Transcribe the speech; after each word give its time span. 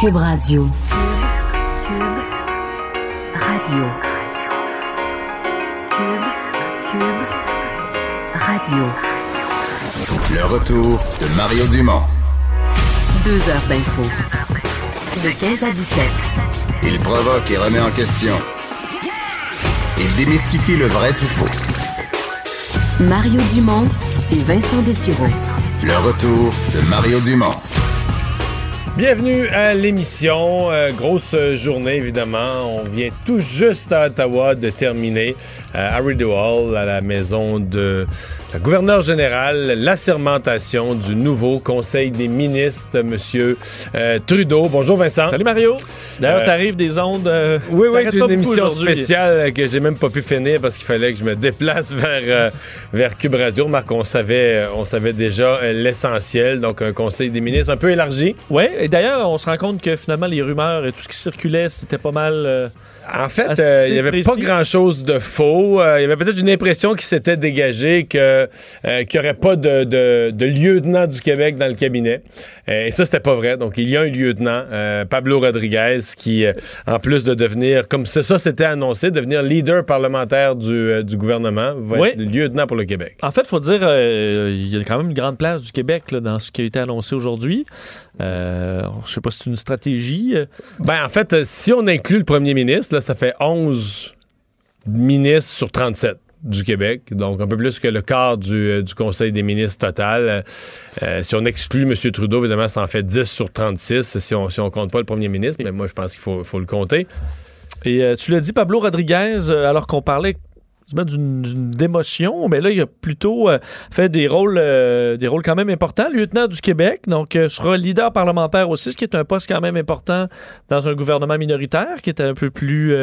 Cube 0.00 0.14
Radio. 0.14 0.70
Radio. 3.34 3.84
Cube. 5.90 6.24
Cube. 6.92 7.20
Radio. 8.38 8.84
Le 10.32 10.44
retour 10.44 11.00
de 11.20 11.26
Mario 11.34 11.66
Dumont. 11.66 12.02
Deux 13.24 13.40
heures 13.48 13.66
d'info. 13.68 14.02
De 15.24 15.30
15 15.30 15.64
à 15.64 15.72
17. 15.72 16.04
Il 16.84 17.00
provoque 17.00 17.50
et 17.50 17.56
remet 17.56 17.80
en 17.80 17.90
question. 17.90 18.34
Il 19.98 20.14
démystifie 20.14 20.76
le 20.76 20.86
vrai 20.86 21.12
du 21.12 21.26
faux. 21.26 21.48
Mario 23.00 23.40
Dumont 23.52 23.88
et 24.30 24.38
Vincent 24.44 24.82
Dessureau. 24.82 25.26
Le 25.82 25.96
retour 26.06 26.52
de 26.72 26.88
Mario 26.88 27.18
Dumont. 27.18 27.54
Bienvenue 28.98 29.46
à 29.50 29.74
l'émission. 29.74 30.72
Euh, 30.72 30.90
grosse 30.90 31.36
journée, 31.52 31.94
évidemment. 31.94 32.80
On 32.80 32.82
vient 32.82 33.10
tout 33.24 33.40
juste 33.40 33.92
à 33.92 34.06
Ottawa 34.06 34.56
de 34.56 34.70
terminer 34.70 35.36
euh, 35.76 35.96
à 35.96 35.98
Rideau 35.98 36.32
Hall, 36.32 36.76
à 36.76 36.84
la 36.84 37.00
maison 37.00 37.60
de 37.60 38.08
la 38.54 38.58
gouverneure 38.60 39.02
générale, 39.02 39.74
l'assermentation 39.78 40.94
du 40.94 41.14
nouveau 41.14 41.58
Conseil 41.58 42.10
des 42.10 42.28
ministres, 42.28 43.00
M. 43.00 43.14
Euh, 43.94 44.18
Trudeau. 44.26 44.68
Bonjour 44.70 44.96
Vincent. 44.96 45.28
Salut 45.28 45.44
Mario. 45.44 45.76
D'ailleurs, 46.18 46.40
Euh, 46.40 46.46
t'arrives 46.46 46.74
des 46.74 46.98
ondes. 46.98 47.26
euh, 47.28 47.58
Oui, 47.68 47.88
oui, 47.92 48.04
une 48.10 48.30
émission 48.30 48.70
spéciale 48.70 49.52
que 49.52 49.68
j'ai 49.68 49.80
même 49.80 49.98
pas 49.98 50.08
pu 50.08 50.22
finir 50.22 50.60
parce 50.62 50.78
qu'il 50.78 50.86
fallait 50.86 51.12
que 51.12 51.18
je 51.18 51.24
me 51.24 51.36
déplace 51.36 51.92
vers, 51.92 52.22
euh, 52.26 52.50
vers 52.94 53.18
Cube 53.18 53.34
Radio. 53.34 53.68
Marc, 53.68 53.92
on 53.92 54.02
savait, 54.02 54.64
on 54.74 54.86
savait 54.86 55.12
déjà 55.12 55.56
euh, 55.62 55.74
l'essentiel, 55.74 56.60
donc 56.60 56.80
un 56.80 56.94
conseil 56.94 57.28
des 57.28 57.42
ministres 57.42 57.70
un 57.70 57.76
peu 57.76 57.90
élargi. 57.90 58.34
Ouais, 58.48 58.70
et 58.80 58.88
d'ailleurs, 58.88 59.28
on 59.30 59.36
se 59.36 59.44
rend 59.44 59.58
compte 59.58 59.82
que 59.82 59.94
finalement, 59.94 60.26
les 60.26 60.40
rumeurs 60.40 60.86
et 60.86 60.92
tout 60.92 61.02
ce 61.02 61.08
qui 61.08 61.16
circulait, 61.18 61.68
c'était 61.68 61.98
pas 61.98 62.12
mal. 62.12 62.70
En 63.14 63.28
fait, 63.30 63.60
il 63.88 63.92
n'y 63.94 63.98
avait 63.98 64.22
pas 64.22 64.36
grand-chose 64.36 65.02
de 65.04 65.18
faux. 65.18 65.82
Il 65.82 66.00
y 66.02 66.04
avait 66.04 66.16
peut-être 66.16 66.38
une 66.38 66.50
impression 66.50 66.94
qui 66.94 67.04
s'était 67.06 67.36
dégagée 67.38 68.04
que, 68.08 68.37
euh, 68.84 69.04
qu'il 69.04 69.20
n'y 69.20 69.26
aurait 69.26 69.34
pas 69.34 69.56
de, 69.56 69.84
de, 69.84 70.30
de 70.30 70.46
lieutenant 70.46 71.06
du 71.06 71.20
Québec 71.20 71.56
dans 71.56 71.66
le 71.66 71.74
cabinet. 71.74 72.22
Euh, 72.68 72.86
et 72.86 72.90
ça, 72.90 73.04
c'était 73.04 73.20
pas 73.20 73.34
vrai. 73.34 73.56
Donc, 73.56 73.74
il 73.78 73.88
y 73.88 73.96
a 73.96 74.02
un 74.02 74.08
lieutenant, 74.08 74.62
euh, 74.70 75.04
Pablo 75.04 75.38
Rodriguez, 75.38 75.98
qui, 76.16 76.44
euh, 76.46 76.52
en 76.86 76.98
plus 76.98 77.24
de 77.24 77.34
devenir, 77.34 77.88
comme 77.88 78.06
ça, 78.06 78.22
ça 78.22 78.38
c'était 78.38 78.64
annoncé, 78.64 79.10
devenir 79.10 79.42
leader 79.42 79.84
parlementaire 79.84 80.54
du, 80.56 80.72
euh, 80.72 81.02
du 81.02 81.16
gouvernement, 81.16 81.74
va 81.76 81.98
Oui. 82.00 82.08
être 82.10 82.18
lieutenant 82.20 82.66
pour 82.66 82.76
le 82.76 82.84
Québec. 82.84 83.16
En 83.22 83.30
fait, 83.30 83.46
faut 83.46 83.60
dire, 83.60 83.80
euh, 83.82 84.48
il 84.50 84.68
y 84.68 84.76
a 84.78 84.84
quand 84.84 84.98
même 84.98 85.08
une 85.08 85.14
grande 85.14 85.38
place 85.38 85.62
du 85.62 85.72
Québec 85.72 86.10
là, 86.10 86.20
dans 86.20 86.38
ce 86.38 86.50
qui 86.52 86.62
a 86.62 86.64
été 86.64 86.78
annoncé 86.78 87.14
aujourd'hui. 87.14 87.64
Euh, 88.20 88.82
je 89.06 89.12
sais 89.12 89.20
pas 89.20 89.30
si 89.30 89.38
c'est 89.44 89.50
une 89.50 89.56
stratégie. 89.56 90.32
euh, 90.34 90.46
Ben, 90.80 91.04
en 91.04 91.08
fait, 91.08 91.32
euh, 91.32 91.42
si 91.44 91.72
on 91.72 91.86
inclut 91.86 92.18
le 92.18 92.24
premier 92.24 92.54
ministre, 92.54 92.94
là, 92.94 93.00
ça 93.00 93.14
fait 93.14 93.32
11 93.40 94.14
ministres 94.86 95.52
sur 95.52 95.70
37 95.70 96.16
du 96.42 96.62
Québec, 96.62 97.02
donc 97.10 97.40
un 97.40 97.46
peu 97.46 97.56
plus 97.56 97.78
que 97.78 97.88
le 97.88 98.00
quart 98.00 98.38
du, 98.38 98.54
euh, 98.54 98.82
du 98.82 98.94
Conseil 98.94 99.32
des 99.32 99.42
ministres 99.42 99.86
total. 99.86 100.44
Euh, 101.02 101.22
si 101.22 101.34
on 101.34 101.44
exclut 101.44 101.82
M. 101.82 101.94
Trudeau, 102.12 102.40
évidemment, 102.40 102.68
ça 102.68 102.82
en 102.82 102.86
fait 102.86 103.02
10 103.02 103.24
sur 103.24 103.52
36 103.52 104.18
si 104.18 104.34
on 104.34 104.48
si 104.48 104.60
on 104.60 104.70
compte 104.70 104.92
pas 104.92 104.98
le 104.98 105.04
premier 105.04 105.28
ministre, 105.28 105.62
mais 105.64 105.72
moi, 105.72 105.86
je 105.86 105.92
pense 105.92 106.12
qu'il 106.12 106.20
faut, 106.20 106.44
faut 106.44 106.60
le 106.60 106.66
compter. 106.66 107.06
Et 107.84 108.02
euh, 108.02 108.16
tu 108.16 108.32
l'as 108.32 108.40
dit, 108.40 108.52
Pablo 108.52 108.80
Rodriguez, 108.80 109.50
alors 109.50 109.86
qu'on 109.86 110.02
parlait 110.02 110.36
d'une 110.94 111.70
démotion, 111.70 112.48
mais 112.48 112.60
là, 112.60 112.70
il 112.70 112.80
a 112.80 112.86
plutôt 112.86 113.48
euh, 113.48 113.58
fait 113.90 114.08
des 114.08 114.26
rôles, 114.26 114.58
euh, 114.58 115.16
des 115.16 115.28
rôles 115.28 115.42
quand 115.42 115.54
même 115.54 115.68
importants. 115.68 116.08
Lieutenant 116.10 116.46
du 116.46 116.60
Québec, 116.60 117.02
donc 117.06 117.36
euh, 117.36 117.48
sera 117.48 117.76
leader 117.76 118.12
parlementaire 118.12 118.70
aussi, 118.70 118.92
ce 118.92 118.96
qui 118.96 119.04
est 119.04 119.14
un 119.14 119.24
poste 119.24 119.48
quand 119.48 119.60
même 119.60 119.76
important 119.76 120.28
dans 120.68 120.88
un 120.88 120.94
gouvernement 120.94 121.36
minoritaire, 121.36 122.00
qui 122.02 122.10
est 122.10 122.20
un 122.20 122.34
peu 122.34 122.50
plus, 122.50 122.94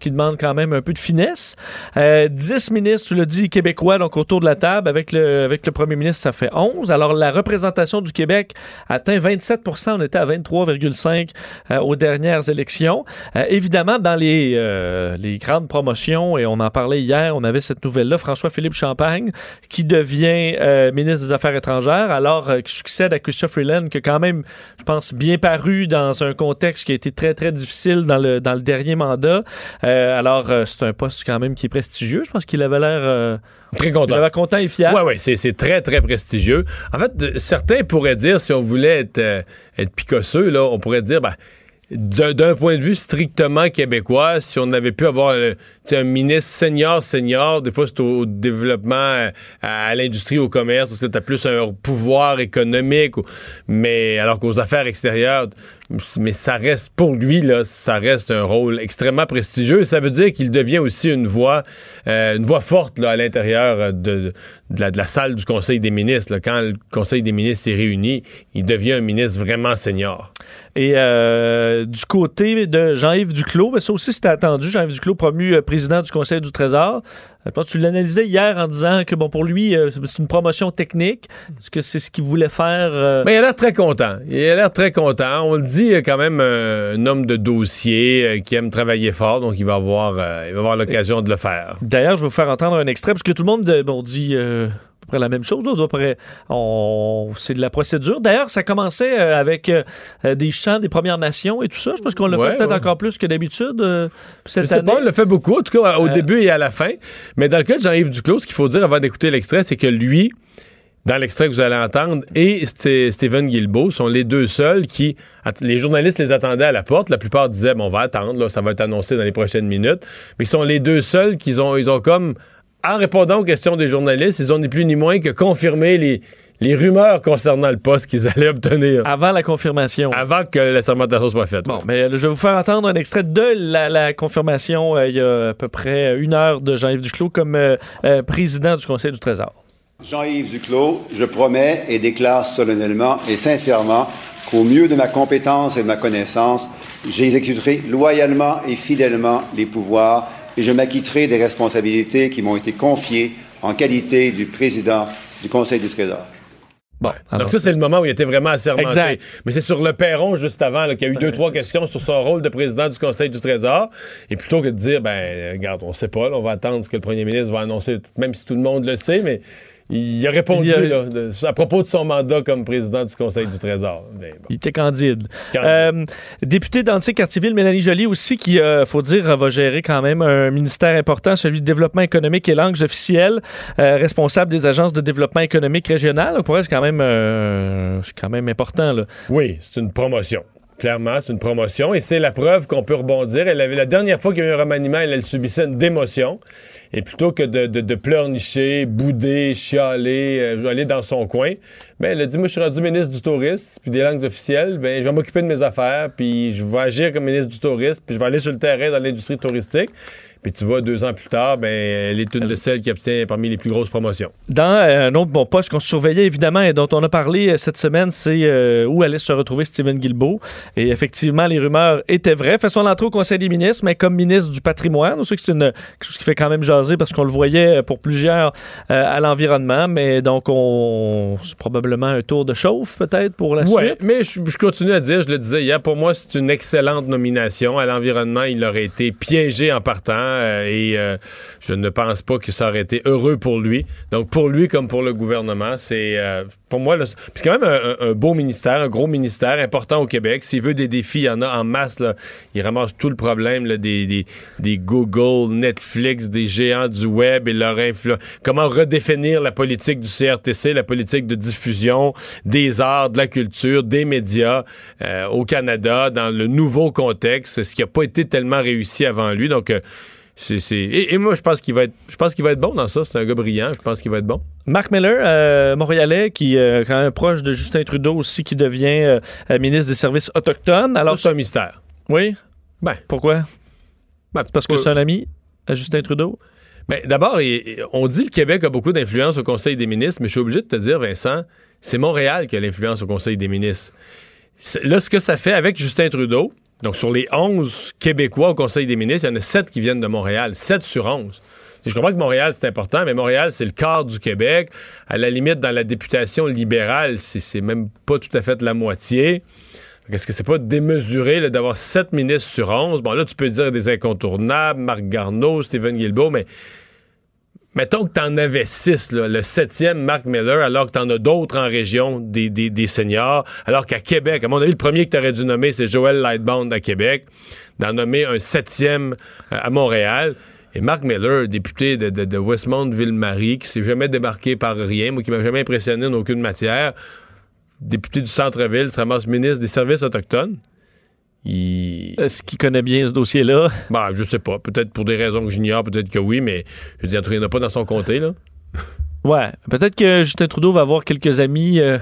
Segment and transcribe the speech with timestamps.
[0.00, 1.56] qui demande quand même un peu de finesse.
[1.96, 5.72] 10 ministres, tu l'as dit, québécois, donc autour de la table, avec le, avec le
[5.72, 6.90] premier ministre, ça fait 11.
[6.90, 8.54] Alors, la représentation du Québec
[8.88, 11.30] atteint 27% on était à 23,5
[11.70, 13.04] euh, aux dernières élections.
[13.48, 18.18] Évidemment, dans les, les grandes promotions, et on en parlait hier, on avait cette nouvelle-là,
[18.18, 19.30] François-Philippe Champagne,
[19.68, 23.98] qui devient euh, ministre des Affaires étrangères, alors euh, qui succède à Christophe Freeland, qui
[23.98, 24.42] a quand même,
[24.78, 28.40] je pense, bien paru dans un contexte qui a été très, très difficile dans le,
[28.40, 29.42] dans le dernier mandat.
[29.84, 32.22] Euh, alors, c'est un poste quand même qui est prestigieux.
[32.24, 33.38] Je pense qu'il avait l'air
[33.76, 34.12] Très il content.
[34.14, 34.92] avait l'air content et fier.
[34.94, 36.64] Oui, oui, c'est très, très prestigieux.
[36.94, 41.20] En fait, certains pourraient dire, si on voulait être, être picosseux, là, on pourrait dire,
[41.20, 41.34] ben,
[41.90, 45.34] d'un point de vue strictement québécois, si on avait pu avoir
[45.92, 49.30] un ministre senior, senior, des fois c'est au développement, euh,
[49.62, 53.14] à, l'industrie, au commerce, parce que tu as plus un pouvoir économique,
[53.66, 55.48] mais alors qu'aux affaires extérieures,
[56.18, 59.84] mais ça reste, pour lui, là, ça reste un rôle extrêmement prestigieux.
[59.84, 61.62] Ça veut dire qu'il devient aussi une voix,
[62.06, 64.34] euh, une voix forte là, à l'intérieur de,
[64.68, 66.38] de, la, de la salle du Conseil des ministres.
[66.44, 68.22] Quand le Conseil des ministres s'est réuni,
[68.54, 70.32] il devient un ministre vraiment senior.
[70.76, 74.70] Et euh, du côté de Jean-Yves Duclos, ben ça aussi c'était attendu.
[74.70, 77.02] Jean-Yves Duclos promu euh, président du Conseil du Trésor.
[77.46, 80.26] Je pense que tu l'analysais hier en disant que bon pour lui euh, c'est une
[80.26, 81.26] promotion technique.
[81.56, 84.16] Est-ce que c'est ce qu'il voulait faire euh, Mais il a l'air très content.
[84.28, 85.44] Il a l'air très content.
[85.44, 89.12] On le dit euh, quand même euh, un homme de dossier euh, qui aime travailler
[89.12, 91.76] fort, donc il va avoir, euh, il va avoir l'occasion de le faire.
[91.80, 94.02] D'ailleurs, je vais vous faire entendre un extrait parce que tout le monde euh, bon,
[94.02, 94.34] dit
[95.08, 95.64] euh, à peu près la même chose.
[96.48, 98.20] On, c'est de la procédure.
[98.20, 99.82] D'ailleurs, ça commençait euh, avec euh,
[100.24, 101.94] euh, des chants des Premières Nations et tout ça.
[101.96, 102.76] Je pense qu'on l'a Ouais, fait peut-être ouais.
[102.76, 104.08] encore plus que d'habitude euh,
[104.46, 104.84] Je cette sais année.
[104.84, 106.12] pas, on le fait beaucoup, en tout cas au Euh.
[106.12, 106.88] début et à la fin.
[107.36, 109.76] Mais dans le cas de Jean-Yves Duclos, ce qu'il faut dire avant d'écouter l'extrait, c'est
[109.76, 110.30] que lui,
[111.06, 115.16] dans l'extrait que vous allez entendre, et Sté- Stephen Guilbeault sont les deux seuls qui.
[115.62, 117.08] Les journalistes les attendaient à la porte.
[117.08, 119.66] La plupart disaient, bon, on va attendre, là, ça va être annoncé dans les prochaines
[119.66, 120.00] minutes.
[120.38, 122.34] Mais ils sont les deux seuls qui ont, ils ont comme.
[122.86, 126.20] En répondant aux questions des journalistes, ils ont ni plus ni moins que confirmé les,
[126.60, 130.10] les rumeurs concernant le poste qu'ils allaient obtenir Avant la confirmation.
[130.12, 131.64] avant que la sermentation soit faite.
[131.64, 135.16] Bon, mais je vais vous faire entendre un extrait de la, la confirmation euh, il
[135.16, 138.86] y a à peu près une heure de Jean-Yves Duclos comme euh, euh, président du
[138.86, 139.52] Conseil du Trésor.
[140.00, 144.06] Jean-Yves Duclos, je promets et déclare solennellement et sincèrement
[144.48, 146.68] qu'au mieux de ma compétence et de ma connaissance,
[147.10, 153.32] j'exécuterai loyalement et fidèlement les pouvoirs et je m'acquitterai des responsabilités qui m'ont été confiées
[153.62, 155.06] en qualité du président
[155.42, 156.26] du Conseil du Trésor.
[157.00, 158.88] Bon, alors, Donc ça, c'est le moment où il était vraiment assermenté.
[158.88, 159.22] Exact.
[159.46, 161.86] Mais c'est sur le perron juste avant là, qu'il y a eu deux, trois questions
[161.86, 163.90] sur son rôle de président du Conseil du Trésor.
[164.30, 166.88] Et plutôt que de dire, ben, regarde, on sait pas, là, on va attendre ce
[166.88, 169.40] que le premier ministre va annoncer, même si tout le monde le sait, mais
[169.90, 173.14] il a répondu Il a- là, de- à propos de son mandat comme président du
[173.16, 174.04] Conseil du Trésor.
[174.12, 174.26] Bon.
[174.50, 175.26] Il était candide.
[175.52, 175.68] Candide.
[175.68, 176.04] Euh,
[176.42, 180.96] députée d'Antique-Cartierville, Mélanie Joly aussi, qui, il faut dire, va gérer quand même un ministère
[180.98, 183.40] important, celui du développement économique et langues officielles,
[183.78, 186.42] euh, responsable des agences de développement économique régional.
[186.42, 188.92] Pour elle, c'est quand même, euh, quand même important.
[188.92, 189.04] Là.
[189.28, 190.42] Oui, c'est une promotion.
[190.78, 193.48] Clairement, c'est une promotion et c'est la preuve qu'on peut rebondir.
[193.48, 196.38] Elle avait la dernière fois qu'il y a eu un remaniement, elle, subissait une démotion.
[196.92, 201.54] Et plutôt que de, de, de pleurnicher, bouder, chialer, euh, aller dans son coin,
[201.98, 204.78] ben, elle a dit Moi, je suis rendu ministre du Tourisme puis des langues officielles.
[204.78, 208.00] Ben, je vais m'occuper de mes affaires, puis je vais agir comme ministre du Tourisme,
[208.06, 209.90] puis je vais aller sur le terrain dans l'industrie touristique.
[210.42, 213.24] Puis tu vois, deux ans plus tard, ben, elle est une de celles qui obtient
[213.26, 214.30] parmi les plus grosses promotions.
[214.48, 217.56] Dans euh, un autre bon poste qu'on surveillait évidemment et dont on a parlé euh,
[217.56, 220.40] cette semaine, c'est euh, où allait se retrouver Stephen Guilbeault.
[220.76, 222.58] Et effectivement, les rumeurs étaient vraies.
[222.58, 225.18] Fait son entrée au Conseil des ministres, mais comme ministre du patrimoine.
[225.20, 227.98] Que c'est une- quelque chose qui fait quand même jaser parce qu'on le voyait pour
[227.98, 228.52] plusieurs
[228.90, 229.88] euh, à l'environnement.
[229.88, 234.02] Mais donc, on c'est probablement un tour de chauffe peut-être pour la Ouais, suite.
[234.02, 237.06] mais je, je continue à dire, je le disais hier, pour moi, c'est une excellente
[237.08, 237.78] nomination.
[237.78, 241.16] À l'environnement, il aurait été piégé en partant et euh,
[241.60, 243.86] je ne pense pas que ça aurait été heureux pour lui.
[244.10, 248.12] Donc, pour lui comme pour le gouvernement, c'est euh, pour moi, c'est quand même un,
[248.12, 250.44] beau ministère, un gros ministère important au Québec.
[250.44, 251.98] S'il veut des défis, il y en a en masse.
[251.98, 252.14] Là.
[252.54, 254.26] Il ramasse tout le problème des,
[254.78, 258.18] Google, Netflix, des géants du web et leur influence.
[258.42, 262.12] Comment redéfinir la politique du CRTC, la politique de diffusion
[262.44, 264.64] des arts, de la culture, des médias
[265.02, 269.32] euh, au Canada dans le nouveau contexte, ce qui n'a pas été tellement réussi avant
[269.32, 269.48] lui.
[269.48, 269.80] Donc, euh,
[270.40, 272.60] c'est, c'est- Et, et moi, je pense qu'il va être, je pense qu'il va être
[272.60, 273.04] bon dans ça.
[273.04, 273.72] C'est un gars brillant.
[273.76, 274.40] Je pense qu'il va être bon.
[274.66, 278.86] Marc Miller, euh, Montréalais, qui est quand même proche de Justin Trudeau aussi, qui devient
[278.86, 279.20] euh,
[279.50, 280.96] euh, ministre des Services autochtones.
[280.96, 281.82] Alors, c'est un mystère.
[282.08, 282.34] oui,
[282.82, 283.42] Ben, pourquoi?
[284.32, 285.26] ben, Parce que euh, c'est un ami
[285.66, 286.38] à Justin Trudeau?
[286.88, 287.38] Ben, D'abord,
[287.92, 290.40] on dit que le Québec a beaucoup d'influence au Conseil des ministres, mais je suis
[290.40, 291.42] obligé de te dire, Vincent,
[291.80, 293.92] c'est Montréal qui a l'influence au Conseil des ministres.
[294.56, 296.52] C'est- Là, ce que ça fait avec Justin Trudeau,
[296.82, 299.80] donc sur les 11 Québécois au Conseil des ministres, il y en a 7 qui
[299.80, 300.54] viennent de Montréal.
[300.54, 301.42] 7 sur 11.
[301.86, 304.70] Je comprends que Montréal, c'est important, mais Montréal, c'est le quart du Québec.
[305.06, 309.42] À la limite, dans la députation libérale, c'est même pas tout à fait la moitié.
[310.10, 313.02] Est-ce que c'est pas démesuré d'avoir 7 ministres sur 11?
[313.02, 316.46] Bon, là, tu peux dire des incontournables, Marc Garneau, Stephen Guilbeault, mais
[317.74, 321.18] mettons que tu en avais 6, le septième, Marc Miller, alors que tu en as
[321.18, 325.06] d'autres en région, des, des, des seniors, alors qu'à Québec, à mon avis, le premier
[325.06, 327.26] que tu aurais dû nommer, c'est Joël Lightbound à Québec,
[327.78, 329.14] d'en nommer un septième
[329.52, 330.34] euh, à Montréal.
[330.74, 335.22] Et Marc Miller, député de, de, de Westmount-Ville-Marie, qui s'est jamais débarqué par rien, moi
[335.22, 336.92] qui m'a jamais impressionné en aucune matière,
[337.80, 340.58] député du centre-ville, se ramasse ministre des services autochtones.
[341.48, 342.14] Il...
[342.18, 343.68] Est-ce qu'il connaît bien ce dossier-là?
[343.90, 344.58] Bah, je sais pas.
[344.58, 346.64] Peut-être pour des raisons que j'ignore, peut-être que oui, mais
[346.98, 348.32] je veux dire, il n'y en a pas dans son comté, là.
[349.24, 349.50] Ouais.
[349.68, 351.80] Peut-être que Justin Trudeau va avoir quelques amis.
[351.80, 351.98] euh,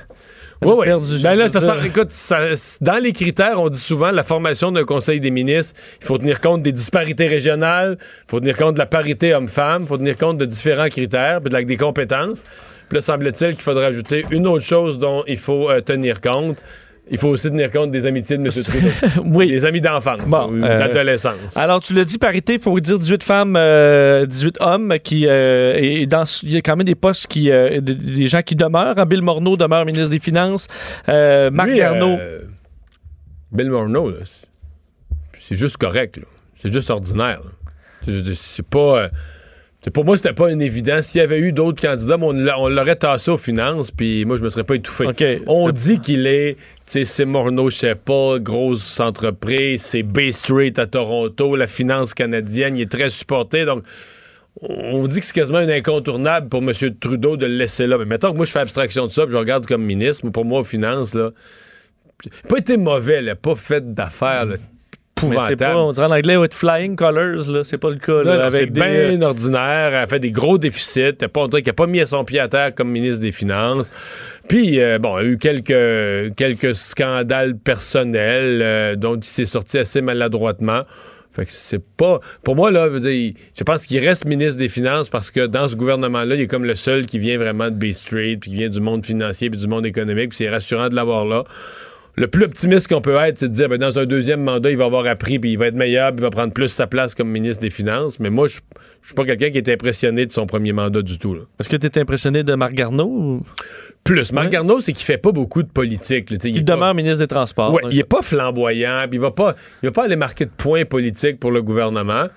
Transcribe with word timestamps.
Oui, 0.63 0.75
oui. 0.87 1.23
Ben 1.23 1.35
là, 1.35 1.49
ça, 1.49 1.61
ça. 1.63 1.77
écoute, 1.85 2.11
ça- 2.11 2.55
dans 2.83 3.03
les 3.03 3.13
critères, 3.13 3.61
on 3.61 3.71
dit 3.71 3.81
souvent 3.81 4.11
la 4.11 4.23
formation 4.23 4.71
d'un 4.71 4.85
conseil 4.85 5.19
des 5.19 5.31
ministres, 5.31 5.75
il 6.01 6.07
faut 6.07 6.19
tenir 6.19 6.41
compte 6.43 6.63
des 6.63 6.73
disparités 6.73 7.27
régionales, 7.27 7.97
il 8.01 8.31
faut 8.31 8.39
tenir 8.39 8.57
compte 8.57 8.75
de 8.75 8.79
la 8.79 8.87
parité 8.87 9.33
homme-femme, 9.35 9.83
il 9.85 9.89
faut 9.89 9.97
tenir 9.97 10.17
compte 10.19 10.37
de 10.39 10.45
différents 10.45 10.89
critères, 10.89 11.41
puis 11.41 11.49
de 11.49 11.55
la- 11.55 11.65
des 11.65 11.77
compétences. 11.79 12.43
Puis 12.89 12.97
là, 12.97 13.01
semble-t-il 13.01 13.53
qu'il 13.55 13.63
faudrait 13.63 13.87
ajouter 13.87 14.27
une 14.31 14.47
autre 14.47 14.65
chose 14.65 14.99
dont 14.99 15.25
il 15.27 15.39
faut 15.39 15.71
euh, 15.71 15.81
tenir 15.81 16.21
compte. 16.21 16.59
Il 17.08 17.19
faut 17.19 17.29
aussi 17.29 17.49
tenir 17.50 17.70
compte 17.70 17.93
des 17.93 18.05
amitiés 18.05 18.37
de 18.37 18.43
M. 18.43 18.50
Trudeau. 18.50 19.23
oui. 19.38 19.47
Des 19.49 19.64
amis 19.64 19.81
d'enfance 19.81 20.23
Bon, 20.26 20.50
ou 20.53 20.64
euh, 20.64 20.79
d'adolescence. 20.79 21.56
Alors, 21.56 21.81
tu 21.81 21.94
l'as 21.94 22.05
dit, 22.05 22.19
parité, 22.19 22.55
il 22.55 22.61
faut 22.61 22.79
dire 22.81 22.99
18 22.99 23.23
femmes, 23.23 23.55
euh, 23.56 24.26
18 24.26 24.56
hommes, 24.61 24.94
qui, 25.03 25.25
euh, 25.26 25.76
et 25.79 26.06
dans, 26.06 26.25
il 26.43 26.50
y 26.50 26.56
a 26.56 26.62
quand 26.62 26.75
même 26.75 26.85
des 26.85 26.97
postes, 26.97 27.29
qui, 27.29 27.50
euh, 27.50 27.81
des, 27.81 27.94
des 27.94 28.26
gens 28.29 28.43
qui 28.43 28.56
demeurent. 28.56 28.99
hein. 28.99 29.06
Bill 29.06 29.23
Morneau 29.23 29.56
demeure 29.56 29.85
ministre 29.85 30.11
des 30.11 30.19
Finances. 30.19 30.67
Euh, 31.08 31.49
Marc 31.53 31.69
Lui, 31.70 31.76
Garneau. 31.79 32.17
euh, 32.19 32.41
Bill 33.52 33.70
Morneau, 33.70 34.12
c'est- 34.25 35.54
juste 35.54 35.76
correct. 35.76 36.19
C'est 36.57 36.73
juste 36.73 36.90
ordinaire. 36.90 37.40
C'est 38.02 38.66
pas. 38.66 39.11
Pour 39.93 40.05
moi, 40.05 40.16
c'était 40.16 40.33
pas 40.33 40.50
une 40.50 40.61
évidence. 40.62 41.07
S'il 41.07 41.21
y 41.21 41.25
avait 41.25 41.38
eu 41.38 41.52
d'autres 41.52 41.81
candidats, 41.81 42.16
on 42.21 42.33
l'a- 42.33 42.59
on 42.59 42.69
l'aurait 42.69 42.97
tassé 42.97 43.31
aux 43.31 43.37
finances, 43.38 43.90
puis 43.90 44.25
moi, 44.25 44.37
je 44.37 44.43
me 44.43 44.49
serais 44.50 44.64
pas 44.64 44.75
étouffé. 44.75 45.07
On 45.47 45.71
dit 45.71 46.00
qu'il 46.00 46.26
est, 46.26 46.55
tu 46.55 46.61
sais, 46.87 47.05
c'est 47.05 47.25
Morneau, 47.25 47.71
je 47.71 47.76
sais 47.76 47.95
pas, 47.95 48.38
grosse 48.38 48.99
entreprise, 49.00 49.83
c'est 49.83 50.02
Bay 50.02 50.33
Street 50.33 50.73
à 50.78 50.87
Toronto, 50.87 51.55
la 51.57 51.66
finance 51.66 52.14
canadienne, 52.14 52.76
il 52.76 52.83
est 52.83 52.90
très 52.90 53.11
supporté, 53.11 53.64
donc 53.64 53.85
on 54.61 55.07
dit 55.07 55.21
que 55.21 55.26
c'est 55.26 55.35
quasiment 55.35 55.59
un 55.59 55.69
incontournable 55.69 56.49
pour 56.49 56.62
M. 56.62 56.73
Trudeau 56.99 57.37
de 57.37 57.45
le 57.47 57.57
laisser 57.57 57.87
là. 57.87 57.99
Mais 57.99 58.07
mettons 58.07 58.33
que 58.33 58.37
moi, 58.38 58.47
je 58.47 58.52
fais 58.52 58.61
abstraction 58.61 59.07
de 59.07 59.12
ça, 59.12 59.25
puis 59.25 59.33
je 59.33 59.37
regarde 59.37 59.66
comme 59.66 59.85
ministre, 59.85 60.23
mais 60.25 60.31
pour 60.31 60.47
moi, 60.47 60.61
aux 60.61 60.64
finances, 60.64 61.14
là, 61.14 61.31
il 62.25 62.31
a 62.45 62.49
pas 62.49 62.57
été 62.59 62.78
mauvais, 62.78 63.19
il 63.23 63.28
a 63.28 63.37
pas 63.37 63.55
fait 63.55 63.93
d'affaires, 63.95 64.47
Pas, 65.56 65.76
on 65.76 65.92
dirait 65.92 66.06
en 66.06 66.11
anglais, 66.11 66.37
with 66.37 66.52
flying 66.52 66.94
colors, 66.94 67.49
là. 67.50 67.64
C'est 67.64 67.78
pas 67.78 67.88
le 67.88 67.96
cas, 67.96 68.23
là, 68.23 68.44
avec 68.44 68.66
c'est 68.66 68.70
des. 68.70 68.80
euh, 68.80 69.08
bien 69.16 69.23
ordinaire. 69.23 69.88
Elle 69.88 69.94
a 69.94 70.06
fait 70.06 70.18
des 70.18 70.30
gros 70.30 70.58
déficits. 70.58 71.14
Pas, 71.14 71.40
on 71.40 71.49
dirait 71.49 71.62
qu'il 71.62 71.70
n'a 71.70 71.75
pas 71.75 71.87
mis 71.87 72.06
son 72.06 72.25
pied 72.25 72.38
à 72.38 72.49
terre 72.49 72.75
comme 72.75 72.90
ministre 72.90 73.23
des 73.23 73.32
Finances. 73.32 73.90
Puis, 74.46 74.78
euh, 74.78 74.99
bon, 74.99 75.18
il 75.18 75.23
y 75.23 75.26
a 75.26 75.30
eu 75.30 75.38
quelques, 75.38 76.37
quelques 76.37 76.75
scandales 76.75 77.56
personnels 77.56 78.61
euh, 78.62 78.94
dont 78.94 79.16
il 79.16 79.25
s'est 79.25 79.46
sorti 79.46 79.78
assez 79.78 80.02
maladroitement. 80.02 80.82
Fait 81.32 81.44
que 81.44 81.52
c'est 81.52 81.82
pas. 81.85 82.20
Pour 82.42 82.56
moi, 82.56 82.70
là, 82.70 82.87
je 82.87 82.92
veux 82.92 83.00
dire, 83.00 83.32
je 83.56 83.64
pense 83.64 83.87
qu'il 83.87 84.06
reste 84.06 84.25
ministre 84.26 84.58
des 84.58 84.68
Finances 84.68 85.08
parce 85.08 85.30
que 85.30 85.46
dans 85.46 85.68
ce 85.68 85.76
gouvernement-là, 85.76 86.35
il 86.35 86.42
est 86.42 86.46
comme 86.46 86.64
le 86.64 86.76
seul 86.76 87.06
qui 87.06 87.18
vient 87.18 87.38
vraiment 87.38 87.66
de 87.66 87.75
Bay 87.75 87.92
Street, 87.92 88.38
puis 88.40 88.50
qui 88.50 88.56
vient 88.56 88.68
du 88.70 88.80
monde 88.80 89.04
financier, 89.04 89.50
puis 89.50 89.58
du 89.58 89.66
monde 89.66 89.85
économique, 89.87 90.30
puis 90.30 90.38
c'est 90.38 90.49
rassurant 90.49 90.88
de 90.88 90.94
l'avoir 90.94 91.25
là. 91.26 91.44
Le 92.18 92.28
plus 92.28 92.44
optimiste 92.44 92.88
qu'on 92.88 93.02
peut 93.02 93.14
être, 93.16 93.37
c'est 93.37 93.49
de 93.50 93.52
dire, 93.54 93.68
ben, 93.68 93.76
dans 93.78 93.99
un 93.99 94.06
deuxième 94.06 94.40
mandat, 94.42 94.70
il 94.70 94.78
va 94.78 94.87
avoir 94.87 95.04
appris, 95.06 95.38
puis 95.38 95.52
il 95.52 95.58
va 95.58 95.66
être 95.66 95.75
meilleur, 95.75 96.08
puis 96.12 96.20
il 96.20 96.23
va 96.23 96.30
prendre 96.30 96.52
plus 96.54 96.68
sa 96.68 96.87
place 96.87 97.14
comme 97.14 97.28
ministre 97.28 97.61
des 97.61 97.68
Finances. 97.68 98.18
Mais 98.20 98.30
moi, 98.30 98.49
je 98.49 98.54
suis 99.04 99.14
pas 99.14 99.25
quelqu'un 99.26 99.50
qui 99.50 99.58
est 99.58 99.68
impressionné 99.68 100.25
de 100.25 100.32
son 100.32 100.46
premier 100.46 100.73
mandat 100.73 101.02
du 101.02 101.18
tout. 101.18 101.37
Est-ce 101.61 101.68
que 101.68 101.76
tu 101.76 101.87
es 101.87 101.99
impressionné 101.99 102.42
de 102.42 102.54
Marc 102.54 102.73
Garneau? 102.73 103.04
ou- 103.06 103.42
Plus. 104.02 104.32
Marc 104.32 104.46
Ouais. 104.46 104.50
Garneau, 104.52 104.80
c'est 104.80 104.92
qu'il 104.94 105.04
fait 105.04 105.18
pas 105.18 105.32
beaucoup 105.32 105.62
de 105.62 105.68
politique. 105.68 106.30
là, 106.30 106.38
Il, 106.44 106.64
pas- 106.64 106.73
demeure 106.75 106.94
ministre 106.94 107.18
des 107.18 107.26
Transports. 107.26 107.75
Ouais, 107.75 107.82
il 107.90 107.99
est 107.99 108.04
pas 108.04 108.23
flamboyant, 108.23 109.04
puis 109.11 109.18
il 109.18 109.20
va 109.20 109.32
pas, 109.32 109.54
il 109.82 109.87
va 109.87 109.92
pas 109.92 110.04
aller 110.04 110.16
marquer 110.16 110.46
de 110.46 110.50
points 110.56 110.85
politiques 110.87 111.38
pour 111.38 111.50
le 111.50 111.61
gouvernement, 111.61 112.28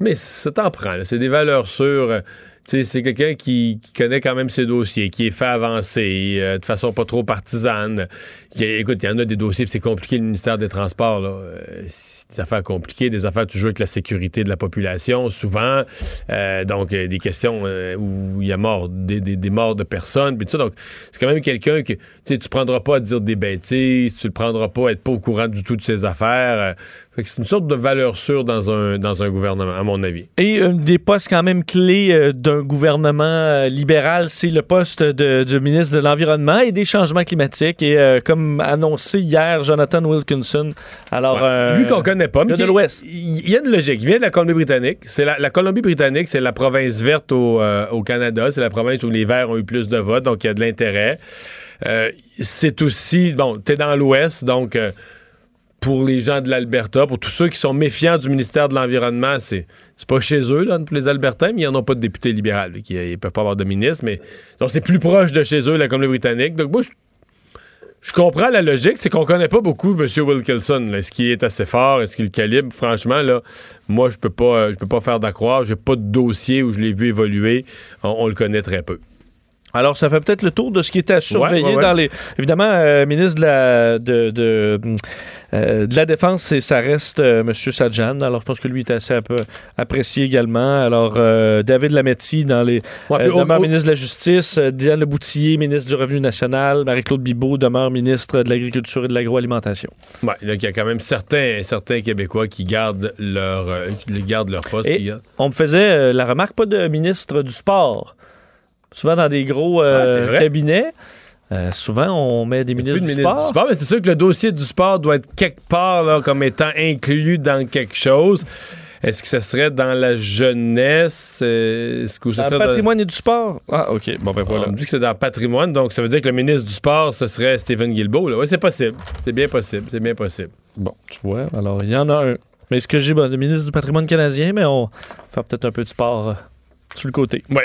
mais 0.00 0.14
ça 0.16 0.50
t'en 0.50 0.70
prend. 0.72 0.96
C'est 1.04 1.18
des 1.20 1.28
valeurs 1.28 1.68
sûres. 1.68 2.22
C'est 2.64 3.02
quelqu'un 3.02 3.34
qui, 3.34 3.80
connaît 3.96 4.20
quand 4.20 4.34
même 4.34 4.48
ses 4.48 4.66
dossiers, 4.66 5.10
qui 5.10 5.26
est 5.26 5.30
fait 5.30 5.44
avancer 5.44 6.38
euh, 6.38 6.58
de 6.58 6.64
façon 6.64 6.92
pas 6.92 7.04
trop 7.04 7.24
partisane. 7.24 8.06
Qui- 8.54 8.64
écoute, 8.64 9.02
il 9.02 9.06
y 9.06 9.08
en 9.08 9.18
a 9.18 9.24
des 9.24 9.36
dossiers, 9.36 9.66
c'est 9.66 9.80
compliqué 9.80 10.16
le 10.16 10.24
ministère 10.24 10.58
des 10.58 10.68
Transports. 10.68 11.20
Là. 11.20 11.30
Euh, 11.30 11.82
des 12.30 12.40
affaires 12.40 12.62
compliquées, 12.62 13.10
des 13.10 13.26
affaires 13.26 13.46
toujours 13.46 13.66
avec 13.66 13.78
la 13.78 13.86
sécurité 13.86 14.42
de 14.42 14.48
la 14.48 14.56
population, 14.56 15.28
souvent. 15.28 15.82
Euh, 16.30 16.64
donc, 16.64 16.90
des 16.90 17.18
questions 17.18 17.64
où 17.98 18.40
il 18.40 18.48
y 18.48 18.52
a 18.52 18.56
mort, 18.56 18.88
des, 18.88 19.50
morts 19.50 19.74
de 19.74 19.84
personnes, 19.84 20.38
puis 20.38 20.46
ça. 20.48 20.56
Donc, 20.56 20.72
c'est 21.10 21.20
quand 21.20 21.26
même 21.26 21.42
quelqu'un 21.42 21.82
que 21.82 21.92
tu 22.24 22.38
tu 22.38 22.48
prendras 22.48 22.80
pas 22.80 22.96
à 22.96 23.00
dire 23.00 23.20
des 23.20 23.36
bêtises, 23.36 24.16
tu 24.16 24.28
le 24.28 24.32
prendras 24.32 24.68
pas 24.68 24.88
à 24.88 24.92
être 24.92 25.02
pas 25.02 25.12
au 25.12 25.18
courant 25.18 25.48
du 25.48 25.62
tout 25.62 25.76
de 25.76 25.82
ses 25.82 26.06
affaires. 26.06 26.74
C'est 27.14 27.38
une 27.42 27.44
sorte 27.44 27.66
de 27.66 27.74
valeur 27.74 28.16
sûre 28.16 28.42
dans 28.42 28.70
un, 28.70 28.98
dans 28.98 29.22
un 29.22 29.28
gouvernement, 29.28 29.74
à 29.78 29.82
mon 29.82 30.02
avis. 30.02 30.28
Et 30.38 30.62
un 30.62 30.72
des 30.72 30.98
postes 30.98 31.28
quand 31.28 31.42
même 31.42 31.62
clés 31.62 32.08
euh, 32.10 32.32
d'un 32.32 32.62
gouvernement 32.62 33.22
euh, 33.24 33.68
libéral, 33.68 34.30
c'est 34.30 34.48
le 34.48 34.62
poste 34.62 35.02
de, 35.02 35.44
de 35.44 35.58
ministre 35.58 35.94
de 35.96 36.00
l'Environnement 36.02 36.60
et 36.60 36.72
des 36.72 36.86
changements 36.86 37.22
climatiques. 37.24 37.82
Et 37.82 37.98
euh, 37.98 38.20
comme 38.24 38.60
annoncé 38.60 39.20
hier, 39.20 39.62
Jonathan 39.62 40.02
Wilkinson. 40.02 40.72
Alors, 41.10 41.34
Ouais. 41.36 41.40
euh, 41.44 41.76
Lui 41.76 41.86
qu'on 41.86 42.00
connaît 42.02 42.28
pas, 42.28 42.44
mais 42.44 42.52
gars 42.52 42.56
de 42.56 42.62
qui- 42.62 42.66
l'Ouest. 42.66 43.04
Il 43.06 43.40
il 43.44 43.50
y 43.50 43.56
a 43.56 43.60
une 43.60 43.70
logique. 43.70 44.00
Il 44.02 44.06
vient 44.06 44.16
de 44.16 44.22
la 44.22 44.30
Colombie-Britannique. 44.30 45.00
C'est 45.02 45.26
la, 45.26 45.38
la 45.38 45.50
Colombie-Britannique, 45.50 46.28
c'est 46.28 46.40
la 46.40 46.52
province 46.54 47.02
verte 47.02 47.30
au, 47.32 47.60
euh, 47.60 47.86
au 47.90 48.02
Canada. 48.02 48.50
C'est 48.50 48.62
la 48.62 48.70
province 48.70 49.02
où 49.02 49.10
les 49.10 49.26
Verts 49.26 49.50
ont 49.50 49.58
eu 49.58 49.64
plus 49.64 49.90
de 49.90 49.98
votes, 49.98 50.24
donc 50.24 50.44
il 50.44 50.46
y 50.46 50.50
a 50.50 50.54
de 50.54 50.60
l'intérêt. 50.60 51.18
C'est 52.40 52.80
aussi, 52.80 53.32
bon, 53.32 53.56
t'es 53.56 53.76
dans 53.76 53.96
l'Ouest, 53.96 54.44
donc 54.44 54.78
pour 55.82 56.04
les 56.06 56.20
gens 56.20 56.40
de 56.40 56.48
l'Alberta, 56.48 57.06
pour 57.06 57.18
tous 57.18 57.28
ceux 57.28 57.48
qui 57.48 57.58
sont 57.58 57.74
méfiants 57.74 58.16
du 58.16 58.30
ministère 58.30 58.68
de 58.68 58.74
l'Environnement, 58.74 59.36
c'est 59.38 59.66
pas 60.06 60.20
chez 60.20 60.40
eux, 60.40 60.62
là, 60.64 60.78
pour 60.78 60.96
les 60.96 61.08
Albertains, 61.08 61.52
mais 61.52 61.62
ils 61.62 61.64
n'en 61.70 61.80
ont 61.80 61.82
pas 61.82 61.94
de 61.94 62.00
député 62.00 62.32
libéral. 62.32 62.72
Ils 62.88 63.18
peuvent 63.18 63.32
pas 63.32 63.40
avoir 63.42 63.56
de 63.56 63.64
ministre, 63.64 64.04
mais 64.04 64.20
donc 64.60 64.70
c'est 64.70 64.80
plus 64.80 64.98
proche 65.00 65.32
de 65.32 65.42
chez 65.42 65.68
eux, 65.68 65.76
la 65.76 65.88
Colombie-Britannique. 65.88 66.54
Donc 66.54 66.72
moi, 66.72 66.82
je 66.82 66.90
je 68.00 68.10
comprends 68.10 68.50
la 68.50 68.62
logique, 68.62 68.94
c'est 68.96 69.10
qu'on 69.10 69.24
connaît 69.24 69.46
pas 69.46 69.60
beaucoup 69.60 69.96
M. 69.96 70.08
Wilkinson. 70.26 70.88
Est-ce 70.92 71.12
qu'il 71.12 71.26
est 71.26 71.44
assez 71.44 71.64
fort? 71.64 72.02
Est-ce 72.02 72.16
qu'il 72.16 72.32
calibre? 72.32 72.72
Franchement, 72.74 73.22
là, 73.22 73.42
moi, 73.86 74.10
je 74.10 74.18
peux 74.18 74.28
pas, 74.28 74.72
je 74.72 74.76
peux 74.76 74.88
pas 74.88 75.00
faire 75.00 75.20
d'accroire. 75.20 75.62
J'ai 75.62 75.76
pas 75.76 75.94
de 75.94 76.02
dossier 76.02 76.64
où 76.64 76.72
je 76.72 76.80
l'ai 76.80 76.92
vu 76.92 77.08
évoluer. 77.08 77.64
On, 78.02 78.16
on 78.18 78.26
le 78.26 78.34
connaît 78.34 78.62
très 78.62 78.82
peu. 78.82 78.98
Alors, 79.74 79.96
ça 79.96 80.08
fait 80.10 80.20
peut-être 80.20 80.42
le 80.42 80.50
tour 80.50 80.70
de 80.70 80.82
ce 80.82 80.90
qui 80.92 80.98
était 80.98 81.14
à 81.14 81.20
surveiller 81.20 81.64
ouais, 81.64 81.76
ouais. 81.76 81.82
dans 81.82 81.92
les. 81.94 82.10
Évidemment, 82.38 82.68
euh, 82.70 83.06
ministre 83.06 83.36
de 83.36 83.46
la, 83.46 83.98
de, 83.98 84.30
de, 84.30 84.80
euh, 85.54 85.86
de 85.86 85.96
la 85.96 86.04
Défense, 86.06 86.42
c'est- 86.42 86.60
ça 86.60 86.78
reste 86.78 87.20
euh, 87.20 87.40
M. 87.40 87.54
Sajjan. 87.54 88.20
Alors, 88.20 88.40
je 88.40 88.44
pense 88.44 88.60
que 88.60 88.68
lui 88.68 88.80
est 88.80 88.90
assez 88.90 89.14
un 89.14 89.22
peu 89.22 89.36
apprécié 89.78 90.24
également. 90.24 90.82
Alors, 90.82 91.14
David 91.62 91.92
Lametti, 91.92 92.44
dans 92.44 92.62
les. 92.62 92.82
Demeure 93.10 93.58
au- 93.58 93.62
ministre 93.62 93.84
de 93.84 93.90
la 93.90 93.94
Justice. 93.94 94.58
Diane 94.58 95.00
Leboutillier, 95.00 95.56
ministre 95.56 95.88
du 95.88 95.94
Revenu 95.94 96.20
national. 96.20 96.84
Marie-Claude 96.84 97.22
Bibeau 97.22 97.56
demeure 97.58 97.90
ministre 97.90 98.42
de 98.42 98.50
l'Agriculture 98.50 99.04
et 99.04 99.08
de 99.08 99.14
l'Agroalimentation. 99.14 99.90
Ouais, 100.22 100.34
là, 100.42 100.54
il 100.54 100.62
y 100.62 100.66
a 100.66 100.72
quand 100.72 100.84
même 100.84 101.00
certains, 101.00 101.60
certains 101.62 102.00
Québécois 102.02 102.46
qui 102.48 102.64
gardent 102.64 103.14
leur, 103.18 103.66
qui 104.06 104.22
gardent 104.22 104.50
leur 104.50 104.62
poste. 104.62 104.88
Et- 104.88 104.98
qui 104.98 105.10
On 105.38 105.46
me 105.48 105.52
faisait 105.52 106.12
la 106.12 106.26
remarque, 106.26 106.52
pas 106.54 106.66
de 106.66 106.88
ministre 106.88 107.42
du 107.42 107.52
sport. 107.52 108.16
Souvent 108.92 109.16
dans 109.16 109.28
des 109.28 109.44
gros 109.44 109.82
euh, 109.82 110.22
Ah, 110.24 110.26
vrai? 110.30 110.38
cabinets, 110.40 110.92
euh, 111.50 111.70
souvent 111.72 112.08
on 112.12 112.44
met 112.44 112.64
des 112.64 112.74
ministres 112.74 112.94
de 112.94 112.98
du 113.00 113.06
ministre 113.12 113.22
sport. 113.30 113.42
du 113.44 113.48
sport, 113.50 113.66
mais 113.70 113.74
c'est 113.74 113.84
sûr 113.86 114.00
que 114.00 114.06
le 114.08 114.14
dossier 114.16 114.52
du 114.52 114.62
sport 114.62 114.98
doit 115.00 115.16
être 115.16 115.28
quelque 115.34 115.60
part 115.68 116.02
là, 116.02 116.20
comme 116.22 116.42
étant 116.42 116.70
inclus 116.76 117.38
dans 117.38 117.66
quelque 117.66 117.96
chose. 117.96 118.44
Est-ce 119.02 119.20
que 119.20 119.28
ce 119.28 119.40
serait 119.40 119.70
dans 119.72 119.94
la 119.98 120.14
jeunesse? 120.14 121.40
euh, 121.42 122.04
Est-ce 122.04 122.20
que 122.20 122.32
ça 122.32 122.44
Dans 122.44 122.50
le 122.50 122.58
dans- 122.60 122.66
patrimoine 122.66 123.00
et 123.00 123.04
du 123.04 123.14
sport. 123.14 123.60
Ah, 123.70 123.90
OK. 123.90 124.16
Bon, 124.20 124.32
ben 124.32 124.42
voilà. 124.44 124.68
On 124.68 124.70
me 124.70 124.76
dit 124.76 124.84
que 124.84 124.90
c'est 124.90 125.00
dans 125.00 125.08
le 125.08 125.14
patrimoine, 125.16 125.72
donc 125.72 125.92
ça 125.92 126.02
veut 126.02 126.08
dire 126.08 126.20
que 126.20 126.28
le 126.28 126.34
ministre 126.34 126.64
du 126.64 126.72
Sport, 126.72 127.12
ce 127.12 127.26
serait 127.26 127.58
Stephen 127.58 127.92
Guilbeault. 127.94 128.30
Oui, 128.32 128.46
c'est 128.46 128.58
possible. 128.58 128.96
C'est 129.24 129.32
bien 129.32 129.48
possible. 129.48 129.88
C'est 129.90 129.98
bien 129.98 130.14
possible. 130.14 130.50
Bon, 130.76 130.94
tu 131.10 131.18
vois, 131.24 131.46
alors 131.52 131.78
il 131.82 131.90
y 131.90 131.96
en 131.96 132.08
a 132.10 132.24
un. 132.30 132.34
Mais 132.70 132.76
est-ce 132.76 132.86
que 132.86 133.00
j'ai 133.00 133.12
bon, 133.12 133.28
le 133.28 133.36
ministre 133.36 133.64
du 133.66 133.72
patrimoine 133.72 134.06
canadien, 134.06 134.52
mais 134.52 134.64
on 134.64 134.84
va 134.84 134.90
faire 135.32 135.44
peut-être 135.44 135.64
un 135.64 135.72
peu 135.72 135.82
de 135.82 135.88
sport 135.88 136.28
euh, 136.28 136.34
sur 136.94 137.08
le 137.08 137.12
côté. 137.12 137.42
Oui. 137.50 137.62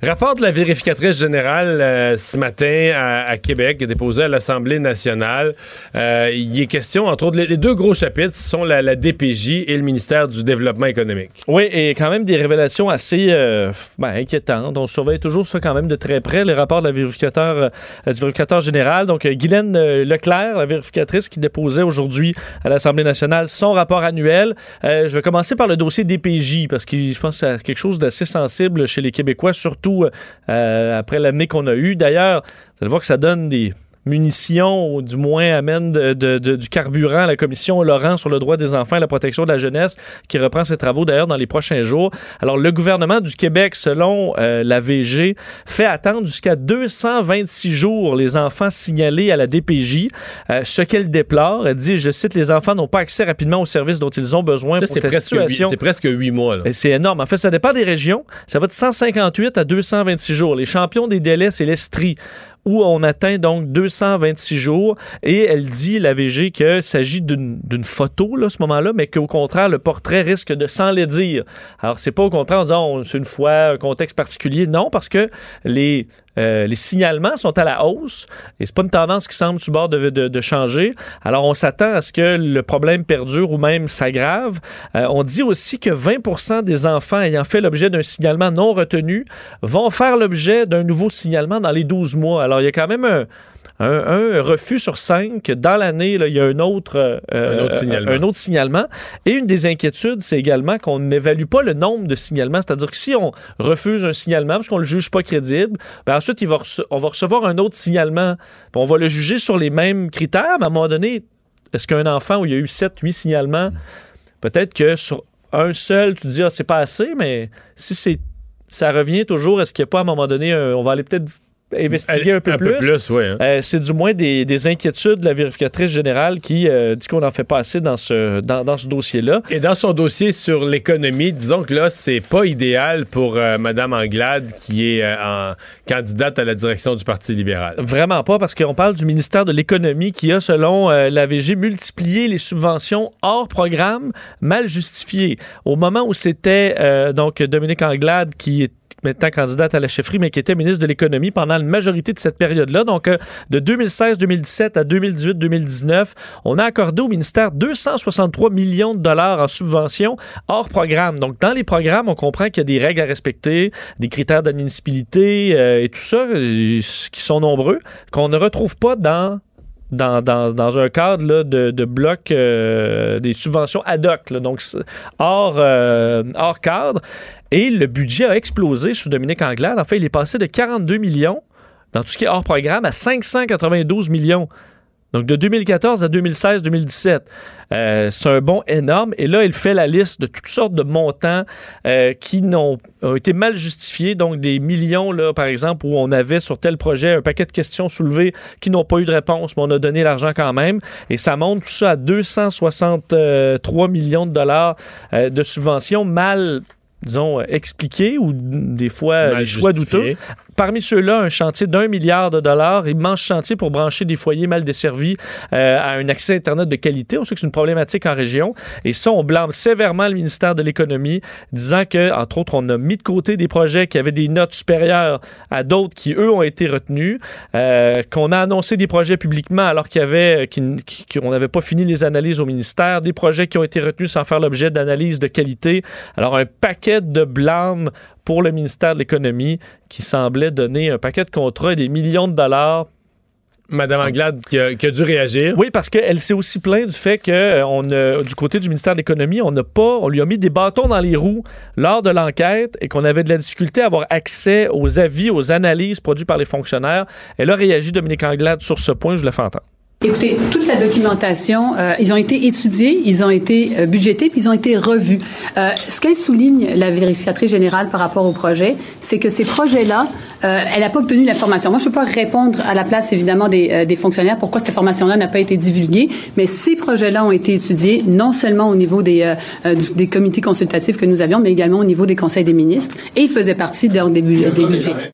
Rapport 0.00 0.36
de 0.36 0.42
la 0.42 0.52
vérificatrice 0.52 1.18
générale 1.18 1.80
euh, 1.80 2.16
ce 2.16 2.36
matin 2.36 2.92
à, 2.94 3.30
à 3.30 3.36
Québec, 3.36 3.82
déposé 3.82 4.22
à 4.22 4.28
l'Assemblée 4.28 4.78
nationale. 4.78 5.56
Euh, 5.96 6.30
il 6.32 6.60
est 6.60 6.66
question, 6.66 7.06
entre 7.06 7.26
autres, 7.26 7.36
les, 7.36 7.56
deux 7.56 7.74
gros 7.74 7.94
chapitres 7.94 8.36
sont 8.36 8.62
la, 8.62 8.94
DPJ 8.94 9.64
et 9.66 9.76
le 9.76 9.82
ministère 9.82 10.28
du 10.28 10.44
Développement 10.44 10.86
économique. 10.86 11.30
Oui, 11.48 11.64
et 11.72 11.90
quand 11.90 12.10
même 12.10 12.24
des 12.24 12.36
révélations 12.36 12.88
assez 12.88 13.26
euh, 13.30 13.72
ben, 13.98 14.14
inquiétantes. 14.14 14.78
On 14.78 14.86
surveille 14.86 15.18
toujours 15.18 15.44
ça 15.44 15.58
quand 15.58 15.74
même 15.74 15.88
de 15.88 15.96
très 15.96 16.20
près, 16.20 16.44
les 16.44 16.54
rapports 16.54 16.80
de 16.80 16.86
la 16.86 16.92
vérificateur, 16.92 17.56
euh, 18.06 18.12
du 18.12 18.20
vérificateur 18.20 18.60
général. 18.60 19.06
Donc, 19.06 19.26
Guylaine 19.26 19.76
Leclerc, 20.04 20.58
la 20.58 20.66
vérificatrice 20.66 21.28
qui 21.28 21.40
déposait 21.40 21.82
aujourd'hui 21.82 22.36
à 22.62 22.68
l'Assemblée 22.68 23.04
nationale 23.04 23.48
son 23.48 23.72
rapport 23.72 24.04
annuel. 24.04 24.54
Je 24.84 25.08
vais 25.08 25.22
commencer 25.22 25.56
par 25.56 25.66
le 25.66 25.76
dossier 25.76 26.04
DPJ 26.04 26.68
parce 26.68 26.84
que 26.84 26.96
je 26.96 27.18
pense 27.18 27.40
que 27.40 27.56
c'est 27.56 27.62
quelque 27.64 27.78
chose 27.78 27.98
d'assez 27.98 28.26
sensible 28.26 28.86
chez 28.86 29.00
les 29.00 29.10
Québécois, 29.10 29.52
surtout 29.52 29.87
euh, 30.48 30.98
après 30.98 31.18
l'année 31.18 31.46
qu'on 31.46 31.66
a 31.66 31.74
eue. 31.74 31.96
D'ailleurs, 31.96 32.42
vous 32.42 32.84
allez 32.84 32.90
voir 32.90 33.00
que 33.00 33.06
ça 33.06 33.16
donne 33.16 33.48
des 33.48 33.72
munitions, 34.08 34.94
ou 34.94 35.02
du 35.02 35.16
moins 35.16 35.54
amène 35.54 35.92
de- 35.92 36.12
de- 36.14 36.38
de- 36.38 36.56
du 36.56 36.68
carburant 36.68 37.20
à 37.20 37.26
la 37.26 37.36
commission 37.36 37.82
Laurent 37.82 38.16
sur 38.16 38.28
le 38.28 38.38
droit 38.38 38.56
des 38.56 38.74
enfants 38.74 38.96
et 38.96 39.00
la 39.00 39.06
protection 39.06 39.44
de 39.44 39.52
la 39.52 39.58
jeunesse, 39.58 39.96
qui 40.28 40.38
reprend 40.38 40.64
ses 40.64 40.76
travaux 40.76 41.04
d'ailleurs 41.04 41.26
dans 41.26 41.36
les 41.36 41.46
prochains 41.46 41.82
jours. 41.82 42.10
Alors, 42.40 42.56
le 42.56 42.72
gouvernement 42.72 43.20
du 43.20 43.34
Québec, 43.36 43.74
selon 43.74 44.34
euh, 44.38 44.62
la 44.64 44.80
VG, 44.80 45.34
fait 45.66 45.84
attendre 45.86 46.26
jusqu'à 46.26 46.56
226 46.56 47.72
jours 47.72 48.16
les 48.16 48.36
enfants 48.36 48.70
signalés 48.70 49.30
à 49.30 49.36
la 49.36 49.46
DPJ, 49.46 50.08
euh, 50.50 50.62
ce 50.64 50.82
qu'elle 50.82 51.10
déplore. 51.10 51.66
Elle 51.68 51.76
dit, 51.76 51.98
je 51.98 52.10
cite, 52.10 52.34
les 52.34 52.50
enfants 52.50 52.74
n'ont 52.74 52.88
pas 52.88 53.00
accès 53.00 53.24
rapidement 53.24 53.60
aux 53.60 53.66
services 53.66 53.98
dont 53.98 54.10
ils 54.10 54.34
ont 54.36 54.42
besoin 54.42 54.80
Ça, 54.80 54.86
pour 54.86 54.94
c'est 54.94 55.02
la 55.10 55.20
situation. 55.20 55.70
c'est 55.70 55.76
presque 55.76 56.04
huit 56.10 56.30
mois. 56.30 56.58
C'est 56.72 56.90
énorme. 56.90 57.20
En 57.20 57.26
fait, 57.26 57.36
ça 57.36 57.50
dépend 57.50 57.72
des 57.72 57.84
régions. 57.84 58.24
Ça 58.46 58.58
va 58.58 58.66
de 58.66 58.72
158 58.72 59.58
à 59.58 59.64
226 59.64 60.34
jours. 60.34 60.54
Les 60.56 60.64
champions 60.64 61.06
des 61.08 61.20
délais, 61.20 61.50
c'est 61.50 61.64
l'Estrie, 61.64 62.16
où 62.68 62.82
on 62.84 63.02
atteint 63.02 63.38
donc 63.38 63.72
226 63.72 64.56
jours. 64.58 64.96
Et 65.22 65.44
elle 65.44 65.64
dit, 65.66 65.98
la 65.98 66.12
VG, 66.12 66.50
qu'il 66.50 66.82
s'agit 66.82 67.22
d'une 67.22 67.84
photo, 67.84 68.36
là, 68.36 68.50
ce 68.50 68.58
moment-là, 68.60 68.92
mais 68.94 69.06
qu'au 69.06 69.26
contraire, 69.26 69.68
le 69.70 69.78
portrait 69.78 70.20
risque 70.22 70.52
de 70.52 70.66
s'enlaidir. 70.66 71.44
Alors, 71.80 71.98
c'est 71.98 72.12
pas 72.12 72.22
au 72.24 72.30
contraire 72.30 72.60
en 72.60 72.64
disant, 72.64 72.86
on- 72.86 73.04
c'est 73.04 73.18
une 73.18 73.24
fois, 73.24 73.70
un 73.70 73.76
contexte 73.78 74.14
particulier. 74.16 74.66
Non, 74.66 74.90
parce 74.90 75.08
que 75.08 75.30
les, 75.64 76.06
euh, 76.38 76.66
les 76.66 76.76
signalements 76.76 77.36
sont 77.36 77.56
à 77.58 77.64
la 77.64 77.84
hausse 77.84 78.26
et 78.60 78.66
c'est 78.66 78.74
pas 78.74 78.82
une 78.82 78.90
tendance 78.90 79.26
qui 79.26 79.36
semble 79.36 79.60
sur 79.60 79.72
bord 79.72 79.88
de, 79.88 80.40
changer. 80.40 80.92
Alors, 81.22 81.44
on 81.44 81.54
s'attend 81.54 81.94
à 81.94 82.00
ce 82.00 82.12
que 82.12 82.36
le 82.36 82.62
problème 82.62 83.04
perdure 83.04 83.50
ou 83.50 83.58
même 83.58 83.88
s'aggrave. 83.88 84.60
Euh, 84.94 85.06
on 85.10 85.24
dit 85.24 85.42
aussi 85.42 85.78
que 85.78 85.90
20% 85.90 86.62
des 86.62 86.86
enfants 86.86 87.20
ayant 87.20 87.44
fait 87.44 87.60
l'objet 87.60 87.90
d'un 87.90 88.02
signalement 88.02 88.50
non 88.50 88.72
retenu 88.72 89.26
vont 89.62 89.90
faire 89.90 90.16
l'objet 90.16 90.64
d'un 90.64 90.84
nouveau 90.84 91.10
signalement 91.10 91.60
dans 91.60 91.72
les 91.72 91.84
12 91.84 92.16
mois. 92.16 92.44
Alors, 92.44 92.60
il 92.60 92.64
y 92.64 92.68
a 92.68 92.72
quand 92.72 92.86
même 92.86 93.04
un, 93.04 93.26
un- 93.80 94.36
un 94.38 94.42
refus 94.42 94.78
sur 94.78 94.98
cinq. 94.98 95.50
Dans 95.52 95.76
l'année, 95.76 96.14
il 96.14 96.32
y 96.34 96.40
a 96.40 96.44
un 96.44 96.58
autre, 96.58 96.96
euh, 97.32 97.60
Un 97.60 97.64
autre 97.64 97.76
signalement. 97.76 98.10
un 98.10 98.22
autre 98.22 98.36
signalement. 98.36 98.86
Et 99.24 99.30
une 99.32 99.46
des 99.46 99.66
inquiétudes, 99.66 100.20
c'est 100.22 100.38
également 100.38 100.78
qu'on 100.78 100.98
n'évalue 100.98 101.44
pas 101.44 101.62
le 101.62 101.74
nombre 101.74 102.06
de 102.08 102.14
signalements. 102.14 102.60
C'est-à-dire 102.66 102.90
que 102.90 102.96
si 102.96 103.14
on 103.14 103.30
refuse 103.58 104.04
un 104.04 104.12
signalement 104.12 104.54
parce 104.54 104.68
qu'on 104.68 104.78
le 104.78 104.84
juge 104.84 105.10
pas 105.10 105.22
crédible, 105.22 105.78
ben 106.06 106.16
ensuite, 106.16 106.40
il 106.42 106.48
va 106.48 106.58
on 106.90 106.98
va 106.98 107.08
recevoir 107.08 107.44
un 107.44 107.56
autre 107.58 107.76
signalement. 107.76 108.34
Puis 108.72 108.80
on 108.82 108.84
va 108.84 108.98
le 108.98 109.06
juger 109.08 109.38
sur 109.38 109.56
les 109.56 109.70
mêmes 109.70 110.10
critères, 110.10 110.56
mais 110.58 110.64
à 110.64 110.68
un 110.68 110.70
moment 110.70 110.88
donné, 110.88 111.22
est-ce 111.72 111.86
qu'un 111.86 112.06
enfant 112.06 112.38
où 112.40 112.46
il 112.46 112.50
y 112.50 112.54
a 112.54 112.58
eu 112.58 112.66
7, 112.66 112.98
8 113.00 113.12
signalements, 113.12 113.70
peut-être 114.40 114.74
que 114.74 114.96
sur 114.96 115.22
un 115.52 115.72
seul, 115.72 116.14
tu 116.16 116.22
te 116.22 116.28
dis, 116.28 116.42
ah, 116.42 116.50
c'est 116.50 116.64
pas 116.64 116.78
assez, 116.78 117.14
mais 117.16 117.50
si 117.76 117.94
c'est 117.94 118.18
ça 118.68 118.92
revient 118.92 119.24
toujours, 119.24 119.62
est-ce 119.62 119.72
qu'il 119.72 119.82
n'y 119.82 119.88
a 119.88 119.90
pas 119.90 119.98
à 119.98 120.00
un 120.02 120.04
moment 120.04 120.26
donné, 120.26 120.52
un- 120.52 120.74
on 120.74 120.82
va 120.82 120.92
aller 120.92 121.02
peut-être 121.04 121.24
investiguer 121.76 122.32
un 122.32 122.40
peu 122.40 122.56
plus? 122.56 123.10
oui. 123.10 123.24
hein. 123.24 123.36
Euh, 123.40 123.60
c'est 123.62 123.80
du 123.80 123.92
moins 123.92 124.14
des, 124.14 124.44
des 124.44 124.66
inquiétudes 124.66 125.20
de 125.20 125.24
la 125.26 125.32
vérificatrice 125.32 125.90
générale 125.90 126.40
qui 126.40 126.68
euh, 126.68 126.94
dit 126.94 127.06
qu'on 127.06 127.20
n'en 127.20 127.30
fait 127.30 127.44
pas 127.44 127.58
assez 127.58 127.80
dans 127.80 127.96
ce, 127.96 128.40
dans, 128.40 128.64
dans 128.64 128.76
ce 128.76 128.86
dossier-là. 128.86 129.42
Et 129.50 129.60
dans 129.60 129.74
son 129.74 129.92
dossier 129.92 130.32
sur 130.32 130.64
l'économie, 130.64 131.32
disons 131.32 131.62
que 131.62 131.74
là, 131.74 131.90
c'est 131.90 132.20
pas 132.20 132.44
idéal 132.44 133.06
pour 133.06 133.36
euh, 133.36 133.58
Mme 133.58 133.92
Anglade, 133.92 134.50
qui 134.64 134.92
est 134.92 135.04
en 135.04 135.52
candidate 135.86 136.38
à 136.38 136.44
la 136.44 136.54
direction 136.54 136.94
du 136.94 137.04
Parti 137.04 137.34
libéral. 137.34 137.74
Vraiment 137.78 138.22
pas, 138.24 138.38
parce 138.38 138.54
qu'on 138.54 138.74
parle 138.74 138.94
du 138.94 139.04
ministère 139.04 139.44
de 139.44 139.52
l'Économie 139.52 140.12
qui 140.12 140.32
a, 140.32 140.40
selon 140.40 140.90
euh, 140.90 141.10
l'AVG, 141.10 141.56
multiplié 141.56 142.28
les 142.28 142.38
subventions 142.38 143.10
hors 143.22 143.48
programme 143.48 144.12
mal 144.40 144.68
justifiées. 144.68 145.38
Au 145.64 145.76
moment 145.76 146.06
où 146.06 146.14
c'était 146.14 147.12
donc 147.12 147.42
Dominique 147.42 147.82
Anglade 147.82 148.32
qui 148.36 148.62
est 148.62 148.72
maintenant 149.04 149.30
candidate 149.30 149.74
à 149.74 149.80
la 149.80 149.88
chefferie, 149.88 150.18
mais 150.18 150.30
qui 150.30 150.38
était 150.38 150.54
ministre 150.54 150.80
de 150.80 150.86
l'Économie 150.86 151.30
pendant 151.30 151.56
la 151.56 151.64
majorité 151.64 152.12
de 152.12 152.18
cette 152.18 152.38
période-là. 152.38 152.84
Donc, 152.84 153.08
euh, 153.08 153.16
de 153.50 153.60
2016-2017 153.60 154.78
à 154.78 154.84
2018-2019, 154.84 156.12
on 156.44 156.58
a 156.58 156.64
accordé 156.64 157.02
au 157.02 157.08
ministère 157.08 157.52
263 157.52 158.50
millions 158.50 158.94
de 158.94 159.00
dollars 159.00 159.40
en 159.40 159.48
subventions 159.48 160.16
hors 160.48 160.68
programme. 160.68 161.18
Donc, 161.18 161.40
dans 161.40 161.52
les 161.52 161.64
programmes, 161.64 162.08
on 162.08 162.14
comprend 162.14 162.46
qu'il 162.46 162.58
y 162.58 162.60
a 162.60 162.64
des 162.64 162.78
règles 162.78 163.00
à 163.00 163.04
respecter, 163.04 163.72
des 163.98 164.08
critères 164.08 164.42
d'admissibilité 164.42 165.54
euh, 165.54 165.82
et 165.82 165.88
tout 165.88 166.00
ça, 166.00 166.26
euh, 166.28 166.80
qui 166.80 167.20
sont 167.20 167.40
nombreux, 167.40 167.78
qu'on 168.10 168.28
ne 168.28 168.36
retrouve 168.36 168.76
pas 168.76 168.96
dans 168.96 169.38
dans, 169.90 170.20
dans, 170.20 170.52
dans 170.52 170.78
un 170.78 170.90
cadre 170.90 171.44
de, 171.44 171.70
de 171.70 171.84
bloc 171.86 172.30
euh, 172.30 173.20
des 173.20 173.32
subventions 173.32 173.80
ad 173.86 174.04
hoc, 174.04 174.30
donc 174.34 174.60
hors, 175.18 175.56
hors 175.56 176.60
cadre. 176.60 177.00
Et 177.50 177.70
le 177.70 177.86
budget 177.86 178.26
a 178.26 178.36
explosé 178.36 178.94
sous 178.94 179.08
Dominique 179.08 179.42
Anglade. 179.42 179.78
En 179.78 179.84
fait, 179.84 179.96
il 179.96 180.04
est 180.04 180.10
passé 180.10 180.38
de 180.38 180.46
42 180.46 180.98
millions 180.98 181.42
dans 181.92 182.02
tout 182.02 182.08
ce 182.08 182.18
qui 182.18 182.24
est 182.24 182.28
hors 182.28 182.44
programme 182.44 182.84
à 182.84 182.92
592 182.92 184.10
millions. 184.10 184.48
Donc 185.14 185.24
de 185.24 185.36
2014 185.36 186.04
à 186.04 186.08
2016-2017. 186.08 187.20
Euh, 187.72 188.10
c'est 188.10 188.28
un 188.28 188.40
bond 188.42 188.62
énorme. 188.66 189.14
Et 189.16 189.26
là, 189.26 189.44
il 189.44 189.54
fait 189.54 189.72
la 189.72 189.86
liste 189.86 190.20
de 190.20 190.26
toutes 190.26 190.48
sortes 190.48 190.74
de 190.74 190.82
montants 190.82 191.44
euh, 191.86 192.12
qui 192.12 192.42
ont 192.54 192.78
été 193.16 193.32
mal 193.32 193.54
justifiés. 193.56 194.14
Donc 194.14 194.38
des 194.40 194.58
millions, 194.58 195.10
là, 195.10 195.32
par 195.32 195.46
exemple, 195.46 195.86
où 195.86 195.96
on 195.96 196.12
avait 196.12 196.40
sur 196.40 196.58
tel 196.58 196.76
projet 196.76 197.14
un 197.14 197.22
paquet 197.22 197.46
de 197.46 197.52
questions 197.52 197.88
soulevées 197.88 198.34
qui 198.60 198.68
n'ont 198.68 198.84
pas 198.84 198.98
eu 198.98 199.06
de 199.06 199.12
réponse, 199.12 199.56
mais 199.56 199.62
on 199.62 199.70
a 199.70 199.78
donné 199.78 200.02
l'argent 200.02 200.32
quand 200.36 200.52
même. 200.52 200.80
Et 201.08 201.16
ça 201.16 201.36
monte 201.36 201.60
tout 201.60 201.68
ça 201.68 201.92
à 201.92 201.96
263 201.96 203.88
millions 203.88 204.26
de 204.26 204.32
dollars 204.32 204.76
euh, 205.14 205.30
de 205.30 205.42
subventions 205.42 206.04
mal 206.04 206.60
disons, 207.02 207.40
euh, 207.40 207.44
expliqués 207.48 208.18
ou 208.18 208.32
des 208.34 208.88
fois 208.88 209.30
Mal 209.30 209.38
les 209.40 209.46
choix 209.46 209.72
douteux. 209.72 210.14
Parmi 210.58 210.82
ceux-là, 210.82 211.20
un 211.20 211.28
chantier 211.28 211.68
d'un 211.68 211.86
milliard 211.86 212.30
de 212.30 212.40
dollars, 212.40 212.88
immense 212.88 213.20
chantier 213.20 213.54
pour 213.54 213.70
brancher 213.70 214.04
des 214.04 214.16
foyers 214.16 214.48
mal 214.48 214.64
desservis 214.64 215.14
euh, 215.52 215.78
à 215.78 215.92
un 215.92 216.08
accès 216.08 216.34
Internet 216.34 216.68
de 216.68 216.74
qualité. 216.74 217.16
On 217.16 217.22
sait 217.22 217.36
que 217.36 217.40
c'est 217.40 217.46
une 217.46 217.52
problématique 217.52 218.06
en 218.06 218.12
région. 218.14 218.54
Et 218.84 218.92
ça, 218.92 219.12
on 219.12 219.22
blâme 219.22 219.52
sévèrement 219.52 220.08
le 220.08 220.14
ministère 220.14 220.56
de 220.56 220.62
l'Économie, 220.64 221.20
disant 221.52 221.84
que, 221.88 222.12
entre 222.12 222.38
autres, 222.38 222.54
on 222.54 222.68
a 222.70 222.76
mis 222.76 222.96
de 222.96 223.04
côté 223.04 223.36
des 223.36 223.46
projets 223.46 223.86
qui 223.86 223.98
avaient 223.98 224.10
des 224.10 224.26
notes 224.26 224.52
supérieures 224.52 225.20
à 225.48 225.62
d'autres 225.62 225.94
qui, 225.94 226.12
eux, 226.14 226.32
ont 226.32 226.42
été 226.42 226.66
retenus, 226.66 227.20
euh, 227.54 228.02
qu'on 228.10 228.32
a 228.32 228.38
annoncé 228.40 228.76
des 228.76 228.88
projets 228.88 229.16
publiquement 229.16 229.64
alors 229.64 229.88
qu'il 229.88 230.00
y 230.00 230.02
avait, 230.02 230.48
qui- 230.48 230.74
qu'on 231.20 231.30
n'avait 231.30 231.46
pas 231.46 231.60
fini 231.60 231.84
les 231.84 232.02
analyses 232.02 232.40
au 232.40 232.46
ministère, 232.46 233.00
des 233.00 233.12
projets 233.12 233.46
qui 233.46 233.58
ont 233.58 233.62
été 233.62 233.78
retenus 233.78 234.10
sans 234.10 234.24
faire 234.24 234.40
l'objet 234.40 234.72
d'analyses 234.72 235.20
de 235.20 235.28
qualité. 235.28 235.82
Alors, 236.16 236.36
un 236.36 236.46
paquet 236.46 237.00
de 237.00 237.22
blâmes 237.22 237.90
pour 238.28 238.42
le 238.42 238.50
ministère 238.50 238.92
de 238.92 238.98
l'Économie 238.98 239.58
qui 239.88 240.02
semblait 240.02 240.50
donner 240.50 240.90
un 240.90 240.98
paquet 240.98 241.24
de 241.24 241.30
contrats 241.30 241.72
et 241.72 241.76
des 241.76 241.88
millions 241.88 242.28
de 242.28 242.34
dollars 242.34 242.84
Madame 243.70 244.02
Anglade 244.02 244.40
qui 244.50 244.58
a, 244.58 244.74
qui 244.74 244.84
a 244.84 244.90
dû 244.90 245.02
réagir. 245.02 245.54
oui, 245.56 245.70
parce 245.70 245.88
qu'elle 245.88 246.20
s'est 246.20 246.34
aussi 246.34 246.58
plainte 246.58 246.88
du 246.88 246.92
fait 246.92 247.16
que 247.16 247.30
euh, 247.32 247.66
on 247.66 247.82
du 248.22 248.34
côté 248.34 248.60
du 248.60 248.68
ministère 248.68 248.92
de 248.92 248.98
l'Économie, 248.98 249.40
on 249.40 249.50
n'a 249.50 249.64
pas, 249.64 249.96
on 250.02 250.08
lui 250.08 250.20
a 250.20 250.26
mis 250.26 250.36
des 250.36 250.50
bâtons 250.50 250.88
dans 250.88 251.00
les 251.00 251.16
roues 251.16 251.42
lors 251.78 252.02
de 252.02 252.10
l'enquête 252.10 252.76
et 252.82 252.88
qu'on 252.88 253.06
avait 253.06 253.24
de 253.24 253.30
la 253.30 253.38
difficulté 253.38 253.80
à 253.80 253.86
avoir 253.86 254.04
accès 254.10 254.68
aux 254.70 254.98
avis, 254.98 255.30
aux 255.30 255.50
analyses 255.50 256.00
produits 256.00 256.26
par 256.26 256.36
les 256.36 256.44
fonctionnaires. 256.44 257.06
Elle 257.38 257.48
a 257.48 257.56
réagi, 257.56 257.92
Dominique 257.92 258.24
Anglade, 258.24 258.60
sur 258.60 258.78
ce 258.78 258.92
point. 258.92 259.16
Je 259.16 259.24
le 259.24 259.30
fais 259.30 259.40
entendre. 259.40 259.64
Écoutez, 260.04 260.36
toute 260.52 260.68
la 260.68 260.76
documentation, 260.76 261.74
euh, 261.76 261.94
ils 261.98 262.12
ont 262.12 262.16
été 262.16 262.46
étudiés, 262.46 263.02
ils 263.04 263.24
ont 263.24 263.30
été 263.30 263.72
euh, 263.80 263.86
budgétés, 263.86 264.30
puis 264.30 264.42
ils 264.42 264.48
ont 264.48 264.52
été 264.52 264.76
revus. 264.76 265.18
Euh, 265.56 265.70
ce 265.88 266.00
qu'elle 266.00 266.14
souligne, 266.14 266.68
la 266.76 266.92
vérificatrice 266.92 267.50
générale 267.50 267.88
par 267.88 267.98
rapport 267.98 268.24
au 268.24 268.30
projet, 268.30 268.76
c'est 269.00 269.18
que 269.18 269.28
ces 269.28 269.44
projets-là, 269.44 270.06
euh, 270.44 270.62
elle 270.72 270.82
n'a 270.82 270.88
pas 270.88 271.00
obtenu 271.00 271.24
l'information. 271.24 271.70
Moi, 271.70 271.80
je 271.80 271.86
ne 271.86 271.88
peux 271.88 272.00
pas 272.00 272.04
répondre 272.04 272.60
à 272.64 272.74
la 272.74 272.84
place, 272.84 273.12
évidemment, 273.12 273.48
des, 273.48 273.70
euh, 273.72 273.84
des 273.86 273.96
fonctionnaires 273.96 274.36
pourquoi 274.38 274.60
cette 274.60 274.68
information-là 274.68 275.16
n'a 275.16 275.26
pas 275.26 275.40
été 275.40 275.56
divulguée, 275.56 276.10
mais 276.36 276.46
ces 276.46 276.76
projets-là 276.76 277.24
ont 277.24 277.32
été 277.32 277.54
étudiés 277.54 278.04
non 278.06 278.30
seulement 278.30 278.68
au 278.68 278.76
niveau 278.76 279.02
des, 279.02 279.34
euh, 279.64 279.74
des 279.96 280.06
comités 280.06 280.40
consultatifs 280.40 280.96
que 280.96 281.06
nous 281.06 281.22
avions, 281.22 281.40
mais 281.40 281.50
également 281.50 281.80
au 281.80 281.84
niveau 281.84 282.06
des 282.06 282.14
conseils 282.14 282.44
des 282.44 282.52
ministres, 282.52 282.96
et 283.16 283.22
ils 283.22 283.30
faisaient 283.30 283.56
partie 283.56 283.88
des, 283.88 284.00
des 284.12 284.22
budgets. 284.22 285.10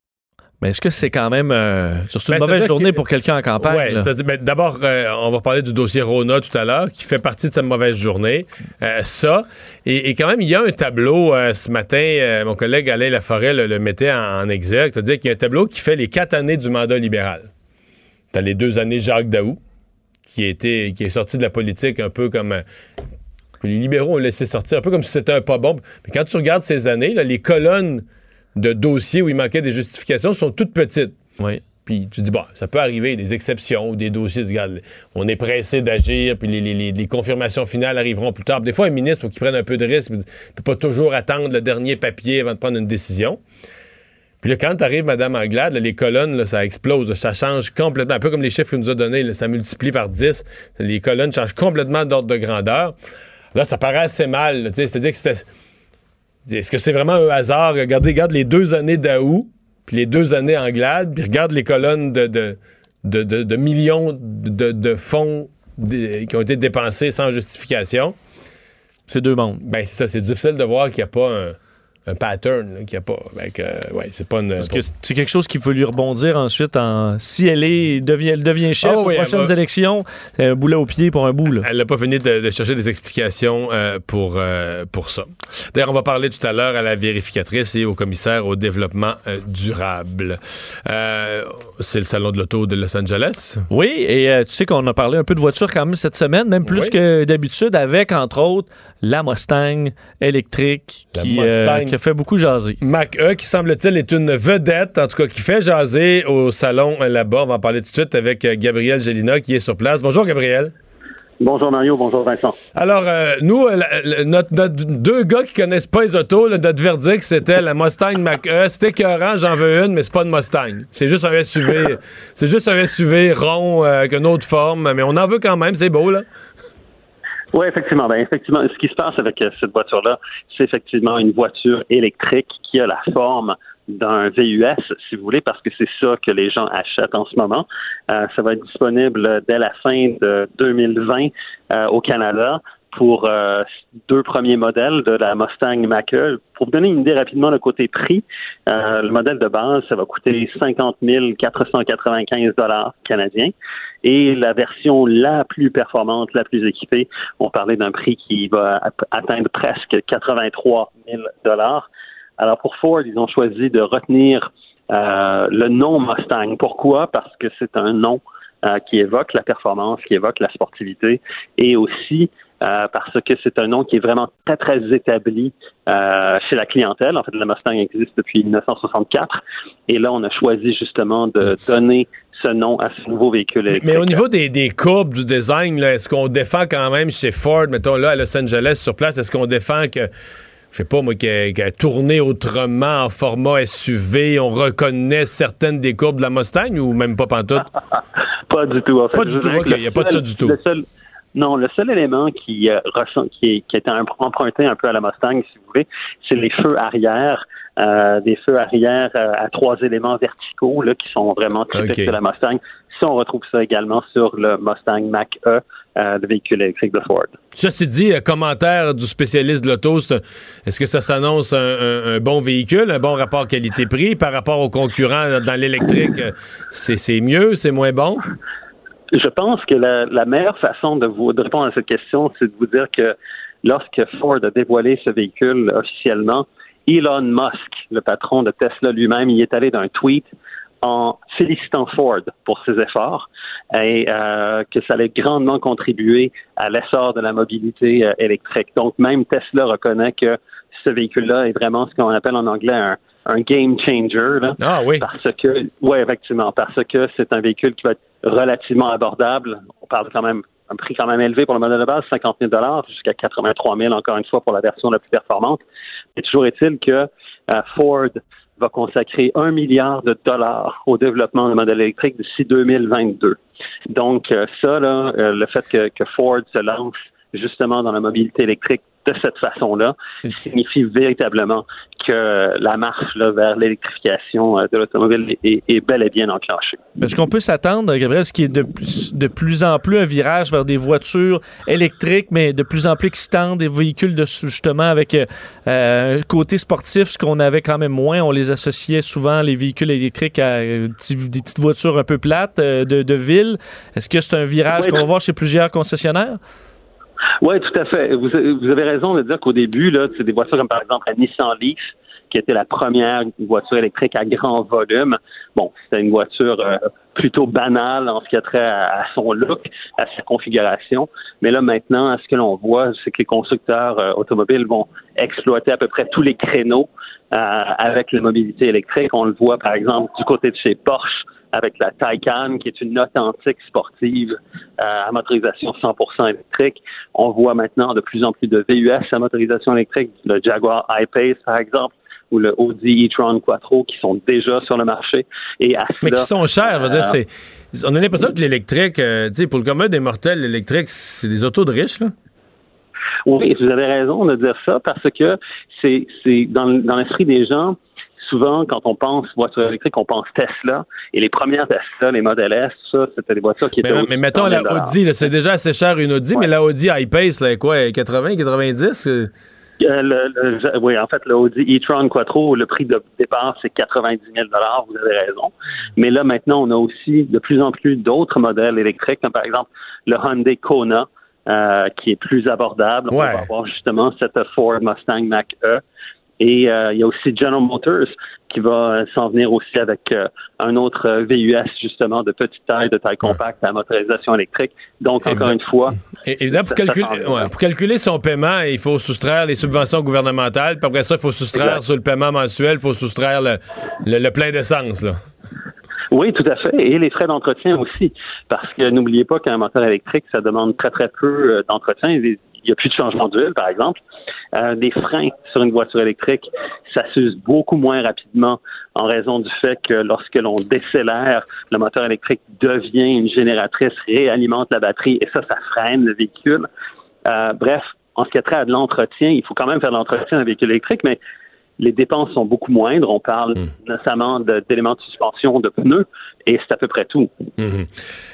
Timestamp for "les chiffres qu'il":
48.43-48.79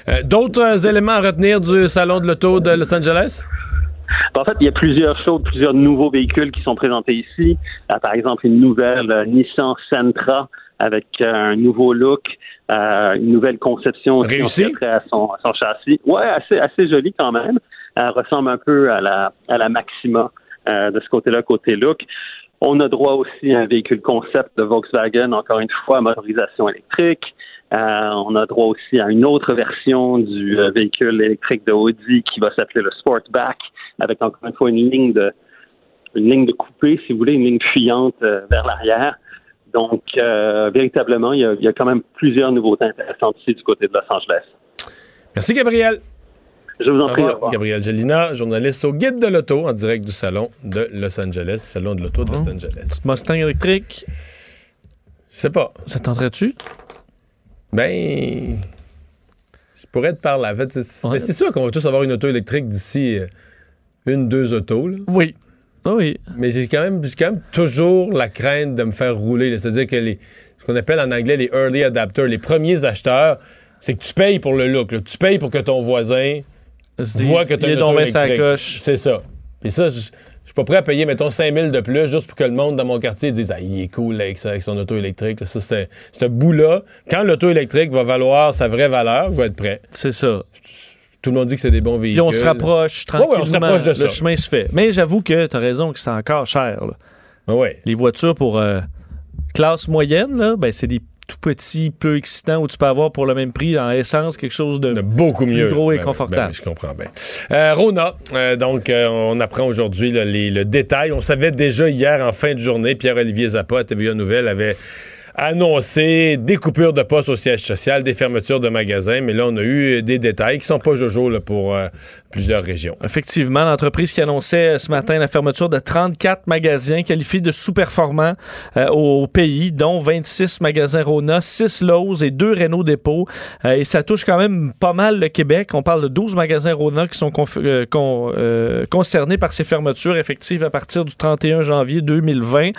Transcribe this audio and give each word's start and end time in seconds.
Euh, 0.09 0.23
D'autres 0.25 0.61
euh, 0.85 0.89
éléments 0.91 1.13
à 1.13 1.21
retenir 1.21 1.61
du 1.61 1.87
Salon 1.89 2.21
de 2.21 2.27
l'Auto 2.27 2.61
de 2.61 2.71
Los 2.71 2.93
Angeles? 2.95 3.43
En 4.35 4.45
fait, 4.45 4.57
il 4.61 4.65
y 4.65 4.69
a 4.69 4.73
plusieurs 4.73 5.17
choses, 5.25 5.43
plusieurs 5.45 5.73
nouveaux 5.75 6.11
véhicules 6.11 6.51
qui 6.51 6.63
sont 6.63 6.75
présentés 6.75 7.15
ici. 7.15 7.57
Euh, 7.91 7.99
par 8.01 8.13
exemple, 8.15 8.47
une 8.47 8.61
nouvelle 8.61 9.25
Nissan 9.29 9.75
Sentra 9.89 10.49
avec 10.81 11.07
un 11.21 11.57
nouveau 11.57 11.93
look, 11.93 12.23
euh, 12.71 13.15
une 13.15 13.33
nouvelle 13.33 13.59
conception 13.59 14.19
Réussi? 14.21 14.73
à 14.83 15.01
son, 15.09 15.27
à 15.31 15.39
son 15.43 15.53
châssis. 15.53 16.01
Ouais, 16.07 16.23
assez, 16.25 16.59
assez 16.59 16.89
joli 16.89 17.13
quand 17.19 17.33
même. 17.33 17.59
Elle 17.97 18.09
ressemble 18.11 18.49
un 18.51 18.59
peu 18.59 18.91
à 18.91 19.01
la, 19.01 19.33
à 19.49 19.59
la 19.59 19.69
Maxima 19.69 20.31
euh, 20.69 20.91
de 20.91 21.01
ce 21.01 21.09
côté-là, 21.09 21.43
côté 21.43 21.77
look. 21.77 21.99
On 22.61 22.79
a 22.81 22.89
droit 22.89 23.15
aussi 23.15 23.55
à 23.55 23.61
un 23.61 23.67
véhicule 23.67 24.03
concept 24.03 24.57
de 24.59 24.63
Volkswagen, 24.63 25.33
encore 25.33 25.61
une 25.61 25.71
fois, 25.87 25.99
à 25.99 26.01
motorisation 26.03 26.69
électrique. 26.69 27.35
Euh, 27.73 28.11
on 28.27 28.35
a 28.35 28.47
droit 28.47 28.67
aussi 28.67 29.01
à 29.01 29.09
une 29.09 29.25
autre 29.25 29.55
version 29.55 30.19
du 30.19 30.59
euh, 30.59 30.71
véhicule 30.71 31.23
électrique 31.23 31.65
de 31.67 31.73
Audi 31.73 32.23
qui 32.23 32.41
va 32.41 32.53
s'appeler 32.55 32.83
le 32.83 32.91
Sportback, 32.91 33.59
avec 34.01 34.21
encore 34.21 34.47
une 34.47 34.55
fois 34.55 34.69
une 34.71 34.91
ligne 34.91 35.13
de 35.13 35.33
une 36.17 36.29
ligne 36.29 36.47
de 36.47 36.53
coupée, 36.53 37.01
si 37.07 37.13
vous 37.13 37.19
voulez, 37.19 37.35
une 37.35 37.45
ligne 37.45 37.61
fuyante 37.73 38.17
euh, 38.23 38.41
vers 38.51 38.67
l'arrière. 38.67 39.17
Donc, 39.73 40.03
véritablement, 40.17 41.33
il 41.33 41.41
y, 41.41 41.45
a, 41.45 41.53
il 41.53 41.63
y, 41.63 41.69
a, 41.69 41.73
quand 41.73 41.85
même 41.85 42.03
plusieurs 42.15 42.51
nouveautés 42.51 42.87
intéressantes 42.87 43.37
ici 43.43 43.55
du 43.55 43.63
côté 43.63 43.87
de 43.87 43.93
Los 43.93 44.13
Angeles. 44.13 44.43
Merci, 45.37 45.55
Gabriel. 45.55 46.01
Je 46.81 46.91
vous 46.91 47.01
en 47.01 47.09
prie. 47.09 47.23
Gabriel 47.53 47.83
Gelina, 47.83 48.33
journaliste 48.35 48.85
au 48.85 48.93
Guide 48.93 49.19
de 49.19 49.27
l'Auto, 49.27 49.69
en 49.69 49.73
direct 49.73 50.05
du 50.05 50.13
Salon 50.13 50.51
de 50.65 50.89
Los 50.93 51.21
Angeles, 51.21 51.61
du 51.63 51.67
Salon 51.67 51.95
de 51.95 52.03
l'Auto 52.03 52.25
de 52.25 52.33
Los 52.33 52.49
Angeles. 52.49 53.01
Mustang 53.05 53.35
électrique. 53.35 54.07
Je 55.31 55.39
sais 55.39 55.51
pas. 55.51 55.73
Ça 55.87 55.99
tenterait-tu? 55.99 56.55
Ben. 57.73 58.59
Je 59.75 59.87
pourrais 59.93 60.15
te 60.15 60.21
parler. 60.21 60.49
En 60.53 60.57
fait, 60.57 60.83
c'est 60.83 61.09
ouais. 61.09 61.21
sûr 61.21 61.53
qu'on 61.53 61.65
va 61.65 61.71
tous 61.71 61.85
avoir 61.87 62.03
une 62.03 62.13
auto 62.13 62.29
électrique 62.29 62.69
d'ici 62.69 63.19
euh, 63.19 63.27
une, 64.07 64.29
deux 64.29 64.53
autos. 64.53 64.89
Là. 64.89 64.97
Oui. 65.09 65.35
Oh 65.85 65.95
oui. 65.97 66.19
Mais 66.37 66.51
j'ai 66.51 66.67
quand, 66.67 66.81
même, 66.81 67.03
quand 67.19 67.33
même 67.33 67.43
toujours 67.53 68.13
la 68.13 68.29
crainte 68.29 68.75
de 68.75 68.85
me 68.85 68.91
faire 68.91 69.17
rouler. 69.17 69.59
C'est-à-dire 69.59 69.87
que 69.87 69.97
les, 69.97 70.19
ce 70.59 70.65
qu'on 70.65 70.77
appelle 70.77 71.01
en 71.01 71.11
anglais 71.11 71.37
les 71.37 71.51
early 71.53 71.85
adapters, 71.85 72.27
les 72.27 72.39
premiers 72.39 72.85
acheteurs, 72.85 73.39
c'est 73.81 73.95
que 73.95 74.03
tu 74.03 74.13
payes 74.15 74.41
pour 74.41 74.55
le 74.55 74.69
look. 74.69 74.93
Là. 74.93 75.01
Tu 75.01 75.17
payes 75.19 75.39
pour 75.39 75.51
que 75.51 75.59
ton 75.59 75.83
voisin 75.83 76.41
voit 77.23 77.45
que 77.45 77.55
tu 77.55 77.67
as 77.67 77.73
une 77.73 77.83
auto 77.83 77.99
électrique. 77.99 78.59
C'est 78.59 78.97
ça. 78.97 79.23
Et 79.63 79.71
ça, 79.71 79.91
je, 79.91 79.99
suis 79.99 80.55
pas 80.55 80.65
prêt 80.65 80.77
à 80.77 80.83
payer, 80.83 81.07
mettons, 81.07 81.31
5 81.31 81.55
000 81.55 81.69
de 81.69 81.81
plus 81.81 82.09
juste 82.09 82.27
pour 82.27 82.37
que 82.37 82.45
le 82.45 82.51
monde 82.51 82.77
dans 82.77 82.85
mon 82.85 82.99
quartier 82.99 83.31
dise 83.31 83.51
Ah, 83.51 83.61
il 83.61 83.83
est 83.83 83.89
cool 83.89 84.17
là, 84.17 84.25
avec, 84.25 84.39
ça, 84.39 84.51
avec 84.51 84.63
son 84.63 84.77
auto 84.77 84.97
électrique. 84.97 85.39
Ça, 85.45 85.61
c'est 85.61 85.89
ce 86.13 86.25
bout-là. 86.25 86.83
Quand 87.11 87.23
l'auto 87.23 87.51
électrique 87.51 87.91
va 87.93 88.03
valoir 88.03 88.55
sa 88.55 88.69
vraie 88.69 88.89
valeur, 88.89 89.31
je 89.31 89.37
vais 89.37 89.47
être 89.47 89.57
prêt. 89.57 89.81
C'est 89.91 90.13
ça. 90.13 90.43
Tout 91.23 91.31
le 91.31 91.37
monde 91.37 91.49
dit 91.49 91.57
que 91.57 91.61
c'est 91.61 91.71
des 91.71 91.83
bons 91.83 91.99
véhicules. 91.99 92.23
On 92.23 92.33
se 92.33 92.45
rapproche 92.45 93.05
tranquillement. 93.05 93.35
Ouais, 93.35 93.43
on 93.43 93.47
se 93.47 93.53
rapproche 93.53 93.83
de 93.83 93.93
ça. 93.93 94.03
Le 94.05 94.09
chemin 94.09 94.37
se 94.37 94.49
fait. 94.49 94.69
Mais 94.73 94.91
j'avoue 94.91 95.21
que 95.21 95.47
tu 95.47 95.57
as 95.57 95.61
raison 95.61 95.93
que 95.93 95.99
c'est 95.99 96.11
encore 96.11 96.47
cher. 96.47 96.87
Là. 96.87 97.55
Ouais. 97.55 97.79
Les 97.85 97.95
voitures 97.95 98.35
pour 98.35 98.59
euh, 98.59 98.81
classe 99.53 99.89
moyenne, 99.89 100.37
là, 100.37 100.57
ben, 100.57 100.73
c'est 100.73 100.87
des 100.87 101.01
tout 101.31 101.39
petit, 101.41 101.91
peu 101.91 102.17
excitant 102.17 102.57
où 102.57 102.67
tu 102.67 102.77
peux 102.77 102.87
avoir 102.87 103.13
pour 103.13 103.25
le 103.25 103.35
même 103.35 103.53
prix 103.53 103.79
en 103.79 103.91
essence 103.91 104.37
quelque 104.37 104.53
chose 104.53 104.81
de, 104.81 104.93
de 104.95 105.01
beaucoup 105.01 105.47
mieux. 105.47 105.71
Gros 105.71 105.93
et 105.93 105.99
ben, 105.99 106.05
confortable. 106.05 106.49
Ben, 106.49 106.53
je 106.53 106.63
comprends 106.63 106.93
bien. 106.95 107.07
Euh, 107.53 107.75
Rona, 107.75 108.17
euh, 108.33 108.57
donc 108.57 108.91
euh, 108.91 109.07
on 109.09 109.39
apprend 109.39 109.65
aujourd'hui 109.65 110.11
le 110.11 110.65
détail. 110.65 111.13
On 111.13 111.21
savait 111.21 111.53
déjà 111.53 111.89
hier 111.89 112.27
en 112.27 112.33
fin 112.33 112.55
de 112.55 112.59
journée, 112.59 112.97
Pierre-Olivier 112.97 113.51
Zappa 113.51 113.81
à 113.81 113.85
TVA 113.85 114.15
Nouvelle 114.15 114.49
avait 114.49 114.77
annoncé 115.41 116.37
des 116.37 116.57
coupures 116.57 116.93
de 116.93 117.03
postes 117.03 117.31
au 117.31 117.37
siège 117.37 117.63
social, 117.63 118.03
des 118.03 118.13
fermetures 118.13 118.61
de 118.61 118.69
magasins, 118.69 119.23
mais 119.23 119.33
là, 119.33 119.47
on 119.47 119.57
a 119.57 119.63
eu 119.63 120.03
des 120.03 120.19
détails 120.19 120.59
qui 120.59 120.67
sont 120.67 120.79
pas 120.79 120.95
jojo 120.95 121.31
pour 121.41 121.75
euh, 121.75 121.89
plusieurs 122.31 122.63
régions. 122.63 122.97
Effectivement, 123.03 123.65
l'entreprise 123.65 124.13
qui 124.13 124.21
annonçait 124.21 124.79
ce 124.79 124.91
matin 124.91 125.19
la 125.19 125.29
fermeture 125.29 125.71
de 125.71 125.79
34 125.79 126.47
magasins 126.47 127.03
qualifiés 127.03 127.41
de 127.41 127.53
sous-performants 127.53 128.35
euh, 128.77 128.89
au 128.89 129.27
pays, 129.29 129.73
dont 129.73 129.99
26 129.99 130.61
magasins 130.61 131.03
Rona, 131.03 131.41
6 131.41 131.83
Lowe's 131.83 132.21
et 132.21 132.31
2 132.31 132.53
Renault 132.53 132.85
Dépôt. 132.85 133.27
Euh, 133.65 133.73
et 133.73 133.85
ça 133.85 134.03
touche 134.03 134.27
quand 134.27 134.39
même 134.39 134.75
pas 134.79 134.93
mal 134.93 135.21
le 135.21 135.29
Québec. 135.29 135.71
On 135.73 135.83
parle 135.83 136.03
de 136.03 136.09
12 136.09 136.37
magasins 136.37 136.75
Rona 136.75 137.09
qui 137.09 137.17
sont 137.17 137.31
con, 137.31 138.33
concernés 138.91 139.39
par 139.39 139.55
ces 139.55 139.65
fermetures 139.65 140.19
effectives 140.19 140.65
à 140.65 140.71
partir 140.71 141.07
du 141.07 141.15
31 141.15 141.63
janvier 141.63 142.03
2020. 142.03 142.73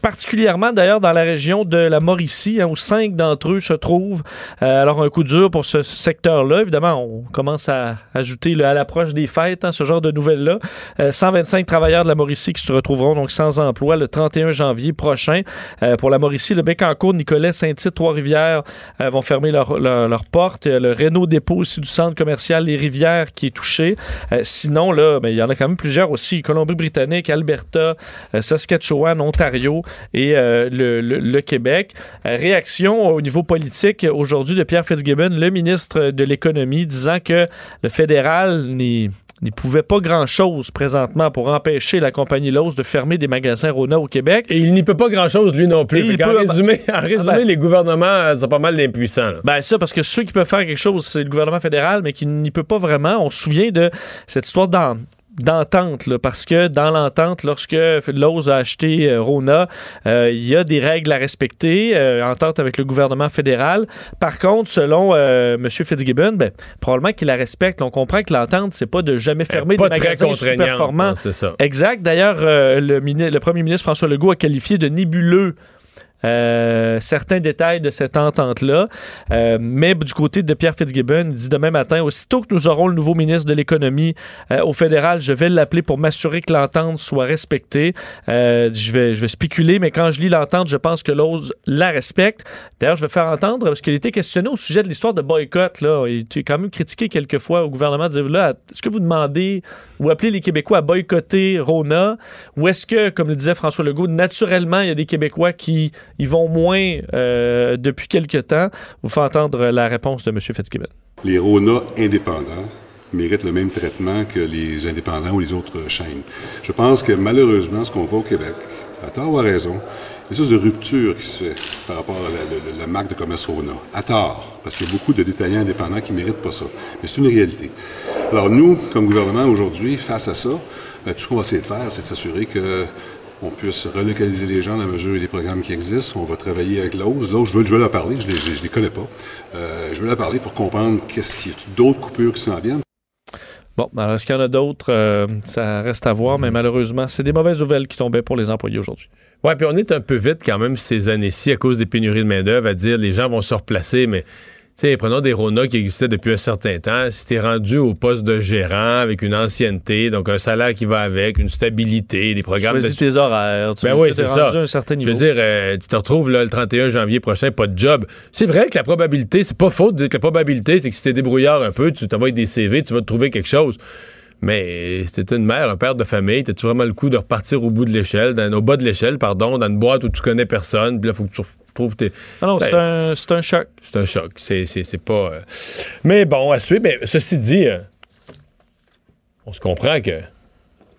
particulièrement 0.00 0.72
d'ailleurs 0.72 1.00
dans 1.00 1.12
la 1.12 1.22
région 1.22 1.64
de 1.64 1.76
la 1.76 1.97
Mauricie, 2.00 2.60
hein, 2.60 2.66
où 2.66 2.76
cinq 2.76 3.16
d'entre 3.16 3.52
eux 3.52 3.60
se 3.60 3.74
trouvent. 3.74 4.22
Euh, 4.62 4.82
alors, 4.82 5.02
un 5.02 5.08
coup 5.08 5.24
dur 5.24 5.50
pour 5.50 5.64
ce 5.64 5.82
secteur-là. 5.82 6.60
Évidemment, 6.60 7.02
on 7.02 7.22
commence 7.32 7.68
à 7.68 7.96
ajouter 8.14 8.62
à 8.62 8.74
l'approche 8.74 9.14
des 9.14 9.26
fêtes 9.26 9.64
hein, 9.64 9.72
ce 9.72 9.84
genre 9.84 10.00
de 10.00 10.10
nouvelles-là. 10.10 10.58
Euh, 11.00 11.10
125 11.10 11.66
travailleurs 11.66 12.04
de 12.04 12.08
la 12.08 12.14
Mauricie 12.14 12.52
qui 12.52 12.62
se 12.62 12.72
retrouveront 12.72 13.14
donc 13.14 13.30
sans 13.30 13.58
emploi 13.58 13.96
le 13.96 14.08
31 14.08 14.52
janvier 14.52 14.92
prochain. 14.92 15.42
Euh, 15.82 15.96
pour 15.96 16.10
la 16.10 16.18
Mauricie, 16.18 16.54
le 16.54 16.62
Bécancourt, 16.62 17.14
Nicolet, 17.14 17.52
Saint-Tite, 17.52 17.94
Trois-Rivières 17.94 18.62
euh, 19.00 19.10
vont 19.10 19.22
fermer 19.22 19.50
leurs 19.50 19.78
leur, 19.78 20.08
leur 20.08 20.24
portes. 20.24 20.66
Le 20.66 20.92
Renault 20.92 21.26
Dépôt 21.26 21.56
aussi 21.56 21.80
du 21.80 21.88
centre 21.88 22.14
commercial 22.14 22.64
Les 22.64 22.76
Rivières 22.76 23.32
qui 23.32 23.46
est 23.46 23.50
touché. 23.50 23.96
Euh, 24.32 24.40
sinon, 24.42 24.92
là, 24.92 25.20
ben, 25.20 25.28
il 25.28 25.36
y 25.36 25.42
en 25.42 25.48
a 25.48 25.54
quand 25.54 25.68
même 25.68 25.76
plusieurs 25.76 26.10
aussi. 26.10 26.42
Colombie-Britannique, 26.42 27.30
Alberta, 27.30 27.96
Saskatchewan, 28.40 29.20
Ontario 29.20 29.82
et 30.14 30.34
le 30.34 31.40
Québec. 31.40 31.77
Euh, 32.26 32.36
réaction 32.36 33.08
au 33.08 33.20
niveau 33.20 33.42
politique 33.42 34.06
aujourd'hui 34.10 34.54
de 34.54 34.62
Pierre 34.62 34.84
Fitzgibbon, 34.84 35.30
le 35.30 35.50
ministre 35.50 36.10
de 36.10 36.24
l'Économie, 36.24 36.86
disant 36.86 37.18
que 37.22 37.46
le 37.82 37.88
fédéral 37.88 38.64
n'y 38.64 39.10
pouvait 39.54 39.82
pas 39.82 40.00
grand-chose 40.00 40.70
présentement 40.70 41.30
pour 41.30 41.48
empêcher 41.48 42.00
la 42.00 42.10
compagnie 42.10 42.50
Lowe's 42.50 42.74
de 42.74 42.82
fermer 42.82 43.18
des 43.18 43.28
magasins 43.28 43.70
Rona 43.70 43.98
au 43.98 44.06
Québec. 44.06 44.46
Et 44.48 44.58
il 44.58 44.74
n'y 44.74 44.82
peut 44.82 44.96
pas 44.96 45.08
grand-chose, 45.08 45.54
lui 45.54 45.68
non 45.68 45.86
plus. 45.86 46.16
En 46.22 46.36
résumé, 46.36 46.80
en 46.92 47.00
résumé 47.00 47.22
ah 47.28 47.36
ben, 47.36 47.46
les 47.46 47.56
gouvernements 47.56 48.34
sont 48.38 48.48
pas 48.48 48.58
mal 48.58 48.76
d'impuissants. 48.76 49.34
Ben 49.44 49.60
ça, 49.60 49.78
parce 49.78 49.92
que 49.92 50.02
ceux 50.02 50.24
qui 50.24 50.32
peuvent 50.32 50.48
faire 50.48 50.66
quelque 50.66 50.76
chose, 50.76 51.06
c'est 51.06 51.22
le 51.22 51.30
gouvernement 51.30 51.60
fédéral, 51.60 52.02
mais 52.02 52.12
qui 52.12 52.26
n'y 52.26 52.50
peut 52.50 52.64
pas 52.64 52.78
vraiment. 52.78 53.24
On 53.24 53.30
se 53.30 53.42
souvient 53.42 53.70
de 53.70 53.90
cette 54.26 54.46
histoire 54.46 54.68
d'entente, 55.38 56.16
parce 56.18 56.44
que 56.44 56.68
dans 56.68 56.90
l'entente, 56.90 57.42
lorsque 57.42 57.76
Lowe's 58.08 58.48
a 58.48 58.56
acheté 58.56 59.10
euh, 59.10 59.22
Rona, 59.22 59.68
euh, 60.06 60.30
il 60.32 60.44
y 60.44 60.56
a 60.56 60.64
des 60.64 60.80
règles 60.80 61.12
à 61.12 61.16
respecter, 61.16 61.96
euh, 61.96 62.24
entente 62.24 62.58
avec 62.58 62.78
le 62.78 62.84
gouvernement 62.84 63.28
fédéral. 63.28 63.86
Par 64.20 64.38
contre, 64.38 64.70
selon 64.70 65.14
M. 65.14 65.68
Fitzgibbon, 65.68 66.32
ben, 66.32 66.50
probablement 66.80 67.12
qu'il 67.12 67.28
la 67.28 67.36
respecte. 67.36 67.82
On 67.82 67.90
comprend 67.90 68.22
que 68.22 68.32
l'entente, 68.32 68.72
c'est 68.72 68.86
pas 68.86 69.02
de 69.02 69.16
jamais 69.16 69.44
fermer 69.44 69.76
pas 69.76 69.88
des 69.88 69.98
magasins 69.98 70.34
super 70.34 70.56
performants. 70.56 71.14
C'est 71.14 71.32
ça. 71.32 71.54
Exact. 71.58 72.02
D'ailleurs, 72.02 72.40
le, 72.40 72.98
le 73.00 73.40
premier 73.40 73.62
ministre 73.62 73.84
François 73.84 74.08
Legault 74.08 74.30
a 74.30 74.36
qualifié 74.36 74.78
de 74.78 74.88
nébuleux 74.88 75.54
euh, 76.24 76.98
certains 77.00 77.40
détails 77.40 77.80
de 77.80 77.90
cette 77.90 78.16
entente-là. 78.16 78.88
Euh, 79.30 79.58
mais 79.60 79.94
du 79.94 80.12
côté 80.14 80.42
de 80.42 80.54
Pierre 80.54 80.74
Fitzgibbon, 80.76 81.28
il 81.30 81.34
dit 81.34 81.48
demain 81.48 81.70
matin, 81.70 82.02
aussitôt 82.02 82.40
que 82.40 82.54
nous 82.54 82.68
aurons 82.68 82.88
le 82.88 82.94
nouveau 82.94 83.14
ministre 83.14 83.48
de 83.48 83.54
l'Économie 83.54 84.14
euh, 84.50 84.62
au 84.64 84.72
fédéral, 84.72 85.20
je 85.20 85.32
vais 85.32 85.48
l'appeler 85.48 85.82
pour 85.82 85.98
m'assurer 85.98 86.40
que 86.40 86.52
l'entente 86.52 86.98
soit 86.98 87.24
respectée. 87.24 87.94
Je, 88.26 88.92
vais, 88.92 89.14
je 89.14 89.20
vais 89.20 89.28
spéculer, 89.28 89.78
mais 89.78 89.90
quand 89.90 90.10
je 90.10 90.20
lis 90.20 90.28
l'entente, 90.28 90.68
je 90.68 90.76
pense 90.76 91.02
que 91.02 91.12
l'OSE 91.12 91.52
la 91.66 91.90
respecte. 91.90 92.44
D'ailleurs, 92.80 92.96
je 92.96 93.02
vais 93.02 93.08
faire 93.08 93.26
entendre, 93.26 93.66
parce 93.66 93.80
qu'il 93.80 93.94
était 93.94 94.10
questionné 94.10 94.48
au 94.48 94.56
sujet 94.56 94.82
de 94.82 94.88
l'histoire 94.88 95.14
de 95.14 95.22
boycott. 95.22 95.80
Là. 95.80 96.06
Il 96.06 96.26
a 96.34 96.38
quand 96.42 96.58
même 96.58 96.70
critiqué 96.70 97.08
quelquefois 97.08 97.64
au 97.64 97.70
gouvernement 97.70 98.08
là, 98.28 98.54
est-ce 98.70 98.82
que 98.82 98.88
vous 98.88 99.00
demandez 99.00 99.62
ou 100.00 100.10
appelez 100.10 100.30
les 100.30 100.40
Québécois 100.40 100.78
à 100.78 100.82
boycotter 100.82 101.58
Rona? 101.60 102.16
Ou 102.56 102.68
est-ce 102.68 102.86
que, 102.86 103.08
comme 103.10 103.28
le 103.28 103.36
disait 103.36 103.54
François 103.54 103.84
Legault, 103.84 104.06
naturellement, 104.06 104.80
il 104.80 104.88
y 104.88 104.90
a 104.90 104.94
des 104.94 105.06
Québécois 105.06 105.52
qui 105.52 105.92
ils 106.18 106.28
vont 106.28 106.48
moins 106.48 106.96
euh, 107.14 107.76
depuis 107.76 108.08
quelque 108.08 108.38
temps. 108.38 108.68
Vous 109.02 109.08
faites 109.08 109.36
entendre 109.36 109.66
la 109.66 109.88
réponse 109.88 110.24
de 110.24 110.30
M. 110.30 110.40
Fitzgibbon. 110.40 110.86
Les 111.24 111.38
RONA 111.38 111.82
indépendants 111.98 112.68
méritent 113.12 113.44
le 113.44 113.52
même 113.52 113.70
traitement 113.70 114.24
que 114.24 114.40
les 114.40 114.86
indépendants 114.86 115.32
ou 115.32 115.40
les 115.40 115.52
autres 115.52 115.88
chaînes. 115.88 116.22
Je 116.62 116.72
pense 116.72 117.02
que 117.02 117.12
malheureusement, 117.12 117.84
ce 117.84 117.90
qu'on 117.90 118.04
voit 118.04 118.20
au 118.20 118.22
Québec, 118.22 118.54
à 119.06 119.10
tort 119.10 119.32
ou 119.32 119.38
à 119.38 119.42
raison, 119.42 119.80
une 120.30 120.36
sorte 120.36 120.50
de 120.50 120.56
rupture 120.56 121.14
qui 121.14 121.22
se 121.22 121.44
fait 121.44 121.54
par 121.86 121.96
rapport 121.96 122.16
à 122.16 122.28
la, 122.28 122.44
la, 122.44 122.80
la 122.80 122.86
marque 122.86 123.08
de 123.08 123.14
commerce 123.14 123.46
Rona. 123.46 123.72
À 123.94 124.02
tort, 124.02 124.60
parce 124.62 124.76
qu'il 124.76 124.86
y 124.86 124.90
a 124.90 124.92
beaucoup 124.92 125.14
de 125.14 125.22
détaillants 125.22 125.60
indépendants 125.60 126.00
qui 126.00 126.12
ne 126.12 126.18
méritent 126.18 126.42
pas 126.42 126.52
ça. 126.52 126.66
Mais 127.00 127.08
c'est 127.08 127.18
une 127.18 127.28
réalité. 127.28 127.70
Alors 128.30 128.50
nous, 128.50 128.76
comme 128.92 129.06
gouvernement, 129.06 129.44
aujourd'hui, 129.44 129.96
face 129.96 130.28
à 130.28 130.34
ça, 130.34 130.50
tout 130.50 131.14
ce 131.16 131.28
qu'on 131.28 131.36
va 131.36 131.40
essayer 131.40 131.62
de 131.62 131.66
faire, 131.66 131.86
c'est 131.88 132.02
de 132.02 132.06
s'assurer 132.06 132.44
que 132.44 132.84
on 133.42 133.50
puisse 133.50 133.86
relocaliser 133.86 134.46
les 134.46 134.62
gens 134.62 134.76
dans 134.76 134.86
la 134.86 134.92
mesure 134.92 135.18
des 135.18 135.28
programmes 135.28 135.60
qui 135.60 135.72
existent. 135.72 136.20
On 136.20 136.24
va 136.24 136.36
travailler 136.36 136.80
avec 136.80 136.94
l'OSE. 136.94 137.30
L'OSE, 137.30 137.50
je 137.50 137.58
veux, 137.58 137.64
je 137.64 137.72
veux 137.72 137.80
leur 137.80 137.90
parler, 137.90 138.16
je 138.20 138.26
ne 138.26 138.32
les, 138.32 138.38
je 138.38 138.62
les 138.62 138.68
connais 138.68 138.90
pas. 138.90 139.06
Euh, 139.54 139.90
je 139.94 140.00
veux 140.00 140.06
leur 140.06 140.16
parler 140.16 140.38
pour 140.38 140.54
comprendre 140.54 141.00
qu'est-ce 141.06 141.42
qu'il 141.42 141.52
y 141.52 141.54
a 141.54 141.58
d'autres 141.76 142.00
coupures 142.00 142.32
qui 142.32 142.40
s'en 142.40 142.58
viennent. 142.58 142.82
Bon, 143.76 143.88
alors 143.96 144.14
est-ce 144.14 144.26
qu'il 144.26 144.34
y 144.34 144.38
en 144.38 144.40
a 144.40 144.48
d'autres? 144.48 144.92
Euh, 144.92 145.26
ça 145.44 145.82
reste 145.82 146.04
à 146.08 146.12
voir, 146.12 146.40
mais 146.40 146.50
malheureusement, 146.50 147.06
c'est 147.06 147.22
des 147.22 147.32
mauvaises 147.32 147.60
nouvelles 147.60 147.86
qui 147.86 147.96
tombaient 147.96 148.22
pour 148.22 148.36
les 148.36 148.50
employés 148.50 148.78
aujourd'hui. 148.78 149.08
Oui, 149.44 149.54
puis 149.56 149.68
on 149.70 149.76
est 149.76 149.92
un 149.92 150.00
peu 150.00 150.16
vite 150.16 150.40
quand 150.44 150.58
même 150.58 150.76
ces 150.76 151.08
années-ci 151.08 151.52
à 151.52 151.56
cause 151.56 151.78
des 151.78 151.86
pénuries 151.86 152.24
de 152.24 152.28
main-d'œuvre 152.28 152.66
à 152.66 152.74
dire 152.74 152.98
les 152.98 153.12
gens 153.12 153.28
vont 153.28 153.40
se 153.40 153.54
replacer, 153.54 154.08
mais 154.08 154.24
sais, 154.80 154.96
prenons 154.96 155.20
des 155.20 155.32
Rona 155.32 155.66
qui 155.66 155.76
existaient 155.76 156.08
depuis 156.08 156.32
un 156.32 156.36
certain 156.36 156.78
temps. 156.78 157.10
Si 157.10 157.26
t'es 157.26 157.40
rendu 157.40 157.78
au 157.78 157.94
poste 157.94 158.22
de 158.22 158.40
gérant 158.40 159.00
avec 159.00 159.22
une 159.22 159.34
ancienneté, 159.34 160.10
donc 160.10 160.28
un 160.28 160.38
salaire 160.38 160.74
qui 160.74 160.84
va 160.84 161.00
avec, 161.00 161.38
une 161.38 161.48
stabilité, 161.48 162.34
des 162.34 162.42
programmes... 162.42 162.80
Tu 162.80 162.88
de... 162.88 162.94
tes 162.94 163.16
horaires. 163.16 163.74
Tu 163.74 163.86
ben 163.86 163.94
oui, 163.94 164.10
c'est 164.12 164.26
ça. 164.26 164.50
un 164.54 164.66
certain 164.66 164.94
niveau. 164.94 165.10
Je 165.10 165.16
veux 165.16 165.24
dire, 165.24 165.34
euh, 165.36 165.76
tu 165.76 165.88
te 165.88 165.96
retrouves 165.96 166.30
là, 166.30 166.44
le 166.44 166.50
31 166.50 166.90
janvier 166.90 167.18
prochain, 167.18 167.50
pas 167.50 167.66
de 167.66 167.76
job. 167.76 168.06
C'est 168.30 168.46
vrai 168.46 168.68
que 168.68 168.78
la 168.78 168.84
probabilité, 168.84 169.42
c'est 169.42 169.56
pas 169.56 169.70
faute 169.70 169.96
de 169.96 170.02
dire 170.02 170.08
que 170.10 170.16
la 170.16 170.20
probabilité, 170.20 170.78
c'est 170.78 170.90
que 170.90 170.96
si 170.96 171.02
t'es 171.02 171.12
débrouillard 171.12 171.62
un 171.62 171.72
peu, 171.72 171.90
tu 171.90 172.06
t'envoies 172.06 172.30
des 172.30 172.46
CV, 172.46 172.84
tu 172.84 172.94
vas 172.94 173.00
te 173.00 173.06
trouver 173.06 173.30
quelque 173.30 173.48
chose. 173.48 173.78
Mais 174.40 175.04
c'était 175.06 175.34
une 175.34 175.44
mère, 175.44 175.68
un 175.68 175.76
père 175.76 175.96
de 175.96 176.04
famille, 176.04 176.44
t'as-tu 176.44 176.66
vraiment 176.66 176.84
le 176.84 176.92
coup 176.92 177.10
de 177.10 177.16
repartir 177.16 177.64
au 177.64 177.70
bout 177.70 177.84
de 177.84 177.90
l'échelle, 177.90 178.38
au 178.54 178.62
bas 178.62 178.76
de 178.76 178.84
l'échelle, 178.84 179.18
pardon, 179.18 179.58
dans 179.58 179.66
une 179.68 179.78
boîte 179.78 180.04
où 180.04 180.08
tu 180.08 180.20
connais 180.22 180.46
personne, 180.46 181.00
puis 181.00 181.08
là, 181.08 181.14
faut 181.14 181.24
que 181.24 181.32
tu 181.32 181.40
retrouves 181.68 181.96
tes... 181.96 182.12
Ah 182.40 182.46
non, 182.46 182.60
c'est 182.60 182.70
Ben, 182.70 182.78
un, 183.10 183.14
c'est 183.16 183.32
un 183.32 183.40
choc. 183.40 183.66
C'est 183.82 183.96
un 183.98 184.04
choc. 184.04 184.32
C'est, 184.36 184.64
c'est, 184.66 184.84
c'est 184.84 184.98
pas. 185.02 185.32
euh, 185.32 185.40
Mais 186.04 186.24
bon, 186.24 186.52
à 186.52 186.60
suivre. 186.60 186.82
Mais 186.84 186.98
ceci 187.04 187.38
dit, 187.38 187.66
euh, 187.66 187.78
on 189.46 189.52
se 189.52 189.60
comprend 189.60 190.00
que. 190.00 190.20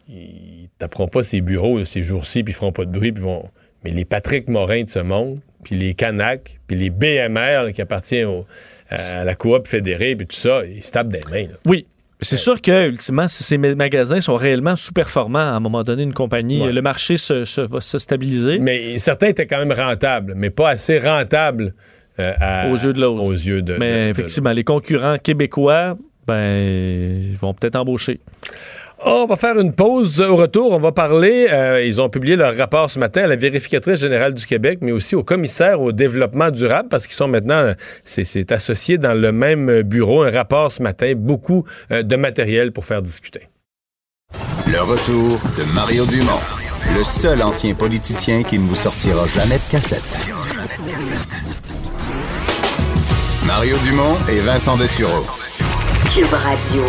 Ils 0.10 0.70
taperont 0.80 1.08
pas 1.08 1.24
ces 1.24 1.40
bureaux 1.42 1.84
ces 1.86 2.02
jours-ci, 2.04 2.44
puis 2.44 2.52
ils 2.52 2.56
feront 2.56 2.72
pas 2.72 2.86
de 2.86 2.92
bruit, 2.92 3.12
puis 3.12 3.24
vont. 3.24 3.50
Mais 3.84 3.92
les 3.92 4.06
Patrick 4.06 4.50
Morin 4.50 4.84
de 4.84 4.90
ce 4.90 5.00
monde, 5.00 5.40
puis 5.64 5.76
les 5.76 5.94
Canac, 5.94 6.60
puis 6.68 6.76
les 6.76 6.90
BMR 6.90 7.64
là, 7.64 7.72
qui 7.72 7.82
appartiennent 7.82 8.26
au- 8.28 8.46
à 8.90 9.24
la 9.24 9.36
coop 9.36 9.68
fédérée, 9.68 10.16
puis 10.16 10.26
tout 10.28 10.36
ça, 10.36 10.64
ils 10.66 10.84
se 10.84 10.92
tapent 10.92 11.10
des 11.10 11.22
mains. 11.32 11.44
là. 11.48 11.56
Oui. 11.66 11.86
C'est 12.22 12.38
sûr 12.38 12.62
que, 12.62 12.88
ultimement, 12.90 13.28
si 13.30 13.44
ces 13.44 13.58
ma- 13.58 13.76
magasins 13.76 14.20
sont 14.20 14.36
réellement 14.36 14.76
sous-performants, 14.76 15.40
à 15.40 15.54
un 15.54 15.60
moment 15.62 15.84
donné, 15.84 16.04
une 16.04 16.14
compagnie, 16.14 16.62
Ouais. 16.62 16.74
le 16.74 16.82
marché 16.82 17.16
se, 17.16 17.46
se- 17.46 17.62
va 17.62 17.80
se 17.80 17.98
stabiliser. 17.98 18.60
Mais 18.60 18.98
certains 18.98 19.28
étaient 19.28 19.48
quand 19.48 19.60
même 19.60 19.72
rentables, 19.72 20.34
mais 20.36 20.50
pas 20.50 20.70
assez 20.70 21.00
rentables 21.00 21.74
euh, 22.20 22.34
à- 22.42 22.68
Aux 22.70 22.76
yeux 22.76 22.92
de 22.92 23.00
l'autre. 23.00 23.24
Aux 23.24 23.32
yeux 23.32 23.62
de. 23.62 23.78
Mais 23.78 23.92
de- 23.92 24.06
de- 24.06 24.10
effectivement, 24.12 24.52
les 24.52 24.66
concurrents 24.66 25.18
québécois, 25.18 25.98
ben, 26.28 26.62
ils 26.62 27.38
vont 27.38 27.54
peut-être 27.54 27.78
embaucher. 27.78 28.20
Oh, 29.06 29.22
on 29.24 29.28
va 29.28 29.38
faire 29.38 29.58
une 29.58 29.74
pause. 29.74 30.20
Au 30.20 30.36
retour, 30.36 30.72
on 30.74 30.80
va 30.80 30.92
parler. 30.92 31.48
euh, 31.50 31.82
ils 31.86 32.02
ont 32.02 32.10
publié 32.10 32.36
leur 32.36 32.56
rapport 32.58 32.90
ce 32.90 33.00
matin 33.00 33.24
à 33.24 33.28
la 33.28 33.38
vérificatrice 33.38 34.00
générale 34.00 34.34
du 34.34 34.46
Québec, 34.46 34.80
mais 34.82 34.92
aussi 34.92 35.16
au 35.16 35.24
commissaire 35.24 35.80
au 35.80 35.92
développement 35.94 36.52
durable, 36.52 36.90
parce 36.90 37.08
qu'ils 37.08 37.16
sont 37.16 37.30
maintenant, 37.30 37.74
c'est, 38.04 38.26
c'est 38.26 38.52
associé 38.52 38.98
dans 38.98 39.14
le 39.14 39.32
même 39.32 39.84
bureau. 39.84 40.24
Un 40.24 40.32
rapport 40.32 40.72
ce 40.72 40.84
matin, 40.84 41.14
beaucoup 41.16 41.64
euh, 41.92 42.04
de 42.04 42.16
matériel 42.18 42.74
pour 42.74 42.86
faire 42.86 43.02
discuter. 43.02 43.48
Le 44.68 44.82
retour 44.82 45.40
de 45.58 45.64
Mario 45.74 46.06
Dumont, 46.06 46.40
le 46.98 47.04
seul 47.04 47.42
ancien 47.42 47.74
politicien 47.76 48.44
qui 48.44 48.60
ne 48.60 48.68
vous 48.68 48.76
sortira 48.76 49.26
jamais 49.28 49.56
de 49.56 49.72
cassette. 49.72 50.30
Mario 53.48 53.78
Dumont 53.84 54.18
et 54.30 54.42
Vincent 54.42 54.78
Dessureau. 54.78 55.26
Cube 56.14 56.34
Radio. 56.34 56.84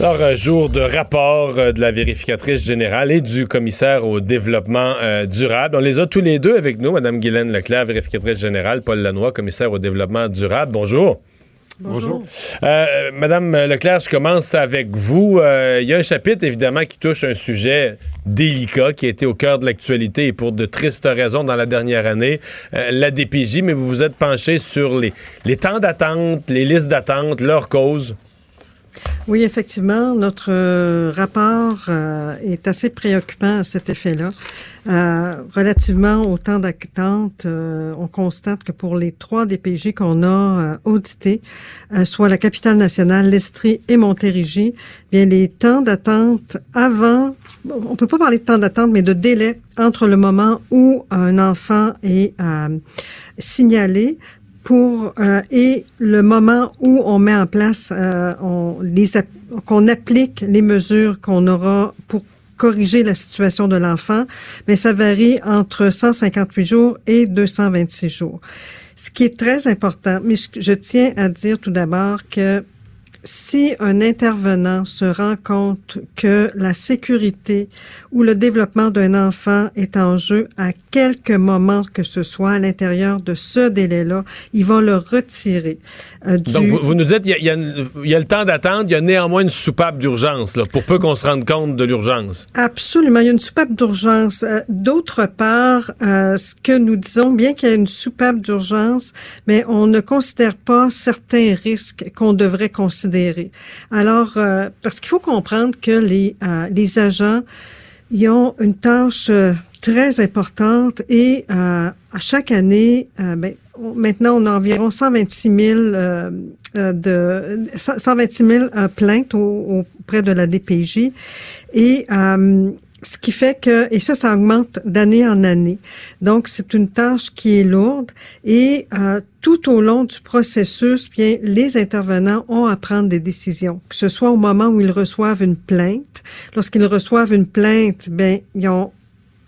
Alors, 0.00 0.20
un 0.20 0.34
jour 0.34 0.70
de 0.70 0.80
rapport 0.80 1.56
euh, 1.56 1.70
de 1.70 1.80
la 1.80 1.92
vérificatrice 1.92 2.64
générale 2.64 3.12
et 3.12 3.20
du 3.20 3.46
commissaire 3.46 4.04
au 4.04 4.20
développement 4.20 4.94
euh, 5.00 5.24
durable. 5.24 5.76
On 5.76 5.80
les 5.80 6.00
a 6.00 6.06
tous 6.06 6.20
les 6.20 6.40
deux 6.40 6.56
avec 6.56 6.78
nous, 6.78 6.90
Mme 6.90 7.20
Guylaine 7.20 7.52
Leclerc, 7.52 7.86
vérificatrice 7.86 8.40
générale, 8.40 8.82
Paul 8.82 8.98
Lanois, 8.98 9.30
commissaire 9.30 9.70
au 9.70 9.78
développement 9.78 10.28
durable. 10.28 10.72
Bonjour. 10.72 11.20
Bonjour. 11.80 12.22
Euh, 12.62 13.10
Madame 13.14 13.52
Leclerc, 13.66 14.00
je 14.00 14.08
commence 14.08 14.54
avec 14.54 14.94
vous. 14.94 15.40
Euh, 15.40 15.80
Il 15.82 15.88
y 15.88 15.94
a 15.94 15.98
un 15.98 16.02
chapitre, 16.02 16.44
évidemment, 16.44 16.84
qui 16.84 16.98
touche 16.98 17.24
un 17.24 17.34
sujet 17.34 17.98
délicat 18.26 18.92
qui 18.92 19.06
a 19.06 19.08
été 19.08 19.26
au 19.26 19.34
cœur 19.34 19.58
de 19.58 19.66
l'actualité 19.66 20.26
et 20.28 20.32
pour 20.32 20.52
de 20.52 20.66
tristes 20.66 21.08
raisons 21.10 21.42
dans 21.42 21.56
la 21.56 21.66
dernière 21.66 22.06
année, 22.06 22.40
euh, 22.74 22.90
la 22.92 23.10
DPJ, 23.10 23.62
mais 23.62 23.72
vous 23.72 23.86
vous 23.88 24.02
êtes 24.02 24.14
penché 24.14 24.58
sur 24.58 24.98
les, 24.98 25.12
les 25.44 25.56
temps 25.56 25.80
d'attente, 25.80 26.48
les 26.48 26.64
listes 26.64 26.88
d'attente, 26.88 27.40
leurs 27.40 27.68
causes. 27.68 28.14
Oui, 29.26 29.42
effectivement, 29.42 30.14
notre 30.14 30.50
euh, 30.50 31.10
rapport 31.16 31.86
euh, 31.88 32.36
est 32.42 32.68
assez 32.68 32.90
préoccupant 32.90 33.60
à 33.60 33.64
cet 33.64 33.88
effet-là. 33.88 34.32
Euh, 34.86 35.36
relativement 35.54 36.30
au 36.30 36.36
temps 36.36 36.58
d'attente, 36.58 37.46
on 37.46 38.06
constate 38.06 38.64
que 38.64 38.72
pour 38.72 38.96
les 38.96 39.12
trois 39.12 39.46
DPJ 39.46 39.94
qu'on 39.94 40.22
a 40.22 40.78
audités, 40.84 41.40
soit 42.04 42.28
la 42.28 42.36
capitale 42.36 42.76
nationale, 42.76 43.30
l'Estrie 43.30 43.80
et 43.88 43.96
Montérégie, 43.96 44.74
bien 45.10 45.24
les 45.24 45.48
temps 45.48 45.80
d'attente 45.80 46.58
avant, 46.74 47.34
on 47.66 47.96
peut 47.96 48.06
pas 48.06 48.18
parler 48.18 48.40
de 48.40 48.44
temps 48.44 48.58
d'attente, 48.58 48.90
mais 48.92 49.00
de 49.00 49.14
délai 49.14 49.58
entre 49.78 50.06
le 50.06 50.18
moment 50.18 50.60
où 50.70 51.06
un 51.10 51.38
enfant 51.38 51.94
est 52.02 52.34
signalé 53.38 54.18
pour 54.64 55.14
euh, 55.18 55.42
et 55.50 55.84
le 55.98 56.22
moment 56.22 56.72
où 56.80 57.02
on 57.04 57.18
met 57.18 57.36
en 57.36 57.46
place 57.46 57.90
euh, 57.92 58.34
on, 58.40 58.78
les 58.82 59.10
qu'on 59.66 59.86
applique 59.86 60.40
les 60.40 60.62
mesures 60.62 61.20
qu'on 61.20 61.46
aura 61.46 61.94
pour 62.08 62.24
corriger 62.56 63.02
la 63.02 63.14
situation 63.14 63.68
de 63.68 63.76
l'enfant, 63.76 64.24
mais 64.66 64.76
ça 64.76 64.92
varie 64.92 65.38
entre 65.44 65.90
158 65.90 66.64
jours 66.64 66.98
et 67.06 67.26
226 67.26 68.08
jours. 68.08 68.40
Ce 68.96 69.10
qui 69.10 69.24
est 69.24 69.36
très 69.38 69.66
important, 69.68 70.20
mais 70.22 70.36
je 70.56 70.72
tiens 70.72 71.12
à 71.16 71.28
dire 71.28 71.58
tout 71.58 71.70
d'abord 71.70 72.20
que 72.28 72.64
si 73.24 73.74
un 73.80 74.00
intervenant 74.02 74.84
se 74.84 75.04
rend 75.06 75.34
compte 75.42 75.98
que 76.14 76.50
la 76.54 76.74
sécurité 76.74 77.68
ou 78.12 78.22
le 78.22 78.34
développement 78.34 78.90
d'un 78.90 79.14
enfant 79.28 79.68
est 79.76 79.96
en 79.96 80.18
jeu 80.18 80.48
à 80.58 80.72
quelque 80.90 81.32
moment 81.32 81.82
que 81.92 82.02
ce 82.02 82.22
soit 82.22 82.52
à 82.52 82.58
l'intérieur 82.58 83.20
de 83.20 83.34
ce 83.34 83.68
délai-là, 83.70 84.24
il 84.52 84.64
va 84.66 84.80
le 84.82 84.96
retirer. 84.96 85.78
euh, 86.26 86.36
du- 86.36 86.52
Donc, 86.52 86.66
vous, 86.66 86.78
vous 86.82 86.94
nous 86.94 87.04
dites, 87.04 87.22
il 87.24 87.30
y 87.44 87.50
a, 87.50 87.54
y 87.56 88.10
y 88.10 88.14
le 88.14 88.24
temps 88.24 88.44
d'attente, 88.44 88.84
il 88.88 88.92
y 88.92 88.94
a 88.94 89.00
néanmoins 89.00 89.42
une 89.42 89.48
soupape 89.48 89.98
d'urgence, 89.98 90.56
là, 90.56 90.64
pour 90.70 90.84
peu 90.84 90.98
qu'on 90.98 91.14
se 91.16 91.26
rende 91.26 91.44
compte 91.46 91.76
de 91.76 91.84
l'urgence. 91.84 92.46
Absolument, 92.54 93.20
il 93.20 93.26
y 93.26 93.28
a 93.28 93.32
une 93.32 93.38
soupape 93.38 93.72
d'urgence. 93.74 94.42
Euh, 94.42 94.60
D'autre 94.68 95.26
part, 95.26 95.90
euh, 96.02 96.36
ce 96.36 96.54
que 96.62 96.76
nous 96.76 96.96
disons, 96.96 97.30
bien 97.32 97.54
qu'il 97.54 97.68
y 97.68 97.72
ait 97.72 97.76
une 97.76 97.86
soupape 97.86 98.40
d'urgence, 98.40 99.12
mais 99.46 99.64
on 99.68 99.86
ne 99.86 100.00
considère 100.00 100.54
pas 100.56 100.90
certains 100.90 101.54
risques 101.54 102.04
qu'on 102.14 102.34
devrait 102.34 102.68
considérer. 102.68 103.13
Alors, 103.90 104.32
euh, 104.36 104.68
parce 104.82 105.00
qu'il 105.00 105.08
faut 105.08 105.18
comprendre 105.20 105.74
que 105.80 105.92
les, 105.98 106.36
euh, 106.42 106.66
agents, 106.96 107.42
ont 108.28 108.54
une 108.60 108.74
tâche 108.74 109.28
euh, 109.30 109.52
très 109.80 110.20
importante 110.20 111.02
et 111.08 111.44
à 111.48 112.18
chaque 112.18 112.50
année, 112.50 113.08
ben, 113.18 113.54
maintenant, 113.94 114.36
on 114.40 114.46
a 114.46 114.52
environ 114.56 114.88
126 114.90 115.42
000 115.42 115.78
euh, 115.80 116.30
euh, 116.76 116.92
de 116.92 117.68
126 117.76 118.44
000 118.46 118.64
euh, 118.76 118.88
plaintes 118.88 119.34
au- 119.34 119.84
auprès 120.00 120.22
de 120.22 120.32
la 120.32 120.46
DPJ 120.46 121.12
ce 123.04 123.18
qui 123.18 123.32
fait 123.32 123.58
que, 123.60 123.92
et 123.92 123.98
ça, 123.98 124.14
ça 124.14 124.34
augmente 124.34 124.80
d'année 124.84 125.26
en 125.26 125.44
année. 125.44 125.78
Donc, 126.20 126.48
c'est 126.48 126.74
une 126.74 126.88
tâche 126.88 127.30
qui 127.34 127.60
est 127.60 127.64
lourde 127.64 128.10
et 128.44 128.86
euh, 128.94 129.20
tout 129.40 129.70
au 129.70 129.80
long 129.80 130.04
du 130.04 130.20
processus, 130.20 131.10
bien, 131.10 131.36
les 131.42 131.76
intervenants 131.76 132.44
ont 132.48 132.66
à 132.66 132.76
prendre 132.76 133.08
des 133.08 133.20
décisions, 133.20 133.80
que 133.88 133.94
ce 133.94 134.08
soit 134.08 134.30
au 134.30 134.36
moment 134.36 134.68
où 134.68 134.80
ils 134.80 134.90
reçoivent 134.90 135.42
une 135.42 135.56
plainte. 135.56 136.22
Lorsqu'ils 136.54 136.86
reçoivent 136.86 137.32
une 137.32 137.46
plainte, 137.46 138.08
bien, 138.08 138.38
ils 138.54 138.68
ont 138.68 138.90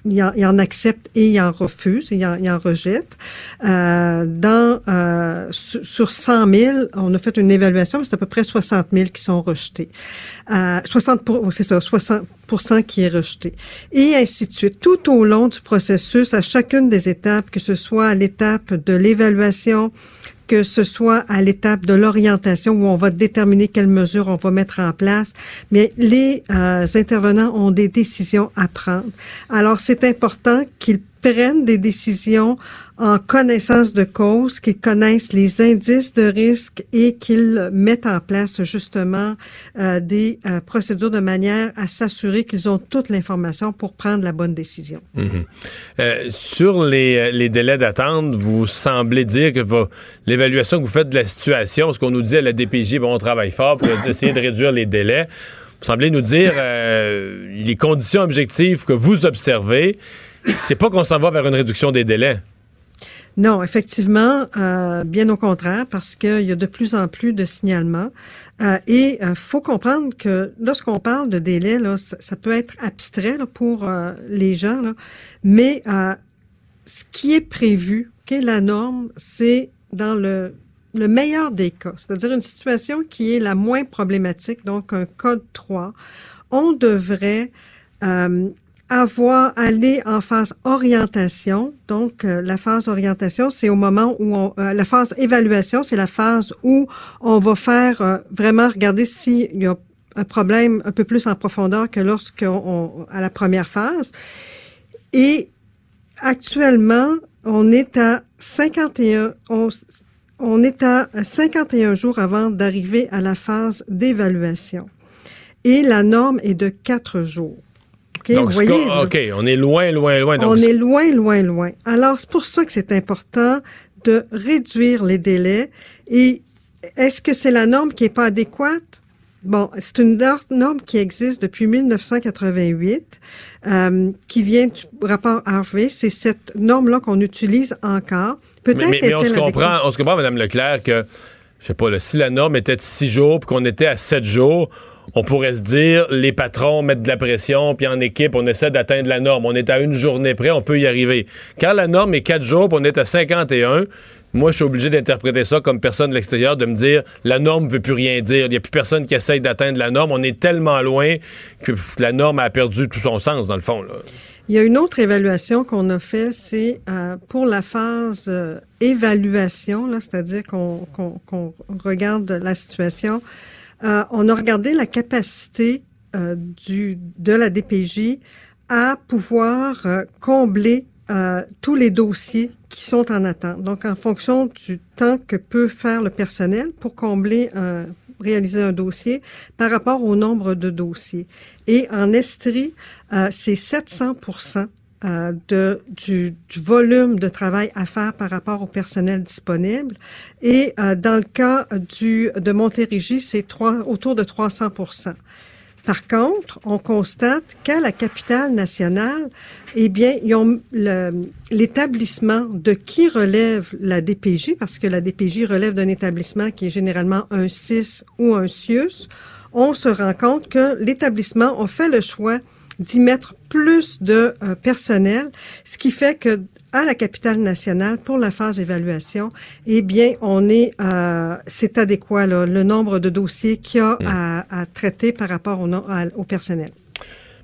ils 0.09 0.23
en, 0.23 0.33
ils 0.37 0.47
en 0.47 0.59
acceptent 0.59 1.09
et 1.14 1.29
ils 1.31 1.40
en 1.40 1.53
refusent, 1.53 2.09
ils 2.11 2.25
en, 2.25 2.37
ils 2.37 2.51
en 2.51 2.59
rejettent. 2.59 3.16
Euh, 3.64 4.25
dans 4.27 4.81
euh, 4.88 5.49
sur, 5.51 5.85
sur 5.85 6.11
100 6.11 6.55
000, 6.55 6.79
on 6.95 7.12
a 7.14 7.19
fait 7.19 7.37
une 7.37 7.51
évaluation, 7.51 8.03
c'est 8.03 8.14
à 8.14 8.16
peu 8.16 8.27
près 8.27 8.45
60 8.45 8.87
000 8.92 9.11
qui 9.12 9.23
sont 9.23 9.42
rejetés. 9.42 9.88
Euh, 10.51 10.81
60 10.85 11.23
pour, 11.23 11.42
oh, 11.42 11.51
c'est 11.51 11.64
ça, 11.64 11.81
60 11.81 12.87
qui 12.87 13.03
est 13.03 13.09
rejeté. 13.09 13.55
Et 13.92 14.14
ainsi 14.14 14.47
de 14.47 14.53
suite. 14.53 14.81
Tout 14.81 15.11
au 15.11 15.25
long 15.25 15.49
du 15.49 15.61
processus, 15.61 16.35
à 16.35 16.42
chacune 16.42 16.88
des 16.88 17.09
étapes, 17.09 17.51
que 17.51 17.61
ce 17.61 17.75
soit 17.75 18.09
à 18.09 18.14
l'étape 18.14 18.75
de 18.75 18.95
l'évaluation, 18.95 19.92
que 20.46 20.62
ce 20.62 20.85
soit 20.85 21.24
à 21.28 21.42
l'étape 21.42 21.87
de 21.87 21.94
l'orientation 21.94 22.72
où 22.72 22.87
on 22.87 22.96
va 22.96 23.11
déterminer 23.11 23.68
quelles 23.68 23.87
mesures 23.87 24.28
on 24.28 24.37
va 24.37 24.50
mettre 24.50 24.80
en 24.80 24.92
place, 24.92 25.32
mais 25.70 25.92
les 25.96 26.44
euh, 26.50 26.87
intervenants 26.94 27.54
ont 27.54 27.70
des 27.70 27.88
décisions 27.88 28.50
à 28.56 28.68
prendre. 28.68 29.11
Alors, 29.48 29.78
c'est 29.78 30.04
important 30.04 30.62
qu'ils 30.78 31.00
prennent 31.22 31.64
des 31.64 31.78
décisions 31.78 32.59
en 32.98 33.18
connaissance 33.18 33.92
de 33.92 34.04
cause, 34.04 34.59
qu'ils 34.59 34.78
connaissent 34.78 35.32
les 35.32 35.61
indices 35.61 36.14
de 36.14 36.32
risque 36.32 36.85
et 36.94 37.16
qu'ils 37.16 37.68
mettent 37.72 38.06
en 38.06 38.20
place 38.20 38.62
justement 38.62 39.35
euh, 39.78 40.00
des 40.00 40.40
euh, 40.46 40.61
procédures 40.61 41.11
de 41.11 41.20
manière 41.20 41.72
à 41.76 41.87
s'assurer 41.87 42.44
qu'ils 42.44 42.68
ont 42.68 42.78
toute 42.78 43.11
l'information 43.11 43.72
pour 43.72 43.92
prendre 43.92 44.24
la 44.24 44.32
bonne 44.32 44.54
décision. 44.54 45.00
Mhm. 45.14 45.44
Euh, 46.00 46.26
sur 46.30 46.85
les, 46.85 47.32
les 47.32 47.50
délais 47.50 47.76
d'attente, 47.76 48.35
vous 48.35 48.66
semblez 48.66 49.26
dire 49.26 49.52
que 49.52 49.87
l'évaluation 50.26 50.78
que 50.78 50.85
vous 50.85 50.90
faites 50.90 51.11
de 51.11 51.16
la 51.16 51.24
situation, 51.24 51.92
ce 51.92 51.98
qu'on 51.98 52.11
nous 52.11 52.22
dit 52.22 52.38
à 52.38 52.42
la 52.42 52.54
DPJ, 52.54 52.98
bon, 52.98 53.14
on 53.14 53.18
travaille 53.18 53.50
fort 53.50 53.76
pour 53.76 53.88
essayer 54.06 54.32
de 54.32 54.40
réduire 54.40 54.72
les 54.72 54.87
délais. 54.87 55.28
Vous 55.80 55.87
semblez 55.87 56.11
nous 56.11 56.22
dire 56.22 56.54
les 56.56 57.74
conditions 57.78 58.22
objectives 58.22 58.87
que 58.87 58.94
vous 58.94 59.26
observez, 59.26 59.98
c'est 60.46 60.74
pas 60.74 60.88
qu'on 60.88 61.04
s'en 61.04 61.18
va 61.18 61.30
vers 61.30 61.46
une 61.46 61.54
réduction 61.54 61.92
des 61.92 62.04
délais. 62.04 62.38
Non, 63.37 63.62
effectivement, 63.62 64.46
euh, 64.56 65.04
bien 65.04 65.28
au 65.28 65.37
contraire, 65.37 65.87
parce 65.87 66.16
qu'il 66.16 66.40
y 66.42 66.52
a 66.52 66.56
de 66.56 66.66
plus 66.66 66.94
en 66.94 67.06
plus 67.06 67.34
de 67.34 67.44
signalements. 67.44 68.08
Euh, 68.62 68.78
et 68.87 69.18
il 69.20 69.34
faut 69.34 69.60
comprendre 69.60 70.16
que 70.16 70.52
lorsqu'on 70.58 70.98
parle 71.00 71.28
de 71.28 71.38
délai, 71.38 71.78
là, 71.78 71.96
ça, 71.98 72.37
peut 72.37 72.52
être 72.52 72.74
abstrait 72.78 73.37
là, 73.37 73.46
pour 73.46 73.84
euh, 73.84 74.14
les 74.28 74.54
gens, 74.54 74.80
là, 74.80 74.94
mais 75.44 75.82
euh, 75.87 76.14
ce 76.87 77.04
qui 77.12 77.34
est 77.34 77.42
prévu, 77.42 78.10
ok, 78.22 78.38
la 78.42 78.62
norme, 78.62 79.10
c'est 79.16 79.70
dans 79.92 80.14
le 80.14 80.54
le 80.96 81.08
meilleur 81.08 81.50
des 81.52 81.70
cas, 81.70 81.92
c'est-à-dire 81.96 82.32
une 82.32 82.40
situation 82.40 83.04
qui 83.08 83.34
est 83.34 83.40
la 83.40 83.54
moins 83.54 83.84
problématique, 83.84 84.64
donc 84.64 84.92
un 84.92 85.04
code 85.04 85.42
3, 85.52 85.92
on 86.50 86.72
devrait 86.72 87.52
euh, 88.02 88.48
avoir 88.88 89.52
aller 89.56 90.00
en 90.06 90.20
phase 90.20 90.52
orientation. 90.64 91.74
Donc, 91.88 92.24
euh, 92.24 92.40
la 92.42 92.56
phase 92.56 92.88
orientation, 92.88 93.50
c'est 93.50 93.68
au 93.68 93.74
moment 93.74 94.14
où 94.18 94.34
on, 94.34 94.54
euh, 94.58 94.72
la 94.72 94.84
phase 94.84 95.12
évaluation, 95.16 95.82
c'est 95.82 95.96
la 95.96 96.06
phase 96.06 96.52
où 96.62 96.87
on 97.20 97.38
va 97.38 97.54
faire 97.56 98.00
euh, 98.00 98.18
vraiment 98.30 98.68
regarder 98.68 99.04
s'il 99.04 99.62
y 99.62 99.66
a 99.66 99.76
un 100.14 100.24
problème 100.24 100.82
un 100.84 100.92
peu 100.92 101.04
plus 101.04 101.26
en 101.26 101.34
profondeur 101.34 101.90
que 101.90 102.00
lorsqu'on 102.00 103.06
à 103.10 103.20
la 103.20 103.30
première 103.30 103.66
phase. 103.66 104.12
Et 105.12 105.50
actuellement, 106.18 107.14
on 107.44 107.70
est 107.70 107.96
à 107.96 108.22
51, 108.38 109.34
on, 109.50 109.68
on 110.38 110.62
est 110.62 110.82
à 110.82 111.08
51 111.22 111.94
jours 111.94 112.18
avant 112.18 112.50
d'arriver 112.50 113.08
à 113.10 113.20
la 113.20 113.34
phase 113.34 113.84
d'évaluation. 113.88 114.88
Et 115.64 115.82
la 115.82 116.02
norme 116.02 116.40
est 116.42 116.54
de 116.54 116.68
4 116.68 117.24
jours. 117.24 117.58
OK, 118.29 118.35
Donc, 118.35 118.46
vous 118.48 118.52
voyez, 118.54 118.87
OK, 119.02 119.18
on 119.37 119.46
est 119.46 119.56
loin, 119.56 119.90
loin, 119.92 120.18
loin. 120.18 120.37
Donc, 120.38 120.50
on 120.52 120.56
est 120.56 120.72
loin, 120.72 121.10
loin, 121.12 121.42
loin. 121.42 121.70
Alors, 121.85 122.18
c'est 122.18 122.29
pour 122.31 122.44
ça 122.44 122.64
que 122.64 122.72
c'est 122.72 122.92
important 122.92 123.60
de 124.04 124.27
réduire 124.33 125.04
les 125.04 125.18
délais. 125.18 125.70
Et 126.08 126.42
est-ce 126.96 127.20
que 127.22 127.33
c'est 127.35 127.50
la 127.50 127.66
norme 127.66 127.92
qui 127.92 128.04
est 128.04 128.08
pas 128.08 128.27
adéquate? 128.27 128.83
Bon, 129.42 129.70
c'est 129.79 129.98
une 129.98 130.16
nor- 130.16 130.44
norme 130.50 130.81
qui 130.81 130.98
existe 130.98 131.40
depuis 131.40 131.66
1988, 131.68 133.20
euh, 133.66 134.10
qui 134.29 134.42
vient 134.42 134.66
du 134.66 134.83
rapport 135.02 135.42
Harvey. 135.46 135.88
C'est 135.88 136.10
cette 136.10 136.54
norme-là 136.56 137.00
qu'on 137.00 137.20
utilise 137.20 137.77
encore. 137.83 138.38
Peut-être 138.64 138.79
mais, 138.79 138.87
mais- 138.90 138.98
mais 139.02 139.14
on 139.14 139.22
se 139.24 139.35
comprend, 139.35 139.79
on 139.85 139.90
se 139.90 139.96
comprend, 139.96 140.16
Mme 140.16 140.37
Leclerc, 140.37 140.83
que, 140.83 141.04
je 141.60 141.66
sais 141.66 141.74
pas, 141.74 141.90
là, 141.90 142.00
si 142.00 142.16
la 142.16 142.31
norme 142.31 142.56
était 142.56 142.77
de 142.77 142.81
six 142.81 143.08
jours 143.08 143.40
puis 143.40 143.46
qu'on 143.46 143.64
était 143.64 143.87
à 143.87 143.96
sept 143.96 144.24
jours, 144.24 144.68
on 145.17 145.25
pourrait 145.25 145.54
se 145.54 145.62
dire, 145.62 146.06
les 146.10 146.31
patrons 146.31 146.83
mettent 146.83 147.02
de 147.02 147.08
la 147.08 147.17
pression, 147.17 147.75
puis 147.75 147.87
en 147.87 147.98
équipe, 148.00 148.35
on 148.35 148.46
essaie 148.46 148.71
d'atteindre 148.71 149.08
la 149.08 149.19
norme. 149.19 149.46
On 149.46 149.54
est 149.54 149.71
à 149.71 149.81
une 149.81 149.94
journée 149.94 150.35
près, 150.35 150.50
on 150.50 150.60
peut 150.60 150.79
y 150.79 150.87
arriver. 150.87 151.27
Quand 151.58 151.73
la 151.73 151.87
norme 151.87 152.12
est 152.12 152.21
quatre 152.21 152.42
jours, 152.42 152.69
puis 152.69 152.79
on 152.79 152.85
est 152.85 152.98
à 152.98 153.06
51, 153.06 153.87
moi, 154.35 154.50
je 154.50 154.56
suis 154.56 154.64
obligé 154.64 154.90
d'interpréter 154.90 155.44
ça 155.44 155.62
comme 155.62 155.81
personne 155.81 156.10
de 156.10 156.14
l'extérieur, 156.14 156.58
de 156.58 156.67
me 156.67 156.75
dire, 156.75 157.02
la 157.25 157.38
norme 157.38 157.67
veut 157.71 157.81
plus 157.81 157.94
rien 157.94 158.21
dire. 158.21 158.44
Il 158.44 158.50
n'y 158.50 158.56
a 158.56 158.60
plus 158.60 158.71
personne 158.71 159.06
qui 159.06 159.14
essaye 159.14 159.40
d'atteindre 159.40 159.79
la 159.79 159.90
norme. 159.90 160.12
On 160.12 160.23
est 160.23 160.38
tellement 160.38 160.83
loin 160.83 161.17
que 161.62 161.73
la 161.98 162.12
norme 162.12 162.38
a 162.38 162.50
perdu 162.50 162.87
tout 162.87 163.00
son 163.00 163.19
sens, 163.19 163.46
dans 163.46 163.56
le 163.56 163.62
fond. 163.62 163.87
Il 164.50 164.54
y 164.54 164.58
a 164.58 164.62
une 164.62 164.77
autre 164.77 164.98
évaluation 164.98 165.64
qu'on 165.64 165.88
a 165.88 165.98
fait, 165.98 166.31
c'est 166.33 166.83
euh, 166.90 167.17
pour 167.29 167.46
la 167.46 167.62
phase 167.62 168.25
euh, 168.29 168.60
évaluation, 168.83 169.90
c'est-à-dire 169.94 170.42
qu'on 170.42 170.87
regarde 171.83 172.31
la 172.31 172.54
situation. 172.54 173.23
Euh, 173.87 174.04
on 174.10 174.28
a 174.28 174.34
regardé 174.34 174.74
la 174.74 174.87
capacité 174.87 175.84
euh, 176.16 176.34
de 176.68 177.32
la 177.32 177.50
DPJ 177.50 178.18
à 178.68 178.96
pouvoir 179.06 179.87
euh, 179.87 180.04
combler 180.20 180.87
tous 181.60 181.76
les 181.76 181.90
dossiers 181.90 182.50
qui 182.68 182.84
sont 182.84 183.12
en 183.12 183.24
attente. 183.24 183.62
Donc, 183.62 183.84
en 183.84 183.94
fonction 183.94 184.46
du 184.46 184.80
temps 184.96 185.18
que 185.18 185.37
peut 185.37 185.68
faire 185.68 186.02
le 186.02 186.10
personnel 186.10 186.72
pour 186.72 186.96
combler 186.96 187.48
un 187.54 187.87
réaliser 188.18 188.60
un 188.60 188.72
dossier 188.72 189.22
par 189.56 189.70
rapport 189.70 190.02
au 190.02 190.16
nombre 190.16 190.54
de 190.54 190.68
dossiers. 190.68 191.28
Et 191.68 191.87
en 191.92 192.12
Estrie, 192.12 192.74
c'est 193.30 193.54
700 193.54 194.16
euh, 195.05 195.33
de, 195.49 195.83
du, 195.88 196.35
du 196.49 196.61
volume 196.61 197.19
de 197.19 197.29
travail 197.29 197.71
à 197.75 197.87
faire 197.87 198.15
par 198.15 198.31
rapport 198.31 198.63
au 198.63 198.67
personnel 198.67 199.23
disponible. 199.23 199.97
Et 200.42 200.73
euh, 200.79 200.94
dans 200.94 201.17
le 201.17 201.23
cas 201.23 201.67
du, 201.99 202.31
de 202.35 202.53
Montérégie, 202.53 203.21
c'est 203.21 203.47
autour 203.87 204.15
de 204.15 204.23
300 204.23 204.71
par 205.87 206.09
contre, 206.09 206.59
on 206.65 206.79
constate 206.79 207.57
qu'à 207.63 207.81
la 207.81 207.92
capitale 207.92 208.53
nationale, 208.53 209.31
eh 209.77 209.88
bien, 209.88 210.17
l'établissement 211.53 212.47
de 212.47 212.73
qui 212.73 213.09
relève 213.09 213.73
la 213.79 214.01
DPJ, 214.01 214.57
parce 214.59 214.81
que 214.81 214.88
la 214.88 215.01
DPJ 215.01 215.44
relève 215.44 215.75
d'un 215.75 215.87
établissement 215.87 216.51
qui 216.51 216.67
est 216.67 216.71
généralement 216.71 217.27
un 217.31 217.49
CIS 217.49 218.03
ou 218.19 218.35
un 218.35 218.49
CIUS. 218.49 219.07
On 219.53 219.75
se 219.75 219.88
rend 219.88 220.13
compte 220.13 220.49
que 220.49 220.77
l'établissement 220.83 221.63
a 221.63 221.69
fait 221.69 221.88
le 221.88 222.01
choix 222.01 222.40
d'y 222.81 222.99
mettre 222.99 223.35
plus 223.49 223.99
de 224.03 224.35
euh, 224.42 224.55
personnel, 224.55 225.31
ce 225.65 225.79
qui 225.79 225.90
fait 225.90 226.17
que 226.17 226.40
à 226.73 226.85
la 226.85 226.94
capitale 226.94 227.38
nationale 227.38 227.97
pour 227.97 228.19
la 228.19 228.31
phase 228.31 228.61
évaluation, 228.61 229.31
eh 229.67 229.81
bien, 229.83 230.13
on 230.21 230.49
est, 230.49 230.73
euh, 230.81 231.37
c'est 231.47 231.79
adéquat 231.79 232.27
là, 232.27 232.44
le 232.44 232.63
nombre 232.65 232.99
de 232.99 233.09
dossiers 233.09 233.57
qu'il 233.57 233.79
y 233.79 233.83
a 233.83 233.97
à, 234.07 234.61
à 234.61 234.67
traiter 234.67 235.13
par 235.13 235.29
rapport 235.31 235.61
au, 235.61 235.67
no- 235.69 235.85
à- 235.88 236.05
au 236.17 236.25
personnel. 236.25 236.71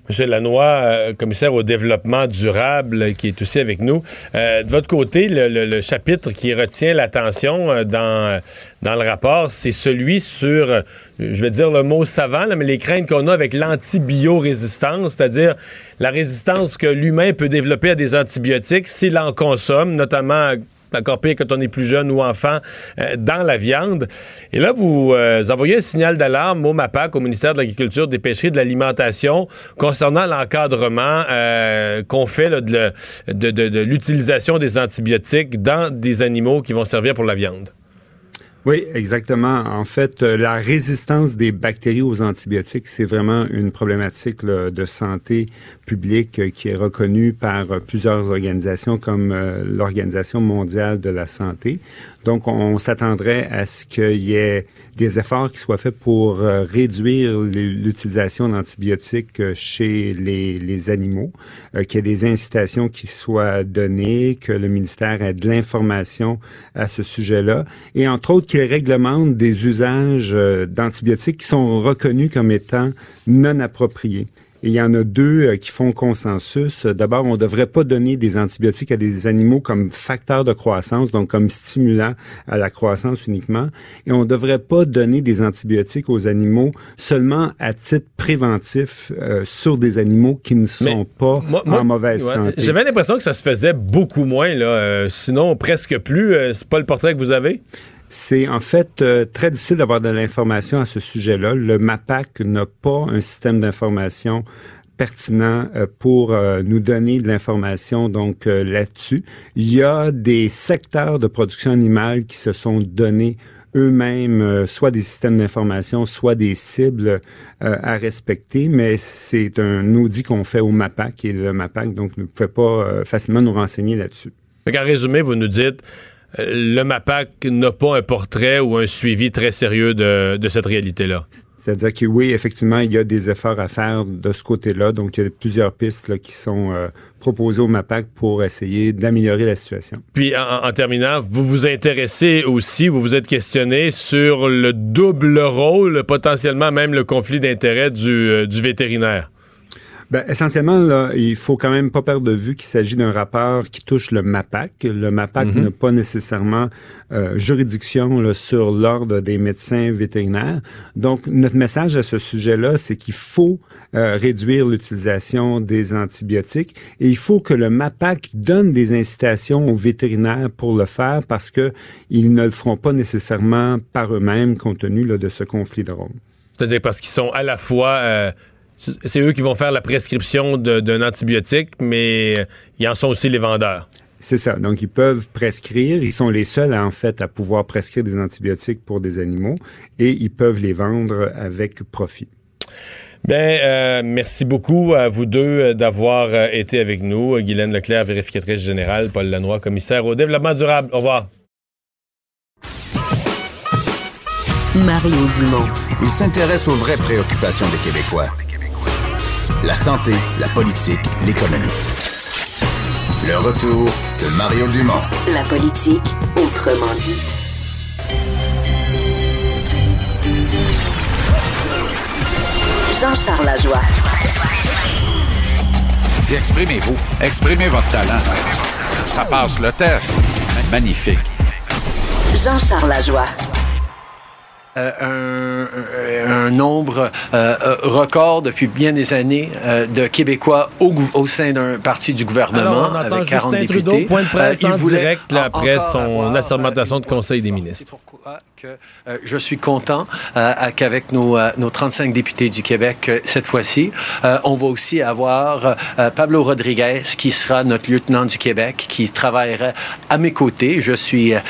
Monsieur 0.09 0.27
Lanois, 0.27 0.65
euh, 0.65 1.15
commissaire 1.15 1.55
au 1.55 1.63
développement 1.63 2.27
durable, 2.27 3.15
qui 3.15 3.29
est 3.29 3.41
aussi 3.41 3.61
avec 3.61 3.81
nous. 3.81 4.03
Euh, 4.35 4.65
de 4.65 4.69
votre 4.69 4.89
côté, 4.89 5.29
le, 5.31 5.81
chapitre 5.81 6.33
qui 6.33 6.53
retient 6.55 6.93
l'attention 6.93 7.71
euh, 7.71 7.85
dans, 7.85 8.41
le 8.83 9.09
rapport, 9.09 9.53
c'est 9.53 9.71
celui 9.71 10.21
sur, 10.21 10.83
je 11.21 11.41
vais 11.41 11.51
dire 11.51 11.71
le 11.71 11.85
mot 11.85 12.05
savant, 12.05 12.47
mais 12.57 12.65
les 12.65 12.79
craintes 12.79 13.09
qu'on 13.09 13.29
a 13.29 13.33
avec 13.33 13.55
l'antibiorésistance, 13.55 15.15
c'est-à-dire 15.15 15.55
la 16.01 16.11
résistance 16.11 16.77
que 16.77 16.89
l'humain 16.89 17.33
peut 17.33 17.49
développer 17.49 17.91
à 17.91 17.95
des 17.95 18.17
antibiotiques 18.17 18.89
s'il 18.89 19.17
en 19.17 19.33
consomme, 19.33 19.95
notamment 19.95 20.55
encore 20.97 21.21
pire 21.21 21.35
quand 21.37 21.51
on 21.53 21.61
est 21.61 21.69
plus 21.69 21.87
jeune 21.87 22.11
ou 22.11 22.21
enfant, 22.21 22.59
euh, 22.99 23.17
dans 23.17 23.43
la 23.43 23.57
viande. 23.57 24.09
Et 24.53 24.59
là, 24.59 24.73
vous 24.73 25.13
euh, 25.13 25.45
envoyez 25.51 25.77
un 25.77 25.81
signal 25.81 26.17
d'alarme 26.17 26.65
au 26.67 26.73
MAPAC, 26.73 27.15
au 27.17 27.21
ministère 27.21 27.55
de 27.55 27.59
l'Agriculture, 27.59 28.09
des 28.09 28.19
Pêcheries, 28.19 28.51
de 28.51 28.57
l'Alimentation, 28.57 29.49
concernant 29.79 30.27
l'encadrement 30.27 31.25
euh, 31.31 32.03
qu'on 32.03 32.27
fait 32.27 32.51
de 32.51 33.83
l'utilisation 33.83 34.59
des 34.59 34.79
antibiotiques 34.79 35.63
dans 35.63 35.91
des 35.93 36.23
animaux 36.23 36.63
qui 36.63 36.73
vont 36.73 36.85
servir 36.85 37.15
pour 37.15 37.25
la 37.25 37.35
viande. 37.35 37.71
Oui, 38.65 38.85
exactement. 38.95 39.65
En 39.67 39.83
fait, 39.83 40.23
euh, 40.23 40.37
la 40.37 40.55
résistance 40.55 41.37
des 41.37 41.51
bactéries 41.51 42.01
aux 42.01 42.23
antibiotiques, 42.23 42.87
c'est 42.87 43.05
vraiment 43.05 43.45
une 43.49 43.73
problématique 43.73 44.45
de 44.45 44.85
santé 44.87 45.47
publique 45.85 46.39
euh, 46.39 46.51
qui 46.51 46.69
est 46.69 46.77
reconnue 46.77 47.33
par 47.33 47.73
euh, 47.73 47.81
plusieurs 47.81 48.31
organisations 48.31 48.99
comme 48.99 49.35
l'Organisation 49.65 50.41
mondiale 50.41 51.01
de 51.01 51.11
la 51.11 51.27
santé. 51.27 51.81
Donc, 52.25 52.47
on 52.47 52.79
s'attendrait 52.79 53.49
à 53.51 53.67
ce 53.67 53.85
qu'il 53.85 54.19
y 54.19 54.37
ait 54.37 54.67
des 54.97 55.19
efforts 55.19 55.51
qui 55.51 55.59
soient 55.59 55.79
faits 55.79 55.99
pour 55.99 56.39
réduire 56.39 57.41
l'utilisation 57.41 58.49
d'antibiotiques 58.49 59.55
chez 59.55 60.13
les, 60.13 60.91
animaux, 60.91 61.33
qu'il 61.89 61.95
y 61.95 61.99
ait 61.99 62.03
des 62.03 62.25
incitations 62.27 62.89
qui 62.89 63.07
soient 63.07 63.65
données, 63.65 64.37
que 64.37 64.53
le 64.53 64.69
ministère 64.69 65.23
ait 65.23 65.33
de 65.33 65.49
l'information 65.49 66.39
à 66.75 66.87
ce 66.87 67.03
sujet-là, 67.03 67.65
et 67.95 68.07
entre 68.07 68.33
autres 68.33 68.52
qu'il 68.53 68.61
réglemente 68.63 69.37
des 69.37 69.67
usages 69.67 70.33
euh, 70.35 70.67
d'antibiotiques 70.67 71.39
qui 71.39 71.47
sont 71.47 71.81
reconnus 71.81 72.31
comme 72.33 72.51
étant 72.51 72.91
non 73.27 73.61
appropriés. 73.61 74.27
Et 74.65 74.69
il 74.69 74.75
y 74.75 74.81
en 74.81 74.95
a 74.95 75.03
deux 75.03 75.43
euh, 75.49 75.57
qui 75.57 75.71
font 75.73 75.91
consensus. 75.91 76.87
D'abord, 76.87 77.25
on 77.25 77.33
ne 77.33 77.37
devrait 77.37 77.67
pas 77.67 77.83
donner 77.83 78.17
des 78.17 78.37
antibiotiques 78.37 78.93
à 78.93 78.97
des 78.97 79.27
animaux 79.27 79.59
comme 79.61 79.91
facteur 79.91 80.45
de 80.45 80.53
croissance, 80.53 81.11
donc 81.11 81.29
comme 81.31 81.49
stimulant 81.49 82.15
à 82.47 82.59
la 82.59 82.71
croissance 82.71 83.27
uniquement. 83.27 83.69
Et 84.07 84.13
on 84.13 84.21
ne 84.21 84.25
devrait 84.25 84.61
pas 84.61 84.85
donner 84.85 85.21
des 85.21 85.43
antibiotiques 85.43 86.09
aux 86.09 86.29
animaux 86.29 86.71
seulement 86.97 87.51
à 87.59 87.75
titre 87.75 88.07
préventif 88.17 89.11
euh, 89.21 89.41
sur 89.45 89.79
des 89.79 89.99
animaux 89.99 90.37
qui 90.45 90.55
ne 90.55 90.67
sont 90.67 90.85
Mais 90.85 91.07
pas 91.19 91.43
moi- 91.49 91.63
moi- 91.67 91.81
en 91.81 91.85
mauvaise 91.85 92.23
ouais, 92.25 92.33
santé. 92.33 92.55
J'avais 92.59 92.85
l'impression 92.85 93.17
que 93.17 93.23
ça 93.25 93.35
se 93.35 93.43
faisait 93.43 93.73
beaucoup 93.73 94.27
moins, 94.27 94.55
là, 94.55 94.67
euh, 94.67 95.09
sinon 95.09 95.57
presque 95.57 95.99
plus. 95.99 96.35
Euh, 96.35 96.53
c'est 96.53 96.69
pas 96.69 96.79
le 96.79 96.87
portrait 96.87 97.15
que 97.15 97.19
vous 97.19 97.33
avez? 97.33 97.63
C'est 98.15 98.47
en 98.47 98.61
fait 98.61 99.01
euh, 99.01 99.25
très 99.25 99.51
difficile 99.51 99.79
d'avoir 99.79 100.03
de 100.03 100.11
l'information 100.11 100.79
à 100.79 100.85
ce 100.85 101.01
sujet-là. 101.01 101.55
Le 101.55 101.79
MAPAC 101.79 102.41
n'a 102.41 102.67
pas 102.67 103.07
un 103.09 103.21
système 103.21 103.59
d'information 103.59 104.45
pertinent 104.99 105.71
euh, 105.75 105.87
pour 105.99 106.35
euh, 106.35 106.63
nous 106.63 106.79
donner 106.79 107.21
de 107.21 107.27
l'information 107.27 108.11
donc 108.11 108.45
là-dessus. 108.45 109.25
Il 109.57 109.73
y 109.73 109.83
a 109.83 110.11
des 110.11 110.51
secteurs 110.51 111.19
de 111.21 111.27
production 111.27 111.71
animale 111.71 112.27
qui 112.27 112.37
se 112.37 112.53
sont 112.53 112.83
donnés 112.83 113.39
eux-mêmes 113.75 114.67
soit 114.67 114.91
des 114.91 115.01
systèmes 115.01 115.39
d'information, 115.39 116.05
soit 116.05 116.35
des 116.35 116.55
cibles 116.55 117.23
à 117.61 117.97
respecter, 117.97 118.69
mais 118.69 118.99
c'est 118.99 119.59
un 119.59 119.95
audit 119.95 120.27
qu'on 120.27 120.45
fait 120.45 120.61
au 120.61 120.69
MAPAC 120.69 121.25
et 121.25 121.33
le 121.33 121.55
MAPAC 121.55 121.95
donc 121.95 122.19
ne 122.19 122.25
pouvait 122.25 122.49
pas 122.49 123.03
facilement 123.07 123.41
nous 123.41 123.55
renseigner 123.55 123.97
là-dessus. 123.97 124.35
Qu'en 124.71 124.85
résumé, 124.85 125.23
vous 125.23 125.35
nous 125.35 125.49
dites, 125.49 125.83
le 126.39 126.83
MAPAC 126.83 127.45
n'a 127.45 127.73
pas 127.73 127.97
un 127.97 128.03
portrait 128.03 128.59
ou 128.59 128.77
un 128.77 128.87
suivi 128.87 129.31
très 129.31 129.53
sérieux 129.53 129.95
de, 129.95 130.37
de 130.37 130.49
cette 130.49 130.67
réalité-là. 130.67 131.27
C'est-à-dire 131.65 131.93
que 131.93 132.07
oui, 132.07 132.33
effectivement, 132.33 132.81
il 132.81 132.93
y 132.93 132.99
a 132.99 133.05
des 133.05 133.31
efforts 133.31 133.61
à 133.61 133.69
faire 133.69 134.05
de 134.05 134.33
ce 134.33 134.43
côté-là. 134.43 134.91
Donc, 134.91 135.17
il 135.17 135.23
y 135.23 135.27
a 135.29 135.31
plusieurs 135.31 135.73
pistes 135.73 136.09
là, 136.09 136.19
qui 136.19 136.33
sont 136.33 136.73
euh, 136.73 136.89
proposées 137.21 137.63
au 137.63 137.69
MAPAC 137.69 138.07
pour 138.17 138.43
essayer 138.43 138.93
d'améliorer 138.93 139.45
la 139.45 139.55
situation. 139.55 140.03
Puis, 140.13 140.37
en, 140.37 140.65
en, 140.65 140.73
terminant, 140.73 141.21
vous 141.21 141.45
vous 141.45 141.65
intéressez 141.65 142.43
aussi, 142.43 142.89
vous 142.89 143.01
vous 143.01 143.15
êtes 143.15 143.29
questionné 143.29 143.93
sur 143.93 144.49
le 144.49 144.73
double 144.73 145.39
rôle, 145.39 146.03
potentiellement 146.03 146.73
même 146.73 146.95
le 146.95 147.05
conflit 147.05 147.39
d'intérêts 147.39 147.93
du, 147.93 148.11
euh, 148.11 148.47
du 148.47 148.61
vétérinaire. 148.61 149.31
Ben, 150.13 150.25
essentiellement, 150.29 150.79
là, 150.79 151.13
il 151.15 151.37
faut 151.37 151.57
quand 151.57 151.71
même 151.71 151.91
pas 151.91 152.03
perdre 152.03 152.21
de 152.27 152.33
vue 152.33 152.55
qu'il 152.55 152.67
s'agit 152.67 152.97
d'un 152.97 153.13
rapport 153.13 153.65
qui 153.71 153.83
touche 153.83 154.11
le 154.11 154.21
MAPAC. 154.23 154.73
Le 154.85 155.11
MAPAC 155.11 155.47
Mhm. 155.55 155.63
n'a 155.63 155.71
pas 155.71 155.91
nécessairement 155.91 156.69
euh, 157.13 157.39
juridiction 157.39 158.21
là, 158.21 158.35
sur 158.35 158.73
l'ordre 158.73 159.21
des 159.21 159.39
médecins 159.39 159.91
vétérinaires. 159.91 160.61
Donc, 160.97 161.27
notre 161.29 161.57
message 161.57 161.97
à 161.97 162.03
ce 162.03 162.19
sujet-là, 162.19 162.77
c'est 162.77 162.97
qu'il 162.97 163.15
faut 163.15 163.59
euh, 163.95 164.17
réduire 164.17 164.67
l'utilisation 164.67 165.61
des 165.61 165.95
antibiotiques 165.95 166.75
et 167.01 167.09
il 167.09 167.17
faut 167.17 167.41
que 167.41 167.55
le 167.55 167.71
MAPAC 167.71 168.29
donne 168.35 168.73
des 168.75 168.93
incitations 168.93 169.67
aux 169.67 169.75
vétérinaires 169.75 170.51
pour 170.55 170.77
le 170.77 170.85
faire 170.85 171.23
parce 171.27 171.51
que 171.51 171.73
ils 172.11 172.31
ne 172.35 172.45
le 172.45 172.51
feront 172.51 172.77
pas 172.77 172.93
nécessairement 172.93 173.79
par 173.95 174.15
eux-mêmes 174.15 174.59
compte 174.59 174.79
tenu 174.81 175.07
là, 175.07 175.17
de 175.17 175.31
ce 175.31 175.43
conflit 175.45 175.85
de 175.85 175.93
rôle. 175.93 176.13
C'est-à-dire 176.59 176.83
parce 176.83 177.01
qu'ils 177.01 177.13
sont 177.13 177.31
à 177.31 177.43
la 177.43 177.57
fois... 177.57 177.97
euh, 178.03 178.31
c'est 179.05 179.21
eux 179.21 179.33
qui 179.33 179.43
vont 179.43 179.55
faire 179.55 179.73
la 179.73 179.81
prescription 179.81 180.57
d'un 180.57 181.03
antibiotique, 181.03 181.71
mais 181.81 182.47
ils 182.79 182.89
en 182.89 182.95
sont 182.95 183.09
aussi 183.09 183.29
les 183.29 183.39
vendeurs. 183.39 183.89
C'est 184.23 184.37
ça. 184.37 184.55
Donc, 184.55 184.81
ils 184.81 184.89
peuvent 184.89 185.29
prescrire. 185.31 186.03
Ils 186.03 186.13
sont 186.13 186.31
les 186.31 186.45
seuls, 186.45 186.73
en 186.75 186.93
fait, 186.93 187.21
à 187.21 187.29
pouvoir 187.29 187.67
prescrire 187.67 188.05
des 188.05 188.17
antibiotiques 188.17 188.85
pour 188.85 189.01
des 189.01 189.19
animaux 189.19 189.57
et 189.99 190.11
ils 190.11 190.31
peuvent 190.31 190.59
les 190.59 190.73
vendre 190.73 191.33
avec 191.35 191.83
profit. 191.83 192.29
Bien, 193.27 193.37
euh, 193.37 194.03
merci 194.05 194.45
beaucoup 194.45 194.95
à 194.95 195.09
vous 195.09 195.27
deux 195.27 195.41
euh, 195.41 195.75
d'avoir 195.75 196.29
euh, 196.33 196.49
été 196.53 196.81
avec 196.81 197.03
nous. 197.03 197.41
Guylaine 197.41 197.73
Leclerc, 197.73 198.05
vérificatrice 198.05 198.61
générale, 198.61 199.11
Paul 199.11 199.27
Lanois, 199.27 199.61
commissaire 199.61 200.05
au 200.07 200.15
développement 200.15 200.55
durable. 200.55 200.89
Au 200.93 200.97
revoir. 200.97 201.29
Mario 204.75 205.15
Dumont. 205.37 205.69
Il 206.01 206.09
s'intéresse 206.09 206.67
aux 206.67 206.75
vraies 206.75 206.97
préoccupations 206.97 207.67
des 207.67 207.79
Québécois. 207.79 208.31
La 209.65 209.75
santé, 209.75 210.13
la 210.41 210.49
politique, 210.49 211.01
l'économie. 211.25 211.69
Le 213.27 213.39
retour 213.39 213.89
de 214.21 214.29
Mario 214.37 214.67
Dumont. 214.69 215.01
La 215.33 215.43
politique, 215.43 216.03
autrement 216.37 216.95
dit. 217.01 217.21
Jean-Charles 223.01 223.47
Lajoie. 223.47 223.81
Dis, 226.25 226.35
exprimez-vous. 226.35 226.97
Exprimez 227.21 227.69
votre 227.69 227.91
talent. 227.91 228.23
Ça 229.07 229.25
passe 229.25 229.59
le 229.59 229.73
test. 229.73 230.15
Magnifique. 230.71 231.19
Jean-Charles 232.35 232.89
Lajoie. 232.89 233.27
Euh, 234.79 235.67
un, 236.27 236.31
un, 236.31 236.51
nombre 236.51 237.11
euh, 237.35 237.57
record 237.83 238.41
depuis 238.41 238.67
bien 238.67 238.95
des 238.95 239.13
années 239.13 239.51
euh, 239.67 239.87
de 239.87 240.07
Québécois 240.07 240.71
au, 240.81 240.95
au 241.13 241.27
sein 241.27 241.53
d'un 241.53 241.79
parti 241.79 242.15
du 242.15 242.25
gouvernement. 242.25 242.85
Alors, 242.87 242.93
on 242.95 242.99
entend 243.07 243.17
avec 243.17 243.29
40 243.29 243.51
Justin 243.53 243.67
députés. 243.67 243.83
Trudeau, 243.83 244.07
point 244.07 244.23
de 244.23 244.29
presse 244.29 244.65
en 244.65 244.77
voulait 244.77 244.99
direct 245.01 245.31
là, 245.31 245.45
après 245.45 245.79
son 245.79 246.35
assermentation 246.35 247.01
de 247.01 247.07
Conseil 247.07 247.43
des 247.43 247.51
ministres. 247.51 247.97
Euh, 248.65 249.19
je 249.25 249.37
suis 249.37 249.59
content 249.59 250.07
euh, 250.37 250.53
qu'avec 250.77 251.11
nos, 251.11 251.37
euh, 251.37 251.51
nos 251.57 251.71
35 251.71 252.13
députés 252.13 252.49
du 252.49 252.63
Québec 252.63 253.09
euh, 253.09 253.19
cette 253.25 253.47
fois-ci, 253.47 253.91
euh, 254.25 254.39
on 254.45 254.55
va 254.55 254.67
aussi 254.67 255.03
avoir 255.03 255.77
euh, 255.99 256.11
Pablo 256.11 256.45
Rodriguez 256.45 257.03
qui 257.17 257.33
sera 257.33 257.65
notre 257.65 257.91
lieutenant 257.91 258.25
du 258.25 258.39
Québec, 258.39 258.87
qui 258.89 259.09
travaillera 259.09 259.73
à 260.09 260.19
mes 260.19 260.33
côtés. 260.33 260.81
Je 260.81 260.93
suis, 260.93 261.35
euh, 261.35 261.41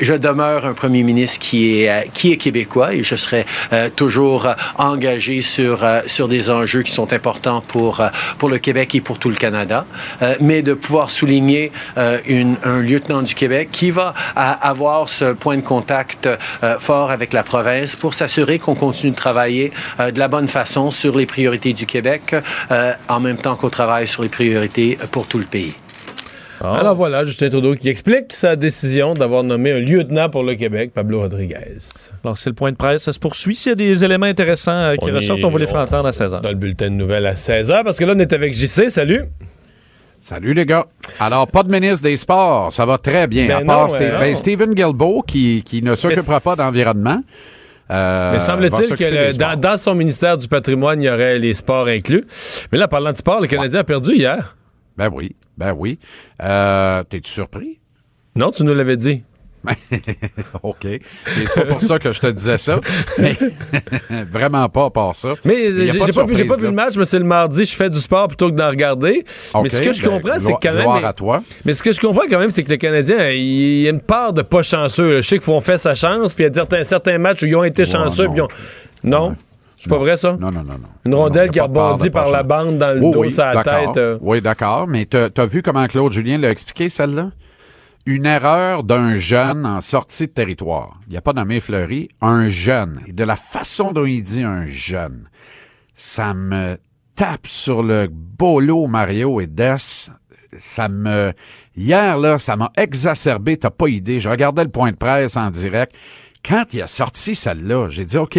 je 0.00 0.14
demeure 0.14 0.64
un 0.64 0.74
premier 0.74 1.02
ministre 1.02 1.40
qui 1.40 1.82
est, 1.82 1.90
euh, 1.90 2.36
québécois 2.36 2.94
et 2.94 3.02
je 3.02 3.16
serai 3.16 3.46
euh, 3.72 3.88
toujours 3.90 4.46
euh, 4.46 4.54
engagé 4.76 5.42
sur, 5.42 5.82
euh, 5.82 6.02
sur 6.06 6.28
des 6.28 6.50
enjeux 6.50 6.82
qui 6.82 6.92
sont 6.92 7.12
importants 7.12 7.62
pour, 7.62 8.00
euh, 8.00 8.08
pour 8.38 8.48
le 8.48 8.58
Québec 8.58 8.94
et 8.94 9.00
pour 9.00 9.18
tout 9.18 9.30
le 9.30 9.36
Canada. 9.36 9.86
Euh, 10.22 10.36
mais 10.40 10.62
de 10.62 10.74
pouvoir 10.74 11.10
souligner 11.10 11.72
euh, 11.98 12.18
un 12.64 12.80
lieutenant 12.80 13.22
du 13.22 13.34
Québec 13.34 13.70
qui 13.72 13.90
va 13.90 14.14
avoir 14.36 15.08
ce 15.08 15.32
point 15.32 15.56
de 15.56 15.62
contact 15.62 16.26
euh, 16.26 16.36
fort 16.78 17.10
avec 17.10 17.32
la 17.32 17.42
province 17.42 17.96
pour 17.96 18.14
s'assurer 18.14 18.58
qu'on 18.58 18.74
continue 18.74 19.12
de 19.12 19.16
travailler 19.16 19.72
euh, 19.98 20.10
de 20.10 20.18
la 20.18 20.28
bonne 20.28 20.48
façon 20.48 20.90
sur 20.90 21.16
les 21.16 21.26
priorités 21.26 21.72
du 21.72 21.86
Québec 21.86 22.34
euh, 22.70 22.92
en 23.08 23.20
même 23.20 23.36
temps 23.36 23.56
qu'on 23.56 23.70
travaille 23.70 24.06
sur 24.08 24.22
les 24.22 24.28
priorités 24.28 24.98
pour 25.10 25.26
tout 25.26 25.38
le 25.38 25.44
pays. 25.44 25.74
Alors 26.62 26.94
voilà, 26.94 27.24
Justin 27.24 27.48
Trudeau 27.48 27.74
qui 27.74 27.88
explique 27.88 28.34
sa 28.34 28.54
décision 28.54 29.14
d'avoir 29.14 29.42
nommé 29.42 29.72
un 29.72 29.78
lieutenant 29.78 30.28
pour 30.28 30.42
le 30.42 30.54
Québec, 30.56 30.90
Pablo 30.94 31.20
Rodriguez. 31.20 31.78
Alors, 32.22 32.36
c'est 32.36 32.50
le 32.50 32.54
point 32.54 32.70
de 32.70 32.76
presse. 32.76 33.04
Ça 33.04 33.14
se 33.14 33.18
poursuit. 33.18 33.56
S'il 33.56 33.70
y 33.70 33.72
a 33.72 33.76
des 33.76 34.04
éléments 34.04 34.26
intéressants 34.26 34.72
euh, 34.72 34.96
qui 34.96 35.10
On 35.10 35.14
ressortent, 35.14 35.40
est- 35.40 35.44
on 35.46 35.48
va 35.48 35.58
les 35.58 35.66
faire 35.66 35.80
entendre 35.80 36.06
à 36.08 36.10
16h. 36.10 36.42
Dans 36.42 36.50
le 36.50 36.54
bulletin 36.56 36.90
de 36.90 36.96
nouvelles 36.96 37.24
à 37.24 37.32
16h, 37.32 37.82
parce 37.82 37.96
que 37.96 38.04
là, 38.04 38.12
on 38.14 38.18
est 38.18 38.34
avec 38.34 38.52
JC. 38.52 38.90
Salut. 38.90 39.24
Salut 40.20 40.52
les 40.52 40.66
gars. 40.66 40.86
Alors, 41.18 41.46
pas 41.48 41.62
de 41.62 41.70
ministre 41.70 42.02
des 42.04 42.16
Sports, 42.16 42.72
ça 42.72 42.84
va 42.84 42.98
très 42.98 43.26
bien. 43.26 43.46
Ben 43.48 43.56
à 43.62 43.64
part 43.64 43.88
non, 43.88 43.96
ben. 43.98 44.36
Stephen 44.36 44.74
Guilbeault 44.74 45.22
qui, 45.22 45.62
qui 45.64 45.82
ne 45.82 45.94
s'occupera 45.94 46.40
pas 46.40 46.56
d'environnement. 46.56 47.22
euh, 47.90 48.32
Mais 48.32 48.38
semble-t-il 48.38 48.94
que 48.96 49.04
le- 49.04 49.56
dans 49.56 49.76
son 49.78 49.94
ministère 49.94 50.36
du 50.36 50.46
patrimoine, 50.46 51.00
il 51.00 51.06
y 51.06 51.10
aurait 51.10 51.38
les 51.38 51.54
sports 51.54 51.86
inclus. 51.86 52.24
Mais 52.70 52.78
là, 52.78 52.86
parlant 52.86 53.12
de 53.12 53.16
sport, 53.16 53.40
le 53.40 53.46
Canadien 53.46 53.80
a 53.80 53.84
perdu 53.84 54.14
hier. 54.14 54.56
Ben 54.98 55.08
oui, 55.12 55.34
ben 55.56 55.72
oui. 55.76 55.98
Euh, 56.42 57.02
T'es-tu 57.04 57.30
surpris? 57.32 57.80
Non, 58.36 58.50
tu 58.50 58.62
nous 58.62 58.74
l'avais 58.74 58.98
dit. 58.98 59.24
OK. 60.62 60.84
Et 60.86 61.00
c'est 61.44 61.60
pas 61.60 61.66
pour 61.66 61.82
ça 61.82 61.98
que 61.98 62.12
je 62.12 62.20
te 62.20 62.26
disais 62.28 62.58
ça. 62.58 62.80
Mais 63.18 63.36
vraiment 64.30 64.68
pas 64.68 64.86
à 64.86 64.90
part 64.90 65.14
ça. 65.14 65.34
Mais 65.44 65.70
j'ai 65.70 65.98
pas, 65.98 66.24
vu- 66.24 66.46
pas 66.46 66.56
vu 66.56 66.62
le 66.66 66.72
match, 66.72 66.96
mais 66.96 67.04
c'est 67.04 67.18
le 67.18 67.24
mardi, 67.24 67.64
je 67.64 67.74
fais 67.74 67.90
du 67.90 67.98
sport 67.98 68.28
plutôt 68.28 68.50
que 68.50 68.56
d'en 68.56 68.70
regarder. 68.70 69.24
mais 69.62 69.68
ce 69.68 69.82
que 69.82 69.92
je 69.92 70.02
ben, 70.02 70.10
comprends, 70.10 70.38
c'est 70.38 70.52
quand 70.62 70.72
même. 70.72 70.82
gloire 70.82 71.04
à 71.04 71.12
toi. 71.12 71.42
Mais 71.64 71.74
ce 71.74 71.82
que 71.82 71.92
je 71.92 72.00
comprends 72.00 72.24
quand 72.28 72.38
même, 72.38 72.50
c'est 72.50 72.62
que 72.64 72.70
le 72.70 72.76
Canadien, 72.76 73.30
il 73.30 73.82
y 73.82 73.86
a 73.86 73.90
une 73.90 74.00
part 74.00 74.32
de 74.32 74.42
pas 74.42 74.62
chanceux. 74.62 75.16
Je 75.16 75.22
sais 75.22 75.36
qu'ils 75.36 75.44
font 75.44 75.60
fait 75.60 75.78
sa 75.78 75.94
chance, 75.94 76.34
puis 76.34 76.44
il 76.44 76.48
y 76.48 76.50
a 76.50 76.54
certains, 76.54 76.82
certains 76.84 77.18
matchs 77.18 77.42
où 77.42 77.46
ils 77.46 77.56
ont 77.56 77.64
été 77.64 77.84
chanceux, 77.84 78.26
non. 78.26 78.32
puis 78.32 78.38
ils 78.40 78.42
ont. 78.42 78.48
Non? 79.02 79.36
C'est 79.76 79.88
pas 79.88 79.96
vrai, 79.98 80.18
ça? 80.18 80.36
Non, 80.38 80.50
non, 80.50 80.62
non, 80.62 80.74
non. 80.74 80.88
Une 81.06 81.14
rondelle 81.14 81.48
qui 81.48 81.58
a 81.58 81.66
par 81.66 81.96
pas 81.96 82.30
la 82.30 82.42
bande 82.42 82.76
dans 82.76 82.92
le 82.94 83.00
dos, 83.00 83.14
oui, 83.16 83.32
d'accord. 83.34 83.62
tête. 83.62 83.96
euh. 83.96 84.18
Oui, 84.20 84.42
d'accord. 84.42 84.86
Mais 84.86 85.06
t'as 85.06 85.28
as 85.34 85.46
vu 85.46 85.62
comment 85.62 85.86
Claude 85.86 86.12
Julien 86.12 86.36
l'a 86.36 86.50
expliqué, 86.50 86.90
celle-là? 86.90 87.30
Une 88.06 88.24
erreur 88.24 88.82
d'un 88.82 89.16
jeune 89.16 89.66
en 89.66 89.82
sortie 89.82 90.26
de 90.26 90.32
territoire. 90.32 91.00
Il 91.06 91.12
n'y 91.12 91.18
a 91.18 91.20
pas 91.20 91.34
nommé 91.34 91.60
Fleury. 91.60 92.08
Un 92.22 92.48
jeune. 92.48 93.00
De 93.06 93.24
la 93.24 93.36
façon 93.36 93.92
dont 93.92 94.06
il 94.06 94.22
dit 94.22 94.42
un 94.42 94.66
jeune, 94.66 95.28
ça 95.94 96.32
me 96.32 96.78
tape 97.14 97.46
sur 97.46 97.82
le 97.82 98.08
lot, 98.40 98.86
Mario 98.86 99.40
et 99.40 99.46
Des. 99.46 99.76
Ça 100.58 100.88
me... 100.88 101.34
Hier, 101.76 102.16
là, 102.16 102.38
ça 102.38 102.56
m'a 102.56 102.72
exacerbé. 102.76 103.58
T'as 103.58 103.70
pas 103.70 103.88
idée. 103.88 104.18
Je 104.18 104.30
regardais 104.30 104.64
le 104.64 104.70
point 104.70 104.92
de 104.92 104.96
presse 104.96 105.36
en 105.36 105.50
direct. 105.50 105.94
Quand 106.42 106.64
il 106.72 106.80
a 106.80 106.86
sorti 106.86 107.34
celle-là, 107.34 107.90
j'ai 107.90 108.06
dit, 108.06 108.16
OK, 108.16 108.38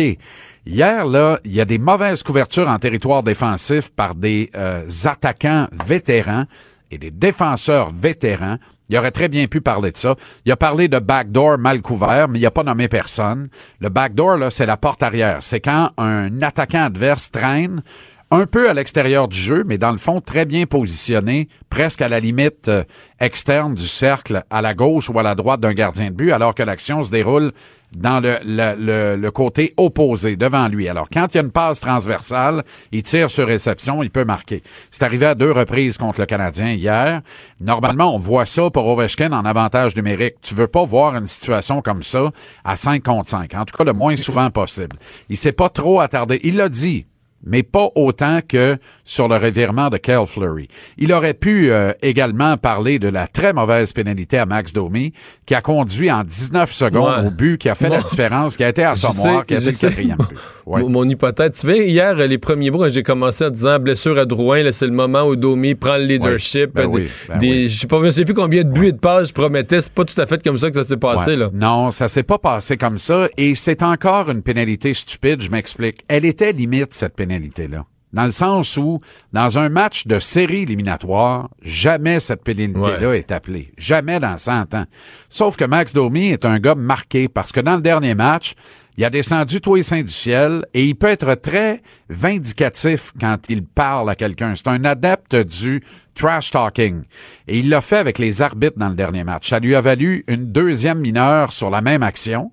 hier, 0.65 1.05
là, 1.05 1.39
il 1.45 1.53
y 1.53 1.61
a 1.61 1.65
des 1.65 1.77
mauvaises 1.77 2.23
couvertures 2.23 2.67
en 2.67 2.79
territoire 2.79 3.21
défensif 3.21 3.91
par 3.91 4.15
des 4.15 4.49
euh, 4.55 4.83
attaquants 5.05 5.67
vétérans 5.71 6.45
et 6.89 6.97
des 6.97 7.11
défenseurs 7.11 7.89
vétérans. 7.93 8.57
Il 8.91 8.97
aurait 8.97 9.11
très 9.11 9.29
bien 9.29 9.47
pu 9.47 9.61
parler 9.61 9.91
de 9.91 9.97
ça. 9.97 10.15
Il 10.45 10.51
a 10.51 10.57
parlé 10.57 10.89
de 10.89 10.99
backdoor 10.99 11.57
mal 11.57 11.81
couvert, 11.81 12.27
mais 12.27 12.39
il 12.39 12.41
n'a 12.41 12.51
pas 12.51 12.63
nommé 12.63 12.89
personne. 12.89 13.47
Le 13.79 13.87
backdoor, 13.87 14.35
là, 14.35 14.51
c'est 14.51 14.65
la 14.65 14.75
porte 14.75 15.01
arrière. 15.01 15.37
C'est 15.39 15.61
quand 15.61 15.91
un 15.97 16.41
attaquant 16.41 16.83
adverse 16.83 17.31
traîne 17.31 17.83
un 18.31 18.45
peu 18.45 18.69
à 18.69 18.73
l'extérieur 18.73 19.27
du 19.27 19.37
jeu, 19.37 19.65
mais 19.67 19.77
dans 19.77 19.91
le 19.91 19.97
fond, 19.97 20.21
très 20.21 20.45
bien 20.45 20.65
positionné, 20.65 21.49
presque 21.69 22.01
à 22.01 22.07
la 22.07 22.21
limite 22.21 22.69
euh, 22.69 22.83
externe 23.19 23.75
du 23.75 23.87
cercle, 23.87 24.43
à 24.49 24.61
la 24.61 24.73
gauche 24.73 25.09
ou 25.09 25.19
à 25.19 25.23
la 25.23 25.35
droite 25.35 25.59
d'un 25.59 25.73
gardien 25.73 26.05
de 26.05 26.15
but, 26.15 26.31
alors 26.31 26.55
que 26.55 26.63
l'action 26.63 27.03
se 27.03 27.11
déroule 27.11 27.51
dans 27.93 28.21
le, 28.23 29.29
côté 29.31 29.73
opposé, 29.75 30.37
devant 30.37 30.69
lui. 30.69 30.87
Alors, 30.87 31.09
quand 31.11 31.27
il 31.33 31.37
y 31.37 31.39
a 31.41 31.43
une 31.43 31.51
passe 31.51 31.81
transversale, 31.81 32.63
il 32.93 33.03
tire 33.03 33.29
sur 33.29 33.47
réception, 33.47 34.01
il 34.01 34.09
peut 34.09 34.23
marquer. 34.23 34.63
C'est 34.91 35.03
arrivé 35.03 35.25
à 35.25 35.35
deux 35.35 35.51
reprises 35.51 35.97
contre 35.97 36.21
le 36.21 36.25
Canadien 36.25 36.71
hier. 36.71 37.21
Normalement, 37.59 38.15
on 38.15 38.17
voit 38.17 38.45
ça 38.45 38.69
pour 38.69 38.87
Ovechkin 38.87 39.33
en 39.33 39.43
avantage 39.43 39.93
numérique. 39.97 40.35
Tu 40.41 40.55
veux 40.55 40.67
pas 40.67 40.85
voir 40.85 41.17
une 41.17 41.27
situation 41.27 41.81
comme 41.81 42.01
ça 42.01 42.31
à 42.63 42.77
5 42.77 43.03
contre 43.03 43.29
5. 43.29 43.53
En 43.55 43.65
tout 43.65 43.75
cas, 43.75 43.83
le 43.83 43.93
moins 43.93 44.15
souvent 44.15 44.49
possible. 44.51 44.95
Il 45.27 45.35
s'est 45.35 45.51
pas 45.51 45.67
trop 45.67 45.99
attardé. 45.99 46.39
Il 46.43 46.55
l'a 46.55 46.69
dit. 46.69 47.05
Mais 47.43 47.63
pas 47.63 47.89
autant 47.95 48.41
que 48.47 48.77
sur 49.11 49.27
le 49.27 49.35
revirement 49.35 49.89
de 49.89 49.97
Kel 49.97 50.25
Fleury. 50.25 50.69
Il 50.97 51.11
aurait 51.11 51.33
pu 51.33 51.69
euh, 51.69 51.91
également 52.01 52.55
parler 52.55 52.97
de 52.97 53.09
la 53.09 53.27
très 53.27 53.51
mauvaise 53.51 53.91
pénalité 53.91 54.37
à 54.37 54.45
Max 54.45 54.71
Domi, 54.71 55.11
qui 55.45 55.53
a 55.53 55.59
conduit 55.59 56.09
en 56.09 56.23
19 56.23 56.71
secondes 56.71 57.19
Ouais. 57.21 57.27
au 57.27 57.31
but, 57.31 57.57
qui 57.57 57.67
a 57.67 57.75
fait 57.75 57.89
la 57.89 58.01
différence, 58.01 58.55
qui 58.55 58.63
a 58.63 58.69
été 58.69 58.85
à 58.85 58.95
sais, 58.95 59.07
qui 59.45 59.53
a 59.55 59.57
été 59.57 59.71
quatrième 59.73 60.15
but. 60.17 60.37
Ouais. 60.65 60.81
Mon, 60.81 60.89
mon 60.89 61.09
hypothèse. 61.09 61.51
Tu 61.59 61.67
sais, 61.67 61.89
hier, 61.89 62.15
les 62.15 62.37
premiers 62.37 62.71
mots, 62.71 62.87
j'ai 62.87 63.03
commencé 63.03 63.43
en 63.45 63.49
disant 63.49 63.79
blessure 63.79 64.17
à 64.17 64.23
Drouin, 64.25 64.71
c'est 64.71 64.85
le 64.85 64.93
moment 64.93 65.23
où 65.23 65.35
Domi 65.35 65.75
prend 65.75 65.97
le 65.97 66.05
leadership. 66.05 66.69
Ben 66.73 66.87
des- 66.89 66.95
oui, 66.99 67.09
ben 67.27 67.37
des- 67.39 67.49
oui. 67.49 67.69
Je 67.69 67.79
sais 67.79 67.87
pas, 67.87 67.99
je 68.05 68.11
sais 68.11 68.23
plus 68.23 68.33
combien 68.35 68.63
de 68.63 68.69
buts 68.69 68.87
et 68.87 68.91
de 68.93 68.97
passes 68.99 69.29
je 69.29 69.33
promettais. 69.33 69.81
C'est 69.81 69.91
pas 69.91 70.05
tout 70.05 70.21
à 70.21 70.25
fait 70.27 70.41
comme 70.41 70.57
ça 70.57 70.69
que 70.69 70.77
ça 70.77 70.83
s'est 70.85 70.95
passé, 70.95 71.35
là. 71.35 71.49
Non, 71.53 71.91
ça 71.91 72.07
s'est 72.07 72.23
pas 72.23 72.37
passé 72.37 72.77
comme 72.77 72.97
ça 72.99 73.27
et 73.37 73.55
c'est 73.55 73.83
encore 73.83 74.29
une 74.29 74.41
pénalité 74.43 74.93
stupide, 74.93 75.41
je 75.41 75.49
m'explique. 75.49 76.05
Elle 76.07 76.23
était 76.23 76.53
limite, 76.53 76.93
cette 76.93 77.15
pénalité-là. 77.15 77.83
Dans 78.13 78.25
le 78.25 78.31
sens 78.31 78.75
où, 78.77 78.99
dans 79.31 79.57
un 79.57 79.69
match 79.69 80.05
de 80.05 80.19
série 80.19 80.63
éliminatoire, 80.63 81.49
jamais 81.61 82.19
cette 82.19 82.43
pénalité-là 82.43 83.15
est 83.15 83.31
appelée. 83.31 83.71
Jamais 83.77 84.19
dans 84.19 84.37
100 84.37 84.73
ans. 84.73 84.85
Sauf 85.29 85.55
que 85.55 85.65
Max 85.65 85.93
Domi 85.93 86.27
est 86.27 86.45
un 86.45 86.59
gars 86.59 86.75
marqué 86.75 87.29
parce 87.29 87.51
que 87.51 87.61
dans 87.61 87.75
le 87.75 87.81
dernier 87.81 88.15
match, 88.15 88.55
il 88.97 89.05
a 89.05 89.09
descendu 89.09 89.61
tous 89.61 89.75
les 89.75 89.83
saints 89.83 90.03
du 90.03 90.11
ciel 90.11 90.65
et 90.73 90.85
il 90.85 90.95
peut 90.95 91.07
être 91.07 91.33
très 91.35 91.81
vindicatif 92.09 93.13
quand 93.19 93.37
il 93.49 93.63
parle 93.63 94.09
à 94.09 94.15
quelqu'un. 94.15 94.53
C'est 94.55 94.67
un 94.67 94.83
adepte 94.83 95.35
du 95.35 95.81
trash 96.13 96.51
talking. 96.51 97.03
Et 97.47 97.59
il 97.59 97.69
l'a 97.69 97.81
fait 97.81 97.97
avec 97.97 98.19
les 98.19 98.41
arbitres 98.41 98.77
dans 98.77 98.89
le 98.89 98.95
dernier 98.95 99.23
match. 99.23 99.49
Ça 99.49 99.59
lui 99.59 99.75
a 99.75 99.81
valu 99.81 100.25
une 100.27 100.51
deuxième 100.51 100.99
mineure 100.99 101.53
sur 101.53 101.69
la 101.69 101.81
même 101.81 102.03
action 102.03 102.51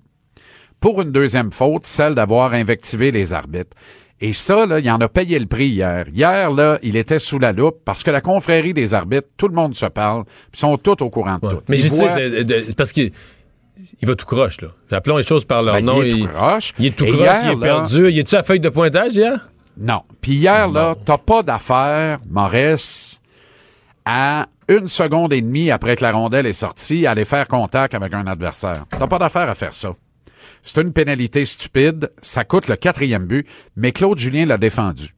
pour 0.79 1.01
une 1.01 1.11
deuxième 1.11 1.51
faute, 1.51 1.85
celle 1.85 2.15
d'avoir 2.15 2.53
invectivé 2.53 3.11
les 3.11 3.33
arbitres. 3.33 3.75
Et 4.21 4.33
ça, 4.33 4.65
là, 4.65 4.79
il 4.79 4.91
en 4.91 4.99
a 4.99 5.07
payé 5.07 5.39
le 5.39 5.45
prix 5.45 5.67
hier. 5.69 6.05
Hier, 6.13 6.51
là, 6.51 6.77
il 6.83 6.95
était 6.97 7.19
sous 7.19 7.39
la 7.39 7.53
loupe 7.53 7.77
parce 7.85 8.03
que 8.03 8.11
la 8.11 8.19
confrérie 8.21 8.73
des 8.73 8.93
arbitres, 8.93 9.27
tout 9.37 9.47
le 9.47 9.53
monde 9.55 9.75
se 9.75 9.85
parle, 9.85 10.25
puis 10.25 10.33
ils 10.55 10.59
sont 10.59 10.77
tous 10.77 11.01
au 11.01 11.09
courant 11.09 11.35
de 11.41 11.49
tout. 11.49 11.61
Mais 11.69 11.77
je 11.77 11.87
sais, 11.87 12.05
voient- 12.07 12.73
parce 12.75 12.91
qu'il 12.91 13.11
il 14.01 14.07
va 14.07 14.15
tout 14.15 14.25
croche, 14.25 14.59
là. 14.59 14.67
Appelons 14.91 15.15
les 15.17 15.23
choses 15.23 15.45
par 15.45 15.63
leur 15.63 15.75
Ben, 15.75 15.85
nom. 15.85 16.03
il 16.03 16.19
est 16.21 16.21
tout 16.25 16.27
croche. 16.33 16.73
Il 16.79 16.85
est 16.87 16.95
tout 16.97 17.05
croche, 17.05 17.17
hier, 17.17 17.39
il 17.45 17.49
est 17.51 17.55
là- 17.55 17.61
perdu. 17.65 18.11
Il 18.11 18.19
est-tu 18.19 18.35
à 18.35 18.43
feuille 18.43 18.59
de 18.59 18.67
pointage 18.69 19.15
hier? 19.15 19.47
Non. 19.77 20.01
Puis 20.19 20.33
hier, 20.33 20.69
là, 20.69 20.95
t'as 21.05 21.17
pas 21.17 21.41
d'affaire, 21.41 22.19
Maurice, 22.29 23.21
à 24.03 24.47
une 24.67 24.89
seconde 24.89 25.31
et 25.31 25.41
demie 25.41 25.71
après 25.71 25.95
que 25.95 26.03
la 26.03 26.11
rondelle 26.11 26.45
est 26.45 26.51
sortie, 26.53 27.07
aller 27.07 27.23
faire 27.23 27.47
contact 27.47 27.95
avec 27.95 28.13
un 28.13 28.27
adversaire. 28.27 28.83
T'as 28.89 29.07
pas 29.07 29.17
d'affaire 29.17 29.49
à 29.49 29.55
faire 29.55 29.73
ça. 29.73 29.93
C'est 30.71 30.81
une 30.81 30.93
pénalité 30.93 31.45
stupide, 31.45 32.11
ça 32.21 32.43
coûte 32.43 32.67
le 32.67 32.75
quatrième 32.75 33.25
but, 33.25 33.47
mais 33.75 33.91
Claude 33.91 34.19
Julien 34.19 34.45
l'a 34.45 34.59
défendu. 34.59 35.15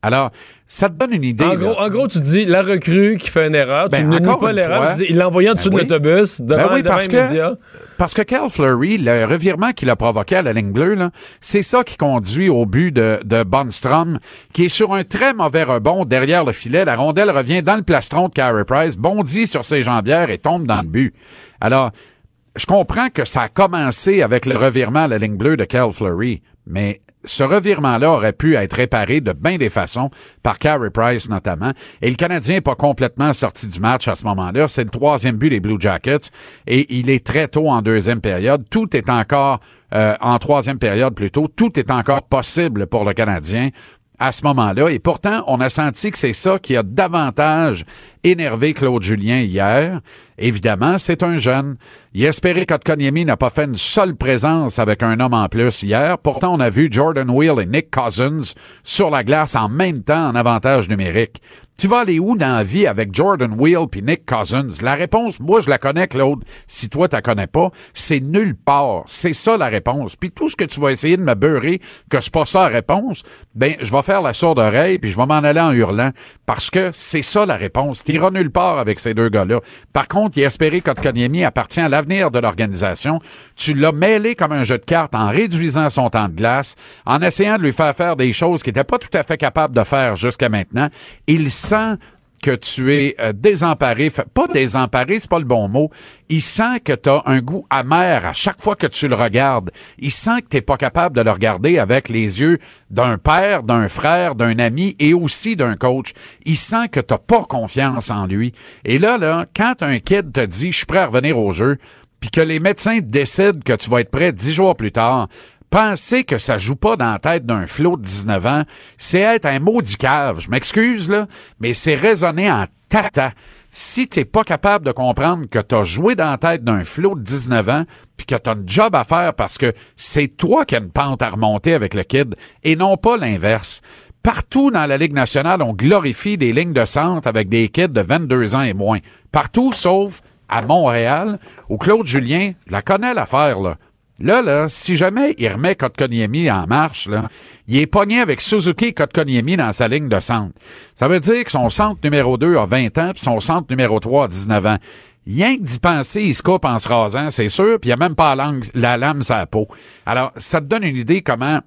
Alors, 0.00 0.30
ça 0.66 0.88
te 0.88 0.94
donne 0.94 1.12
une 1.12 1.24
idée. 1.24 1.44
En 1.44 1.54
gros, 1.56 1.78
en 1.78 1.90
gros, 1.90 2.08
tu 2.08 2.18
dis 2.18 2.46
la 2.46 2.62
recrue 2.62 3.18
qui 3.18 3.28
fait 3.28 3.48
une 3.48 3.54
erreur. 3.54 3.90
Ben, 3.90 3.98
tu 3.98 4.04
ne 4.04 4.18
nies 4.18 4.26
encore 4.26 4.38
pas 4.38 4.52
l'erreur. 4.52 4.92
Il 5.06 5.18
l'a 5.18 5.28
envoyé 5.28 5.50
en 5.50 5.52
dessous 5.52 5.68
Ben 5.68 5.76
de 5.76 5.82
oui. 5.82 5.88
l'autobus, 5.90 6.40
devant, 6.40 6.56
Ben 6.68 6.68
oui, 6.76 6.82
devant 6.82 6.94
parce 6.94 7.08
les 7.08 7.22
médias. 7.22 7.54
Parce 7.98 8.14
que 8.14 8.22
Cal 8.22 8.48
Fleury, 8.48 8.96
le 8.96 9.26
revirement 9.26 9.72
qu'il 9.72 9.90
a 9.90 9.96
provoqué 9.96 10.36
à 10.36 10.42
la 10.42 10.54
ligne 10.54 10.72
bleue, 10.72 10.96
c'est 11.42 11.62
ça 11.62 11.84
qui 11.84 11.98
conduit 11.98 12.48
au 12.48 12.64
but 12.64 12.90
de, 12.90 13.20
de 13.22 13.42
Bonstrom, 13.42 14.18
qui 14.54 14.64
est 14.64 14.68
sur 14.70 14.94
un 14.94 15.04
très 15.04 15.34
mauvais 15.34 15.64
rebond 15.64 16.06
derrière 16.06 16.46
le 16.46 16.52
filet. 16.52 16.86
La 16.86 16.96
rondelle 16.96 17.30
revient 17.30 17.62
dans 17.62 17.76
le 17.76 17.82
plastron 17.82 18.28
de 18.28 18.32
Carey 18.32 18.64
Price, 18.64 18.96
bondit 18.96 19.46
sur 19.46 19.66
ses 19.66 19.82
jambières 19.82 20.30
et 20.30 20.38
tombe 20.38 20.66
dans 20.66 20.80
le 20.80 20.88
but. 20.88 21.14
Alors, 21.60 21.90
je 22.56 22.66
comprends 22.66 23.08
que 23.08 23.24
ça 23.24 23.42
a 23.42 23.48
commencé 23.48 24.22
avec 24.22 24.46
le 24.46 24.56
revirement 24.56 25.04
à 25.04 25.08
la 25.08 25.18
ligne 25.18 25.36
bleue 25.36 25.56
de 25.56 25.64
Cal 25.64 25.92
Fleury, 25.92 26.42
mais 26.66 27.00
ce 27.24 27.42
revirement-là 27.42 28.10
aurait 28.12 28.32
pu 28.32 28.56
être 28.56 28.74
réparé 28.74 29.20
de 29.20 29.32
bien 29.32 29.58
des 29.58 29.68
façons, 29.68 30.10
par 30.42 30.58
Carey 30.58 30.90
Price 30.90 31.28
notamment. 31.28 31.72
Et 32.00 32.08
le 32.08 32.16
Canadien 32.16 32.56
n'est 32.56 32.60
pas 32.60 32.74
complètement 32.74 33.32
sorti 33.34 33.68
du 33.68 33.80
match 33.80 34.08
à 34.08 34.16
ce 34.16 34.24
moment-là. 34.24 34.68
C'est 34.68 34.84
le 34.84 34.90
troisième 34.90 35.36
but 35.36 35.50
des 35.50 35.60
Blue 35.60 35.76
Jackets 35.78 36.30
et 36.66 36.86
il 36.98 37.10
est 37.10 37.24
très 37.24 37.48
tôt 37.48 37.68
en 37.68 37.82
deuxième 37.82 38.20
période. 38.20 38.64
Tout 38.70 38.96
est 38.96 39.10
encore, 39.10 39.60
euh, 39.94 40.14
en 40.20 40.38
troisième 40.38 40.78
période 40.78 41.14
plutôt, 41.14 41.46
tout 41.48 41.78
est 41.78 41.90
encore 41.90 42.22
possible 42.22 42.86
pour 42.86 43.04
le 43.04 43.12
Canadien 43.12 43.68
à 44.20 44.32
ce 44.32 44.44
moment-là. 44.44 44.90
Et 44.90 44.98
pourtant, 44.98 45.42
on 45.48 45.60
a 45.60 45.68
senti 45.68 46.10
que 46.10 46.18
c'est 46.18 46.34
ça 46.34 46.58
qui 46.58 46.76
a 46.76 46.82
davantage 46.82 47.84
énervé 48.22 48.74
Claude 48.74 49.02
Julien 49.02 49.40
hier. 49.40 50.00
Évidemment, 50.38 50.98
c'est 50.98 51.22
un 51.22 51.38
jeune. 51.38 51.76
Il 52.12 52.24
espérait 52.24 52.66
qu'Otkoniemi 52.66 53.24
n'a 53.24 53.36
pas 53.36 53.50
fait 53.50 53.64
une 53.64 53.76
seule 53.76 54.14
présence 54.14 54.78
avec 54.78 55.02
un 55.02 55.18
homme 55.20 55.34
en 55.34 55.48
plus 55.48 55.82
hier. 55.82 56.18
Pourtant, 56.18 56.54
on 56.54 56.60
a 56.60 56.70
vu 56.70 56.88
Jordan 56.90 57.30
Wheel 57.30 57.60
et 57.60 57.66
Nick 57.66 57.90
Cousins 57.90 58.54
sur 58.84 59.10
la 59.10 59.24
glace 59.24 59.56
en 59.56 59.68
même 59.68 60.02
temps 60.02 60.28
en 60.28 60.34
avantage 60.34 60.88
numérique. 60.88 61.40
Tu 61.80 61.88
vas 61.88 62.00
aller 62.00 62.18
où 62.18 62.36
dans 62.36 62.56
la 62.56 62.62
vie 62.62 62.86
avec 62.86 63.14
Jordan 63.14 63.54
Wheel 63.56 63.86
puis 63.90 64.02
Nick 64.02 64.26
Cousins? 64.26 64.68
La 64.82 64.94
réponse, 64.94 65.40
moi, 65.40 65.62
je 65.62 65.70
la 65.70 65.78
connais, 65.78 66.08
Claude. 66.08 66.44
Si 66.66 66.90
toi, 66.90 67.08
tu 67.08 67.16
la 67.16 67.22
connais 67.22 67.46
pas, 67.46 67.70
c'est 67.94 68.20
nulle 68.20 68.54
part. 68.54 69.04
C'est 69.06 69.32
ça, 69.32 69.56
la 69.56 69.68
réponse. 69.68 70.14
Puis 70.14 70.30
tout 70.30 70.50
ce 70.50 70.56
que 70.56 70.64
tu 70.64 70.78
vas 70.78 70.92
essayer 70.92 71.16
de 71.16 71.22
me 71.22 71.32
beurrer 71.32 71.80
que 72.10 72.20
c'est 72.20 72.34
pas 72.34 72.44
ça 72.44 72.64
la 72.64 72.66
réponse, 72.66 73.22
ben, 73.54 73.76
je 73.80 73.90
vais 73.90 74.02
faire 74.02 74.20
la 74.20 74.34
sourde 74.34 74.58
oreille 74.58 74.98
puis 74.98 75.10
je 75.10 75.16
vais 75.16 75.24
m'en 75.24 75.36
aller 75.36 75.58
en 75.58 75.72
hurlant 75.72 76.10
parce 76.44 76.68
que 76.68 76.90
c'est 76.92 77.22
ça 77.22 77.46
la 77.46 77.56
réponse. 77.56 78.04
T'iras 78.04 78.30
nulle 78.30 78.50
part 78.50 78.78
avec 78.78 79.00
ces 79.00 79.14
deux 79.14 79.30
gars-là. 79.30 79.60
Par 79.94 80.06
contre, 80.06 80.36
il 80.36 80.44
a 80.44 80.48
espéré 80.48 80.82
Kotkaniemi 80.82 81.44
appartient 81.44 81.80
à 81.80 81.88
l'avenir 81.88 82.30
de 82.30 82.40
l'organisation. 82.40 83.20
Tu 83.56 83.72
l'as 83.72 83.92
mêlé 83.92 84.34
comme 84.34 84.52
un 84.52 84.64
jeu 84.64 84.76
de 84.76 84.84
cartes 84.84 85.14
en 85.14 85.28
réduisant 85.28 85.88
son 85.88 86.10
temps 86.10 86.28
de 86.28 86.34
glace, 86.34 86.76
en 87.06 87.22
essayant 87.22 87.56
de 87.56 87.62
lui 87.62 87.72
faire 87.72 87.96
faire 87.96 88.16
des 88.16 88.34
choses 88.34 88.62
qu'il 88.62 88.72
n'était 88.74 88.84
pas 88.84 88.98
tout 88.98 89.16
à 89.16 89.22
fait 89.22 89.38
capable 89.38 89.74
de 89.74 89.84
faire 89.84 90.16
jusqu'à 90.16 90.50
maintenant. 90.50 90.90
Sent 91.70 91.96
que 92.42 92.52
tu 92.52 92.94
es 92.94 93.14
euh, 93.20 93.32
désemparé, 93.34 94.10
pas 94.10 94.46
désemparé, 94.46 95.18
c'est 95.18 95.28
pas 95.28 95.38
le 95.38 95.44
bon 95.44 95.68
mot. 95.68 95.90
Il 96.28 96.40
sent 96.40 96.80
que 96.82 96.94
tu 96.94 97.10
as 97.10 97.22
un 97.26 97.40
goût 97.40 97.66
amer 97.68 98.24
à 98.24 98.32
chaque 98.32 98.62
fois 98.62 98.76
que 98.76 98.86
tu 98.86 99.08
le 99.08 99.14
regardes. 99.14 99.70
Il 99.98 100.10
sent 100.10 100.42
que 100.42 100.56
tu 100.56 100.62
pas 100.62 100.78
capable 100.78 101.16
de 101.16 101.20
le 101.20 101.30
regarder 101.30 101.78
avec 101.78 102.08
les 102.08 102.40
yeux 102.40 102.58
d'un 102.88 103.18
père, 103.18 103.62
d'un 103.62 103.88
frère, 103.88 104.34
d'un 104.34 104.58
ami 104.58 104.96
et 104.98 105.12
aussi 105.12 105.54
d'un 105.54 105.76
coach. 105.76 106.12
Il 106.44 106.56
sent 106.56 106.88
que 106.88 107.00
tu 107.00 107.14
pas 107.26 107.44
confiance 107.44 108.10
en 108.10 108.26
lui. 108.26 108.52
Et 108.84 108.98
là, 108.98 109.18
là, 109.18 109.46
quand 109.54 109.82
un 109.82 109.98
kid 109.98 110.32
te 110.32 110.44
dit 110.44 110.72
«je 110.72 110.78
suis 110.78 110.86
prêt 110.86 111.00
à 111.00 111.06
revenir 111.06 111.38
au 111.38 111.50
jeu», 111.50 111.76
puis 112.20 112.30
que 112.30 112.40
les 112.40 112.60
médecins 112.60 113.00
décident 113.02 113.60
que 113.64 113.72
tu 113.72 113.90
vas 113.90 114.00
être 114.00 114.10
prêt 114.10 114.32
dix 114.32 114.52
jours 114.52 114.76
plus 114.76 114.92
tard, 114.92 115.28
penser 115.70 116.24
que 116.24 116.38
ça 116.38 116.58
joue 116.58 116.76
pas 116.76 116.96
dans 116.96 117.12
la 117.12 117.18
tête 117.18 117.46
d'un 117.46 117.66
flot 117.66 117.96
de 117.96 118.02
19 118.02 118.46
ans, 118.46 118.64
c'est 118.98 119.20
être 119.20 119.46
un 119.46 119.60
maudit 119.60 119.96
cave. 119.96 120.40
Je 120.40 120.50
m'excuse, 120.50 121.08
là, 121.08 121.26
mais 121.60 121.72
c'est 121.74 121.94
raisonner 121.94 122.50
en 122.50 122.66
tata. 122.88 123.32
Si 123.70 124.08
t'es 124.08 124.24
pas 124.24 124.42
capable 124.42 124.84
de 124.84 124.90
comprendre 124.90 125.46
que 125.48 125.60
t'as 125.60 125.84
joué 125.84 126.16
dans 126.16 126.30
la 126.30 126.38
tête 126.38 126.64
d'un 126.64 126.82
flot 126.82 127.14
de 127.14 127.22
19 127.22 127.68
ans, 127.68 127.84
puis 128.16 128.26
que 128.26 128.34
t'as 128.34 128.54
un 128.54 128.62
job 128.66 128.94
à 128.96 129.04
faire 129.04 129.32
parce 129.34 129.58
que 129.58 129.72
c'est 129.96 130.36
toi 130.36 130.64
qui 130.64 130.74
as 130.74 130.80
une 130.80 130.90
pente 130.90 131.22
à 131.22 131.30
remonter 131.30 131.72
avec 131.72 131.94
le 131.94 132.02
kid, 132.02 132.34
et 132.64 132.74
non 132.74 132.96
pas 132.96 133.16
l'inverse. 133.16 133.80
Partout 134.22 134.70
dans 134.70 134.84
la 134.84 134.98
Ligue 134.98 135.14
nationale, 135.14 135.62
on 135.62 135.72
glorifie 135.72 136.36
des 136.36 136.52
lignes 136.52 136.74
de 136.74 136.84
centre 136.84 137.28
avec 137.28 137.48
des 137.48 137.68
kids 137.68 137.88
de 137.88 138.02
22 138.02 138.54
ans 138.54 138.62
et 138.62 138.74
moins. 138.74 138.98
Partout, 139.32 139.72
sauf 139.72 140.20
à 140.48 140.62
Montréal, 140.62 141.38
où 141.68 141.78
Claude 141.78 142.06
Julien, 142.06 142.52
la 142.66 142.82
connaît 142.82 143.14
l'affaire, 143.14 143.60
là. 143.60 143.76
Là, 144.20 144.42
là, 144.42 144.68
si 144.68 144.96
jamais 144.96 145.34
il 145.38 145.48
remet 145.48 145.74
Kotkaniemi 145.74 146.50
en 146.50 146.66
marche, 146.66 147.08
là, 147.08 147.28
il 147.68 147.78
est 147.78 147.86
pogné 147.86 148.20
avec 148.20 148.42
Suzuki 148.42 148.86
et 148.86 148.92
Kotkaniemi 148.92 149.56
dans 149.56 149.72
sa 149.72 149.88
ligne 149.88 150.08
de 150.08 150.20
centre. 150.20 150.52
Ça 150.94 151.08
veut 151.08 151.20
dire 151.20 151.42
que 151.42 151.50
son 151.50 151.70
centre 151.70 152.00
numéro 152.04 152.36
2 152.36 152.56
a 152.56 152.66
20 152.66 152.98
ans, 152.98 153.10
puis 153.12 153.22
son 153.22 153.40
centre 153.40 153.68
numéro 153.70 153.98
3 153.98 154.24
a 154.24 154.28
19 154.28 154.66
ans. 154.66 154.76
Rien 155.26 155.56
que 155.56 155.62
d'y 155.62 155.78
penser, 155.78 156.22
il 156.22 156.34
se 156.34 156.42
coupe 156.42 156.64
en 156.64 156.78
se 156.78 156.88
rasant, 156.88 157.30
c'est 157.30 157.48
sûr, 157.48 157.78
puis 157.80 157.90
il 157.90 157.92
a 157.92 157.96
même 157.96 158.14
pas 158.14 158.34
la, 158.34 158.52
la 158.74 158.96
lame 158.98 159.22
la 159.28 159.46
peau. 159.46 159.66
Alors, 160.04 160.32
ça 160.36 160.60
te 160.60 160.66
donne 160.66 160.84
une 160.84 160.96
idée 160.96 161.22
comment 161.22 161.60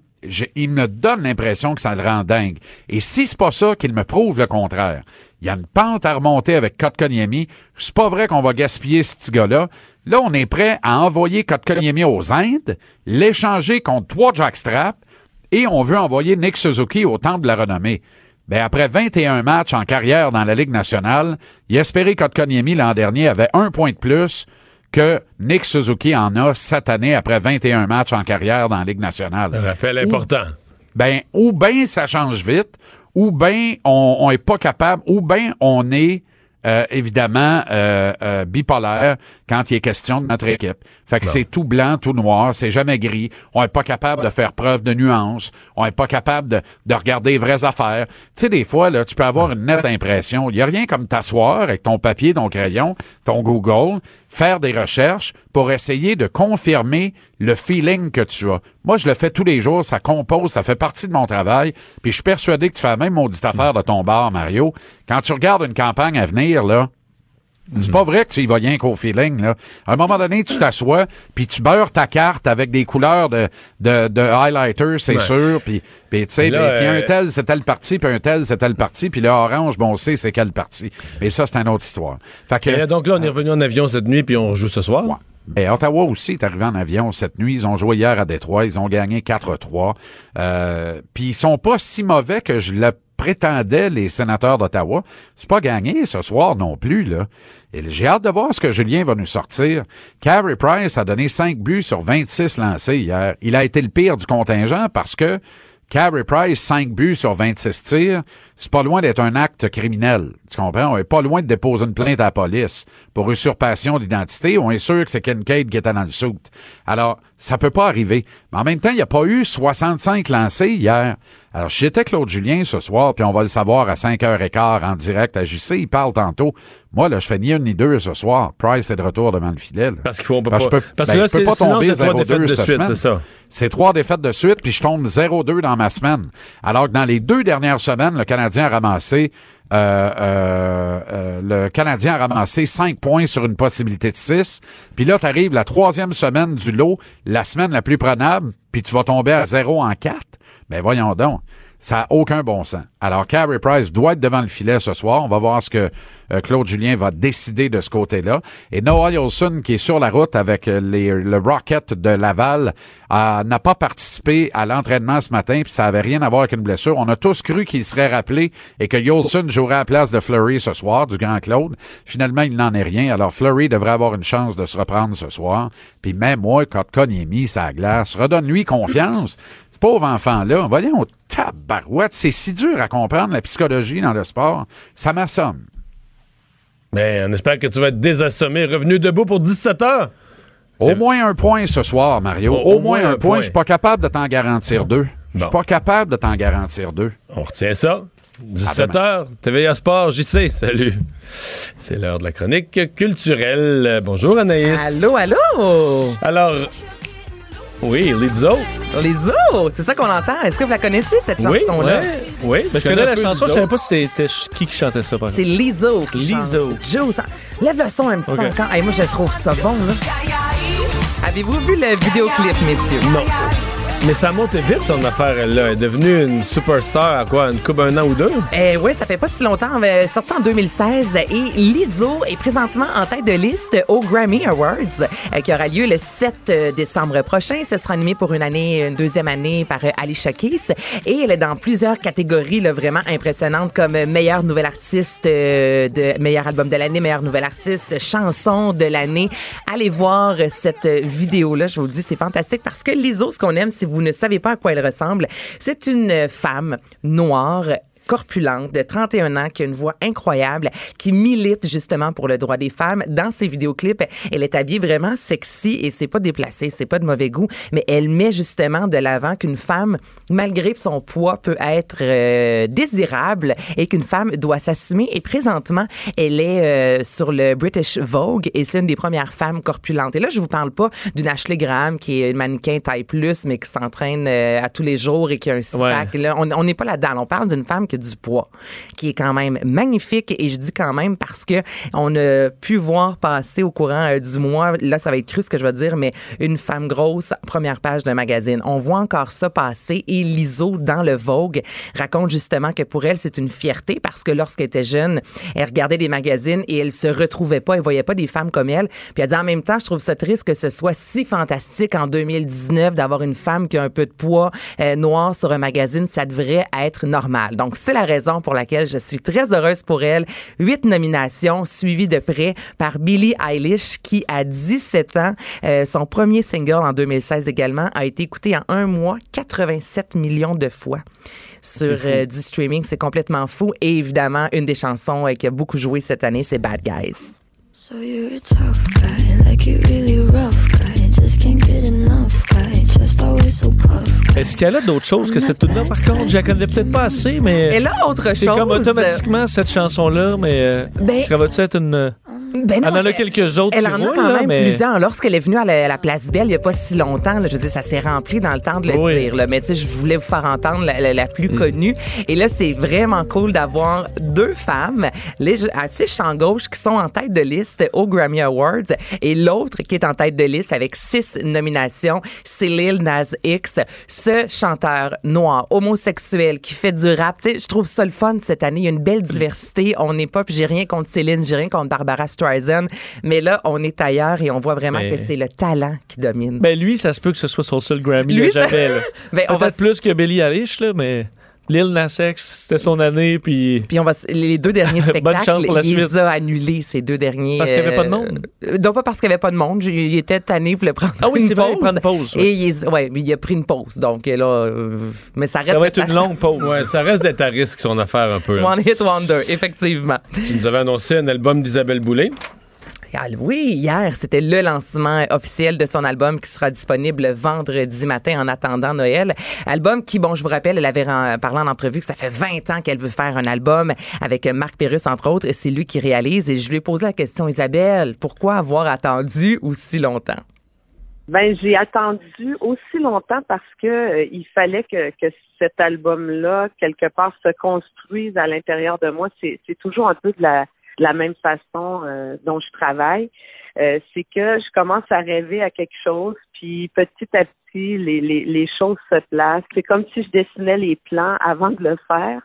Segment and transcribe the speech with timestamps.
[0.56, 2.58] il me donne l'impression que ça le rend dingue.
[2.90, 5.04] Et si c'est pas ça, qu'il me prouve le contraire.
[5.42, 7.48] Il y a une pente à remonter avec Kotkaniemi.
[7.78, 9.68] C'est pas vrai qu'on va gaspiller ce petit gars-là.
[10.06, 15.00] Là, on est prêt à envoyer Kotkaniemi aux Indes, l'échanger contre trois jackstraps,
[15.52, 18.02] et on veut envoyer Nick Suzuki au temple de la renommée.
[18.48, 21.38] Ben, après 21 matchs en carrière dans la Ligue nationale,
[21.70, 24.46] il espérait Kotkaniemi l'an dernier avait un point de plus
[24.92, 29.00] que Nick Suzuki en a cette année après 21 matchs en carrière dans la Ligue
[29.00, 29.56] nationale.
[29.56, 30.44] Rappel Ou- important.
[30.96, 32.78] ben, ou bien ça change vite,
[33.16, 36.24] ou bien on, on est pas capable, ou bien on est
[36.66, 39.18] euh, évidemment euh, euh, bipolaire
[39.54, 40.78] quand il est question de notre équipe.
[41.06, 43.30] Fait que c'est tout blanc, tout noir, c'est jamais gris.
[43.54, 45.52] On n'est pas capable de faire preuve de nuance.
[45.76, 48.08] On n'est pas capable de, de regarder les vraies affaires.
[48.08, 50.50] Tu sais, des fois, là, tu peux avoir une nette impression.
[50.50, 52.96] Il y a rien comme t'asseoir avec ton papier, ton crayon,
[53.26, 58.60] ton Google, faire des recherches pour essayer de confirmer le feeling que tu as.
[58.84, 61.74] Moi, je le fais tous les jours, ça compose, ça fait partie de mon travail,
[62.02, 64.74] puis je suis persuadé que tu fais la même maudite affaire de ton bar, Mario.
[65.08, 66.90] Quand tu regardes une campagne à venir, là,
[67.80, 69.56] c'est pas vrai que tu y vas rien qu'au feeling, là.
[69.88, 73.48] À un moment donné, tu t'assois, puis tu beurres ta carte avec des couleurs de,
[73.80, 75.20] de, de highlighter, c'est Ouais.
[75.22, 78.20] sûr, puis, puis tu sais, là, puis- euh, un tel, c'est tel parti, puis un
[78.20, 80.92] tel, c'est tel parti, puis le orange, bon, on sait c'est quel parti.
[81.22, 82.18] Mais ça, c'est une autre histoire.
[82.48, 84.68] Fait que, là, donc là, on est revenu en avion cette nuit, puis on joue
[84.68, 85.20] ce soir?
[85.58, 87.54] et Ottawa aussi est arrivé en avion cette nuit.
[87.56, 88.64] Ils ont joué hier à Détroit.
[88.64, 89.94] Ils ont gagné 4-3.
[90.40, 95.04] Euh, Puis ils sont pas si mauvais que je le prétendais, les sénateurs d'Ottawa.
[95.36, 97.28] C'est pas gagné ce soir non plus, là.
[97.74, 99.84] J'ai hâte de voir ce que Julien va nous sortir.
[100.20, 103.36] Carey Price a donné 5 buts sur 26 lancés hier.
[103.42, 105.40] Il a été le pire du contingent parce que
[105.90, 108.24] Carey Price, 5 buts sur 26 tirs,
[108.56, 110.32] c'est pas loin d'être un acte criminel.
[110.50, 110.94] Tu comprends?
[110.94, 114.58] On est pas loin de déposer une plainte à la police pour usurpation d'identité.
[114.58, 116.50] On est sûr que c'est Kincaid qui était dans le soute.
[116.86, 118.26] Alors, ça peut pas arriver.
[118.52, 121.18] Mais en même temps, il n'y a pas eu 65 lancés hier.
[121.54, 125.36] Alors, j'étais Claude Julien ce soir, puis on va le savoir à 5h15 en direct
[125.38, 125.72] à JC.
[125.80, 126.54] Il parle tantôt.
[126.94, 128.54] Moi, là, je fais ni une ni deux ce soir.
[128.58, 129.92] Price est de retour devant le filet.
[129.92, 129.98] là.
[130.04, 130.78] Parce qu'il faut on peut Parce pas.
[130.80, 132.42] je peux- parce ben, que là, je peux c'est- pas tomber c'est trois 0-2 défaites
[132.42, 132.88] de cette suite, semaine.
[132.90, 133.22] c'est ça.
[133.50, 136.30] C'est trois défaites de suite, puis je tombe 0-2 dans ma semaine.
[136.64, 138.24] Alors que dans les deux dernières semaines, le
[139.74, 144.62] Euh, euh, euh, le Canadien a ramassé 5 points sur une possibilité de 6.
[144.96, 148.84] Puis là, tu arrives la troisième semaine du lot, la semaine la plus prenable, puis
[148.84, 150.20] tu vas tomber à 0 en 4.
[150.70, 151.42] Ben voyons donc.
[151.84, 152.86] Ça n'a aucun bon sens.
[153.02, 155.26] Alors, Carey Price doit être devant le filet ce soir.
[155.26, 155.90] On va voir ce que
[156.32, 158.40] euh, Claude Julien va décider de ce côté-là.
[158.72, 162.74] Et Noah Olson, qui est sur la route avec euh, les, le Rocket de Laval,
[163.12, 166.62] n'a pas participé à l'entraînement ce matin, puis ça avait rien à voir avec une
[166.62, 166.98] blessure.
[166.98, 170.20] On a tous cru qu'il serait rappelé et que Yolson jouerait à la place de
[170.20, 171.76] Fleury ce soir, du grand Claude.
[172.06, 173.14] Finalement, il n'en est rien.
[173.14, 175.70] Alors, Fleury devrait avoir une chance de se reprendre ce soir.
[176.02, 179.38] Puis même moi, quand mis sa glace, redonne-lui confiance.
[179.84, 184.66] Pauvre enfant-là, voyons, tabarouette, c'est si dur à comprendre la psychologie dans le sport.
[184.96, 185.66] Ça m'assomme.
[186.94, 190.12] Mais on espère que tu vas être désassommé, revenu debout pour 17 heures.
[190.80, 192.56] Au moins un point ce soir, Mario.
[192.56, 193.40] Au, moins, un point.
[193.40, 195.06] Je suis pas capable de t'en garantir deux.
[195.36, 197.12] Je suis pas capable de t'en garantir deux.
[197.36, 198.04] On retient ça.
[198.40, 200.94] 17 heures, TVA Sport, JC, salut.
[201.78, 204.00] C'est l'heure de la chronique culturelle.
[204.02, 204.80] Bonjour Anaïs.
[204.80, 206.16] Allô, allô?
[206.22, 206.54] Alors,
[207.84, 208.58] oui, Lizzo.
[209.02, 210.42] Lizzo, c'est ça qu'on entend.
[210.44, 212.00] Est-ce que vous la connaissez, cette Oui, chanson-là?
[212.00, 212.60] ouais, oui.
[212.72, 215.18] Ben, je connais la chanson, je savais pas si c'était qui qui chantait ça.
[215.18, 215.58] Par C'est exemple.
[215.62, 216.74] Lizzo qui Lizzo.
[216.92, 217.26] Joe, ça-
[217.62, 218.72] Lève le son un petit peu encore.
[218.74, 219.94] Hey, moi, je trouve ça bon, là.
[221.28, 223.00] Avez-vous vu le vidéoclip, messieurs?
[223.12, 223.24] Non.
[224.06, 225.68] Mais ça monte vite, son affaire, là.
[225.68, 228.32] Elle est devenue une superstar à quoi, une coupe un an ou deux?
[228.52, 229.82] Eh oui, ça fait pas si longtemps.
[229.82, 231.26] Euh, sorti en 2016 et
[231.56, 235.96] Lizzo est présentement en tête de liste aux Grammy Awards euh, qui aura lieu le
[235.98, 237.64] 7 euh, décembre prochain.
[237.64, 240.74] Ce sera animé pour une année, une deuxième année par euh, Alicia Keys
[241.06, 245.88] et elle est dans plusieurs catégories là, vraiment impressionnantes comme euh, meilleur nouvel artiste euh,
[245.88, 249.30] de meilleur album de l'année, meilleur nouvel artiste, chanson de l'année.
[249.74, 252.92] Allez voir euh, cette euh, vidéo là, je vous le dis, c'est fantastique parce que
[252.92, 255.28] Lizzo, ce qu'on aime, si ne savez pas à quoi elle ressemble,
[255.60, 257.70] c'est une femme noire
[258.08, 262.58] corpulente de 31 ans qui a une voix incroyable qui milite justement pour le droit
[262.58, 263.04] des femmes.
[263.08, 267.06] Dans ses vidéoclips elle est habillée vraiment sexy et c'est pas déplacé c'est pas de
[267.06, 269.98] mauvais goût mais elle met justement de l'avant qu'une femme
[270.30, 275.10] malgré son poids peut être euh, désirable et qu'une femme doit s'assumer.
[275.12, 275.86] Et présentement
[276.18, 276.62] elle est
[277.02, 280.16] euh, sur le British Vogue et c'est une des premières femmes corpulentes.
[280.16, 283.24] Et là je vous parle pas d'une Ashley Graham qui est une mannequin taille plus
[283.46, 286.52] mais qui s'entraîne euh, à tous les jours et qui a un six-pack Là, on
[286.52, 287.10] on n'est pas là-dedans.
[287.18, 288.50] On parle d'une femme qui du poids,
[288.98, 290.34] qui est quand même magnifique.
[290.38, 291.62] Et je dis quand même parce que
[291.94, 295.42] on a pu voir passer au courant euh, du mois, là, ça va être cru
[295.42, 298.62] ce que je vais dire, mais une femme grosse, première page d'un magazine.
[298.66, 300.04] On voit encore ça passer.
[300.08, 301.62] Et Liso, dans le Vogue,
[301.96, 305.22] raconte justement que pour elle, c'est une fierté parce que lorsqu'elle était jeune,
[305.56, 308.70] elle regardait des magazines et elle se retrouvait pas, elle voyait pas des femmes comme
[308.70, 308.88] elle.
[308.88, 311.96] Puis elle dit en même temps, je trouve ça triste que ce soit si fantastique
[311.96, 315.58] en 2019 d'avoir une femme qui a un peu de poids euh, noir sur un
[315.58, 316.08] magazine.
[316.08, 317.56] Ça devrait être normal.
[317.56, 320.26] Donc, c'est la raison pour laquelle je suis très heureuse pour elle.
[320.58, 325.34] Huit nominations suivies de près par Billie Eilish qui, à 17 ans,
[325.66, 330.56] euh, son premier single en 2016 également, a été écouté en un mois 87 millions
[330.56, 331.00] de fois
[331.62, 332.86] sur euh, du streaming.
[332.86, 333.74] C'est complètement fou.
[333.82, 337.34] Et évidemment, une des chansons euh, qui a beaucoup joué cette année, c'est Bad Guys.
[337.74, 340.93] So you're a tough guy, like you really rough guy.
[344.36, 346.28] Est-ce qu'elle a d'autres choses que cette tune là par contre?
[346.28, 347.70] Je la connais peut-être pas assez, mais.
[347.74, 348.58] Elle a autre C'est chose.
[348.58, 350.52] comme automatiquement cette chanson-là, mais.
[350.54, 352.14] euh, Ben- ça va-tu être une.
[352.54, 354.62] Ben non, elle en a quelques autres Elle qui en a quand là, même mais-
[354.64, 355.00] plusieurs.
[355.00, 357.40] Lorsqu'elle est venue à la, à la Place Belle il n'y a pas si longtemps,
[357.40, 359.16] là, je veux dire, ça s'est rempli dans le temps de le Oui.
[359.18, 359.36] dire.
[359.36, 359.48] Là.
[359.48, 361.58] Mais tu sais, je voulais vous faire entendre la, la- la plus Mm.
[361.58, 361.96] connue.
[362.28, 366.80] Et là, c'est vraiment cool d'avoir deux femmes, les, à tu sais, champ gauche, qui
[366.80, 368.92] sont en tête de liste aux Grammy Awards
[369.22, 373.80] et l'autre qui est en tête de liste avec six nominations, c'est Lil Nas X,
[374.08, 377.38] ce chanteur noir, homosexuel, qui fait du rap.
[377.42, 378.82] Tu sais, je trouve ça le fun cette année.
[378.82, 379.94] Il y a une belle diversité.
[379.98, 382.43] On n'est pas, puis j'ai rien contre Céline, j'ai rien contre Barbara Streisand,
[383.24, 386.20] mais là, on est ailleurs et on voit vraiment Mais- que c'est le talent qui
[386.20, 386.60] domine.
[386.60, 388.90] Ben lui, ça se peut que ce soit son seul Grammy Lui, ça- jamais.
[388.90, 389.00] là.
[389.34, 391.28] Ben, on va Peut-être plus que Billie Eilish, là, mais
[391.70, 393.82] Lil Nas X, c'était son année, puis...
[393.88, 395.98] Puis on va, les deux derniers Bonne spectacles, chance pour la il suite.
[396.00, 397.58] les a annulés, ces deux derniers.
[397.58, 398.46] Parce qu'il y avait pas de monde?
[398.68, 399.82] euh, non, pas parce qu'il n'y avait pas de monde.
[399.84, 401.78] Il était tanné, il voulait prendre Ah oui, une c'est vrai, pause.
[401.78, 402.44] il prend une pause, ouais.
[402.44, 403.96] Et il, ouais, il a pris une pause.
[403.98, 404.98] Donc là, euh,
[405.38, 405.72] mais ça reste.
[405.72, 406.62] Ça va être une longue pause.
[406.64, 408.58] Ouais, ça reste d'être à risque son affaire un peu.
[408.60, 408.68] là.
[408.68, 410.18] One hit wonder, effectivement.
[410.34, 412.32] Tu nous avais annoncé un album d'Isabelle Boulay.
[413.40, 418.48] Oui, hier, c'était le lancement officiel de son album qui sera disponible vendredi matin en
[418.48, 419.34] attendant Noël.
[419.68, 421.06] Album qui, bon, je vous rappelle, elle avait
[421.40, 424.78] parlé en entrevue que ça fait 20 ans qu'elle veut faire un album avec Marc
[424.78, 425.48] Pérus, entre autres.
[425.48, 426.50] et C'est lui qui réalise.
[426.50, 430.42] Et je lui ai posé la question, Isabelle, pourquoi avoir attendu aussi longtemps?
[431.28, 437.08] Ben, j'ai attendu aussi longtemps parce que euh, il fallait que, que cet album-là, quelque
[437.08, 439.30] part, se construise à l'intérieur de moi.
[439.40, 440.66] C'est toujours un peu de la,
[441.00, 443.30] la même façon euh, dont je travaille.
[443.80, 448.22] Euh, c'est que je commence à rêver à quelque chose, puis petit à petit, les,
[448.22, 449.64] les, les choses se placent.
[449.74, 452.42] C'est comme si je dessinais les plans avant de le faire.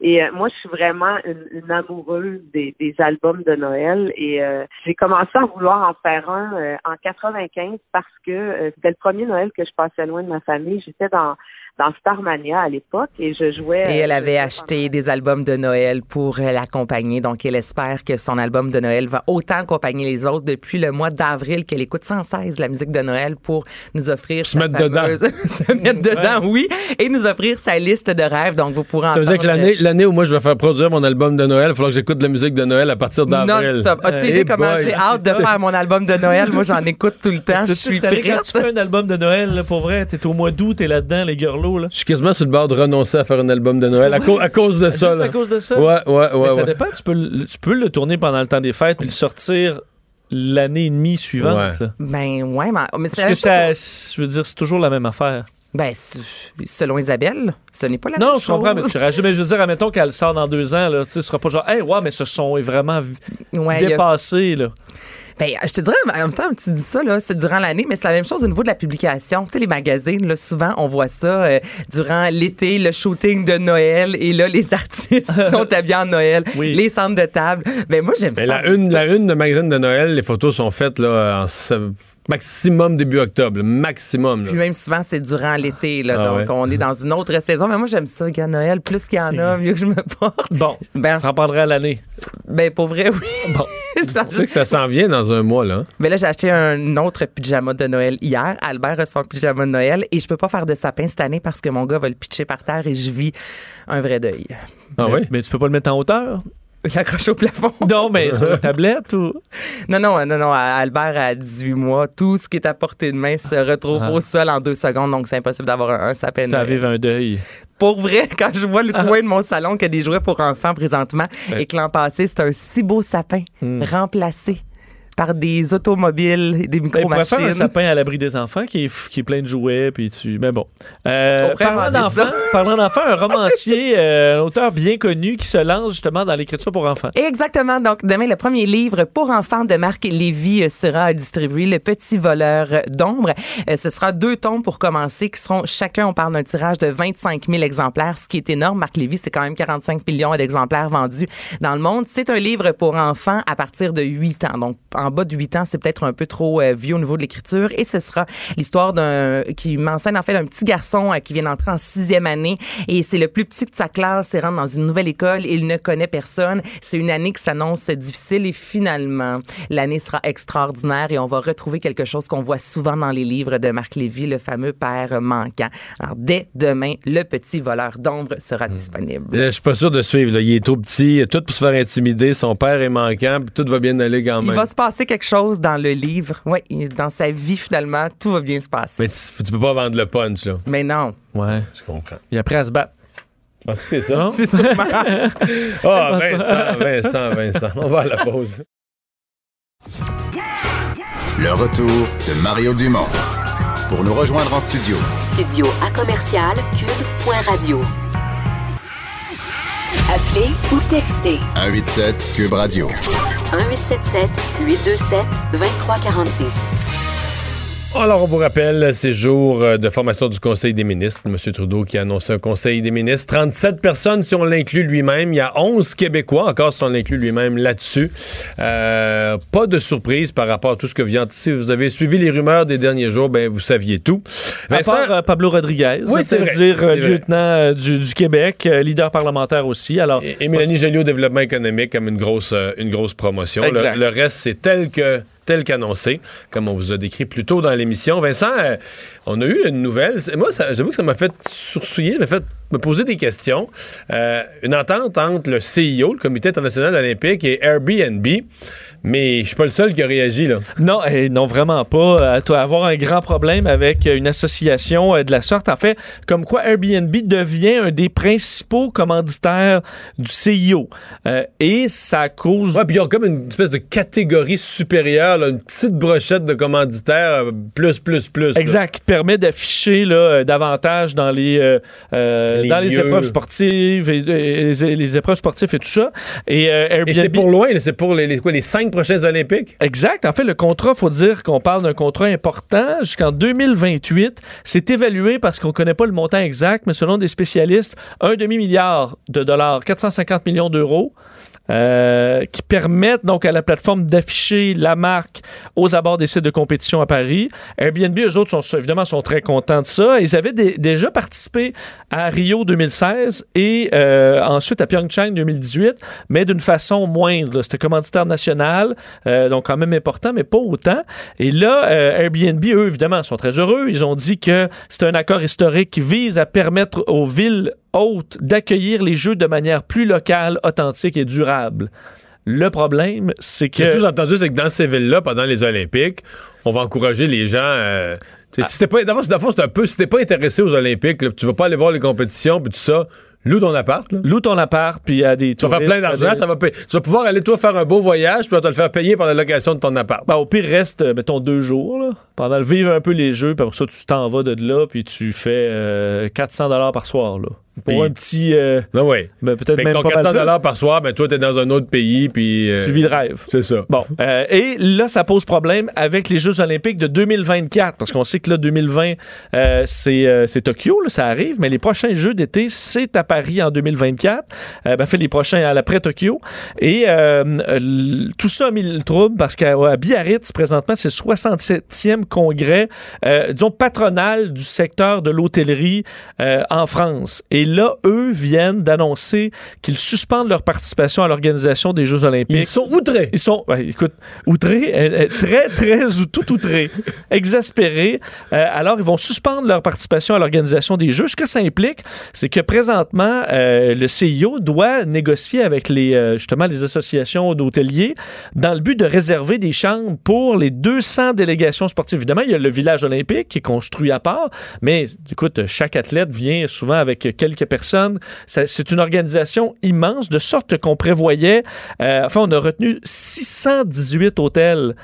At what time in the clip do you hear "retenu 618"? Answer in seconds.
422.58-424.38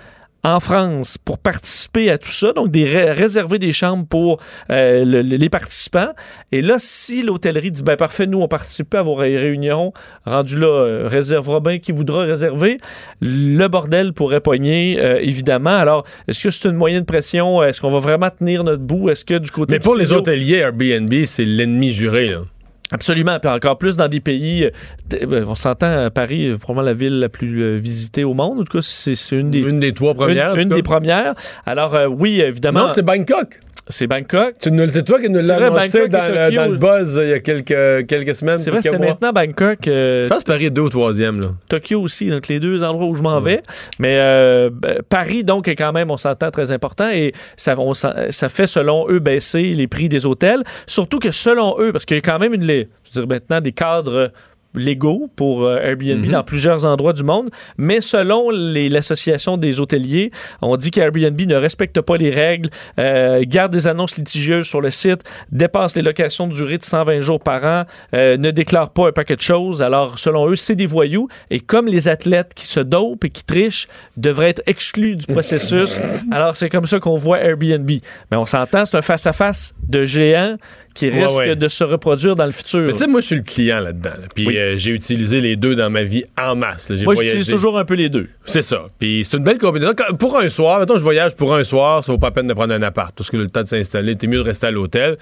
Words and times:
en 0.44 0.60
France 0.60 1.18
pour 1.24 1.38
participer 1.38 2.10
à 2.10 2.16
tout 2.18 2.28
ça, 2.30 2.52
donc 2.52 2.70
des 2.70 2.84
ré- 2.84 3.10
réserver 3.12 3.58
des 3.58 3.72
chambres 3.72 4.06
pour 4.06 4.40
euh, 4.70 5.04
le- 5.04 5.22
le- 5.22 5.36
les 5.36 5.48
participants. 5.48 6.10
Et 6.52 6.62
là, 6.62 6.76
si 6.78 7.22
l'hôtellerie 7.22 7.70
dit 7.72 7.82
ben 7.82 7.96
parfait, 7.96 8.26
nous 8.26 8.40
on 8.40 8.46
participe 8.48 8.88
pas 8.90 9.00
à 9.00 9.02
vos 9.02 9.14
ré- 9.16 9.36
réunions, 9.36 9.92
rendu 10.24 10.56
là, 10.58 10.66
euh, 10.68 11.08
réservera 11.08 11.58
bien 11.60 11.78
qui 11.78 11.90
voudra 11.92 12.22
réserver, 12.22 12.78
le 13.20 13.66
bordel 13.66 14.12
pourrait 14.12 14.40
pogner 14.40 14.96
euh, 15.00 15.18
évidemment. 15.20 15.76
Alors, 15.76 16.04
est-ce 16.28 16.44
que 16.44 16.50
c'est 16.50 16.68
une 16.68 16.76
moyenne 16.76 17.04
pression? 17.04 17.62
Est-ce 17.62 17.80
qu'on 17.80 17.88
va 17.90 17.98
vraiment 17.98 18.30
tenir 18.30 18.62
notre 18.64 18.82
bout? 18.82 19.10
Est-ce 19.10 19.24
que 19.24 19.38
du 19.38 19.50
côté 19.50 19.74
Mais 19.74 19.80
pour 19.80 19.96
les 19.96 20.12
hôteliers, 20.12 20.56
Airbnb, 20.58 21.12
c'est 21.24 21.44
l'ennemi 21.44 21.90
juré, 21.90 22.28
là. 22.28 22.42
Absolument, 22.90 23.38
puis 23.38 23.50
encore 23.50 23.76
plus 23.76 23.96
dans 23.96 24.08
des 24.08 24.20
pays. 24.20 24.64
euh, 24.64 25.26
ben, 25.26 25.44
on 25.46 25.54
s'entend, 25.54 25.86
euh, 25.86 26.10
Paris 26.10 26.50
probablement 26.58 26.86
la 26.86 26.94
ville 26.94 27.18
la 27.18 27.28
plus 27.28 27.62
euh, 27.62 27.74
visitée 27.74 28.24
au 28.24 28.32
monde. 28.34 28.60
En 28.60 28.64
tout 28.64 28.78
cas, 28.78 28.82
c'est 28.82 29.14
une 29.36 29.50
des 29.50 29.58
Une 29.60 29.78
des 29.78 29.92
trois 29.92 30.14
premières. 30.14 30.54
une, 30.56 30.70
des 30.70 30.82
premières. 30.82 31.34
Alors 31.66 31.94
euh, 31.94 32.06
oui, 32.06 32.40
évidemment. 32.40 32.86
Non, 32.86 32.88
c'est 32.94 33.02
Bangkok. 33.02 33.60
C'est 33.88 34.06
Bangkok. 34.06 34.54
Tu 34.60 34.70
nous- 34.70 34.86
C'est 34.88 35.02
toi 35.04 35.20
qui 35.20 35.28
nous 35.28 35.40
l'as 35.40 35.56
annoncé 35.56 36.08
dans 36.08 36.26
le, 36.28 36.54
dans 36.54 36.66
le 36.70 36.76
buzz 36.76 37.20
il 37.22 37.30
y 37.30 37.32
a 37.32 37.40
quelques, 37.40 38.06
quelques 38.06 38.34
semaines. 38.34 38.58
C'est 38.58 38.70
vrai, 38.70 38.82
c'était 38.82 38.98
maintenant 38.98 39.32
Bangkok. 39.32 39.86
euh, 39.88 40.22
Je 40.24 40.28
pense 40.28 40.40
que 40.44 40.50
Paris 40.52 40.66
est 40.66 40.70
deux 40.70 40.82
ou 40.82 40.88
troisième. 40.88 41.40
Là. 41.40 41.48
Tokyo 41.68 42.00
aussi, 42.00 42.26
donc 42.30 42.48
les 42.48 42.60
deux 42.60 42.82
endroits 42.82 43.06
où 43.06 43.14
je 43.14 43.22
m'en 43.22 43.40
vais. 43.40 43.62
Mais 43.98 44.18
euh, 44.18 44.70
ben, 44.72 45.00
Paris, 45.08 45.44
donc, 45.44 45.68
est 45.68 45.76
quand 45.76 45.92
même, 45.92 46.10
on 46.10 46.16
s'entend, 46.16 46.50
très 46.50 46.72
important 46.72 47.08
et 47.10 47.32
ça, 47.56 47.74
on 47.78 47.94
ça 47.94 48.48
fait, 48.48 48.66
selon 48.66 49.06
eux, 49.08 49.18
baisser 49.18 49.62
les 49.62 49.86
prix 49.86 50.08
des 50.08 50.26
hôtels. 50.26 50.62
Surtout 50.86 51.18
que 51.18 51.30
selon 51.30 51.76
eux, 51.80 51.92
parce 51.92 52.04
qu'il 52.04 52.16
y 52.16 52.18
a 52.18 52.22
quand 52.22 52.38
même 52.38 52.54
une, 52.54 52.64
je 52.64 52.70
veux 52.72 52.86
dire, 53.12 53.26
maintenant 53.26 53.60
des 53.60 53.72
cadres 53.72 54.32
légaux 54.74 55.28
pour 55.36 55.64
euh, 55.64 55.78
Airbnb 55.80 56.24
Mhm. 56.26 56.30
dans 56.32 56.42
plusieurs 56.42 56.84
endroits 56.84 57.12
du 57.12 57.22
monde, 57.24 57.50
mais 57.78 58.00
selon 58.00 58.50
les- 58.50 58.88
l'association 58.88 59.56
des 59.56 59.80
hôteliers, 59.80 60.30
on 60.62 60.76
dit 60.76 60.90
qu'Airbnb 60.90 61.40
ne 61.40 61.54
respecte 61.56 62.00
pas 62.00 62.16
les 62.16 62.30
règles, 62.30 62.70
euh, 62.98 63.42
garde 63.46 63.72
des 63.72 63.86
annonces 63.86 64.16
litigieuses 64.16 64.66
sur 64.66 64.80
le 64.80 64.90
site, 64.90 65.22
dépasse 65.50 65.96
les 65.96 66.02
locations 66.02 66.46
de 66.46 66.52
durée 66.52 66.78
de 66.78 66.82
120 66.82 67.20
jours 67.20 67.40
par 67.40 67.64
an, 67.64 67.84
euh, 68.14 68.36
ne 68.36 68.50
déclare 68.50 68.90
pas 68.90 69.08
un 69.08 69.12
paquet 69.12 69.36
de 69.36 69.40
choses. 69.40 69.82
Alors, 69.82 70.18
selon 70.18 70.48
eux, 70.48 70.56
c'est 70.56 70.74
des 70.76 70.86
voyous. 70.86 71.28
Et 71.50 71.60
comme 71.60 71.86
les 71.86 72.08
athlètes 72.08 72.52
qui 72.54 72.66
se 72.66 72.80
dopent 72.80 73.24
et 73.24 73.30
qui 73.30 73.44
trichent 73.44 73.88
devraient 74.16 74.50
être 74.50 74.62
exclus 74.66 75.16
du 75.16 75.26
processus, 75.26 75.96
alors 76.30 76.56
c'est 76.56 76.68
comme 76.68 76.86
ça 76.86 77.00
qu'on 77.00 77.16
voit 77.16 77.40
Airbnb. 77.40 77.90
Mais 78.30 78.36
on 78.36 78.44
s'entend, 78.46 78.84
c'est 78.84 78.96
un 78.96 79.02
face-à-face 79.02 79.74
de 79.88 80.04
géants 80.04 80.56
qui 80.94 81.08
Ouais, 81.08 81.24
risque 81.24 81.38
ouais. 81.38 81.56
de 81.56 81.68
se 81.68 81.82
reproduire 81.84 82.34
dans 82.36 82.44
le 82.46 82.52
futur. 82.52 82.80
Mais 82.80 82.92
tu 82.92 82.98
sais, 82.98 83.06
moi, 83.06 83.20
je 83.20 83.26
suis 83.26 83.36
le 83.36 83.42
client 83.42 83.80
là-dedans. 83.80 84.10
là. 84.10 84.26
Puis 84.34 84.46
Oui. 84.46 84.56
euh, 84.58 84.76
j'ai 84.76 84.90
utilisé 84.92 85.40
les 85.40 85.56
deux 85.56 85.74
dans 85.74 85.90
ma 85.90 86.02
vie 86.04 86.24
en 86.40 86.56
masse. 86.56 86.90
Moi, 87.04 87.14
j'utilise 87.14 87.46
toujours 87.48 87.78
un 87.78 87.84
peu 87.84 87.94
les 87.94 88.08
deux. 88.08 88.28
C'est 88.44 88.62
ça. 88.62 88.86
Puis 88.98 89.26
c'est 89.28 89.36
une 89.36 89.44
belle 89.44 89.58
combinaison. 89.58 89.92
Quand- 89.96 90.14
Pour 90.16 90.38
un 90.38 90.48
soir, 90.48 90.80
mettons, 90.80 90.96
je 90.98 91.02
voyage 91.02 91.34
pour 91.36 91.54
un 91.54 91.64
soir, 91.64 92.02
ça 92.04 92.12
vaut 92.12 92.18
pas 92.18 92.28
la 92.28 92.32
peine 92.32 92.48
de 92.48 92.54
prendre 92.54 92.74
un 92.74 92.82
appart. 92.82 93.14
Parce 93.16 93.30
que 93.30 93.36
le 93.36 93.48
temps 93.48 93.62
de 93.62 93.68
s'installer, 93.68 94.16
t'es 94.16 94.26
mieux 94.26 94.38
de 94.38 94.42
rester 94.42 94.66
à 94.66 94.70
l'hôtel. 94.70 95.16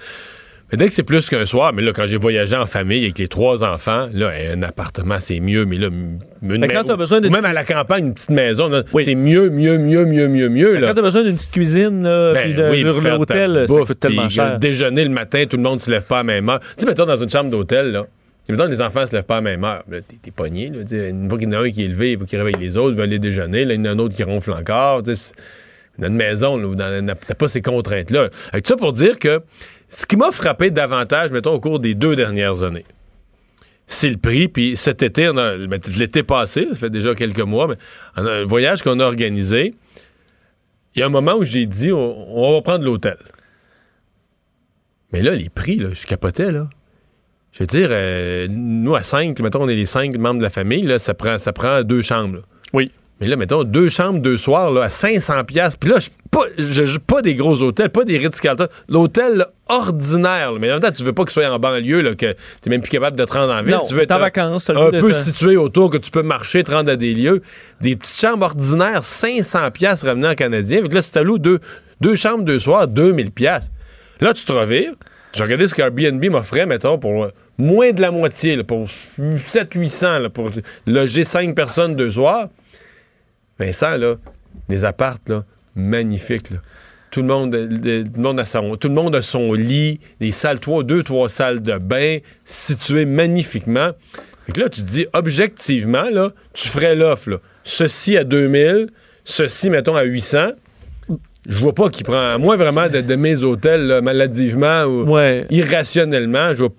Mais 0.71 0.77
dès 0.77 0.87
que 0.87 0.93
c'est 0.93 1.03
plus 1.03 1.29
qu'un 1.29 1.45
soir, 1.45 1.71
mais 1.71 1.81
là, 1.81 1.93
quand 1.93 2.05
j'ai 2.07 2.17
voyagé 2.17 2.55
en 2.57 2.65
famille 2.65 3.03
avec 3.03 3.17
les 3.17 3.29
trois 3.29 3.63
enfants, 3.63 4.09
là, 4.13 4.31
un 4.53 4.61
appartement, 4.63 5.17
c'est 5.21 5.39
mieux, 5.39 5.65
mais 5.65 5.77
là, 5.77 5.87
une 5.87 6.19
Mais 6.41 6.67
quand 6.67 6.83
t'as 6.83 6.97
besoin 6.97 7.21
de- 7.21 7.29
ou 7.29 7.31
même 7.31 7.45
à 7.45 7.53
la 7.53 7.63
campagne, 7.63 8.07
une 8.07 8.13
petite 8.13 8.31
maison, 8.31 8.69
c'est 8.99 9.15
mieux, 9.15 9.49
mieux, 9.49 9.77
mieux, 9.77 10.05
mieux, 10.05 10.27
mieux, 10.27 10.49
mieux. 10.49 10.73
Là. 10.77 10.87
Quand 10.89 10.95
t'as 10.95 11.01
besoin 11.01 11.23
d'une 11.23 11.37
petite 11.37 11.51
cuisine, 11.53 12.03
là, 12.03 12.33
Ben 12.33 12.43
puis 12.43 12.53
de, 12.53 12.69
oui, 12.69 12.83
de- 12.83 12.89
l'hôtel, 12.89 13.63
ça 13.65 13.73
bouffe, 13.73 13.87
coûte 13.87 13.99
tellement 14.01 14.27
cher. 14.27 14.53
Le 14.53 14.59
déjeuner 14.59 15.05
le 15.05 15.09
matin, 15.09 15.45
tout 15.49 15.55
le 15.55 15.63
monde 15.63 15.79
se 15.81 15.89
lève 15.89 16.03
pas 16.03 16.19
à 16.19 16.23
même 16.23 16.49
heure. 16.49 16.59
Tu 16.59 16.67
sais, 16.79 16.85
mettons 16.85 17.05
dans 17.05 17.15
une 17.15 17.29
chambre 17.29 17.49
d'hôtel, 17.49 17.91
là. 17.93 18.05
Mettons 18.49 18.65
les 18.65 18.81
enfants 18.81 19.05
se 19.07 19.13
lèvent 19.15 19.25
pas 19.25 19.35
à 19.37 19.41
la 19.41 19.49
même 19.49 19.63
heure. 19.63 19.83
T'es, 20.23 20.31
pogné. 20.31 20.69
Là, 20.69 21.09
une 21.09 21.29
fois 21.29 21.37
qu'il 21.39 21.49
y 21.49 21.55
en 21.55 21.59
a 21.59 21.63
un 21.63 21.69
qui 21.69 21.81
est 21.81 21.85
élevé, 21.85 22.11
il 22.13 22.19
faut 22.19 22.25
qu'il 22.25 22.39
réveille 22.39 22.55
les 22.61 22.75
autres, 22.77 22.91
il 22.91 22.97
va 22.97 23.03
aller 23.03 23.19
déjeuner. 23.19 23.63
Là, 23.65 23.73
il 23.73 23.79
y 23.79 23.81
en 23.83 23.85
a 23.85 23.89
un 23.93 23.99
autre 23.99 24.15
qui 24.15 24.23
ronfle 24.23 24.51
encore. 24.51 25.03
Tu 25.03 25.15
sais, 25.15 25.33
c'est- 25.35 26.01
dans 26.01 26.07
une 26.07 26.15
maison, 26.15 26.61
t'as 27.27 27.35
pas 27.35 27.47
ces 27.47 27.61
contraintes-là. 27.61 28.29
Tout 28.29 28.61
ça 28.65 28.75
pour 28.77 28.93
dire 28.93 29.17
que 29.19 29.41
ce 29.89 30.05
qui 30.05 30.17
m'a 30.17 30.31
frappé 30.31 30.71
davantage, 30.71 31.31
mettons, 31.31 31.53
au 31.53 31.59
cours 31.59 31.79
des 31.79 31.93
deux 31.95 32.15
dernières 32.15 32.63
années, 32.63 32.85
c'est 33.87 34.09
le 34.09 34.17
prix. 34.17 34.47
Puis 34.47 34.75
cet 34.75 35.01
été, 35.01 35.31
ben, 35.33 35.79
l'été 35.97 36.23
passé, 36.23 36.67
ça 36.69 36.75
fait 36.75 36.89
déjà 36.89 37.15
quelques 37.15 37.39
mois, 37.39 37.67
mais 37.67 37.75
un 38.15 38.43
voyage 38.43 38.83
qu'on 38.83 38.99
a 38.99 39.05
organisé. 39.05 39.75
Il 40.95 40.99
y 40.99 41.03
a 41.03 41.05
un 41.05 41.09
moment 41.09 41.35
où 41.35 41.45
j'ai 41.45 41.65
dit, 41.65 41.91
on, 41.91 42.53
va 42.53 42.61
prendre 42.61 42.83
l'hôtel. 42.83 43.17
Mais 45.13 45.21
là, 45.21 45.35
les 45.35 45.49
prix, 45.49 45.79
je 45.79 46.05
capotais, 46.05 46.51
là. 46.51 46.69
Je 47.53 47.63
veux 47.63 47.67
dire, 47.67 47.89
euh, 47.91 48.47
nous, 48.49 48.93
à 48.95 49.03
cinq, 49.03 49.39
mettons, 49.39 49.63
on 49.63 49.69
est 49.69 49.75
les 49.75 49.85
cinq 49.85 50.15
membres 50.17 50.39
de 50.39 50.43
la 50.43 50.49
famille, 50.49 50.93
ça 50.99 51.13
prend, 51.13 51.83
deux 51.83 52.01
chambres. 52.01 52.41
Oui. 52.73 52.91
Mais 53.19 53.27
là, 53.27 53.35
mettons, 53.35 53.63
deux 53.63 53.89
chambres, 53.89 54.19
deux 54.19 54.37
soirs, 54.37 54.69
là, 54.71 54.83
à 54.83 54.89
500 54.89 55.43
pièces. 55.43 55.75
Puis 55.75 55.89
là, 55.89 55.97
je 55.99 56.09
pas, 56.29 56.43
je- 56.57 56.85
je- 56.85 56.97
pas 56.99 57.21
des 57.23 57.33
gros 57.35 57.61
hôtels, 57.63 57.89
pas 57.89 58.03
des 58.03 58.17
Ritz-Carlton. 58.17 58.67
L'hôtel 58.89 59.45
ordinaire. 59.67 60.51
là. 60.51 60.57
Mais 60.59 60.69
en 60.69 60.73
même 60.75 60.81
temps, 60.81 60.91
tu 60.91 61.03
veux 61.03 61.13
pas 61.13 61.23
qu'il 61.23 61.31
soit 61.31 61.47
en 61.49 61.57
banlieue, 61.57 62.01
là, 62.01 62.15
que 62.15 62.35
t'es 62.61 62.69
même 62.69 62.81
plus 62.81 62.91
capable 62.91 63.17
de 63.17 63.25
te 63.25 63.33
rendre 63.33 63.53
en 63.53 63.61
ville. 63.63 63.73
Non, 63.73 63.81
tu 63.87 63.95
veux 63.95 64.05
t'es 64.05 64.13
en 64.13 64.17
être 64.17 64.21
vacances, 64.21 64.69
un 64.69 64.73
peu 64.91 65.07
d'être- 65.11 65.21
situé 65.23 65.57
autour, 65.57 65.89
que 65.89 65.97
tu 65.97 66.11
peux 66.11 66.21
marcher, 66.21 66.63
te 66.63 66.71
rendre 66.71 66.91
à 66.91 66.95
des 66.95 67.13
lieux. 67.13 67.41
Des 67.81 67.95
petites 67.95 68.19
chambres 68.19 68.45
ordinaires, 68.45 69.03
500 69.03 69.71
pièces 69.71 70.03
ramenant 70.03 70.31
en 70.31 70.35
canadien. 70.35 70.81
Fait 70.83 70.89
que 70.89 70.93
là, 70.95 71.01
si 71.01 71.11
t'as 71.11 71.23
loué 71.23 71.39
deux, 71.39 71.59
deux 72.01 72.15
chambres, 72.15 72.43
deux 72.43 72.59
soirs, 72.59 72.87
2000 72.87 73.31
pièces. 73.31 73.71
Là, 74.21 74.33
tu 74.33 74.43
te 74.45 74.51
revires. 74.51 74.93
J'ai 75.33 75.43
regardé 75.43 75.67
ce 75.67 75.75
qu'Airbnb 75.75 76.23
m'offrait, 76.29 76.65
mettons, 76.65 76.97
pour 76.97 77.25
euh, 77.25 77.29
moins 77.57 77.91
de 77.91 78.01
la 78.01 78.11
moitié, 78.11 78.55
là, 78.55 78.63
pour 78.63 78.87
700-800, 79.37 80.19
là, 80.19 80.29
pour 80.29 80.49
loger 80.85 81.23
cinq 81.23 81.55
personnes 81.55 81.95
deux 81.95 82.11
soirs. 82.11 82.47
Vincent, 83.59 83.97
là, 83.97 84.15
des 84.69 84.85
appartes, 84.85 85.29
là, 85.29 85.43
magnifiques, 85.75 86.49
là. 86.51 86.57
Tout 87.09 87.21
le, 87.21 87.27
monde, 87.27 87.51
de- 87.51 88.03
tout, 88.03 88.11
le 88.17 88.21
monde 88.21 88.39
a 88.39 88.45
son, 88.45 88.75
tout 88.75 88.89
le 88.89 88.93
monde 88.93 89.15
a 89.15 89.21
son 89.21 89.53
lit, 89.53 89.99
des 90.19 90.31
salles, 90.31 90.59
trois, 90.59 90.83
deux, 90.83 91.03
trois 91.03 91.29
salles 91.29 91.61
de 91.61 91.77
bain, 91.77 92.17
situées 92.43 93.05
magnifiquement. 93.05 93.91
Fait 94.45 94.51
que 94.51 94.59
là, 94.59 94.69
tu 94.69 94.81
te 94.81 94.85
dis, 94.87 95.05
objectivement, 95.13 96.09
là, 96.11 96.29
tu 96.53 96.67
ferais 96.67 96.95
l'offre, 96.95 97.29
là. 97.31 97.37
Ceci 97.63 98.17
à 98.17 98.23
2000, 98.25 98.89
ceci, 99.23 99.69
mettons, 99.69 99.95
à 99.95 100.03
800. 100.03 100.49
Je 101.49 101.59
vois 101.59 101.73
pas 101.73 101.89
qui 101.89 102.03
prend, 102.03 102.33
à 102.33 102.37
moins 102.37 102.57
vraiment 102.57 102.89
de, 102.89 102.99
de 102.99 103.15
mes 103.15 103.41
hôtels, 103.43 103.87
là, 103.87 104.01
maladivement 104.01 104.83
ou 104.83 105.05
irrationnellement. 105.49 106.51
Je 106.53 106.57
vois 106.57 106.69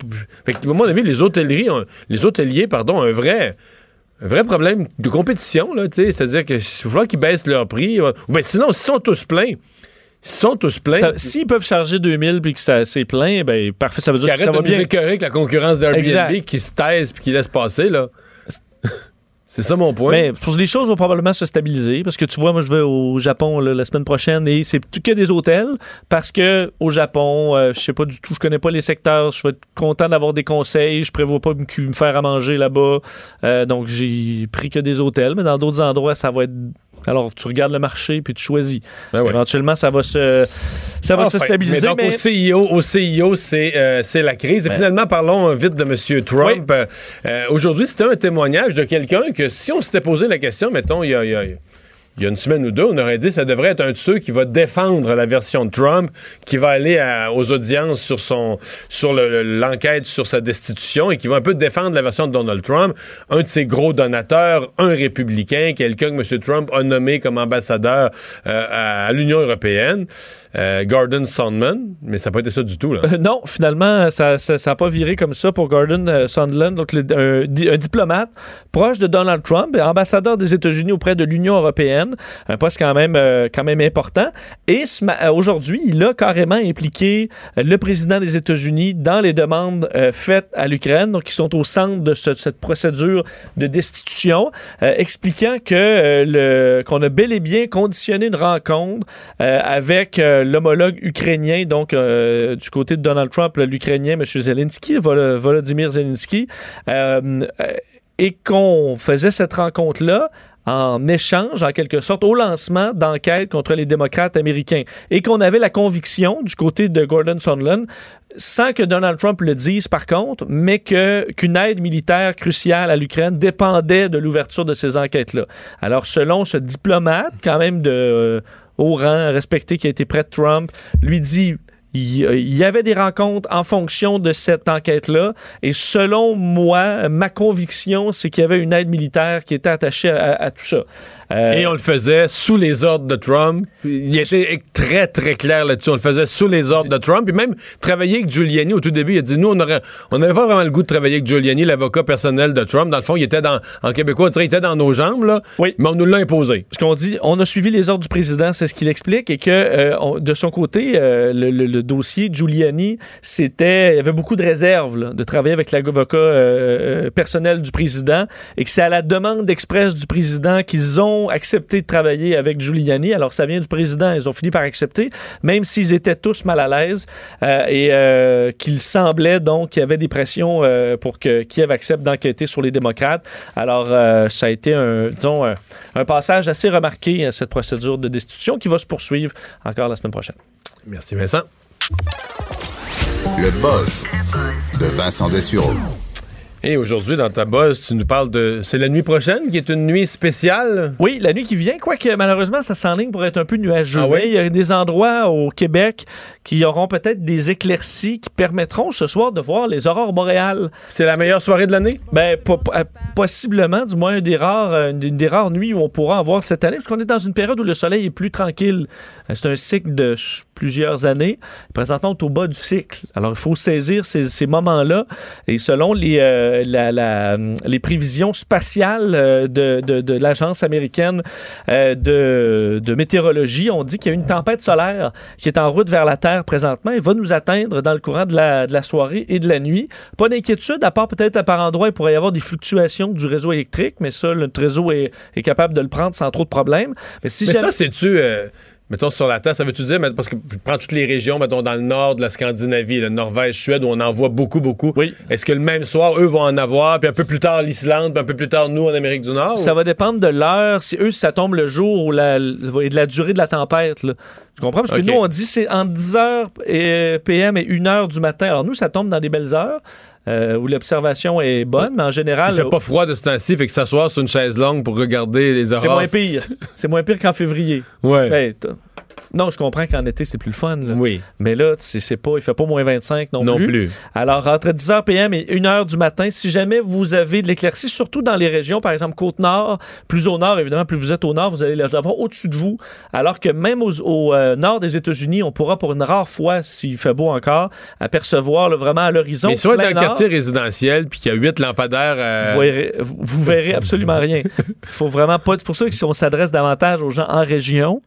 fait 0.45 0.53
que, 0.53 0.69
à 0.69 0.73
mon 0.73 0.83
avis, 0.83 1.01
les 1.01 1.23
hôtelleries, 1.23 1.71
ont- 1.71 1.85
les 2.07 2.23
hôteliers, 2.23 2.67
pardon, 2.67 2.97
ont 2.99 3.01
un 3.01 3.11
vrai, 3.11 3.55
un 4.21 4.27
vrai 4.27 4.43
problème 4.43 4.87
de 4.99 5.09
compétition, 5.09 5.73
là, 5.73 5.87
tu 5.87 6.03
sais. 6.03 6.11
C'est-à-dire 6.11 6.43
qu'il 6.43 6.57
va 6.57 6.61
falloir 6.63 7.07
qu'ils 7.07 7.19
baissent 7.19 7.47
leur 7.47 7.67
prix. 7.67 8.01
Ou 8.01 8.11
sinon, 8.41 8.71
s'ils 8.71 8.85
sont 8.93 8.99
tous 8.99 9.23
pleins, 9.25 9.53
s'ils 10.21 10.39
sont 10.39 10.55
tous 10.57 10.79
pleins. 10.79 10.99
S'ils 11.17 11.47
peuvent 11.47 11.63
charger 11.65 11.99
2000 11.99 12.41
puis 12.41 12.53
que 12.53 12.59
ça- 12.59 12.83
c'est 12.83 13.05
plein, 13.05 13.43
ben 13.43 13.71
parfait, 13.71 14.01
ça 14.01 14.11
veut 14.11 14.19
dire 14.19 14.27
que 14.33 14.39
ça 14.39 14.47
de 14.47 14.51
va 14.51 14.57
nous 14.57 14.63
bien. 14.63 14.79
écœurer 14.79 15.05
avec 15.05 15.21
la 15.21 15.29
concurrence 15.29 15.79
d'Airbnb 15.79 16.41
qui 16.43 16.59
se 16.59 16.73
taise 16.73 17.11
puis 17.13 17.23
qui 17.23 17.31
laisse 17.31 17.47
passer, 17.47 17.89
là. 17.89 18.07
C'est 19.51 19.63
ça 19.63 19.75
mon 19.75 19.95
point. 19.95 20.11
Mais 20.11 20.31
les 20.57 20.67
choses 20.67 20.89
vont 20.89 20.95
probablement 20.95 21.33
se 21.33 21.43
stabiliser 21.43 22.03
parce 22.03 22.17
que 22.17 22.25
tu 22.25 22.39
vois, 22.39 22.53
moi 22.53 22.61
je 22.61 22.69
vais 22.69 22.81
au 22.81 23.17
Japon 23.17 23.59
la 23.59 23.83
semaine 23.83 24.05
prochaine 24.05 24.47
et 24.47 24.63
c'est 24.63 24.79
que 24.79 25.11
des 25.11 25.31
hôtels 25.31 25.69
parce 26.07 26.31
que 26.31 26.71
au 26.79 26.91
Japon, 26.91 27.55
euh, 27.55 27.73
je 27.73 27.79
sais 27.79 27.93
pas 27.93 28.05
du 28.05 28.21
tout, 28.21 28.35
je 28.35 28.39
connais 28.39 28.59
pas 28.59 28.69
les 28.69 28.83
secteurs, 28.83 29.31
je 29.31 29.41
vais 29.41 29.49
être 29.49 29.61
content 29.73 30.07
d'avoir 30.07 30.33
des 30.33 30.43
conseils, 30.43 31.03
je 31.03 31.11
prévois 31.11 31.39
pas 31.39 31.55
me, 31.55 31.65
me 31.87 31.93
faire 31.93 32.15
à 32.15 32.21
manger 32.21 32.57
là-bas, 32.57 32.99
Euh, 33.43 33.65
donc 33.65 33.87
j'ai 33.87 34.45
pris 34.51 34.69
que 34.69 34.77
des 34.77 34.99
hôtels, 34.99 35.33
mais 35.35 35.43
dans 35.43 35.57
d'autres 35.57 35.81
endroits 35.81 36.13
ça 36.13 36.29
va 36.29 36.43
être 36.43 36.53
alors 37.07 37.33
tu 37.33 37.47
regardes 37.47 37.71
le 37.71 37.79
marché 37.79 38.21
puis 38.21 38.33
tu 38.33 38.43
choisis. 38.43 38.79
Éventuellement 39.13 39.75
ça 39.75 39.89
va 39.89 40.01
se 40.01 40.45
ça 41.01 41.15
va 41.15 41.29
se 41.29 41.37
Enfin, 41.37 41.45
stabiliser. 41.45 41.81
Mais 41.81 41.87
donc, 41.87 41.97
mais- 42.01 42.09
au 42.09 42.11
CIO, 42.17 42.67
au 42.71 42.81
CIO 42.81 43.35
c'est 43.35 43.75
euh, 43.77 44.01
c'est 44.03 44.21
la 44.21 44.35
crise. 44.35 44.65
Et 44.65 44.69
Ben. 44.69 44.75
finalement, 44.75 45.07
parlons 45.07 45.53
vite 45.55 45.75
de 45.75 45.83
M. 45.83 46.23
Trump. 46.23 46.69
Euh, 46.71 46.85
euh, 47.25 47.45
Aujourd'hui, 47.49 47.87
c'était 47.87 48.03
un 48.03 48.15
témoignage 48.15 48.73
de 48.73 48.83
quelqu'un 48.83 49.31
que 49.35 49.47
si 49.49 49.71
on 49.71 49.81
s'était 49.81 50.01
posé 50.01 50.27
la 50.27 50.37
question, 50.37 50.71
mettons, 50.71 51.03
il 51.03 51.11
y 51.11 51.15
a, 51.15 51.23
il 51.25 51.31
y 51.31 51.35
a- 51.35 51.43
il 52.19 52.23
y 52.23 52.25
a 52.25 52.29
une 52.29 52.35
semaine 52.35 52.65
ou 52.65 52.71
deux, 52.71 52.83
on 52.83 52.97
aurait 52.97 53.17
dit 53.17 53.31
ça 53.31 53.45
devrait 53.45 53.69
être 53.69 53.81
un 53.81 53.91
de 53.91 53.97
ceux 53.97 54.19
qui 54.19 54.31
va 54.31 54.43
défendre 54.43 55.13
la 55.15 55.25
version 55.25 55.63
de 55.65 55.71
Trump, 55.71 56.11
qui 56.45 56.57
va 56.57 56.69
aller 56.69 56.99
aux 57.33 57.51
audiences 57.51 58.01
sur 58.01 58.19
son 58.19 58.59
sur 58.89 59.13
le- 59.13 59.29
le- 59.29 59.59
l'enquête 59.59 60.05
sur 60.05 60.27
sa 60.27 60.41
destitution 60.41 61.11
et 61.11 61.17
qui 61.17 61.27
va 61.29 61.37
un 61.37 61.41
peu 61.41 61.53
défendre 61.53 61.95
la 61.95 62.01
version 62.01 62.27
de 62.27 62.33
Donald 62.33 62.61
Trump. 62.61 62.95
Un 63.29 63.41
de 63.41 63.47
ses 63.47 63.65
gros 63.65 63.93
donateurs, 63.93 64.71
un 64.77 64.89
républicain, 64.89 65.73
quelqu'un 65.75 66.09
que 66.15 66.33
M. 66.33 66.39
Trump 66.41 66.69
a 66.73 66.83
nommé 66.83 67.19
comme 67.21 67.37
ambassadeur 67.37 68.11
euh, 68.47 68.65
à 69.07 69.11
l'Union 69.13 69.39
européenne, 69.39 70.05
euh, 70.57 70.83
Gordon 70.85 71.25
Sondland, 71.25 71.79
mais 72.01 72.17
ça 72.17 72.29
n'a 72.29 72.33
pas 72.33 72.39
été 72.39 72.49
ça 72.49 72.63
du 72.63 72.77
tout. 72.77 72.93
Là. 72.93 73.01
Euh, 73.03 73.17
non, 73.17 73.41
finalement, 73.45 74.09
ça 74.09 74.35
n'a 74.65 74.75
pas 74.75 74.89
viré 74.89 75.15
comme 75.15 75.33
ça 75.33 75.51
pour 75.51 75.67
Gordon 75.69 76.05
euh, 76.07 76.27
donc 76.71 76.93
un, 76.93 77.45
di- 77.47 77.69
un 77.69 77.77
diplomate 77.77 78.29
proche 78.71 78.97
de 78.99 79.07
Donald 79.07 79.43
Trump, 79.43 79.77
ambassadeur 79.79 80.37
des 80.37 80.53
États-Unis 80.53 80.91
auprès 80.91 81.15
de 81.15 81.23
l'Union 81.23 81.55
européenne, 81.57 82.15
un 82.47 82.57
poste 82.57 82.77
quand 82.79 82.93
même, 82.93 83.15
euh, 83.15 83.47
quand 83.53 83.63
même 83.63 83.81
important. 83.81 84.27
Et 84.67 84.83
aujourd'hui, 85.31 85.81
il 85.85 86.03
a 86.03 86.13
carrément 86.13 86.55
impliqué 86.55 87.29
le 87.57 87.77
président 87.77 88.19
des 88.19 88.35
États-Unis 88.35 88.93
dans 88.95 89.21
les 89.21 89.33
demandes 89.33 89.89
faites 90.11 90.49
à 90.53 90.67
l'Ukraine, 90.67 91.11
donc 91.11 91.23
qui 91.23 91.33
sont 91.33 91.53
au 91.55 91.63
centre 91.63 92.01
de 92.03 92.13
ce- 92.13 92.33
cette 92.33 92.59
procédure 92.59 93.23
de 93.57 93.67
destitution, 93.67 94.51
expliquant 94.81 95.57
que 95.63 96.81
qu'on 96.83 97.01
a 97.01 97.09
bel 97.09 97.31
et 97.33 97.39
bien 97.39 97.67
conditionné 97.67 98.27
une 98.27 98.35
rencontre 98.35 99.05
avec 99.39 100.19
euh, 100.39 100.43
l'homologue 100.43 100.97
ukrainien, 101.01 101.65
donc 101.65 101.93
euh, 101.93 102.55
du 102.55 102.69
côté 102.69 102.97
de 102.97 103.01
Donald 103.01 103.29
Trump, 103.29 103.55
l'Ukrainien, 103.57 104.13
M. 104.13 104.25
Zelensky, 104.25 104.97
Vol- 104.97 105.35
Volodymyr 105.35 105.91
Zelensky, 105.91 106.47
euh, 106.87 107.41
et 108.17 108.37
qu'on 108.43 108.95
faisait 108.97 109.31
cette 109.31 109.53
rencontre-là 109.53 110.29
en 110.65 111.07
échange, 111.07 111.63
en 111.63 111.71
quelque 111.71 111.99
sorte, 111.99 112.23
au 112.23 112.35
lancement 112.35 112.91
d'enquêtes 112.93 113.49
contre 113.49 113.73
les 113.73 113.85
démocrates 113.85 114.37
américains. 114.37 114.83
Et 115.09 115.21
qu'on 115.21 115.41
avait 115.41 115.57
la 115.57 115.69
conviction, 115.69 116.41
du 116.43 116.53
côté 116.55 116.89
de 116.89 117.05
Gordon 117.05 117.39
Sondland, 117.39 117.85
sans 118.37 118.73
que 118.73 118.83
Donald 118.83 119.17
Trump 119.17 119.41
le 119.41 119.55
dise 119.55 119.87
par 119.87 120.05
contre, 120.05 120.45
mais 120.47 120.79
que 120.79 121.25
qu'une 121.31 121.55
aide 121.55 121.81
militaire 121.81 122.35
cruciale 122.35 122.91
à 122.91 122.95
l'Ukraine 122.97 123.37
dépendait 123.37 124.09
de 124.09 124.19
l'ouverture 124.19 124.65
de 124.65 124.75
ces 124.75 124.97
enquêtes-là. 124.97 125.45
Alors, 125.81 126.05
selon 126.05 126.45
ce 126.45 126.57
diplomate, 126.57 127.33
quand 127.43 127.57
même 127.57 127.81
de 127.81 128.43
haut 128.79 128.95
rang, 128.95 129.31
respecté, 129.31 129.77
qui 129.77 129.87
a 129.87 129.89
été 129.89 130.05
près 130.05 130.23
de 130.23 130.29
Trump, 130.29 130.71
lui 131.01 131.21
dit 131.21 131.55
il 131.93 132.55
y 132.55 132.63
avait 132.63 132.83
des 132.83 132.93
rencontres 132.93 133.49
en 133.51 133.63
fonction 133.63 134.19
de 134.19 134.31
cette 134.31 134.69
enquête-là. 134.69 135.33
Et 135.63 135.73
selon 135.73 136.35
moi, 136.35 137.09
ma 137.09 137.29
conviction, 137.29 138.11
c'est 138.11 138.29
qu'il 138.29 138.41
y 138.43 138.45
avait 138.45 138.59
une 138.59 138.73
aide 138.73 138.89
militaire 138.89 139.43
qui 139.43 139.55
était 139.55 139.69
attachée 139.69 140.09
à, 140.11 140.35
à 140.35 140.51
tout 140.51 140.63
ça. 140.63 140.83
Euh, 141.31 141.53
Et 141.53 141.67
on 141.67 141.71
le 141.73 141.77
faisait 141.77 142.27
sous 142.27 142.57
les 142.57 142.83
ordres 142.83 143.05
de 143.05 143.15
Trump. 143.15 143.65
Il 143.83 144.17
était 144.17 144.61
très, 144.73 145.07
très 145.07 145.33
clair 145.35 145.65
là-dessus. 145.65 145.89
On 145.91 145.93
le 145.93 145.99
faisait 145.99 146.25
sous 146.25 146.47
les 146.47 146.71
ordres 146.71 146.89
de 146.89 146.97
Trump. 146.97 147.25
Puis 147.25 147.35
même 147.35 147.55
travailler 147.81 148.17
avec 148.17 148.29
Giuliani 148.31 148.73
au 148.73 148.79
tout 148.79 148.91
début, 148.91 149.13
il 149.13 149.19
a 149.19 149.21
dit, 149.21 149.37
nous, 149.37 149.49
on 149.49 149.55
n'avait 149.55 149.79
pas 150.11 150.45
vraiment 150.45 150.63
le 150.63 150.71
goût 150.71 150.81
de 150.81 150.87
travailler 150.87 151.15
avec 151.15 151.27
Giuliani, 151.27 151.65
l'avocat 151.65 152.03
personnel 152.03 152.53
de 152.53 152.63
Trump. 152.63 152.89
Dans 152.91 152.97
le 152.97 153.03
fond, 153.03 153.15
il 153.15 153.23
était 153.23 153.41
dans, 153.41 153.59
en 153.83 153.91
québécois, 153.93 154.27
on 154.27 154.29
dirait, 154.29 154.45
il 154.45 154.47
était 154.47 154.61
dans 154.61 154.75
nos 154.75 154.93
jambes, 154.93 155.23
là. 155.23 155.41
Oui. 155.59 155.75
Mais 155.77 155.89
on 155.89 155.95
nous 155.95 156.05
l'a 156.05 156.17
imposé. 156.17 156.65
ce 156.71 156.77
qu'on 156.79 156.95
dit, 156.95 157.17
on 157.21 157.39
a 157.39 157.45
suivi 157.45 157.69
les 157.71 157.89
ordres 157.89 158.01
du 158.01 158.09
président, 158.09 158.53
c'est 158.53 158.67
ce 158.67 158.73
qu'il 158.73 158.87
explique, 158.87 159.29
et 159.29 159.37
que 159.37 159.49
euh, 159.51 159.97
on- 159.99 160.19
de 160.19 160.33
son 160.33 160.49
côté, 160.51 160.93
euh, 160.95 161.31
le, 161.33 161.51
le- 161.51 161.78
dossier 161.81 162.29
Giuliani, 162.31 162.97
c'était, 163.21 163.95
il 163.95 163.99
avait 163.99 164.11
beaucoup 164.11 164.35
de 164.35 164.43
réserves 164.43 164.97
là, 164.97 165.13
de 165.13 165.23
travailler 165.23 165.53
avec 165.53 165.71
l'avocat 165.71 166.17
euh, 166.17 167.05
euh, 167.07 167.09
personnel 167.09 167.61
du 167.61 167.71
président, 167.71 168.25
et 168.57 168.63
que 168.63 168.69
c'est 168.69 168.81
à 168.81 168.89
la 168.89 169.01
demande 169.01 169.49
express 169.49 169.95
du 169.95 170.07
président 170.07 170.63
qu'ils 170.63 171.01
ont 171.01 171.29
accepté 171.29 171.81
de 171.81 171.87
travailler 171.87 172.35
avec 172.35 172.59
Giuliani. 172.59 173.13
Alors 173.13 173.33
ça 173.33 173.45
vient 173.45 173.59
du 173.59 173.67
président, 173.67 174.13
ils 174.13 174.27
ont 174.27 174.33
fini 174.33 174.51
par 174.51 174.61
accepter, 174.61 175.09
même 175.43 175.63
s'ils 175.63 175.93
étaient 175.93 176.15
tous 176.15 176.45
mal 176.45 176.59
à 176.59 176.67
l'aise, 176.67 177.05
euh, 177.43 177.65
et 177.67 177.89
euh, 177.91 178.51
qu'il 178.51 178.79
semblait 178.79 179.39
donc 179.39 179.71
qu'il 179.71 179.81
y 179.81 179.83
avait 179.83 179.97
des 179.97 180.07
pressions 180.07 180.61
pour 181.01 181.19
que 181.19 181.43
Kiev 181.43 181.71
accepte 181.71 182.03
d'enquêter 182.03 182.45
sur 182.45 182.61
les 182.61 182.71
démocrates. 182.71 183.25
Alors 183.55 183.87
ça 184.29 184.45
a 184.47 184.49
été 184.49 184.73
un, 184.73 185.09
disons, 185.09 185.45
un, 185.45 185.55
un 185.95 186.05
passage 186.05 186.47
assez 186.47 186.69
remarqué 186.69 187.25
à 187.25 187.31
cette 187.31 187.49
procédure 187.49 187.97
de 187.97 188.07
destitution 188.07 188.57
qui 188.57 188.67
va 188.67 188.77
se 188.77 188.85
poursuivre 188.85 189.33
encore 189.63 189.89
la 189.89 189.95
semaine 189.95 190.11
prochaine. 190.11 190.35
Merci, 190.87 191.15
Vincent. 191.15 191.43
Le 193.37 193.51
buzz 193.61 194.03
de 194.79 194.85
Vincent 194.85 195.29
Dessureau. 195.29 195.73
Et 196.61 196.75
aujourd'hui, 196.75 197.15
dans 197.15 197.29
ta 197.29 197.45
buzz, 197.45 197.79
tu 197.87 197.93
nous 197.95 198.05
parles 198.05 198.29
de. 198.29 198.59
C'est 198.63 198.77
la 198.77 198.89
nuit 198.89 199.01
prochaine 199.01 199.49
qui 199.49 199.55
est 199.57 199.69
une 199.69 199.85
nuit 199.85 200.05
spéciale? 200.05 200.93
Oui, 200.99 201.17
la 201.21 201.31
nuit 201.31 201.45
qui 201.45 201.55
vient, 201.55 201.77
quoique 201.79 202.13
malheureusement, 202.15 202.61
ça 202.61 202.73
s'enligne 202.73 203.11
pour 203.11 203.23
être 203.23 203.37
un 203.37 203.45
peu 203.45 203.55
nuageux. 203.55 204.01
Ah 204.03 204.07
oui? 204.09 204.21
Il 204.25 204.33
y 204.33 204.37
a 204.37 204.49
des 204.49 204.71
endroits 204.73 205.29
au 205.29 205.49
Québec 205.51 206.05
qui 206.43 206.65
auront 206.65 206.87
peut-être 206.87 207.23
des 207.23 207.49
éclaircies 207.49 208.19
qui 208.19 208.29
permettront 208.29 208.91
ce 208.91 209.07
soir 209.07 209.31
de 209.31 209.39
voir 209.39 209.67
les 209.69 209.87
aurores 209.87 210.11
boréales. 210.11 210.69
C'est 210.89 211.05
la 211.05 211.15
meilleure 211.15 211.41
soirée 211.41 211.65
de 211.65 211.71
l'année? 211.71 211.99
Ben, 212.11 212.35
po- 212.37 212.59
euh, 212.75 212.83
possiblement, 213.15 213.85
du 213.85 213.95
moins, 213.95 214.17
une 214.17 214.21
des, 214.21 214.35
rares, 214.35 214.73
euh, 214.73 214.91
une 214.91 215.15
des 215.15 215.27
rares 215.29 215.51
nuits 215.51 215.73
où 215.73 215.79
on 215.79 215.89
pourra 215.89 216.19
en 216.19 216.23
voir 216.23 216.43
cette 216.43 216.65
année, 216.65 216.75
parce 216.75 216.89
qu'on 216.89 216.99
est 216.99 217.05
dans 217.05 217.19
une 217.19 217.33
période 217.33 217.59
où 217.59 217.63
le 217.63 217.73
soleil 217.73 218.05
est 218.05 218.09
plus 218.11 218.31
tranquille. 218.31 218.87
Euh, 219.29 219.33
C'est 219.33 219.47
un 219.49 219.55
cycle 219.55 219.95
de 219.95 220.15
plusieurs 220.55 221.05
années. 221.05 221.39
Présentement, 221.73 222.09
on 222.09 222.15
est 222.15 222.23
au 222.23 222.29
bas 222.29 222.47
du 222.47 222.57
cycle. 222.57 223.05
Alors, 223.15 223.31
il 223.31 223.37
faut 223.37 223.55
saisir 223.55 224.03
ces, 224.03 224.23
ces 224.27 224.45
moments-là. 224.45 225.05
Et 225.47 225.57
selon 225.57 225.93
les, 225.93 226.17
euh, 226.19 226.48
la- 226.65 226.91
la, 226.91 227.35
hum, 227.35 227.55
les 227.65 227.79
prévisions 227.79 228.33
spatiales 228.33 229.13
euh, 229.15 229.47
de, 229.47 229.81
de- 229.85 230.01
de 230.01 230.13
l'Agence 230.17 230.63
américaine 230.63 231.21
euh, 231.69 231.95
de, 231.95 232.79
de 232.83 232.95
météorologie, 232.95 233.69
on 233.71 233.83
dit 233.83 233.97
qu'il 233.97 234.11
y 234.11 234.15
a 234.15 234.15
une 234.15 234.25
tempête 234.25 234.61
solaire 234.61 235.11
qui 235.37 235.47
est 235.49 235.57
en 235.57 235.71
route 235.71 235.89
vers 235.89 236.05
la 236.05 236.17
Terre 236.17 236.43
présentement 236.43 236.91
et 236.91 236.99
va 236.99 237.13
nous 237.13 237.33
atteindre 237.33 237.81
dans 237.81 237.93
le 237.93 237.99
courant 237.99 238.25
de 238.25 238.35
la, 238.35 238.81
soirée 238.81 239.25
et 239.29 239.39
de 239.39 239.47
la 239.47 239.59
nuit. 239.59 239.89
Pas 240.17 240.29
d'inquiétude, 240.29 240.83
à 240.83 240.91
part 240.91 241.07
peut-être 241.07 241.35
à 241.37 241.43
par 241.43 241.59
endroit, 241.61 241.87
il 241.87 241.93
pourrait 241.93 242.13
y 242.13 242.15
avoir 242.15 242.31
des 242.31 242.39
fluctuations 242.39 243.07
du 243.09 243.25
réseau 243.25 243.51
électrique, 243.51 243.95
mais 243.99 244.11
ça, 244.11 244.33
notre 244.35 244.59
réseau 244.61 244.91
est, 244.91 245.11
est 245.35 245.41
capable 245.41 245.73
de 245.73 245.81
le 245.81 245.87
prendre 245.89 246.15
sans 246.15 246.29
trop 246.31 246.43
de 246.43 246.49
problèmes. 246.49 246.93
Mais 247.23 247.29
si 247.29 247.45
Mais 247.45 247.53
jamais- 247.53 247.65
ça, 247.65 247.71
c'est-tu. 247.71 248.17
euh, 248.19 248.47
mettons 248.89 249.09
sur 249.09 249.27
la 249.27 249.39
Terre, 249.39 249.55
ça 249.55 249.63
veut-tu 249.63 249.83
dire, 249.83 249.99
parce 250.15 250.27
que 250.27 250.35
je 250.51 250.57
prends 250.63 250.77
toutes 250.77 250.91
les 250.91 251.05
régions, 251.05 251.37
mettons 251.39 251.61
dans 251.61 251.75
le 251.75 251.81
nord 251.81 252.15
de 252.15 252.21
la 252.21 252.29
Scandinavie, 252.29 252.99
le 252.99 253.09
Norvège, 253.09 253.55
Suède, 253.61 253.83
où 253.83 253.87
on 253.87 253.99
en 253.99 254.11
voit 254.11 254.29
beaucoup, 254.29 254.61
beaucoup. 254.61 254.93
Oui. 254.95 255.13
Est-ce 255.29 255.45
que 255.45 255.53
le 255.53 255.59
même 255.59 255.83
soir, 255.85 256.17
eux 256.19 256.25
vont 256.25 256.41
en 256.41 256.57
avoir, 256.57 256.99
puis 256.99 257.09
un 257.09 257.13
peu 257.13 257.23
plus 257.25 257.39
tard 257.39 257.61
l'Islande, 257.61 258.13
puis 258.13 258.21
un 258.21 258.25
peu 258.25 258.35
plus 258.35 258.49
tard 258.49 258.69
nous 258.69 258.85
en 258.87 258.93
Amérique 258.93 259.21
du 259.21 259.31
Nord? 259.31 259.57
Ça 259.57 259.73
ou- 259.73 259.75
va 259.75 259.83
dépendre 259.83 260.19
de 260.19 260.27
l'heure. 260.27 260.81
Si 260.83 260.97
eux, 260.99 261.11
si 261.11 261.19
ça 261.19 261.31
tombe 261.31 261.55
le 261.55 261.67
jour 261.67 262.05
ou 262.05 262.11
la, 262.11 262.37
et 262.37 262.39
de 262.89 262.95
la 262.95 263.05
durée 263.05 263.33
de 263.33 263.37
la 263.37 263.47
tempête. 263.47 264.03
Là. 264.03 264.13
Tu 264.55 264.61
comprends? 264.61 264.81
Parce 264.81 264.99
que 264.99 265.05
nous, 265.05 265.13
on 265.13 265.27
dit 265.27 265.45
c'est 265.45 265.69
entre 265.69 265.93
10h 265.93 266.47
et 266.65 267.19
PM 267.23 267.55
et 267.57 267.63
1h 267.65 268.07
du 268.09 268.19
matin. 268.19 268.47
Alors 268.47 268.63
nous, 268.65 268.73
ça 268.73 268.89
tombe 268.89 269.07
dans 269.09 269.19
des 269.19 269.29
belles 269.29 269.53
heures 269.55 269.79
euh, 270.27 270.57
où 270.57 270.67
l'observation 270.67 271.41
est 271.41 271.65
bonne, 271.65 271.93
mais 271.95 272.03
en 272.03 272.11
général, 272.11 272.53
Il 272.53 272.61
fait 272.61 272.69
pas 272.69 272.79
froid 272.79 273.05
de 273.05 273.15
ce 273.15 273.23
temps-ci, 273.23 273.57
fait 273.57 273.65
que 273.65 273.71
s'asseoir 273.71 274.11
sur 274.11 274.21
une 274.21 274.27
chaise 274.27 274.57
longue 274.57 274.83
pour 274.83 274.97
regarder 274.97 275.53
les 275.53 275.71
aurores. 275.73 275.81
c'est 275.81 275.87
moins 275.87 276.07
pire. 276.07 276.41
c'est 276.75 276.87
moins 276.87 277.03
pire 277.03 277.19
qu'en 277.19 277.33
février. 277.33 277.83
Ouais. 278.03 278.29
Ben, 278.29 278.53
non, 279.33 279.49
je 279.49 279.57
comprends 279.57 279.85
qu'en 279.87 280.05
été, 280.05 280.25
c'est 280.25 280.37
plus 280.37 280.49
le 280.49 280.55
fun. 280.55 280.77
là. 280.77 280.93
Oui. 280.95 281.21
Mais 281.39 281.55
là, 281.55 281.73
c'est 281.77 282.17
pas, 282.17 282.31
il 282.35 282.41
fait 282.41 282.53
pas 282.53 282.65
moins 282.65 282.83
25 282.83 283.31
non, 283.33 283.43
Non 283.43 283.55
plus. 283.57 283.67
plus. 283.67 283.99
Alors, 284.15 284.47
entre 284.47 284.69
10h 284.69 285.03
PM 285.03 285.33
et 285.33 285.45
1h 285.49 285.85
du 285.85 285.97
matin, 285.97 286.29
si 286.31 286.49
jamais 286.49 286.79
vous 286.79 287.13
avez 287.13 287.41
de 287.41 287.47
l'éclaircie, 287.47 287.89
surtout 287.89 288.21
dans 288.21 288.35
les 288.35 288.47
régions, 288.47 288.81
par 288.81 288.91
exemple 288.91 289.15
Côte-Nord, 289.15 289.79
plus 290.07 290.27
au 290.27 290.37
nord, 290.37 290.57
évidemment, 290.59 290.85
plus 290.85 290.97
vous 290.97 291.11
êtes 291.13 291.23
au 291.25 291.33
nord, 291.33 291.51
vous 291.51 291.63
allez 291.63 291.75
les 291.75 291.95
avoir 291.95 292.17
au-dessus 292.17 292.49
de 292.49 292.55
vous. 292.55 292.77
Alors 293.13 293.39
que 293.39 293.49
même 293.49 293.81
aux- 293.81 294.01
au 294.01 294.33
euh, 294.33 294.55
nord 294.55 294.79
des 294.79 294.97
États-Unis, 294.97 295.43
on 295.43 295.51
pourra 295.51 295.77
pour 295.77 295.93
une 295.93 296.01
rare 296.03 296.27
fois, 296.27 296.63
s'il 296.63 296.97
fait 296.97 297.13
beau 297.13 297.29
encore, 297.29 297.69
apercevoir 297.99 298.69
là, 298.69 298.75
vraiment 298.77 299.01
à 299.01 299.11
l'horizon. 299.11 299.49
Mais 299.49 299.53
est 299.55 299.63
dans 299.63 299.71
un 299.83 299.93
quartier 299.93 300.27
résidentiel, 300.27 301.07
puis 301.07 301.19
qu'il 301.19 301.31
y 301.31 301.35
a 301.35 301.37
huit 301.37 301.59
lampadaires. 301.59 302.15
euh, 302.17 302.53
vous 302.55 302.61
verrez, 302.61 302.93
vous- 302.99 303.43
verrez 303.43 303.73
absolument 303.73 304.17
rien. 304.19 304.41
Il 304.43 304.73
faut 304.83 305.07
vraiment 305.07 305.39
pas. 305.39 305.53
C'est 305.57 305.65
pour 305.65 305.75
ça 305.75 305.85
que 305.85 305.91
si 305.91 306.03
on 306.03 306.13
s'adresse 306.13 306.51
davantage 306.51 307.01
aux 307.01 307.09
gens 307.11 307.27
en 307.29 307.43
région, 307.43 308.01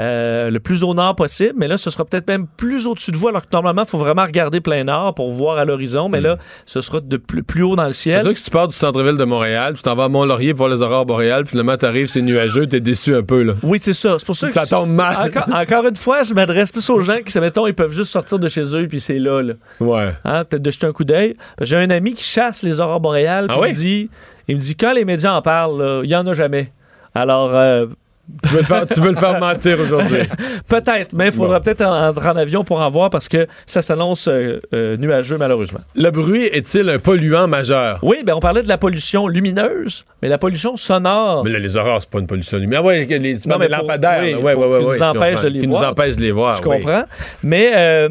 euh, 0.00 0.50
le 0.50 0.58
plus 0.58 0.82
au 0.84 0.94
nord 0.94 1.14
possible, 1.16 1.52
mais 1.58 1.68
là, 1.68 1.76
ce 1.76 1.90
sera 1.90 2.04
peut-être 2.06 2.26
même 2.26 2.46
plus 2.56 2.86
au-dessus 2.86 3.10
de 3.12 3.16
vous, 3.18 3.28
alors 3.28 3.42
que 3.42 3.52
normalement, 3.52 3.82
il 3.82 3.88
faut 3.88 3.98
vraiment 3.98 4.22
regarder 4.24 4.60
plein 4.60 4.84
nord 4.84 5.14
pour 5.14 5.30
voir 5.30 5.58
à 5.58 5.64
l'horizon, 5.66 6.08
mais 6.08 6.20
là, 6.20 6.38
ce 6.64 6.80
sera 6.80 7.00
de 7.00 7.16
plus, 7.18 7.42
plus 7.42 7.62
haut 7.62 7.76
dans 7.76 7.86
le 7.86 7.92
C'est 7.92 8.02
ciel. 8.04 8.22
sûr 8.22 8.32
que 8.32 8.38
si 8.38 8.44
tu 8.44 8.50
pars 8.50 8.68
du 8.68 8.74
centre-ville 8.74 9.18
de 9.18 9.24
Montréal, 9.24 9.74
tu 9.76 9.82
t'en 9.82 9.94
vas 9.94 10.04
à 10.04 10.08
Mont-Laurier 10.08 10.52
pour 10.54 10.66
voir 10.66 10.70
les 10.70 10.80
aurores 10.82 11.04
boréales, 11.04 11.42
puis 11.44 11.50
finalement 11.50 11.76
t'arrives, 11.76 12.06
c'est 12.06 12.22
nuageux, 12.22 12.66
t'es 12.66 12.80
déçu 12.80 13.14
un 13.14 13.22
peu, 13.22 13.42
là. 13.42 13.52
Oui, 13.62 13.78
c'est 13.82 13.92
ça. 13.92 14.18
C'est 14.18 14.24
pour 14.26 14.34
ça 14.34 14.46
que 14.46 14.52
Ça 14.54 14.66
tombe 14.66 14.90
mal. 14.90 15.28
Encore, 15.28 15.54
encore 15.54 15.86
une 15.86 15.94
fois, 15.96 16.22
je 16.22 16.32
m'adresse 16.32 16.72
plus 16.72 16.88
aux 16.88 17.00
gens 17.00 17.18
qui, 17.24 17.38
mettons, 17.38 17.66
ils 17.66 17.74
peuvent 17.74 17.92
juste 17.92 18.12
sortir 18.12 18.38
de 18.38 18.48
chez 18.48 18.74
eux, 18.74 18.86
puis 18.88 19.00
c'est 19.00 19.18
là, 19.18 19.42
là. 19.42 19.54
Ouais. 19.78 20.12
Hein, 20.24 20.44
peut-être 20.44 20.62
de 20.62 20.70
jeter 20.70 20.86
un 20.86 20.92
coup 20.92 21.04
d'œil. 21.04 21.34
J'ai 21.60 21.76
un 21.76 21.90
ami 21.90 22.14
qui 22.14 22.24
chasse 22.24 22.62
les 22.62 22.80
aurores 22.80 23.00
boréales. 23.00 23.46
Ah 23.50 23.60
oui? 23.60 23.68
il, 23.68 23.70
me 23.70 23.74
dit, 23.74 24.10
il 24.48 24.56
me 24.56 24.60
dit, 24.60 24.74
quand 24.74 24.94
les 24.94 25.04
médias 25.04 25.34
en 25.34 25.42
parlent, 25.42 26.00
il 26.02 26.08
y 26.08 26.16
en 26.16 26.26
a 26.26 26.32
jamais. 26.32 26.72
Alors, 27.14 27.54
euh, 27.54 27.86
Tu 28.44 28.48
veux 28.50 28.58
le 28.58 28.64
faire, 28.64 28.86
tu 28.86 29.00
veux 29.00 29.10
le 29.10 29.16
faire 29.16 29.40
mentir 29.40 29.78
aujourd'hui. 29.80 30.20
peut-être, 30.68 31.12
mais 31.12 31.26
il 31.26 31.32
faudra 31.32 31.60
peut-être 31.60 31.82
en- 31.84 32.08
entrer 32.08 32.28
en 32.28 32.36
avion 32.36 32.62
pour 32.62 32.80
en 32.80 32.88
voir 32.88 33.10
parce 33.10 33.28
que 33.28 33.48
ça 33.66 33.82
s'annonce 33.82 34.28
euh, 34.28 34.60
euh, 34.72 34.96
nuageux, 34.96 35.36
malheureusement. 35.38 35.80
Le 35.96 36.08
bruit 36.10 36.44
est-il 36.44 36.88
un 36.88 36.98
polluant 37.00 37.48
majeur? 37.48 37.98
Oui, 38.02 38.18
ben 38.24 38.34
on 38.34 38.40
parlait 38.40 38.62
de 38.62 38.68
la 38.68 38.78
pollution 38.78 39.26
lumineuse, 39.26 40.04
mais 40.22 40.28
la 40.28 40.38
pollution 40.38 40.76
sonore. 40.76 41.44
Mais 41.44 41.50
là, 41.50 41.58
les 41.58 41.76
aurores, 41.76 42.00
c'est 42.02 42.10
pas 42.10 42.20
une 42.20 42.28
pollution 42.28 42.58
lumière. 42.58 42.84
Ouais, 42.84 43.04
les, 43.04 43.38
tu 43.38 43.48
Non, 43.48 43.58
mais 43.58 43.66
des 43.68 43.74
pour- 43.74 43.82
lampadaires. 43.82 44.22
oui, 44.22 44.34
ouais, 44.34 44.54
ouais, 44.54 44.80
nous 44.82 44.88
de 45.42 45.48
les 45.48 45.58
Qui 45.60 45.66
voir. 45.66 45.82
nous 45.82 45.88
empêchent 45.88 46.16
de 46.16 46.22
les 46.22 46.32
voir. 46.32 46.62
Je 46.62 46.68
oui. 46.68 46.76
comprends. 46.80 47.02
Mais 47.42 47.72
euh, 47.74 48.08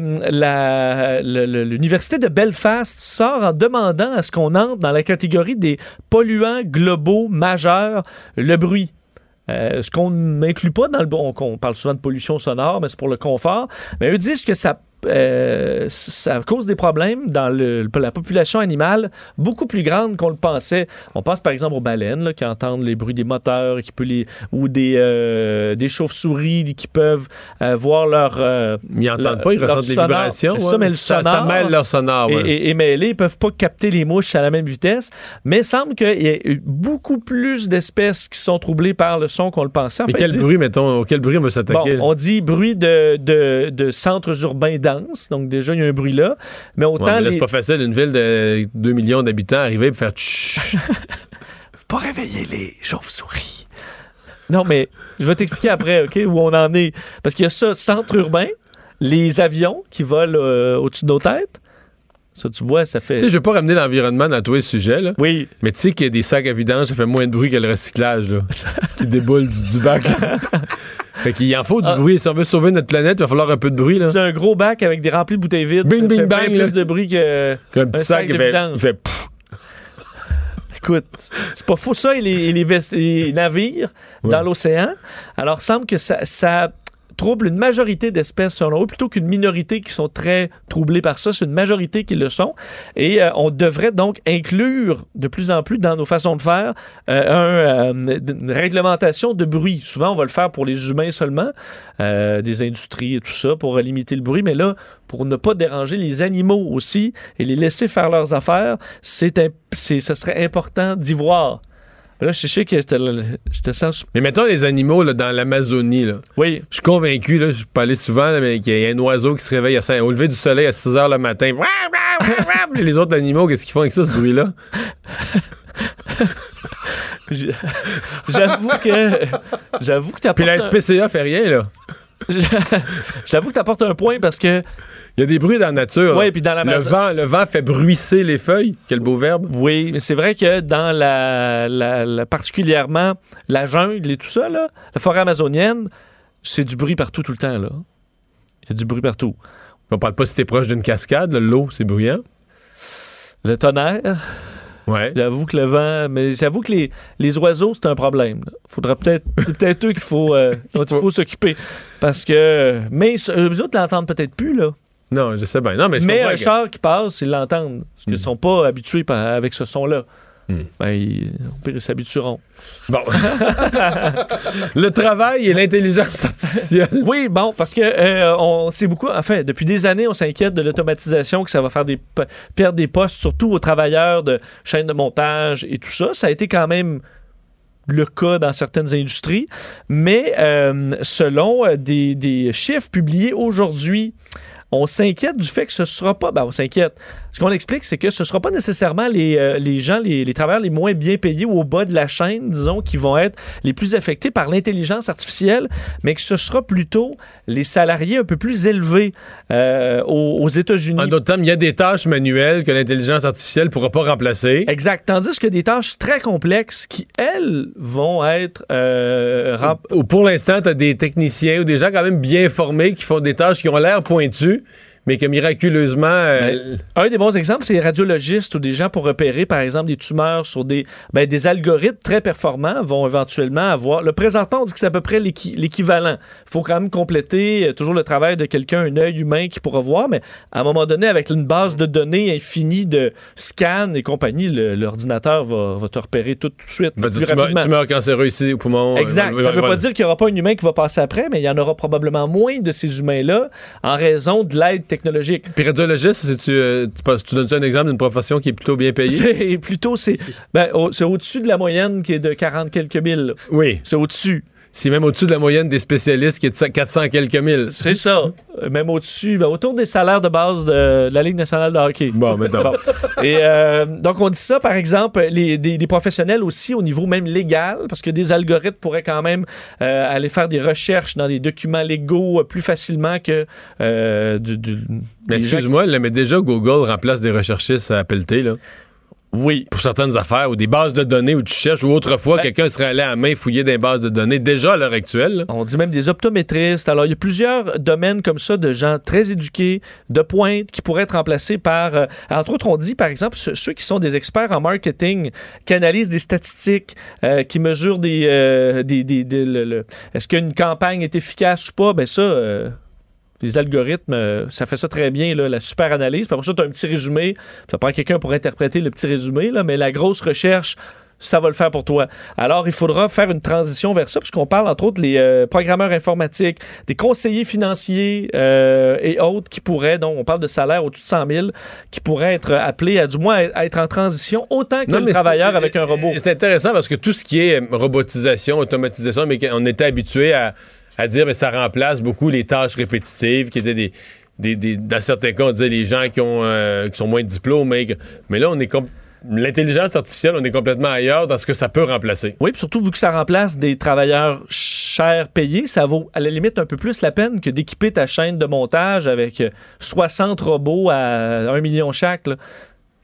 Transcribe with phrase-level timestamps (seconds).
[1.22, 5.78] l'Université de Belfast sort en demandant à ce qu'on entre dans la catégorie des
[6.10, 8.02] polluants globaux majeurs,
[8.36, 8.92] le bruit.
[9.50, 12.88] Euh, ce qu'on n'inclut pas dans le bon, on parle souvent de pollution sonore, mais
[12.88, 13.68] c'est pour le confort.
[14.00, 19.10] Mais eux disent que ça, euh, ça cause des problèmes dans le- la population animale
[19.38, 20.86] beaucoup plus grande qu'on le pensait.
[21.14, 24.04] On pense par exemple aux baleines là, qui entendent les bruits des moteurs, qui peut
[24.04, 27.28] les, ou des, euh, des chauves-souris qui peuvent
[27.62, 28.38] euh, voir leur.
[28.98, 30.58] Ils n'entendent pas, ils ressentent des vibrations.
[30.58, 30.78] Ça, ouais.
[30.78, 32.30] mais le ça, sonore ça mêle leur sonore.
[32.30, 32.48] et, ouais.
[32.50, 35.10] et- et ils peuvent pas capter les mouches à la même vitesse,
[35.44, 39.50] mais il semble qu'il y ait beaucoup plus d'espèces qui sont troublées par le son
[39.50, 40.02] qu'on le pensait.
[40.02, 41.98] En Mais fait, quel dit- bruit, mettons, quel bruit on veut Bon, s'attaquer?
[42.00, 44.78] on dit bruit de, de, de centres urbains
[45.30, 46.36] donc déjà il y a un bruit là,
[46.76, 47.32] mais Ouais, autant mais là, les...
[47.32, 50.78] c'est pas facile, une ville de 2 millions d'habitants, arriver et faire tchou.
[51.88, 53.66] pas réveiller les chauves-souris.
[54.50, 54.88] Non, mais
[55.18, 56.94] je vais t'expliquer après, OK, où on en est.
[57.22, 58.46] Parce qu'il y a ça, centre urbain,
[59.00, 61.60] les avions qui volent euh, au-dessus de nos têtes,
[62.34, 63.16] Ça, tu vois, ça fait.
[63.16, 65.12] Tu sais, je veux pas ramener l'environnement dans tous les sujets, là.
[65.18, 65.48] Oui.
[65.62, 67.50] Mais tu sais qu'il y a des sacs à vidange, ça fait moins de bruit
[67.50, 68.40] que le recyclage, là.
[68.96, 70.02] qui déboule du, du bac.
[71.14, 71.96] fait qu'il en faut du Ah.
[71.96, 72.18] bruit.
[72.18, 74.08] Si on veut sauver notre planète, il va falloir un peu de bruit, là.
[74.08, 75.86] C'est un gros bac avec des remplis de bouteilles vides.
[75.86, 77.56] Bing, bing, fait bang, plus de bruit que.
[77.74, 78.70] Comme un petit sac, sac il de fait, vidange.
[78.74, 78.98] il fait.
[80.78, 83.90] Écoute, c'est pas faux ça, et les, navires
[84.24, 84.94] dans l'océan.
[85.36, 86.72] Alors, semble que ça, ça
[87.16, 91.32] trouble une majorité d'espèces selon eux, plutôt qu'une minorité qui sont très troublées par ça.
[91.32, 92.54] C'est une majorité qui le sont.
[92.96, 96.74] Et euh, on devrait donc inclure de plus en plus dans nos façons de faire
[97.08, 99.82] euh, euh, une réglementation de bruit.
[99.84, 101.50] Souvent, on va le faire pour les humains seulement,
[101.98, 104.42] des industries et tout ça, pour limiter le bruit.
[104.42, 104.74] Mais là,
[105.06, 109.34] pour ne pas déranger les animaux aussi et les laisser faire leurs affaires, c'est,
[109.72, 111.60] ce serait important d'y voir.
[112.22, 114.06] Là, je sais que je te, sens.
[114.14, 116.04] Mais mettons les animaux là, dans l'Amazonie.
[116.04, 116.18] Là.
[116.36, 116.62] Oui.
[116.70, 119.34] Je suis convaincu, là, je peux aller souvent, là, mais qu'il y a un oiseau
[119.34, 121.50] qui se réveille à 5, au lever du soleil à 6 h le matin.
[122.76, 124.52] Les autres animaux, qu'est-ce qu'ils font avec ça, ce bruit-là?
[128.28, 129.10] J'avoue que.
[129.80, 131.66] J'avoue que tu Puis la SPCA fait rien, là.
[133.26, 134.62] J'avoue que tu apportes un point parce que.
[135.16, 136.16] Il y a des bruits dans la nature.
[136.16, 138.76] Oui, puis dans la le vent, le vent fait bruisser les feuilles.
[138.88, 139.46] Quel beau verbe.
[139.54, 143.14] Oui, mais c'est vrai que dans la, la- la- particulièrement
[143.48, 145.88] la jungle et tout ça, là, la forêt amazonienne,
[146.42, 147.58] c'est du bruit partout tout le temps.
[147.58, 147.68] là.
[148.64, 149.34] Il y a du bruit partout.
[149.90, 152.20] On parle pas si t'es proche d'une cascade, l'eau, c'est bruyant.
[153.44, 154.16] Le tonnerre.
[154.86, 155.12] Ouais.
[155.14, 158.40] J'avoue que le vent, mais j'avoue que les, les oiseaux, c'est un problème.
[158.46, 158.52] là.
[158.68, 161.54] Faudra peut-être, c'est peut-être eux qu'il faut, euh, dont il faut s'occuper.
[162.00, 164.70] Parce que, mais eux autres l'entendent peut-être plus, là.
[165.12, 165.74] Non, je sais bien.
[165.76, 166.36] Non, mais Mais un que- Hmm.
[166.38, 167.84] char qui passe, ils l'entendent.
[167.94, 170.04] Parce qu'ils ne sont pas habitués par- avec ce son-là.
[170.48, 172.40] Ben, ils, s'habitueront.
[172.88, 173.00] Bon.
[174.74, 176.88] le travail et l'intelligence artificielle.
[177.06, 180.62] Oui, bon, parce que euh, on sait beaucoup, enfin, depuis des années, on s'inquiète de
[180.62, 181.98] l'automatisation, que ça va faire des,
[182.54, 186.10] perdre des postes, surtout aux travailleurs de chaînes de montage et tout ça.
[186.12, 187.00] Ça a été quand même
[187.86, 189.46] le cas dans certaines industries.
[189.88, 194.14] Mais euh, selon euh, des, des chiffres publiés aujourd'hui,
[194.72, 196.32] on s'inquiète du fait que ce sera pas.
[196.32, 196.98] Ben, on s'inquiète.
[197.32, 200.34] Ce qu'on explique, c'est que ce sera pas nécessairement les, euh, les gens, les, les
[200.34, 203.38] travailleurs les moins bien payés ou au bas de la chaîne, disons, qui vont être
[203.64, 205.68] les plus affectés par l'intelligence artificielle,
[206.02, 209.12] mais que ce sera plutôt les salariés un peu plus élevés
[209.50, 211.00] euh, aux, aux États-Unis.
[211.00, 214.66] En d'autres termes, il y a des tâches manuelles que l'intelligence artificielle pourra pas remplacer.
[214.68, 215.04] Exact.
[215.06, 220.60] Tandis que des tâches très complexes qui, elles, vont être euh, rem- Ou pour l'instant,
[220.60, 223.60] tu as des techniciens ou des gens quand même bien formés qui font des tâches
[223.62, 224.64] qui ont l'air pointues,
[225.06, 226.06] mais que miraculeusement.
[226.06, 229.86] euh, Un des bons exemples, c'est les radiologistes ou des gens pour repérer, par exemple,
[229.86, 234.02] des tumeurs sur des, ben, des algorithmes très performants vont éventuellement avoir.
[234.02, 236.16] Le présentement, on dit que c'est à peu près l'équi- l'équivalent.
[236.46, 239.60] Il faut quand même compléter euh, toujours le travail de quelqu'un, un œil humain qui
[239.60, 240.20] pourra voir, mais
[240.52, 245.44] à un moment donné, avec une base de données infinie de scans et compagnie, l'ordinateur
[245.44, 246.92] va, va te repérer tout, tout de suite.
[246.96, 247.84] ben, plus tu, meurs, rapidement.
[247.88, 248.96] cancéreux ici au poumon.
[248.96, 249.32] Exact.
[249.34, 249.74] euh, Ça ne veut voilà.
[249.74, 251.48] pas dire qu'il n'y aura pas un humain qui va passer après, mais il y
[251.50, 253.50] en aura probablement moins de ces humains-là
[253.82, 255.44] en raison de l'aide technologique.
[255.54, 258.52] Puis radiologiste, c'est tu, euh, tu, passes- tu donnes un exemple d'une profession qui est
[258.52, 259.10] plutôt bien payée?
[259.38, 260.18] C'est plutôt, c'est
[260.52, 263.34] ben, au- c'est au-dessus de la moyenne qui est de 40 quelques mille.
[263.50, 263.80] Oui.
[263.84, 264.44] C'est au-dessus.
[264.74, 267.68] C'est même au-dessus de la moyenne des spécialistes qui est de 400 quelques mille.
[267.70, 268.22] C'est ça.
[268.62, 271.78] Euh, Même au-dessus, ben, autour des salaires de base de, de la Ligue nationale de
[271.78, 272.10] hockey.
[272.14, 272.72] Bon, mettons.
[273.22, 277.06] Et euh, donc, on dit ça, par exemple, les, des, des professionnels aussi au niveau
[277.06, 279.44] même légal, parce que des algorithmes pourraient quand même
[279.82, 283.44] euh, aller faire des recherches dans des documents légaux plus facilement que
[283.82, 284.58] euh, du,
[285.30, 288.54] excuse-moi, mais déjà, Google remplace des recherchistes à Pelleté, là.
[289.34, 289.66] Oui.
[289.70, 292.68] Pour certaines affaires, ou des bases de données où tu cherches, ou autrefois, Ben- quelqu'un
[292.68, 295.32] serait allé à main fouiller des bases de données, déjà à l'heure actuelle.
[295.36, 295.44] là.
[295.48, 296.88] On dit même des optométristes.
[296.88, 299.80] Alors, il y a plusieurs domaines comme ça de gens très éduqués,
[300.10, 301.94] de pointe, qui pourraient être remplacés par...
[301.94, 305.30] euh, entre autres, on dit, par exemple, ceux, ceux qui sont des experts en marketing,
[305.64, 306.94] qui analysent des statistiques,
[307.24, 308.26] euh, qui mesurent des...
[308.28, 311.92] euh, des, des- des- le- le- Est-ce qu'une campagne est efficace ou pas?
[311.94, 312.20] Ben ça...
[313.42, 316.26] les algorithmes, euh, ça fait ça très bien, là, la super analyse.
[316.26, 317.34] Puis après ça, tu as un petit résumé.
[317.70, 320.76] Ça prend quelqu'un pour interpréter le petit résumé, là, mais la grosse recherche,
[321.22, 322.08] ça va le faire pour toi.
[322.36, 325.92] Alors, il faudra faire une transition vers ça, puisqu'on parle, entre autres, les euh, programmeurs
[325.92, 331.04] informatiques, des conseillers financiers euh, et autres qui pourraient, donc on parle de salaire au-dessus
[331.04, 331.46] de 100 000,
[331.90, 335.12] qui pourraient être appelés à du moins à être en transition autant que Non, le
[335.12, 336.12] travailleur avec un robot.
[336.16, 340.54] C'est intéressant parce que tout ce qui est robotisation, automatisation, mais on était habitué à,
[340.98, 343.92] à dire que ça remplace beaucoup les tâches répétitives qui étaient des.
[344.38, 347.22] des- des- dans certains cas, on disait les gens qui, ont, euh, qui sont moins
[347.22, 347.86] diplômés.
[347.86, 347.92] que-
[348.28, 348.68] Mais là, on est
[349.30, 352.34] L'intelligence artificielle, on est complètement ailleurs dans ce que ça peut remplacer.
[352.40, 355.68] Oui, puis surtout vu que ça remplace des travailleurs ch- cher payé.
[355.68, 358.46] Ça vaut à la limite un peu plus la peine que d'équiper ta chaîne de
[358.46, 360.96] montage avec euh, 60 robots à
[361.52, 362.24] 1 million chaque.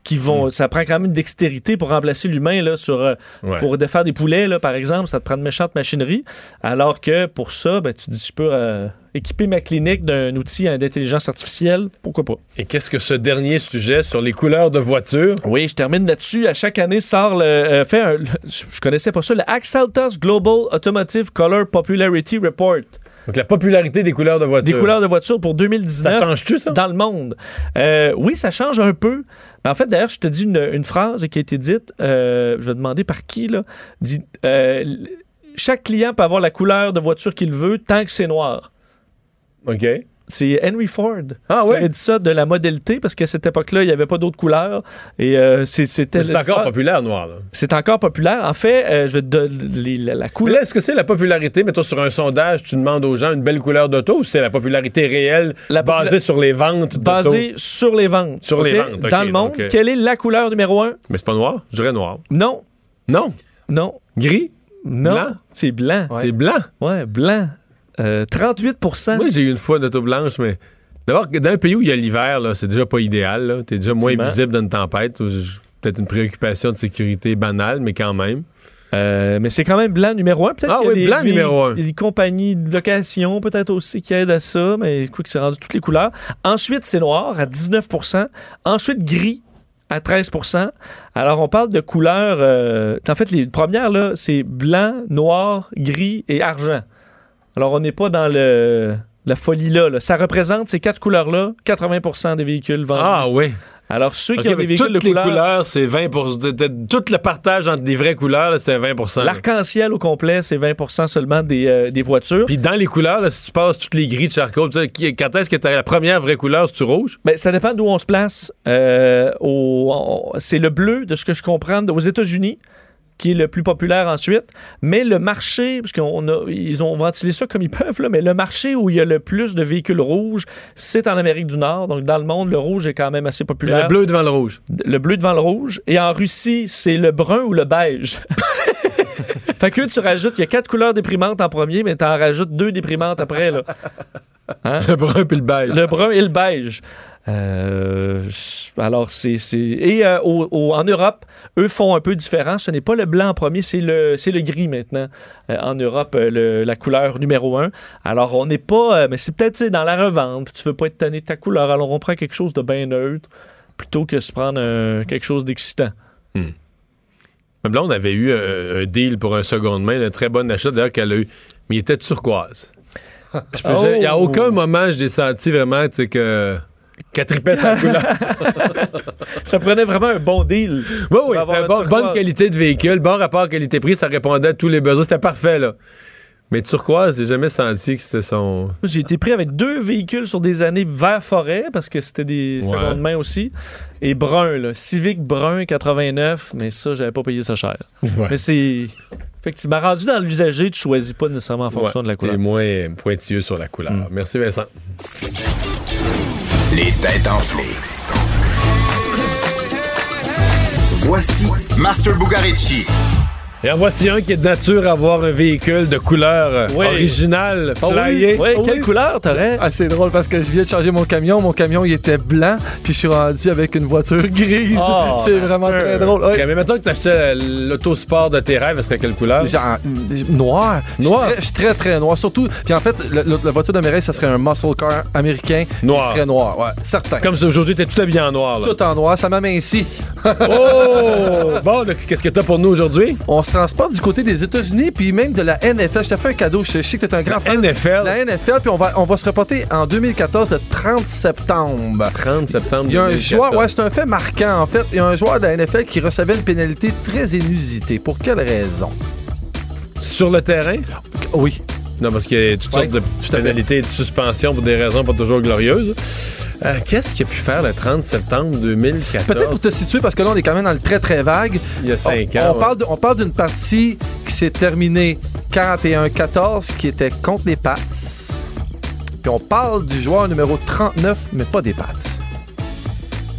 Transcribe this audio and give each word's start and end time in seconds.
Qui 0.04 0.16
vont, 0.16 0.48
Ça 0.50 0.68
prend 0.68 0.80
quand 0.80 0.94
même 1.00 1.06
une 1.06 1.12
dextérité 1.12 1.76
pour 1.76 1.90
remplacer 1.90 2.28
l'humain 2.28 2.62
là, 2.62 2.76
sur, 2.76 3.00
euh, 3.00 3.14
Ouais. 3.42 3.58
pour 3.58 3.76
défaire 3.76 4.04
des 4.04 4.12
poulets, 4.12 4.46
là, 4.48 4.58
par 4.58 4.74
exemple. 4.74 5.06
Ça 5.08 5.20
te 5.20 5.24
prend 5.24 5.36
de 5.36 5.42
méchante 5.42 5.74
machinerie. 5.74 6.24
Alors 6.62 7.00
que 7.00 7.26
pour 7.26 7.52
ça, 7.52 7.80
ben, 7.80 7.92
tu 7.92 8.10
dis, 8.10 8.24
je 8.28 8.32
peux 8.32 8.48
euh, 8.50 8.88
équiper 9.14 9.46
ma 9.46 9.60
clinique 9.60 10.04
d'un 10.04 10.34
outil 10.36 10.64
d'intelligence 10.64 11.28
artificielle. 11.28 11.88
Pourquoi 12.02 12.24
pas? 12.24 12.34
Et 12.56 12.64
qu'est-ce 12.64 12.88
que 12.90 12.98
ce 12.98 13.12
dernier 13.14 13.58
sujet 13.58 14.02
sur 14.02 14.20
les 14.22 14.32
couleurs 14.32 14.70
de 14.70 14.78
voiture? 14.78 15.34
Oui, 15.44 15.68
je 15.68 15.74
termine 15.74 16.06
là-dessus. 16.06 16.46
À 16.46 16.54
chaque 16.54 16.78
année 16.78 17.00
sort 17.00 17.36
le. 17.36 17.44
euh, 17.44 17.84
fait 17.84 18.00
un- 18.00 18.12
le- 18.16 18.24
je 18.46 18.80
connaissais 18.80 19.12
pas 19.12 19.20
ça, 19.22 19.34
le 19.34 19.42
Axaltos 19.50 20.18
Global 20.18 20.68
Automotive 20.72 21.32
Color 21.32 21.66
Popularity 21.70 22.38
Report. 22.38 22.80
Donc, 23.28 23.36
la 23.36 23.44
popularité 23.44 24.02
des 24.02 24.12
couleurs 24.12 24.38
de 24.38 24.46
voiture. 24.46 24.72
Des 24.72 24.80
couleurs 24.80 25.02
de 25.02 25.06
voiture 25.06 25.38
pour 25.38 25.52
2019. 25.52 26.14
Ça 26.14 26.20
change-tu, 26.20 26.58
ça? 26.58 26.70
Dans 26.70 26.86
le 26.86 26.94
monde? 26.94 27.36
Euh, 27.76 28.14
oui, 28.16 28.34
ça 28.34 28.50
change 28.50 28.80
un 28.80 28.94
peu. 28.94 29.24
Mais 29.62 29.70
en 29.70 29.74
fait, 29.74 29.84
d'ailleurs, 29.84 30.08
je 30.08 30.18
te 30.18 30.26
dis 30.26 30.44
une, 30.44 30.56
une 30.72 30.82
phrase 30.82 31.28
qui 31.28 31.38
a 31.38 31.42
été 31.42 31.58
dite. 31.58 31.92
euh, 32.00 32.56
je 32.58 32.66
vais 32.68 32.74
demander 32.74 33.04
par 33.04 33.26
qui, 33.26 33.46
là. 33.46 33.64
Dit, 34.00 34.22
euh, 34.46 34.82
chaque 35.56 35.82
client 35.82 36.14
peut 36.14 36.22
avoir 36.22 36.40
la 36.40 36.50
couleur 36.50 36.94
de 36.94 37.00
voiture 37.00 37.34
qu'il 37.34 37.52
veut 37.52 37.78
tant 37.78 38.02
que 38.02 38.10
c'est 38.10 38.26
noir. 38.26 38.70
OK. 39.66 39.84
C'est 40.28 40.60
Henry 40.62 40.86
Ford 40.86 41.22
Ah 41.48 41.62
qui 41.64 41.70
ouais? 41.70 41.76
avait 41.78 41.88
dit 41.88 41.98
ça 41.98 42.18
de 42.18 42.30
la 42.30 42.44
modalité 42.46 43.00
parce 43.00 43.14
qu'à 43.14 43.26
cette 43.26 43.46
époque-là, 43.46 43.82
il 43.82 43.86
n'y 43.86 43.92
avait 43.92 44.06
pas 44.06 44.18
d'autres 44.18 44.36
couleurs. 44.36 44.82
Et 45.18 45.36
euh, 45.38 45.64
c'est- 45.66 45.86
c'était. 45.86 46.22
C'est 46.22 46.36
encore 46.36 46.62
populaire, 46.62 47.02
noir. 47.02 47.28
C'est 47.52 47.72
encore 47.72 47.98
populaire. 47.98 48.44
En 48.44 48.52
fait, 48.52 48.84
euh, 48.86 49.06
je 49.06 49.14
vais 49.14 49.22
te 49.22 49.26
donner 49.26 49.96
la, 50.14 50.28
couleur. 50.28 50.62
est-ce 50.62 50.74
que 50.74 50.80
c'est 50.80 50.94
la 50.94 51.04
popularité, 51.04 51.64
mettons 51.64 51.82
sur 51.82 52.00
un 52.00 52.10
sondage, 52.10 52.62
tu 52.62 52.76
demandes 52.76 53.04
aux 53.04 53.16
gens 53.16 53.32
une 53.32 53.42
belle 53.42 53.58
couleur 53.58 53.88
d'auto 53.88 54.18
ou 54.18 54.24
c'est 54.24 54.40
la 54.40 54.50
popularité 54.50 55.06
réelle 55.06 55.54
La 55.70 55.82
popula- 55.82 56.04
basée 56.04 56.18
sur 56.20 56.38
les 56.38 56.52
ventes 56.52 56.92
d'auto? 56.98 57.00
Basée 57.00 57.52
sur 57.56 57.94
les 57.94 58.06
ventes. 58.06 58.44
Sur 58.44 58.62
les 58.62 58.74
ventes, 58.78 59.00
Dans 59.10 59.22
le 59.24 59.32
monde, 59.32 59.52
euh, 59.58 59.68
quelle 59.70 59.88
est 59.88 59.96
la 59.96 60.16
couleur 60.16 60.50
numéro 60.50 60.82
un? 60.82 60.92
Mais 61.08 61.16
c'est 61.18 61.24
pas 61.26 61.34
noir, 61.34 61.62
je 61.70 61.76
dirais 61.76 61.92
noir. 61.92 62.18
Non. 62.30 62.62
Non? 63.08 63.32
Non. 63.68 63.94
Gris? 64.16 64.52
Non. 64.84 65.12
Blanc? 65.12 65.26
C'est 65.52 65.70
blanc. 65.72 66.06
C'est 66.18 66.32
blanc? 66.32 66.54
Ouais, 66.80 67.06
blanc. 67.06 67.48
Euh, 68.00 68.24
38% 68.26 69.16
Moi, 69.16 69.26
j'ai 69.30 69.42
eu 69.42 69.50
une 69.50 69.56
fois 69.56 69.78
une 69.78 69.84
auto 69.84 70.00
blanche, 70.02 70.38
mais 70.38 70.58
d'abord, 71.06 71.26
dans 71.26 71.50
un 71.50 71.56
pays 71.58 71.74
où 71.74 71.82
il 71.82 71.88
y 71.88 71.92
a 71.92 71.96
l'hiver, 71.96 72.40
là, 72.40 72.54
c'est 72.54 72.68
déjà 72.68 72.86
pas 72.86 73.00
idéal. 73.00 73.46
là. 73.46 73.62
T'es 73.62 73.78
déjà 73.78 73.94
moins 73.94 74.14
visible 74.16 74.52
dans 74.52 74.60
une 74.60 74.68
tempête. 74.68 75.18
Peut-être 75.80 75.98
une 76.00 76.06
préoccupation 76.06 76.72
de 76.72 76.76
sécurité 76.76 77.36
banale, 77.36 77.80
mais 77.80 77.94
quand 77.94 78.14
même. 78.14 78.42
Euh, 78.94 79.38
mais 79.40 79.50
c'est 79.50 79.64
quand 79.64 79.76
même 79.76 79.92
blanc 79.92 80.14
numéro 80.14 80.48
un. 80.48 80.54
Peut-être 80.54 80.72
Ah 80.76 80.80
oui, 80.84 81.06
blanc 81.06 81.22
numéro 81.22 81.62
un. 81.64 81.74
des 81.74 81.92
compagnies 81.92 82.56
de 82.56 82.72
location, 82.72 83.38
peut-être 83.40 83.68
aussi, 83.70 84.00
qui 84.00 84.14
aident 84.14 84.30
à 84.30 84.40
ça, 84.40 84.76
mais 84.78 85.02
écoute, 85.04 85.26
c'est 85.28 85.38
rendu 85.38 85.58
toutes 85.58 85.74
les 85.74 85.80
couleurs. 85.80 86.10
Ensuite, 86.42 86.86
c'est 86.86 86.98
noir 86.98 87.38
à 87.38 87.44
19% 87.44 88.26
Ensuite, 88.64 89.04
gris 89.04 89.42
à 89.90 90.00
13% 90.00 90.70
Alors, 91.14 91.40
on 91.40 91.48
parle 91.48 91.68
de 91.68 91.80
couleurs. 91.80 92.38
euh, 92.40 92.98
en 93.08 93.14
fait, 93.14 93.30
les 93.30 93.46
premières, 93.46 93.90
là, 93.90 94.12
c'est 94.14 94.42
blanc, 94.42 94.94
noir, 95.10 95.68
gris 95.76 96.24
et 96.28 96.40
argent. 96.42 96.80
Alors, 97.58 97.72
on 97.72 97.80
n'est 97.80 97.90
pas 97.90 98.08
dans 98.08 98.28
le, 98.32 98.94
la 99.26 99.34
folie 99.34 99.68
là, 99.70 99.88
là. 99.88 99.98
Ça 99.98 100.16
représente 100.16 100.68
ces 100.68 100.78
quatre 100.78 101.00
couleurs-là, 101.00 101.54
80% 101.66 102.36
des 102.36 102.44
véhicules 102.44 102.84
vendus. 102.84 103.00
Ah 103.04 103.26
oui. 103.28 103.50
Alors, 103.90 104.14
ceux 104.14 104.36
qui 104.36 104.46
ont 104.48 104.54
des 104.54 104.64
véhicules 104.66 104.86
toutes 104.86 104.94
de 104.94 104.98
les 105.00 105.10
couleur. 105.10 105.24
couleurs, 105.24 105.66
c'est 105.66 105.84
20 105.86 106.08
de- 106.38 106.50
de- 106.52 106.86
Tout 106.88 107.02
le 107.10 107.18
partage 107.18 107.66
entre 107.66 107.82
des 107.82 107.96
vraies 107.96 108.14
couleurs, 108.14 108.60
c'est 108.60 108.78
20 108.78 108.94
là. 109.16 109.24
L'arc-en-ciel 109.24 109.92
au 109.92 109.98
complet, 109.98 110.40
c'est 110.42 110.56
20% 110.56 111.08
seulement 111.08 111.42
des, 111.42 111.66
euh, 111.66 111.90
des 111.90 112.02
voitures. 112.02 112.44
Puis 112.44 112.58
dans 112.58 112.76
les 112.78 112.86
couleurs, 112.86 113.20
là, 113.22 113.30
si 113.32 113.46
tu 113.46 113.50
passes 113.50 113.76
toutes 113.80 113.94
les 113.94 114.06
gris 114.06 114.28
de 114.28 114.32
charcoal, 114.32 114.68
tu 114.70 115.14
quand 115.16 115.34
est-ce 115.34 115.50
que 115.50 115.56
t'as 115.56 115.74
la 115.74 115.82
première 115.82 116.20
vraie 116.20 116.36
couleur, 116.36 116.68
c'est-tu 116.68 116.84
rouge? 116.84 117.18
Ben, 117.24 117.36
ça 117.36 117.50
dépend 117.50 117.74
d'où 117.74 117.86
on 117.86 117.98
se 117.98 118.06
place. 118.06 118.52
Euh, 118.68 119.32
au- 119.40 120.32
c'est 120.38 120.58
le 120.60 120.70
bleu, 120.70 121.06
de 121.06 121.16
ce 121.16 121.24
que 121.24 121.32
je 121.34 121.42
comprends, 121.42 121.84
aux 121.86 121.98
États-Unis, 121.98 122.58
qui 123.18 123.32
est 123.32 123.34
le 123.34 123.48
plus 123.48 123.62
populaire 123.62 124.08
ensuite. 124.08 124.44
Mais 124.80 125.04
le 125.04 125.18
marché, 125.18 125.80
parce 125.82 125.92
qu'on 125.92 126.26
a, 126.28 126.44
ils 126.48 126.82
ont 126.82 126.96
ventilé 126.96 127.32
ça 127.32 127.46
comme 127.46 127.62
ils 127.62 127.70
peuvent, 127.70 128.00
là, 128.00 128.08
mais 128.08 128.22
le 128.22 128.34
marché 128.34 128.74
où 128.74 128.88
il 128.90 128.96
y 128.96 129.00
a 129.00 129.04
le 129.04 129.18
plus 129.18 129.54
de 129.54 129.62
véhicules 129.62 130.00
rouges, 130.00 130.44
c'est 130.74 131.06
en 131.06 131.16
Amérique 131.16 131.46
du 131.48 131.58
Nord. 131.58 131.88
Donc, 131.88 132.04
dans 132.04 132.18
le 132.18 132.24
monde, 132.24 132.50
le 132.50 132.58
rouge 132.58 132.86
est 132.86 132.94
quand 132.94 133.10
même 133.10 133.26
assez 133.26 133.44
Mais 133.44 133.46
populaire. 133.46 133.82
le 133.82 133.88
bleu 133.88 134.06
devant 134.06 134.22
le 134.22 134.30
rouge. 134.30 134.60
Le 134.84 134.98
bleu 134.98 135.16
devant 135.16 135.32
le 135.32 135.40
rouge. 135.40 135.80
Et 135.86 135.98
en 135.98 136.12
Russie, 136.12 136.68
c'est 136.68 136.96
le 136.96 137.10
brun 137.10 137.40
ou 137.40 137.52
le 137.52 137.64
beige. 137.64 138.20
fait 139.58 139.70
que 139.70 139.82
tu 139.86 140.00
rajoutes, 140.00 140.34
il 140.38 140.40
y 140.40 140.44
a 140.44 140.46
quatre 140.46 140.68
couleurs 140.68 140.94
déprimantes 140.94 141.40
en 141.40 141.48
premier, 141.48 141.82
mais 141.82 141.96
tu 141.96 142.04
en 142.04 142.16
rajoutes 142.16 142.50
deux 142.56 142.72
déprimantes 142.72 143.20
après. 143.20 143.50
Là. 143.50 143.62
Hein? 144.64 144.80
Le 144.88 144.96
brun 144.96 145.24
puis 145.24 145.36
le 145.38 145.42
beige. 145.44 145.74
Le 145.74 145.86
brun 145.86 146.10
et 146.10 146.20
le 146.22 146.28
beige. 146.28 146.80
Euh, 147.28 148.22
alors, 148.78 149.10
c'est. 149.10 149.36
c'est- 149.36 149.58
Et 149.58 150.06
euh, 150.06 150.18
au- 150.22 150.48
au- 150.50 150.74
en 150.74 150.84
Europe, 150.84 151.26
eux 151.58 151.68
font 151.68 151.94
un 151.94 152.00
peu 152.00 152.16
différent. 152.16 152.56
Ce 152.56 152.70
n'est 152.70 152.80
pas 152.80 152.94
le 152.94 153.04
blanc 153.04 153.28
en 153.28 153.34
premier, 153.34 153.60
c'est 153.60 153.80
le, 153.82 154.16
c'est 154.16 154.30
le 154.30 154.40
gris 154.40 154.66
maintenant. 154.68 155.08
Euh, 155.50 155.56
en 155.60 155.74
Europe, 155.74 156.16
le- 156.18 156.64
la 156.64 156.76
couleur 156.76 157.18
numéro 157.18 157.58
un. 157.58 157.70
Alors, 158.04 158.34
on 158.34 158.46
n'est 158.46 158.56
pas. 158.58 159.08
mais 159.08 159.18
c'est 159.18 159.36
peut-être 159.36 159.62
dans 159.64 159.84
la 159.84 159.96
revente. 160.02 160.52
Tu 160.54 160.62
veux 160.64 160.74
pas 160.74 160.86
être 160.86 160.96
tanné 160.98 161.20
de 161.20 161.26
ta 161.26 161.36
couleur. 161.36 161.70
Alors, 161.70 161.90
on 161.90 161.98
prend 161.98 162.14
quelque 162.14 162.34
chose 162.34 162.54
de 162.54 162.62
bien 162.62 162.86
neutre 162.86 163.28
plutôt 163.76 164.06
que 164.06 164.18
se 164.20 164.32
prendre 164.32 165.02
quelque 165.04 165.24
chose 165.24 165.44
d'excitant. 165.44 165.90
Ma 167.64 167.70
blonde 167.70 167.92
avait 167.92 168.12
eu 168.12 168.32
un 168.32 168.84
deal 168.86 169.18
pour 169.18 169.36
un 169.36 169.42
seconde 169.42 169.82
main, 169.84 170.00
un 170.00 170.10
très 170.10 170.28
bon 170.28 170.50
achat 170.50 170.70
d'ailleurs 170.70 170.92
qu'elle 170.92 171.12
a 171.12 171.16
eu. 171.16 171.28
Mais 171.68 171.76
il 171.76 171.78
était 171.80 171.96
turquoise. 171.98 172.72
Je 173.34 173.62
peux- 173.62 173.68
Oh! 173.76 173.80
j'ai- 173.82 174.06
à 174.06 174.16
aucun 174.16 174.50
moment, 174.50 174.90
je 174.90 175.00
l'ai 175.00 175.08
senti 175.08 175.50
vraiment, 175.50 175.86
tu 175.88 175.96
sais, 175.96 176.08
que. 176.08 176.56
Couleur. 177.80 178.02
Ça 179.44 179.58
prenait 179.58 179.84
vraiment 179.84 180.08
un 180.08 180.18
bon 180.18 180.44
deal. 180.44 180.82
Oui, 181.10 181.18
oui, 181.28 181.36
c'était 181.40 181.66
bon- 181.68 181.84
bonne 181.88 182.12
qualité 182.14 182.50
de 182.50 182.56
véhicule, 182.56 182.98
bon 183.00 183.16
rapport 183.16 183.48
qualité-prix, 183.48 183.96
ça 183.96 184.08
répondait 184.08 184.48
à 184.48 184.52
tous 184.54 184.68
les 184.68 184.80
besoins. 184.80 185.02
C'était 185.04 185.18
parfait, 185.18 185.58
là. 185.58 185.74
Mais 186.50 186.62
turquoise, 186.62 187.18
j'ai 187.18 187.26
jamais 187.26 187.50
senti 187.50 187.96
que 187.96 188.02
c'était 188.02 188.22
son. 188.22 188.70
J'ai 188.82 189.00
été 189.00 189.18
pris 189.18 189.32
avec 189.32 189.54
deux 189.54 189.80
véhicules 189.80 190.26
sur 190.26 190.40
des 190.40 190.62
années 190.62 190.86
vert 190.88 191.22
forêt 191.22 191.64
parce 191.74 191.90
que 191.90 192.00
c'était 192.00 192.24
des 192.24 192.60
Ouais. 192.62 192.68
secondes 192.70 193.00
mains 193.00 193.16
aussi. 193.16 193.52
Et 194.00 194.14
brun, 194.14 194.56
là. 194.56 194.72
Civic 194.72 195.20
brun 195.20 195.66
89, 195.66 196.54
mais 196.58 196.70
ça, 196.70 196.94
j'avais 196.94 197.12
pas 197.12 197.22
payé 197.22 197.42
ça 197.42 197.54
cher. 197.54 197.76
Ouais. 198.02 198.28
Mais 198.30 198.38
c'est. 198.38 198.86
Effectivement, 199.40 199.78
rendu 199.80 200.04
dans 200.06 200.18
l'usager, 200.20 200.70
tu 200.70 200.80
choisis 200.80 201.12
pas 201.12 201.28
nécessairement 201.28 201.66
en 201.66 201.70
fonction 201.70 202.00
Ouais, 202.00 202.04
de 202.04 202.08
la 202.08 202.16
couleur. 202.16 202.34
T'es 202.34 202.40
moins 202.40 202.90
pointilleux 202.96 203.40
sur 203.40 203.56
la 203.58 203.68
couleur. 203.68 203.92
Merci, 204.10 204.38
Vincent. 204.38 204.64
Les 206.74 206.92
têtes 207.00 207.28
enflées. 207.28 207.76
Voici 211.02 211.46
Master 211.78 212.18
Bugarici. 212.18 212.84
Et 213.64 213.72
en 213.72 213.76
voici 213.76 214.08
un 214.08 214.20
qui 214.20 214.32
est 214.34 214.36
de 214.36 214.44
nature 214.44 214.86
à 214.86 214.92
avoir 214.92 215.24
un 215.24 215.32
véhicule 215.32 215.88
de 215.88 215.98
couleur 215.98 216.50
euh, 216.52 216.68
Oui. 216.76 216.86
originale, 216.86 217.74
Ah 217.82 217.86
oui, 217.88 217.92
flyé. 218.12 218.36
oui, 218.38 218.48
Oh 218.56 218.62
quelle 218.62 218.74
oui. 218.74 218.80
couleur 218.82 219.20
t'aurais? 219.20 219.58
Ah, 219.60 219.68
c'est 219.68 219.88
drôle 219.88 220.12
parce 220.12 220.28
que 220.28 220.40
je 220.40 220.48
viens 220.52 220.62
de 220.62 220.68
changer 220.68 220.92
mon 220.92 221.02
camion. 221.02 221.40
Mon 221.40 221.52
camion, 221.52 221.84
il 221.84 221.92
était 221.92 222.18
blanc, 222.18 222.58
puis 222.84 222.92
je 222.92 222.98
suis 223.00 223.08
rendu 223.08 223.50
avec 223.50 223.74
une 223.74 223.86
voiture 223.86 224.22
grise. 224.30 224.78
Oh, 224.80 225.16
c'est 225.24 225.40
vraiment 225.40 225.70
très 225.70 225.98
drôle. 225.98 226.22
Mais 226.36 226.54
mettons 226.54 226.74
que 226.74 226.82
t'achetais 226.82 227.34
l'autosport 227.34 228.30
de 228.30 228.38
tes 228.38 228.58
rêves, 228.58 228.76
elle 228.78 228.84
serait 228.84 228.98
quelle 229.00 229.14
couleur? 229.14 229.44
Genre, 229.44 229.78
mm, 229.84 230.36
noir. 230.36 230.82
Je 230.98 231.02
suis 231.02 231.10
Noir. 231.10 231.26
très- 231.26 231.36
Je 231.38 231.42
suis 231.42 231.52
très, 231.52 231.74
très 231.74 231.98
noir. 231.98 232.16
Surtout, 232.16 232.46
puis 232.64 232.74
en 232.74 232.80
fait, 232.80 232.94
le- 233.10 233.22
le- 233.24 233.40
la 233.42 233.50
voiture 233.50 233.74
de 233.74 233.80
mes 233.80 233.88
rêves, 233.90 234.02
ça 234.02 234.12
serait 234.12 234.28
un 234.28 234.38
muscle 234.38 234.68
car 234.78 235.02
américain. 235.12 235.64
Noir. 235.82 236.10
Il 236.10 236.14
serait 236.14 236.26
noir, 236.26 236.56
ouais, 236.60 236.70
certain. 236.82 237.18
Comme 237.18 237.34
ça, 237.34 237.46
aujourd'hui, 237.46 237.74
t'es 237.74 237.86
tout 237.86 238.00
habillé 238.00 238.20
en 238.20 238.30
noir. 238.30 238.60
Là. 238.60 238.68
Tout 238.68 238.80
en 238.84 238.94
noir, 238.94 239.18
ça 239.18 239.28
m'amincit. 239.28 239.84
Oh! 240.24 241.50
bon, 241.64 241.84
qu'est-ce 242.06 242.22
que 242.22 242.28
t'as 242.28 242.44
pour 242.44 242.60
nous 242.60 242.68
aujourd'hui? 242.68 243.16
On 243.26 243.42
se 243.48 243.52
transporte 243.52 243.92
du 243.94 244.00
côté 244.00 244.22
des 244.22 244.44
États-Unis, 244.44 244.90
puis 244.90 245.10
même 245.12 245.32
de 245.32 245.42
la 245.42 245.58
NFL. 245.62 246.04
Je 246.04 246.08
t'ai 246.10 246.16
fait 246.16 246.28
un 246.28 246.32
cadeau. 246.34 246.62
Je 246.64 246.82
sais 246.82 246.98
que 246.98 247.06
t'es 247.06 247.14
un 247.14 247.22
grand 247.22 247.40
fan. 247.40 247.60
NFL. 247.60 248.02
La 248.04 248.24
NFL, 248.24 248.60
puis 248.60 248.68
on 248.68 248.76
va, 248.76 248.92
on 248.96 249.04
va 249.04 249.16
se 249.16 249.24
reporter 249.24 249.64
en 249.70 249.86
2014, 249.86 250.50
le 250.50 250.60
30 250.70 251.06
septembre. 251.06 252.10
30 252.12 252.46
septembre. 252.48 252.84
Il 252.88 252.94
y 252.94 252.98
a 252.98 253.04
un 253.04 253.08
2014. 253.08 253.28
joueur, 253.30 253.56
ouais, 253.56 253.68
c'est 253.68 253.80
un 253.80 253.90
fait 253.90 254.06
marquant 254.06 254.60
en 254.60 254.66
fait. 254.66 254.84
Il 254.92 254.96
y 254.96 254.98
a 254.98 255.06
un 255.06 255.16
joueur 255.16 255.40
de 255.40 255.46
la 255.46 255.56
NFL 255.56 255.84
qui 255.84 256.00
recevait 256.00 256.34
une 256.34 256.42
pénalité 256.42 256.92
très 257.04 257.26
inusitée. 257.28 257.98
Pour 257.98 258.18
quelle 258.18 258.40
raison? 258.40 258.90
Sur 260.00 260.30
le 260.30 260.42
terrain? 260.42 260.76
Oui. 261.32 261.62
Non, 262.00 262.12
parce 262.12 262.24
qu'il 262.24 262.38
y 262.38 262.52
a 262.52 262.56
toutes 262.56 262.72
Ouais, 262.74 262.88
sortes 262.90 262.90
de 262.92 263.36
pénalités 263.36 263.78
et 263.78 263.82
de 263.82 263.86
suspensions 263.86 264.54
pour 264.54 264.62
des 264.62 264.76
raisons 264.76 265.02
pas 265.04 265.12
toujours 265.12 265.40
glorieuses. 265.40 265.94
Euh, 266.64 266.74
Qu'est-ce 266.84 267.14
qu'il 267.14 267.26
a 267.26 267.28
pu 267.28 267.36
faire 267.36 267.62
le 267.62 267.72
30 267.72 268.02
septembre 268.02 268.56
2014? 268.56 269.26
Peut-être 269.26 269.50
pour 269.50 269.60
te 269.60 269.70
situer, 269.70 270.00
parce 270.00 270.14
que 270.14 270.22
là, 270.22 270.30
on 270.32 270.36
est 270.36 270.42
quand 270.42 270.54
même 270.54 270.64
dans 270.64 270.72
le 270.72 270.78
très 270.80 270.98
très 270.98 271.22
vague. 271.22 271.60
Il 271.82 271.88
y 271.88 271.92
a 271.92 271.96
cinq 271.96 272.30
on, 272.34 272.38
ans, 272.38 272.56
ouais. 272.74 272.84
on 272.88 272.96
parle 272.96 273.16
d'une 273.18 273.32
partie 273.32 273.98
qui 274.24 274.32
s'est 274.32 274.50
terminée 274.50 275.18
41-14, 275.52 276.76
qui 276.76 276.88
était 276.88 277.10
contre 277.22 277.44
les 277.46 277.56
Pats. 277.56 277.76
Puis 279.22 279.30
on 279.30 279.38
parle 279.38 279.84
du 279.86 280.00
joueur 280.00 280.28
numéro 280.28 280.58
39, 280.66 281.18
mais 281.32 281.44
pas 281.44 281.62
des 281.62 281.74
Pats. 281.74 281.84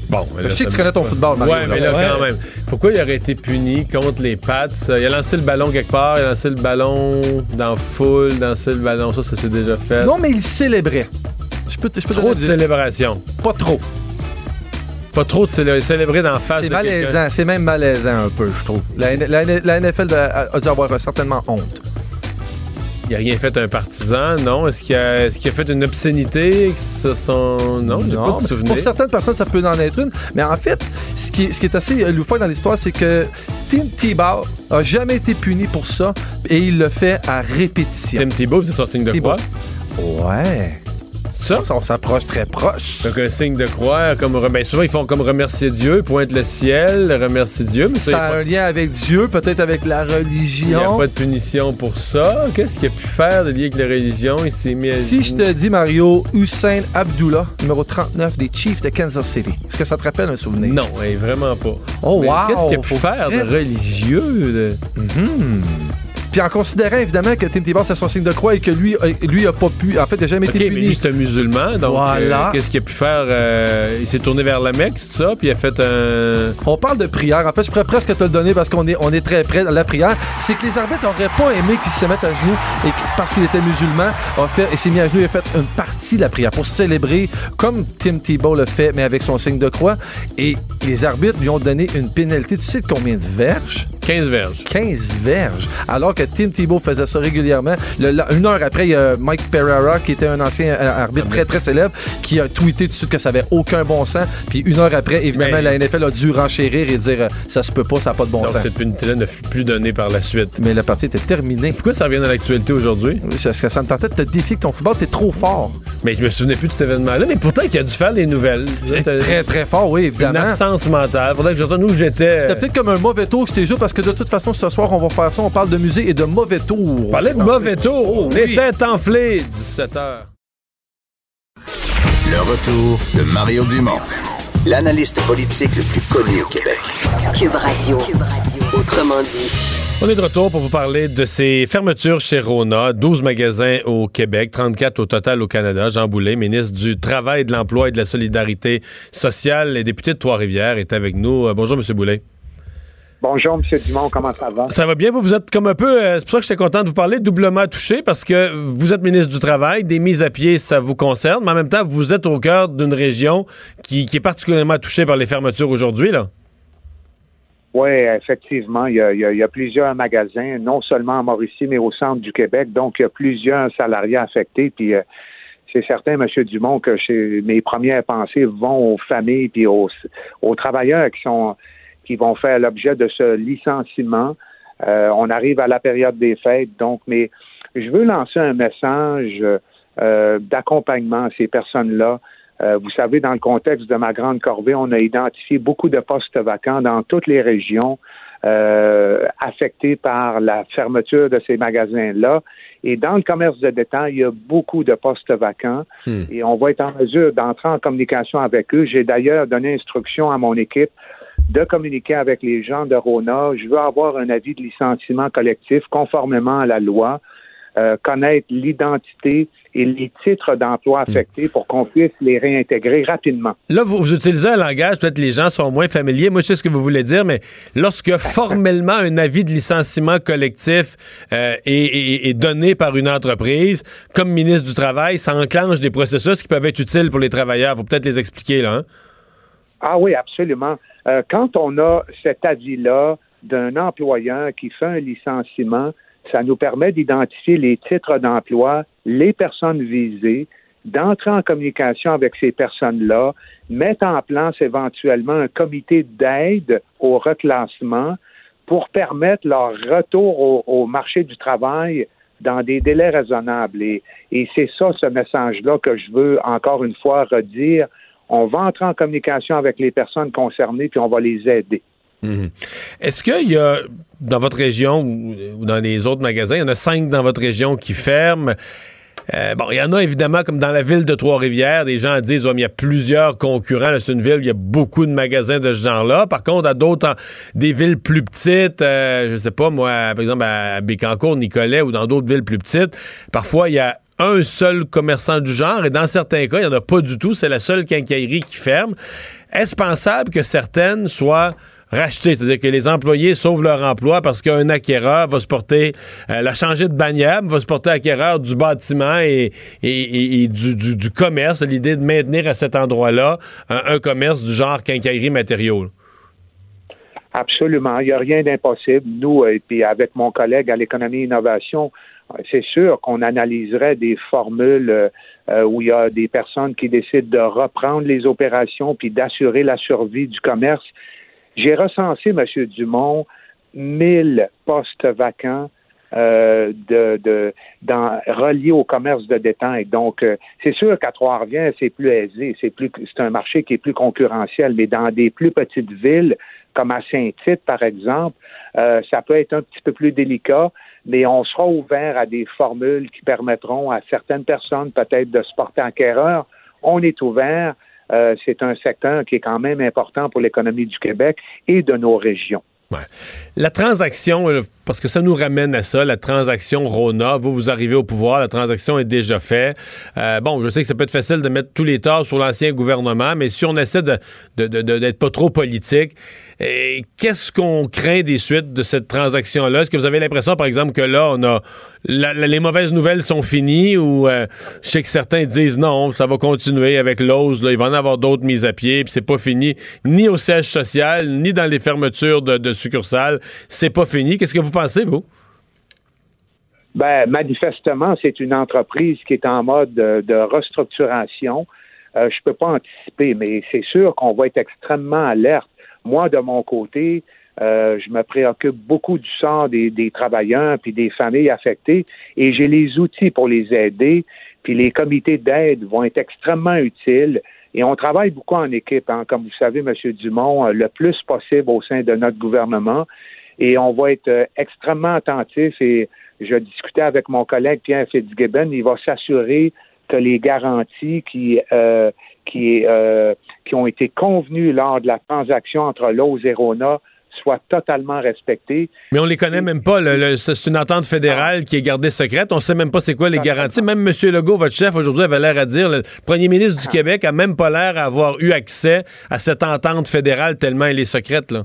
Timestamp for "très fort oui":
119.44-120.02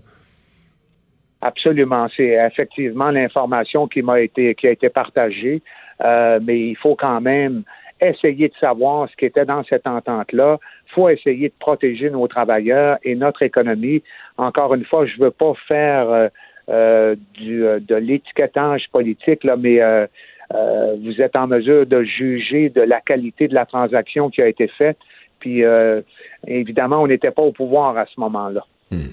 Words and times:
Absolument. 1.41 2.07
C'est 2.17 2.39
effectivement 2.51 3.11
l'information 3.11 3.87
qui 3.87 4.03
m'a 4.03 4.21
été 4.21 4.55
qui 4.55 4.67
a 4.67 4.71
été 4.71 4.89
partagée. 4.89 5.63
Euh, 6.03 6.41
mais 6.43 6.59
il 6.59 6.77
faut 6.77 6.97
quand 6.97 7.21
même 7.21 7.63
essayer 8.01 8.49
de 8.49 8.55
savoir 8.61 9.09
ce 9.11 9.17
qui 9.17 9.27
était 9.27 9.45
dans 9.45 9.63
cette 9.65 9.87
entente-là. 9.87 10.59
Il 10.95 11.01
faut 11.01 11.09
essayer 11.09 11.49
de 11.49 11.55
protéger 11.59 12.09
nos 12.09 12.29
travailleurs 12.29 12.99
et 13.03 13.17
notre 13.17 13.43
économie. 13.43 14.03
Encore 14.39 14.75
une 14.75 14.85
fois, 14.85 15.07
je 15.07 15.19
ne 15.19 15.25
veux 15.25 15.31
pas 15.33 15.53
faire 15.67 16.09
euh, 16.09 16.29
euh, 16.69 17.17
du, 17.35 17.67
euh, 17.67 17.81
de 17.81 17.97
l'étiquetage 17.97 18.85
politique, 18.93 19.43
là, 19.43 19.57
mais 19.57 19.83
euh, 19.83 20.07
euh, 20.55 20.97
vous 21.03 21.21
êtes 21.21 21.35
en 21.35 21.49
mesure 21.49 21.85
de 21.85 22.05
juger 22.05 22.71
de 22.71 22.81
la 22.81 23.01
qualité 23.01 23.49
de 23.49 23.55
la 23.55 23.67
transaction 23.67 24.31
qui 24.31 24.41
a 24.41 24.47
été 24.47 24.69
faite. 24.69 24.99
Puis, 25.41 25.63
évidemment, 26.47 27.03
on 27.03 27.07
n'était 27.07 27.31
pas 27.31 27.43
au 27.43 27.53
pouvoir 27.53 27.99
à 27.99 28.07
ce 28.07 28.19
moment-là. 28.19 28.65
Hmm. 28.91 29.09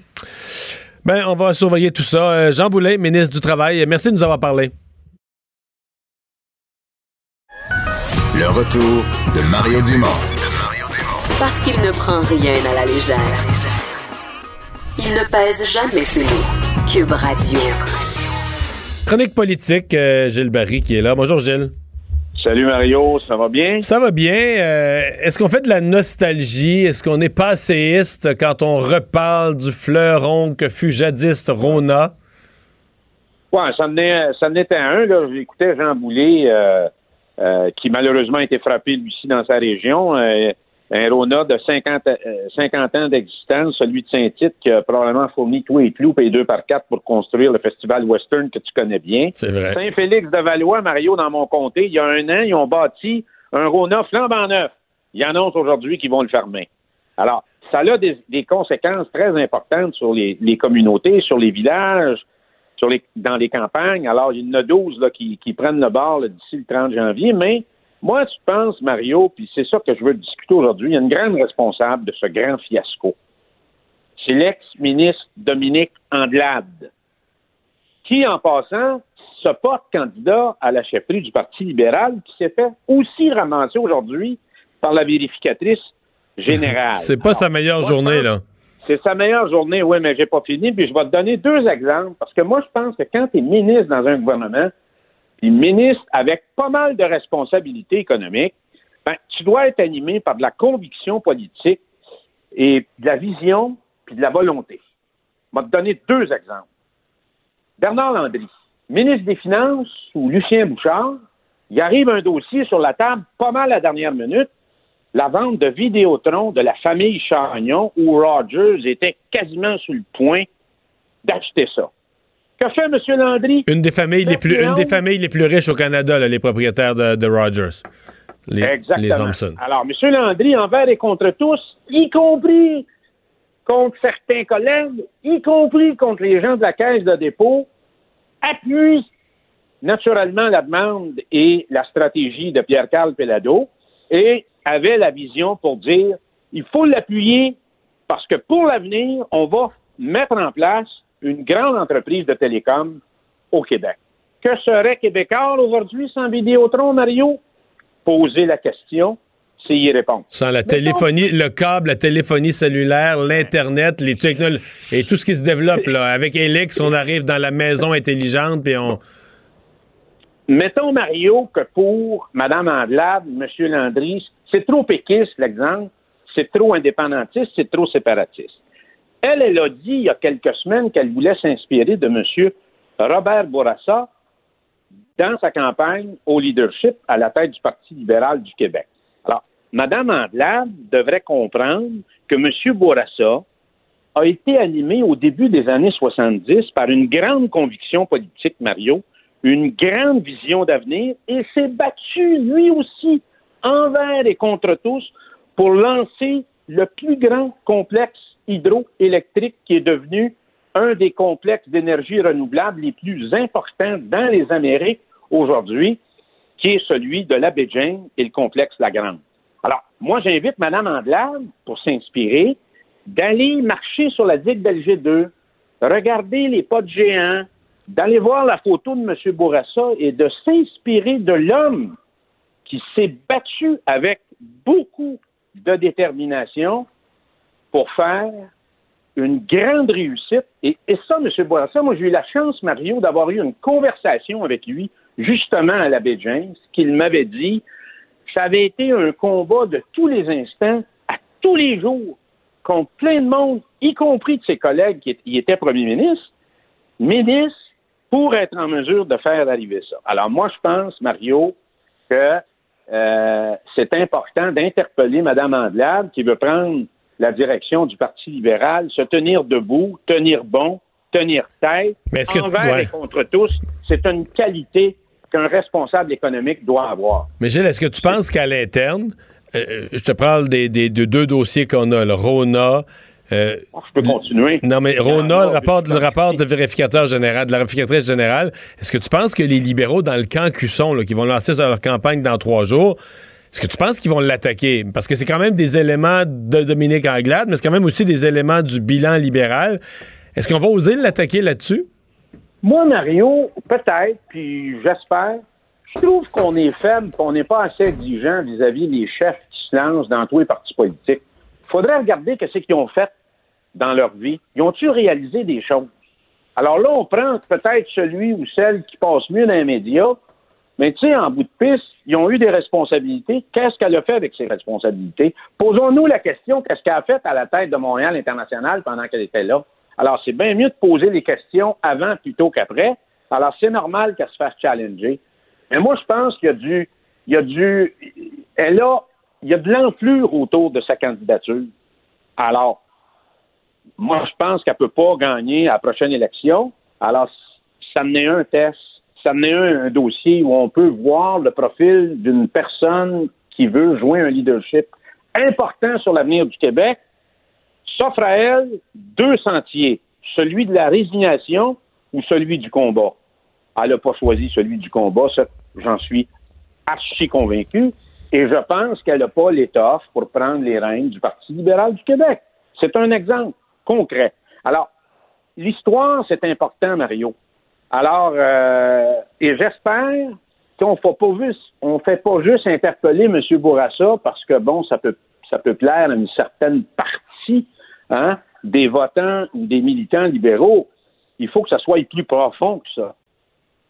Ben, 1.03 1.25
on 1.27 1.33
va 1.33 1.53
surveiller 1.53 1.91
tout 1.91 2.03
ça. 2.03 2.51
Jean 2.51 2.69
Boulet, 2.69 2.97
ministre 2.97 3.33
du 3.33 3.41
Travail, 3.41 3.83
merci 3.85 4.09
de 4.09 4.13
nous 4.13 4.23
avoir 4.23 4.39
parlé. 4.39 4.69
Le 8.39 8.47
retour 8.47 9.03
de 9.35 9.51
Mario 9.51 9.81
Dumont. 9.81 10.30
Parce 11.41 11.59
qu'il 11.61 11.73
ne 11.81 11.89
prend 11.89 12.21
rien 12.21 12.53
à 12.69 12.75
la 12.75 12.85
légère. 12.85 13.17
Il 14.99 15.09
ne 15.09 15.25
pèse 15.27 15.65
jamais 15.73 16.03
ses 16.03 16.21
mots. 16.21 16.45
Cube 16.85 17.11
Radio. 17.11 17.57
Chronique 19.07 19.33
politique, 19.33 19.91
euh, 19.95 20.29
Gilles 20.29 20.51
Barry 20.51 20.81
qui 20.81 20.95
est 20.95 21.01
là. 21.01 21.15
Bonjour 21.15 21.39
Gilles. 21.39 21.71
Salut 22.43 22.67
Mario, 22.67 23.17
ça 23.27 23.35
va 23.37 23.49
bien? 23.49 23.81
Ça 23.81 23.99
va 23.99 24.11
bien. 24.11 24.35
Euh, 24.35 25.01
est-ce 25.23 25.39
qu'on 25.39 25.47
fait 25.47 25.61
de 25.61 25.69
la 25.69 25.81
nostalgie? 25.81 26.85
Est-ce 26.85 27.01
qu'on 27.01 27.19
est 27.21 27.35
passéiste 27.35 28.37
quand 28.37 28.61
on 28.61 28.75
reparle 28.75 29.57
du 29.57 29.71
fleuron 29.71 30.53
que 30.53 30.69
fut 30.69 30.91
jadis 30.91 31.49
Rona? 31.49 32.11
Ouais, 33.51 33.71
ça 33.75 33.85
en, 33.85 34.55
était 34.55 34.75
un. 34.75 35.07
J'écoutais 35.33 35.75
Jean 35.75 35.95
Boulet. 35.95 36.51
Euh, 36.51 36.87
euh, 37.39 37.71
qui 37.75 37.89
malheureusement 37.89 38.37
a 38.37 38.43
été 38.43 38.59
frappé 38.59 38.97
lui 38.97 39.07
aussi 39.07 39.25
dans 39.27 39.43
sa 39.43 39.55
région. 39.57 40.13
Un 40.93 41.09
Rona 41.09 41.45
de 41.45 41.57
50, 41.57 42.03
50 42.55 42.95
euh, 42.95 42.99
ans 42.99 43.07
d'existence, 43.07 43.77
celui 43.77 44.03
de 44.03 44.09
Saint-Tite, 44.09 44.55
qui 44.59 44.69
a 44.69 44.81
probablement 44.81 45.29
fourni 45.29 45.63
tout 45.63 45.79
et 45.79 45.91
clous, 45.91 46.13
payé 46.13 46.29
deux 46.29 46.43
par 46.43 46.65
quatre 46.65 46.85
pour 46.87 47.01
construire 47.03 47.53
le 47.53 47.59
festival 47.59 48.03
western 48.03 48.49
que 48.49 48.59
tu 48.59 48.73
connais 48.73 48.99
bien. 48.99 49.29
Saint-Félix 49.35 50.29
de 50.29 50.37
Valois, 50.37 50.81
Mario, 50.81 51.15
dans 51.15 51.29
mon 51.29 51.47
comté, 51.47 51.85
il 51.85 51.93
y 51.93 51.99
a 51.99 52.05
un 52.05 52.27
an, 52.27 52.41
ils 52.41 52.53
ont 52.53 52.67
bâti 52.67 53.23
un 53.53 53.67
Rona 53.67 54.03
flambant 54.03 54.47
neuf. 54.47 54.71
Ils 55.13 55.23
annoncent 55.23 55.57
aujourd'hui 55.57 55.97
qu'ils 55.97 56.11
vont 56.11 56.23
le 56.23 56.29
fermer. 56.29 56.67
Alors, 57.15 57.43
ça 57.71 57.79
a 57.79 57.97
des, 57.97 58.17
des 58.27 58.43
conséquences 58.43 59.09
très 59.13 59.41
importantes 59.41 59.93
sur 59.95 60.13
les, 60.13 60.37
les 60.41 60.57
communautés, 60.57 61.21
sur 61.21 61.37
les 61.37 61.51
villages, 61.51 62.19
dans 63.15 63.37
les 63.37 63.49
campagnes. 63.49 64.07
Alors, 64.07 64.33
il 64.33 64.47
y 64.47 64.49
en 64.49 64.59
a 64.59 64.63
12 64.63 64.99
là, 64.99 65.09
qui, 65.09 65.37
prennent 65.53 65.79
le 65.79 65.89
bord 65.89 66.21
d'ici 66.21 66.57
le 66.57 66.65
30 66.65 66.93
janvier, 66.93 67.33
mais 67.33 67.63
moi, 68.01 68.25
tu 68.25 68.37
penses, 68.45 68.81
Mario, 68.81 69.29
puis 69.29 69.49
c'est 69.53 69.65
ça 69.67 69.79
que 69.79 69.93
je 69.93 70.03
veux 70.03 70.13
discuter 70.15 70.53
aujourd'hui, 70.53 70.89
il 70.89 70.93
y 70.93 70.97
a 70.97 71.01
une 71.01 71.09
grande 71.09 71.35
responsable 71.35 72.05
de 72.05 72.11
ce 72.13 72.25
grand 72.27 72.57
fiasco. 72.57 73.15
C'est 74.25 74.33
l'ex-ministre 74.33 75.27
Dominique 75.37 75.91
Andelade, 76.11 76.91
qui, 78.05 78.25
en 78.25 78.39
passant, 78.39 79.01
se 79.41 79.49
porte 79.61 79.83
candidat 79.91 80.55
à 80.61 80.71
la 80.71 80.83
chefferie 80.83 81.21
du 81.21 81.31
Parti 81.31 81.63
libéral, 81.63 82.19
qui 82.25 82.33
s'est 82.37 82.49
fait 82.49 82.69
aussi 82.87 83.31
ramasser 83.31 83.79
aujourd'hui 83.79 84.37
par 84.79 84.93
la 84.93 85.03
vérificatrice 85.03 85.79
générale. 86.37 86.93
c'est 86.95 87.21
pas 87.21 87.33
sa 87.33 87.49
meilleure 87.49 87.83
journée, 87.83 88.21
là. 88.21 88.39
C'est 88.87 89.01
sa 89.03 89.13
meilleure 89.13 89.47
journée, 89.49 89.83
oui, 89.83 89.99
mais 90.01 90.15
j'ai 90.15 90.25
pas 90.25 90.41
fini. 90.41 90.71
Puis 90.71 90.87
je 90.87 90.93
vais 90.93 91.05
te 91.05 91.11
donner 91.11 91.37
deux 91.37 91.67
exemples, 91.67 92.15
parce 92.19 92.33
que 92.33 92.41
moi, 92.41 92.61
je 92.61 92.67
pense 92.73 92.95
que 92.95 93.03
quand 93.03 93.27
tu 93.27 93.37
es 93.37 93.41
ministre 93.41 93.89
dans 93.89 94.05
un 94.07 94.17
gouvernement, 94.17 94.69
puis 95.41 95.49
ministre 95.49 96.05
avec 96.13 96.43
pas 96.55 96.69
mal 96.69 96.95
de 96.95 97.03
responsabilités 97.03 97.97
économiques, 97.97 98.53
ben, 99.05 99.15
tu 99.29 99.43
dois 99.43 99.67
être 99.67 99.79
animé 99.79 100.19
par 100.19 100.35
de 100.35 100.41
la 100.41 100.51
conviction 100.51 101.19
politique 101.19 101.81
et 102.55 102.85
de 102.99 103.05
la 103.05 103.17
vision 103.17 103.75
puis 104.05 104.15
de 104.15 104.21
la 104.21 104.29
volonté. 104.29 104.79
Je 105.51 105.59
vais 105.59 105.65
te 105.65 105.71
donner 105.71 106.01
deux 106.07 106.31
exemples. 106.31 106.67
Bernard 107.79 108.13
Landry, 108.13 108.47
ministre 108.89 109.25
des 109.25 109.35
Finances 109.35 109.91
ou 110.13 110.29
Lucien 110.29 110.67
Bouchard, 110.67 111.15
il 111.71 111.81
arrive 111.81 112.09
un 112.09 112.21
dossier 112.21 112.63
sur 112.65 112.79
la 112.79 112.93
table 112.93 113.23
pas 113.37 113.51
mal 113.51 113.71
à 113.71 113.75
la 113.75 113.81
dernière 113.81 114.13
minute, 114.13 114.49
la 115.13 115.29
vente 115.29 115.57
de 115.57 115.67
Vidéotron 115.67 116.51
de 116.51 116.61
la 116.61 116.75
famille 116.75 117.19
Chagnon, 117.19 117.91
où 117.97 118.19
Rogers 118.19 118.87
était 118.87 119.17
quasiment 119.31 119.77
sur 119.79 119.93
le 119.93 120.03
point 120.13 120.43
d'acheter 121.23 121.67
ça. 121.73 121.89
Que 122.61 122.69
fait 122.69 122.85
M. 122.85 123.17
Landry? 123.17 123.63
Une 123.65 123.81
des 123.81 123.89
familles, 123.89 124.25
les 124.25 124.37
plus, 124.37 124.63
une 124.63 124.75
des 124.75 124.85
familles 124.85 125.17
les 125.17 125.29
plus 125.29 125.45
riches 125.45 125.67
au 125.67 125.73
Canada, 125.73 126.19
là, 126.19 126.27
les 126.27 126.37
propriétaires 126.37 126.93
de, 126.93 127.15
de 127.15 127.25
Rogers. 127.27 127.81
Les, 128.47 128.61
Exactement. 128.61 129.01
les 129.01 129.09
Thompson. 129.09 129.55
Alors, 129.59 129.83
M. 129.83 130.11
Landry, 130.11 130.55
envers 130.55 130.87
et 130.87 130.97
contre 130.97 131.31
tous, 131.31 131.59
y 131.89 132.07
compris 132.11 132.85
contre 133.65 133.97
certains 133.99 134.43
collègues, 134.43 135.03
y 135.23 135.41
compris 135.41 135.97
contre 135.97 136.21
les 136.21 136.39
gens 136.39 136.55
de 136.55 136.61
la 136.61 136.73
Caisse 136.73 137.03
de 137.03 137.15
dépôt, 137.15 137.67
appuie 138.43 139.09
naturellement 139.81 140.49
la 140.49 140.61
demande 140.61 141.19
et 141.31 141.65
la 141.71 141.83
stratégie 141.85 142.51
de 142.51 142.61
Pierre-Carl 142.61 143.15
Pelado 143.15 143.69
et 144.11 144.45
avait 144.65 144.97
la 144.99 145.09
vision 145.09 145.55
pour 145.55 145.77
dire 145.77 146.15
il 146.53 146.63
faut 146.65 146.85
l'appuyer 146.85 147.55
parce 148.07 148.27
que 148.27 148.35
pour 148.35 148.67
l'avenir, 148.67 149.25
on 149.31 149.47
va 149.47 149.71
mettre 149.97 150.37
en 150.37 150.51
place 150.51 150.87
une 151.21 151.43
grande 151.43 151.77
entreprise 151.77 152.25
de 152.25 152.33
télécom 152.33 152.99
au 153.51 153.61
Québec. 153.61 153.97
Que 154.41 154.55
serait 154.57 154.97
Québécois 154.97 155.59
aujourd'hui 155.59 156.09
sans 156.13 156.29
Vidéotron, 156.29 156.93
Mario? 156.93 157.39
Poser 158.03 158.45
la 158.45 158.57
question, 158.57 159.17
c'est 159.67 159.77
y 159.77 159.91
répondre. 159.91 160.25
Sans 160.29 160.49
la 160.49 160.63
téléphonie, 160.63 161.29
le 161.29 161.49
câble, 161.49 161.89
la 161.89 161.95
téléphonie 161.95 162.51
cellulaire, 162.51 163.19
l'Internet, 163.19 164.01
les 164.01 164.15
technologies 164.15 164.63
et 164.91 165.03
tout 165.03 165.15
ce 165.15 165.25
qui 165.25 165.35
se 165.35 165.43
développe 165.43 165.85
là. 165.85 166.05
Avec 166.07 166.35
Elix, 166.35 166.79
on 166.79 166.93
arrive 166.93 167.23
dans 167.23 167.39
la 167.39 167.51
maison 167.51 167.91
intelligente 167.91 168.63
puis 168.63 168.75
on. 168.75 168.97
Mettons, 170.47 170.91
Mario, 170.91 171.49
que 171.53 171.61
pour 171.73 172.29
Mme 172.33 172.67
Andelade, 172.67 173.23
M. 173.27 173.47
Landry, 173.67 174.27
c'est 174.49 174.65
trop 174.65 174.83
péquiste, 174.83 175.33
l'exemple, 175.37 175.89
c'est 176.33 176.51
trop 176.51 176.73
indépendantiste, 176.73 177.51
c'est 177.55 177.69
trop 177.69 177.85
séparatiste. 177.87 178.59
Elle, 179.21 179.41
elle 179.41 179.59
a 179.59 179.69
dit 179.69 179.93
il 179.93 180.01
y 180.01 180.09
a 180.09 180.15
quelques 180.15 180.55
semaines 180.55 180.91
qu'elle 180.91 181.11
voulait 181.11 181.35
s'inspirer 181.41 181.97
de 181.97 182.07
M. 182.07 182.51
Robert 182.97 183.45
Bourassa 183.45 184.09
dans 185.17 185.37
sa 185.39 185.51
campagne 185.51 186.15
au 186.25 186.39
leadership 186.39 186.95
à 187.07 187.17
la 187.17 187.29
tête 187.29 187.51
du 187.51 187.61
Parti 187.61 187.93
libéral 187.93 188.41
du 188.41 188.51
Québec. 188.53 188.87
Alors, 189.25 189.43
Mme 189.71 190.09
Andelade 190.09 190.71
devrait 190.91 191.21
comprendre 191.21 191.91
que 192.27 192.35
M. 192.35 192.73
Bourassa 192.75 193.43
a 194.15 194.25
été 194.25 194.57
animé 194.57 195.03
au 195.03 195.15
début 195.15 195.49
des 195.49 195.69
années 195.69 195.91
70 195.91 196.71
par 196.71 196.89
une 196.89 197.07
grande 197.07 197.49
conviction 197.49 198.05
politique, 198.05 198.55
Mario, 198.59 199.03
une 199.43 199.69
grande 199.69 200.23
vision 200.23 200.65
d'avenir 200.65 201.15
et 201.27 201.45
s'est 201.53 201.67
battu, 201.67 202.39
lui 202.39 202.69
aussi, 202.71 203.21
envers 203.63 204.25
et 204.25 204.35
contre 204.35 204.77
tous, 204.83 205.03
pour 205.55 205.69
lancer 205.69 206.43
le 206.67 206.85
plus 206.85 207.15
grand 207.17 207.55
complexe 207.65 208.30
hydroélectrique 208.55 209.55
qui 209.65 209.75
est 209.75 209.81
devenu 209.81 210.35
un 210.75 210.95
des 210.95 211.11
complexes 211.11 211.67
d'énergie 211.67 212.21
renouvelable 212.21 212.81
les 212.81 212.91
plus 212.91 213.33
importants 213.33 213.97
dans 213.99 214.29
les 214.31 214.49
Amériques 214.51 215.01
aujourd'hui, 215.29 215.99
qui 216.57 216.69
est 216.69 216.85
celui 216.87 217.25
de 217.25 217.35
la 217.35 217.51
baie 217.51 217.67
James 217.71 218.07
et 218.17 218.23
le 218.23 218.29
complexe 218.29 218.75
Lagrange. 218.79 219.19
Alors, 219.63 219.83
moi, 219.99 220.19
j'invite 220.21 220.57
Mme 220.57 220.87
Andelade, 220.87 221.45
pour 221.65 221.79
s'inspirer, 221.79 222.57
d'aller 223.05 223.61
marcher 223.61 224.09
sur 224.09 224.25
la 224.25 224.37
digue 224.37 224.61
d'Alger 224.61 224.97
2, 224.97 225.31
regarder 225.81 226.47
les 226.47 226.63
pas 226.63 226.81
de 226.81 226.87
géants, 226.87 227.43
d'aller 227.87 228.19
voir 228.19 228.45
la 228.45 228.57
photo 228.59 228.95
de 228.95 229.01
M. 229.01 229.35
Bourassa 229.35 229.89
et 229.97 230.11
de 230.11 230.29
s'inspirer 230.45 231.19
de 231.19 231.33
l'homme 231.33 231.95
qui 232.65 232.81
s'est 232.95 233.13
battu 233.27 233.77
avec 233.85 234.21
beaucoup 234.65 235.19
de 235.55 235.75
détermination 235.75 236.85
pour 237.71 237.89
faire 237.91 238.31
une 239.15 239.39
grande 239.39 239.91
réussite. 239.91 240.45
Et, 240.63 240.77
ça, 241.07 241.17
M. 241.17 241.47
Bourassa, 241.47 241.81
moi, 241.81 241.95
j'ai 241.95 242.07
eu 242.07 242.09
la 242.09 242.23
chance, 242.25 242.61
Mario, 242.63 242.99
d'avoir 242.99 243.29
eu 243.29 243.41
une 243.41 243.53
conversation 243.55 244.43
avec 244.43 244.65
lui, 244.65 244.89
justement 245.17 245.73
à 245.73 245.89
la 245.89 245.99
baie 245.99 246.17
James, 246.19 246.55
qu'il 246.73 246.93
m'avait 246.93 247.25
dit 247.25 247.61
ça 248.33 248.43
avait 248.43 248.65
été 248.65 248.91
un 248.91 249.11
combat 249.11 249.65
de 249.65 249.83
tous 249.91 250.07
les 250.07 250.29
instants, 250.29 250.83
à 251.09 251.15
tous 251.41 251.55
les 251.55 251.79
jours, 251.81 252.17
contre 252.63 252.89
plein 252.91 253.17
de 253.17 253.27
monde, 253.27 253.61
y 253.81 253.93
compris 253.93 254.37
de 254.37 254.43
ses 254.45 254.57
collègues 254.57 254.99
qui 254.99 255.37
étaient 255.37 255.57
premiers 255.57 255.83
ministres, 255.83 256.31
ministres, 256.99 257.57
pour 258.11 258.35
être 258.35 258.55
en 258.57 258.67
mesure 258.67 259.05
de 259.05 259.17
faire 259.17 259.49
arriver 259.49 259.81
ça. 259.89 259.95
Alors 260.05 260.29
moi, 260.29 260.49
je 260.49 260.59
pense, 260.61 260.99
Mario, 261.01 261.55
que 262.09 262.39
euh, 262.91 263.55
c'est 263.73 263.93
important 263.93 264.51
d'interpeller 264.51 265.21
Mme 265.21 265.53
Andelade 265.53 266.11
qui 266.11 266.23
veut 266.23 266.35
prendre 266.35 266.85
la 267.21 267.31
direction 267.31 267.85
du 267.85 267.95
Parti 267.97 268.31
libéral, 268.31 268.89
se 268.93 269.03
tenir 269.03 269.43
debout, 269.45 269.97
tenir 270.07 270.43
bon, 270.43 270.79
tenir 271.13 271.43
tête, 271.61 271.95
Mais 272.11 272.21
est-ce 272.21 272.33
que- 272.33 272.39
envers 272.39 272.65
ouais. 272.73 272.83
et 272.83 272.85
contre 272.87 273.23
tous. 273.23 273.51
C'est 273.87 274.05
une 274.05 274.25
qualité 274.25 274.95
qu'un 275.31 275.47
responsable 275.47 276.11
économique 276.13 276.65
doit 276.65 276.89
avoir. 276.89 277.27
Mais 277.39 277.49
Gilles, 277.49 277.65
est-ce 277.65 277.79
que 277.79 277.85
tu 277.85 278.01
penses 278.01 278.31
qu'à 278.31 278.47
l'interne, 278.47 279.13
euh, 279.55 279.87
je 279.91 280.03
te 280.03 280.11
parle 280.13 280.49
des, 280.49 280.67
des- 280.67 280.89
de 280.89 281.05
deux 281.05 281.27
dossiers 281.27 281.67
qu'on 281.67 281.91
a, 281.91 282.03
le 282.05 282.13
Rona. 282.13 282.83
euh, 283.33 283.55
je 283.73 283.93
peux 283.93 284.01
continuer. 284.01 284.59
Non, 284.63 284.81
mais 284.81 284.97
Rona, 284.99 285.41
le 285.45 285.51
rapport, 285.51 285.81
le 285.83 285.95
rapport 285.97 286.33
de 286.33 286.43
vérificateur 286.43 287.05
général, 287.05 287.45
de 287.45 287.51
la 287.53 287.59
vérificatrice 287.59 288.05
générale, 288.05 288.51
est-ce 288.79 288.91
que 288.91 288.97
tu 288.97 289.07
penses 289.09 289.33
que 289.35 289.43
les 289.43 289.59
libéraux 289.59 290.01
dans 290.01 290.17
le 290.17 290.25
camp 290.25 290.51
Cusson, 290.51 290.93
là, 290.93 291.05
qui 291.05 291.13
vont 291.13 291.23
lancer 291.25 291.53
leur 291.55 291.79
campagne 291.79 292.21
dans 292.21 292.37
trois 292.37 292.65
jours, 292.65 292.97
est-ce 293.51 293.59
que 293.59 293.67
tu 293.67 293.75
penses 293.75 293.99
qu'ils 293.99 294.11
vont 294.11 294.21
l'attaquer? 294.21 294.85
Parce 294.93 295.07
que 295.07 295.15
c'est 295.15 295.25
quand 295.25 295.39
même 295.39 295.55
des 295.55 295.77
éléments 295.77 296.23
de 296.25 296.63
Dominique 296.63 297.05
Anglade, 297.05 297.49
mais 297.49 297.57
c'est 297.57 297.63
quand 297.63 297.73
même 297.73 297.83
aussi 297.83 298.05
des 298.05 298.25
éléments 298.25 298.61
du 298.61 298.79
bilan 298.79 299.17
libéral. 299.17 299.81
Est-ce 300.37 300.47
qu'on 300.47 300.59
va 300.59 300.67
oser 300.67 300.95
l'attaquer 300.95 301.41
là-dessus? 301.41 301.83
Moi, 302.63 302.85
Mario, 302.85 303.51
peut-être, 303.67 304.19
puis 304.29 304.81
j'espère, 304.81 305.39
je 305.93 306.01
trouve 306.01 306.25
qu'on 306.29 306.55
est 306.55 306.73
faible, 306.79 307.11
qu'on 307.11 307.33
n'est 307.33 307.43
pas 307.43 307.63
assez 307.63 307.83
exigeant 307.83 308.41
vis-à-vis 308.41 308.87
des 308.87 309.05
chefs 309.07 309.39
qui 309.51 309.69
se 309.69 309.75
lancent 309.75 310.07
dans 310.07 310.25
tous 310.27 310.39
les 310.39 310.45
partis 310.45 310.73
politiques. 310.73 311.21
Il 311.65 311.69
faudrait 311.69 311.97
regarder 311.97 312.37
ce 312.39 312.57
qu'ils 312.57 312.75
ont 312.75 312.87
fait 312.87 313.09
dans 313.75 313.93
leur 313.93 314.13
vie. 314.13 314.39
Ils 314.55 314.61
ont-tu 314.61 314.89
réalisé 314.89 315.43
des 315.43 315.61
choses? 315.61 315.87
Alors 316.55 316.79
là, 316.79 316.89
on 316.95 317.03
prend 317.03 317.37
peut-être 317.49 317.87
celui 317.93 318.31
ou 318.31 318.45
celle 318.55 318.85
qui 318.85 318.95
passe 318.95 319.29
mieux 319.29 319.45
dans 319.45 319.53
les 319.53 319.65
médias, 319.65 320.13
mais 320.77 320.93
tu 320.93 321.07
sais, 321.07 321.15
en 321.15 321.29
bout 321.31 321.43
de 321.43 321.49
piste, 321.59 321.83
ils 322.11 322.17
ont 322.17 322.29
eu 322.29 322.37
des 322.37 322.49
responsabilités. 322.49 323.45
Qu'est-ce 323.53 323.77
qu'elle 323.77 323.95
a 323.95 324.01
fait 324.01 324.15
avec 324.15 324.35
ces 324.35 324.45
responsabilités? 324.45 325.33
Posons-nous 325.57 326.07
la 326.07 326.19
question, 326.19 326.61
qu'est-ce 326.61 326.83
qu'elle 326.83 326.91
a 326.93 327.03
fait 327.03 327.21
à 327.23 327.33
la 327.33 327.47
tête 327.47 327.69
de 327.69 327.77
Montréal 327.77 328.17
International 328.17 328.83
pendant 328.83 329.07
qu'elle 329.07 329.21
était 329.21 329.45
là? 329.45 329.63
Alors, 329.97 330.21
c'est 330.25 330.33
bien 330.33 330.53
mieux 330.53 330.67
de 330.67 330.73
poser 330.73 331.09
les 331.09 331.23
questions 331.23 331.77
avant 331.81 332.17
plutôt 332.17 332.49
qu'après. 332.49 332.97
Alors, 333.29 333.55
c'est 333.61 333.69
normal 333.69 334.15
qu'elle 334.15 334.27
se 334.27 334.35
fasse 334.35 334.53
challenger. 334.61 335.21
Mais 335.69 335.79
moi, 335.79 335.95
je 335.95 336.05
pense 336.05 336.37
qu'il 336.39 336.47
y 336.47 336.49
a 336.49 336.53
du, 336.53 336.89
il 337.27 337.33
y 337.33 337.37
a 337.37 337.41
du, 337.41 337.95
elle 338.57 338.81
a, 338.81 339.03
il 339.41 339.47
y 339.47 339.53
a 339.53 339.57
de 339.57 339.71
l'enflure 339.71 340.33
autour 340.33 340.69
de 340.71 340.81
sa 340.81 340.97
candidature. 340.97 341.63
Alors, 342.35 342.81
moi, 343.97 344.25
je 344.25 344.35
pense 344.37 344.61
qu'elle 344.65 344.75
peut 344.75 344.89
pas 344.89 345.15
gagner 345.15 345.69
à 345.69 345.73
la 345.73 345.79
prochaine 345.79 346.11
élection. 346.11 346.73
Alors, 346.99 347.29
ça 347.93 348.03
menait 348.03 348.27
un 348.27 348.43
test, 348.43 348.77
ça 349.23 349.33
menait 349.33 349.53
un, 349.53 349.85
un 349.85 349.89
dossier 349.89 350.43
où 350.43 350.53
on 350.53 350.69
peut 350.69 350.87
voir 350.87 351.39
le 351.39 351.51
profil 351.51 352.21
d'une 352.21 352.47
personne 352.47 353.29
qui 353.51 353.67
veut 353.67 353.97
jouer 353.97 354.21
un 354.21 354.29
leadership 354.29 354.87
important 355.35 355.97
sur 355.99 356.13
l'avenir 356.13 356.45
du 356.45 356.57
Québec. 356.57 356.99
S'offre 357.97 358.23
à 358.23 358.37
elle 358.37 358.79
deux 358.95 359.37
sentiers, 359.37 360.01
celui 360.35 360.65
de 360.65 360.73
la 360.73 360.89
résignation 360.89 361.77
ou 362.13 362.21
celui 362.23 362.57
du 362.57 362.69
combat. 362.69 363.13
Elle 363.81 363.91
n'a 363.91 363.97
pas 363.97 364.13
choisi 364.13 364.49
celui 364.53 364.77
du 364.77 364.89
combat, 364.89 365.27
j'en 365.75 365.97
suis 365.99 366.27
archi 366.85 367.27
convaincu. 367.27 367.93
Et 368.33 368.47
je 368.47 368.63
pense 368.63 369.01
qu'elle 369.03 369.19
n'a 369.19 369.27
pas 369.27 369.51
l'étoffe 369.51 370.03
pour 370.13 370.29
prendre 370.29 370.63
les 370.63 370.79
rênes 370.79 371.09
du 371.09 371.19
Parti 371.19 371.51
libéral 371.53 371.95
du 371.95 372.03
Québec. 372.03 372.41
C'est 372.79 372.95
un 372.95 373.11
exemple 373.11 373.57
concret. 373.83 374.33
Alors, 374.63 374.89
l'histoire, 375.57 376.23
c'est 376.27 376.43
important, 376.45 376.95
Mario. 376.95 377.35
Alors, 377.91 378.33
euh, 378.35 379.21
et 379.41 379.57
j'espère 379.57 380.29
qu'on 380.79 380.91
ne 380.93 381.99
fait 381.99 382.17
pas 382.23 382.41
juste, 382.41 382.65
interpeller 382.65 383.25
M. 383.25 383.41
Bourassa 383.59 384.15
parce 384.23 384.43
que, 384.45 384.57
bon, 384.57 384.83
ça 384.85 384.97
peut, 384.97 385.17
ça 385.49 385.59
peut 385.59 385.73
plaire 385.73 386.09
à 386.09 386.13
une 386.13 386.29
certaine 386.29 386.83
partie 386.83 387.67
hein, 388.09 388.39
des 388.63 388.87
votants 388.87 389.45
ou 389.53 389.65
des 389.65 389.81
militants 389.81 390.23
libéraux. 390.23 390.87
Il 391.37 391.49
faut 391.49 391.61
que 391.63 391.69
ça 391.69 391.79
soit 391.79 392.07
plus 392.07 392.23
profond 392.23 392.79
que 392.79 392.89
ça. 392.95 393.15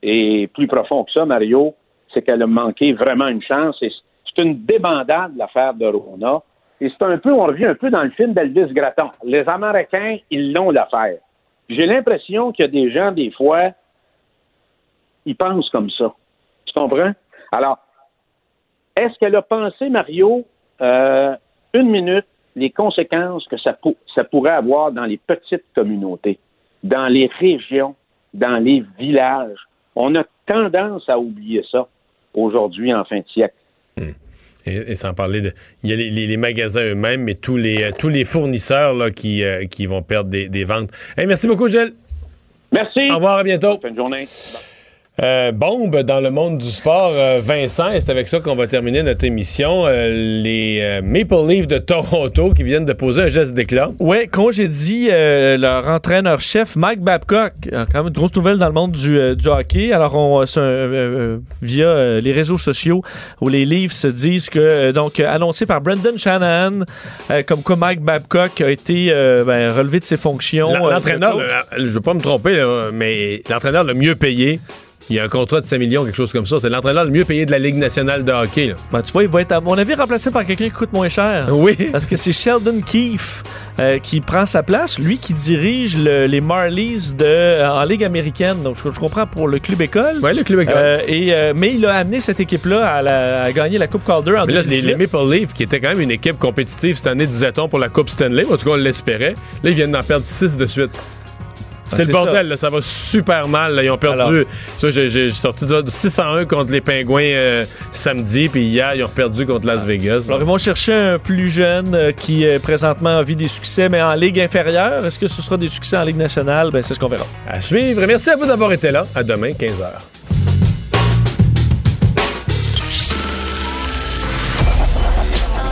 Et 0.02 0.48
plus 0.48 0.68
profond 0.68 1.04
que 1.04 1.12
ça, 1.12 1.26
Mario, 1.26 1.76
c'est 2.12 2.24
qu'elle 2.24 2.42
a 2.42 2.48
manqué 2.48 2.94
vraiment 2.94 3.28
une 3.28 3.44
chance. 3.44 3.78
Et 3.84 3.92
c'est 4.26 4.42
une 4.42 4.66
débandade, 4.66 5.34
l'affaire 5.38 5.76
de 5.76 5.86
Rona. 5.86 6.42
Et 6.80 6.90
c'est 6.90 7.06
un 7.06 7.20
peu, 7.20 7.32
on 7.32 7.46
revient 7.46 7.66
un 7.66 7.76
peu 7.76 7.92
dans 7.92 8.02
le 8.02 8.10
film 8.10 8.34
d'Elvis 8.34 8.74
Gratton. 8.74 9.12
Les 9.24 9.48
Américains, 9.48 10.18
ils 10.32 10.52
l'ont 10.52 10.72
l'affaire. 10.72 11.20
J'ai 11.70 11.86
l'impression 11.86 12.52
qu'il 12.52 12.66
y 12.66 12.68
a 12.68 12.72
des 12.72 12.92
gens, 12.92 13.12
des 13.12 13.30
fois, 13.32 13.74
ils 15.26 15.36
pensent 15.36 15.70
comme 15.70 15.90
ça. 15.90 16.14
Tu 16.66 16.74
comprends? 16.74 17.14
Alors, 17.52 17.80
est-ce 18.96 19.18
qu'elle 19.20 19.36
a 19.36 19.42
pensé, 19.42 19.90
Mario, 19.90 20.46
euh, 20.82 21.36
une 21.74 21.90
minute, 21.90 22.26
les 22.56 22.70
conséquences 22.70 23.48
que 23.48 23.58
ça, 23.58 23.74
pour- 23.74 23.96
ça 24.14 24.24
pourrait 24.24 24.52
avoir 24.52 24.92
dans 24.92 25.06
les 25.06 25.18
petites 25.18 25.64
communautés, 25.74 26.38
dans 26.84 27.08
les 27.08 27.30
régions, 27.40 27.96
dans 28.34 28.58
les 28.64 28.84
villages? 29.00 29.58
On 29.96 30.16
a 30.16 30.24
tendance 30.46 31.08
à 31.10 31.18
oublier 31.20 31.64
ça 31.72 31.88
aujourd'hui 32.34 32.94
en 32.94 33.04
fin 33.06 33.20
de 33.20 33.28
siècle. 33.28 33.56
Et, 34.66 34.92
et 34.92 34.96
sans 34.96 35.14
parler 35.16 35.42
de. 35.42 35.52
Il 35.84 35.90
y 35.90 35.94
a 35.94 35.96
les, 35.96 36.10
les- 36.12 36.28
les 36.28 36.38
magasins 36.38 36.84
eux-mêmes, 36.84 37.24
mais 37.24 37.34
tous 37.34 37.58
les, 37.58 37.84
euh, 37.84 37.90
tous 37.98 38.10
les 38.10 38.24
fournisseurs 38.26 38.94
là, 38.94 39.10
qui, 39.10 39.44
euh, 39.44 39.66
qui 39.66 39.88
vont 39.88 40.04
perdre 40.04 40.30
des, 40.30 40.50
des 40.50 40.66
ventes. 40.66 40.92
Hey, 41.18 41.26
merci 41.26 41.48
beaucoup, 41.48 41.68
Gilles. 41.68 41.94
Merci. 42.72 43.10
Au 43.12 43.16
revoir, 43.16 43.40
à 43.40 43.44
bientôt. 43.44 43.80
Bonne 43.80 43.96
journée. 43.96 44.28
Euh, 45.22 45.52
bombe 45.52 45.98
dans 46.04 46.22
le 46.22 46.32
monde 46.32 46.58
du 46.58 46.72
sport, 46.72 47.12
euh, 47.14 47.42
Vincent, 47.44 47.92
et 47.92 48.00
c'est 48.00 48.10
avec 48.10 48.30
ça 48.30 48.40
qu'on 48.40 48.56
va 48.56 48.66
terminer 48.66 49.04
notre 49.04 49.26
émission. 49.26 49.86
Euh, 49.86 50.42
les 50.42 50.80
euh, 50.82 51.02
Maple 51.04 51.48
Leafs 51.50 51.68
de 51.68 51.78
Toronto 51.80 52.52
qui 52.56 52.64
viennent 52.64 52.86
de 52.86 52.94
poser 52.94 53.24
un 53.24 53.28
geste 53.28 53.54
d'éclat. 53.54 53.92
Oui, 54.00 54.30
congédie 54.30 55.10
leur 55.12 55.88
entraîneur-chef 55.90 56.78
Mike 56.78 57.02
Babcock. 57.02 57.52
Quand 57.70 57.94
même 57.96 58.08
une 58.08 58.14
grosse 58.14 58.34
nouvelle 58.36 58.58
dans 58.58 58.68
le 58.68 58.72
monde 58.74 58.94
du, 58.94 59.36
du 59.36 59.48
hockey. 59.50 59.92
Alors, 59.92 60.16
on, 60.16 60.46
via 61.62 62.20
les 62.22 62.32
réseaux 62.32 62.58
sociaux 62.58 63.04
où 63.42 63.50
les 63.50 63.66
Leafs 63.66 63.92
se 63.92 64.08
disent 64.08 64.50
que, 64.50 64.92
donc, 64.92 65.20
annoncé 65.20 65.66
par 65.66 65.82
Brendan 65.82 66.18
Shanahan, 66.18 66.80
comme 67.46 67.62
quoi 67.64 67.76
Mike 67.76 68.02
Babcock 68.02 68.62
a 68.62 68.72
été 68.72 69.08
ben, 69.46 69.72
relevé 69.72 70.00
de 70.00 70.06
ses 70.06 70.18
fonctions. 70.18 70.74
L'en- 70.74 70.90
L'entraîneur, 70.90 71.38
le- 71.38 71.86
je 71.86 71.92
veux 71.92 72.02
pas 72.02 72.14
me 72.14 72.22
tromper, 72.22 72.56
là, 72.56 72.90
mais 72.94 73.42
l'entraîneur 73.50 73.84
le 73.84 73.94
mieux 73.94 74.16
payé, 74.16 74.60
il 75.10 75.16
y 75.16 75.20
a 75.20 75.24
un 75.24 75.28
contrat 75.28 75.60
de 75.60 75.66
5 75.66 75.78
millions, 75.80 76.06
quelque 76.06 76.16
chose 76.16 76.32
comme 76.32 76.46
ça. 76.46 76.58
C'est 76.60 76.70
l'entraîneur 76.70 77.04
le 77.04 77.12
mieux 77.12 77.26
payé 77.26 77.46
de 77.46 77.52
la 77.52 77.60
Ligue 77.60 77.76
nationale 77.76 78.24
de 78.24 78.32
hockey. 78.32 78.68
là. 78.68 78.76
Ben, 78.92 79.02
tu 79.02 79.12
vois, 79.12 79.24
il 79.24 79.30
va 79.30 79.42
être, 79.42 79.52
à 79.52 79.60
mon 79.60 79.78
avis, 79.78 79.94
remplacé 79.96 80.32
par 80.32 80.46
quelqu'un 80.46 80.66
qui 80.66 80.72
coûte 80.72 80.94
moins 80.94 81.10
cher. 81.10 81.48
Oui. 81.52 81.76
Parce 81.92 82.06
que 82.06 82.16
c'est 82.16 82.32
Sheldon 82.32 82.80
Keefe 82.86 83.44
euh, 83.80 84.00
qui 84.00 84.22
prend 84.22 84.46
sa 84.46 84.64
place, 84.64 85.00
lui 85.00 85.18
qui 85.18 85.34
dirige 85.34 85.98
le- 85.98 86.26
les 86.28 86.40
Marlies 86.40 87.14
de, 87.18 87.26
euh, 87.26 87.70
en 87.70 87.84
Ligue 87.84 88.04
américaine. 88.04 88.62
Donc, 88.64 88.76
je, 88.78 88.90
je 88.94 89.00
comprends 89.00 89.28
pour 89.28 89.48
le 89.48 89.60
club 89.60 89.82
école. 89.82 90.18
Oui, 90.24 90.34
le 90.36 90.44
club 90.44 90.62
école. 90.62 90.74
Euh, 90.78 90.98
et, 91.08 91.34
mais 91.56 91.74
il 91.76 91.86
a 91.86 91.96
amené 91.96 92.20
cette 92.22 92.40
équipe-là 92.40 92.86
à, 92.86 93.02
la- 93.02 93.44
à 93.44 93.52
gagner 93.52 93.78
la 93.78 93.88
Coupe 93.88 94.06
Calder 94.06 94.38
en 94.38 94.46
Mais 94.46 94.54
là, 94.54 94.62
les, 94.62 94.82
2018. 94.82 94.88
les 94.88 94.96
Maple 94.98 95.34
Leafs, 95.34 95.54
qui 95.54 95.64
étaient 95.64 95.80
quand 95.82 95.90
même 95.90 96.02
une 96.02 96.12
équipe 96.12 96.38
compétitive 96.40 96.96
cette 96.96 97.08
année, 97.08 97.28
disait-on, 97.28 97.68
pour 97.68 97.80
la 97.80 97.90
Coupe 97.90 98.10
Stanley, 98.10 98.46
en 98.46 98.56
tout 98.56 98.66
cas, 98.66 98.72
on 98.72 98.76
l'espérait. 98.76 99.36
Là, 99.64 99.70
ils 99.72 99.76
viennent 99.76 99.92
d'en 99.92 100.04
perdre 100.04 100.26
6 100.26 100.56
de 100.58 100.66
suite. 100.66 100.92
Ah, 101.92 101.96
C'est 101.98 102.06
le 102.06 102.12
bordel, 102.12 102.48
là, 102.48 102.58
ça 102.58 102.70
va 102.70 102.80
super 102.82 103.48
mal. 103.48 103.76
là. 103.76 103.84
Ils 103.84 103.90
ont 103.92 103.98
perdu. 103.98 104.46
J'ai 104.82 105.30
sorti 105.32 105.66
de 105.66 105.84
601 105.88 106.46
contre 106.46 106.72
les 106.72 106.82
Pingouins 106.82 107.22
euh, 107.24 107.66
samedi, 107.92 108.50
puis 108.50 108.64
hier, 108.64 108.96
ils 108.96 109.04
ont 109.04 109.08
perdu 109.10 109.46
contre 109.46 109.68
Las 109.68 109.84
Vegas. 109.86 110.26
Alors, 110.28 110.40
ils 110.42 110.46
vont 110.46 110.58
chercher 110.58 110.94
un 110.94 111.20
plus 111.20 111.50
jeune 111.50 111.94
euh, 111.96 112.12
qui 112.12 112.46
euh, 112.46 112.60
présentement 112.60 113.22
vit 113.24 113.36
des 113.36 113.48
succès, 113.48 113.90
mais 113.90 114.02
en 114.02 114.14
Ligue 114.16 114.40
inférieure. 114.40 115.06
Est-ce 115.06 115.20
que 115.20 115.28
ce 115.28 115.42
sera 115.42 115.58
des 115.58 115.70
succès 115.70 115.98
en 115.98 116.04
Ligue 116.04 116.18
nationale? 116.18 116.70
Ben, 116.72 116.82
c'est 116.82 116.94
ce 116.94 117.00
qu'on 117.00 117.08
verra. 117.08 117.26
À 117.48 117.60
suivre. 117.62 118.04
Merci 118.06 118.30
à 118.30 118.36
vous 118.36 118.46
d'avoir 118.46 118.72
été 118.72 118.92
là. 118.92 119.06
À 119.16 119.24
demain, 119.24 119.52
15h. 119.52 120.41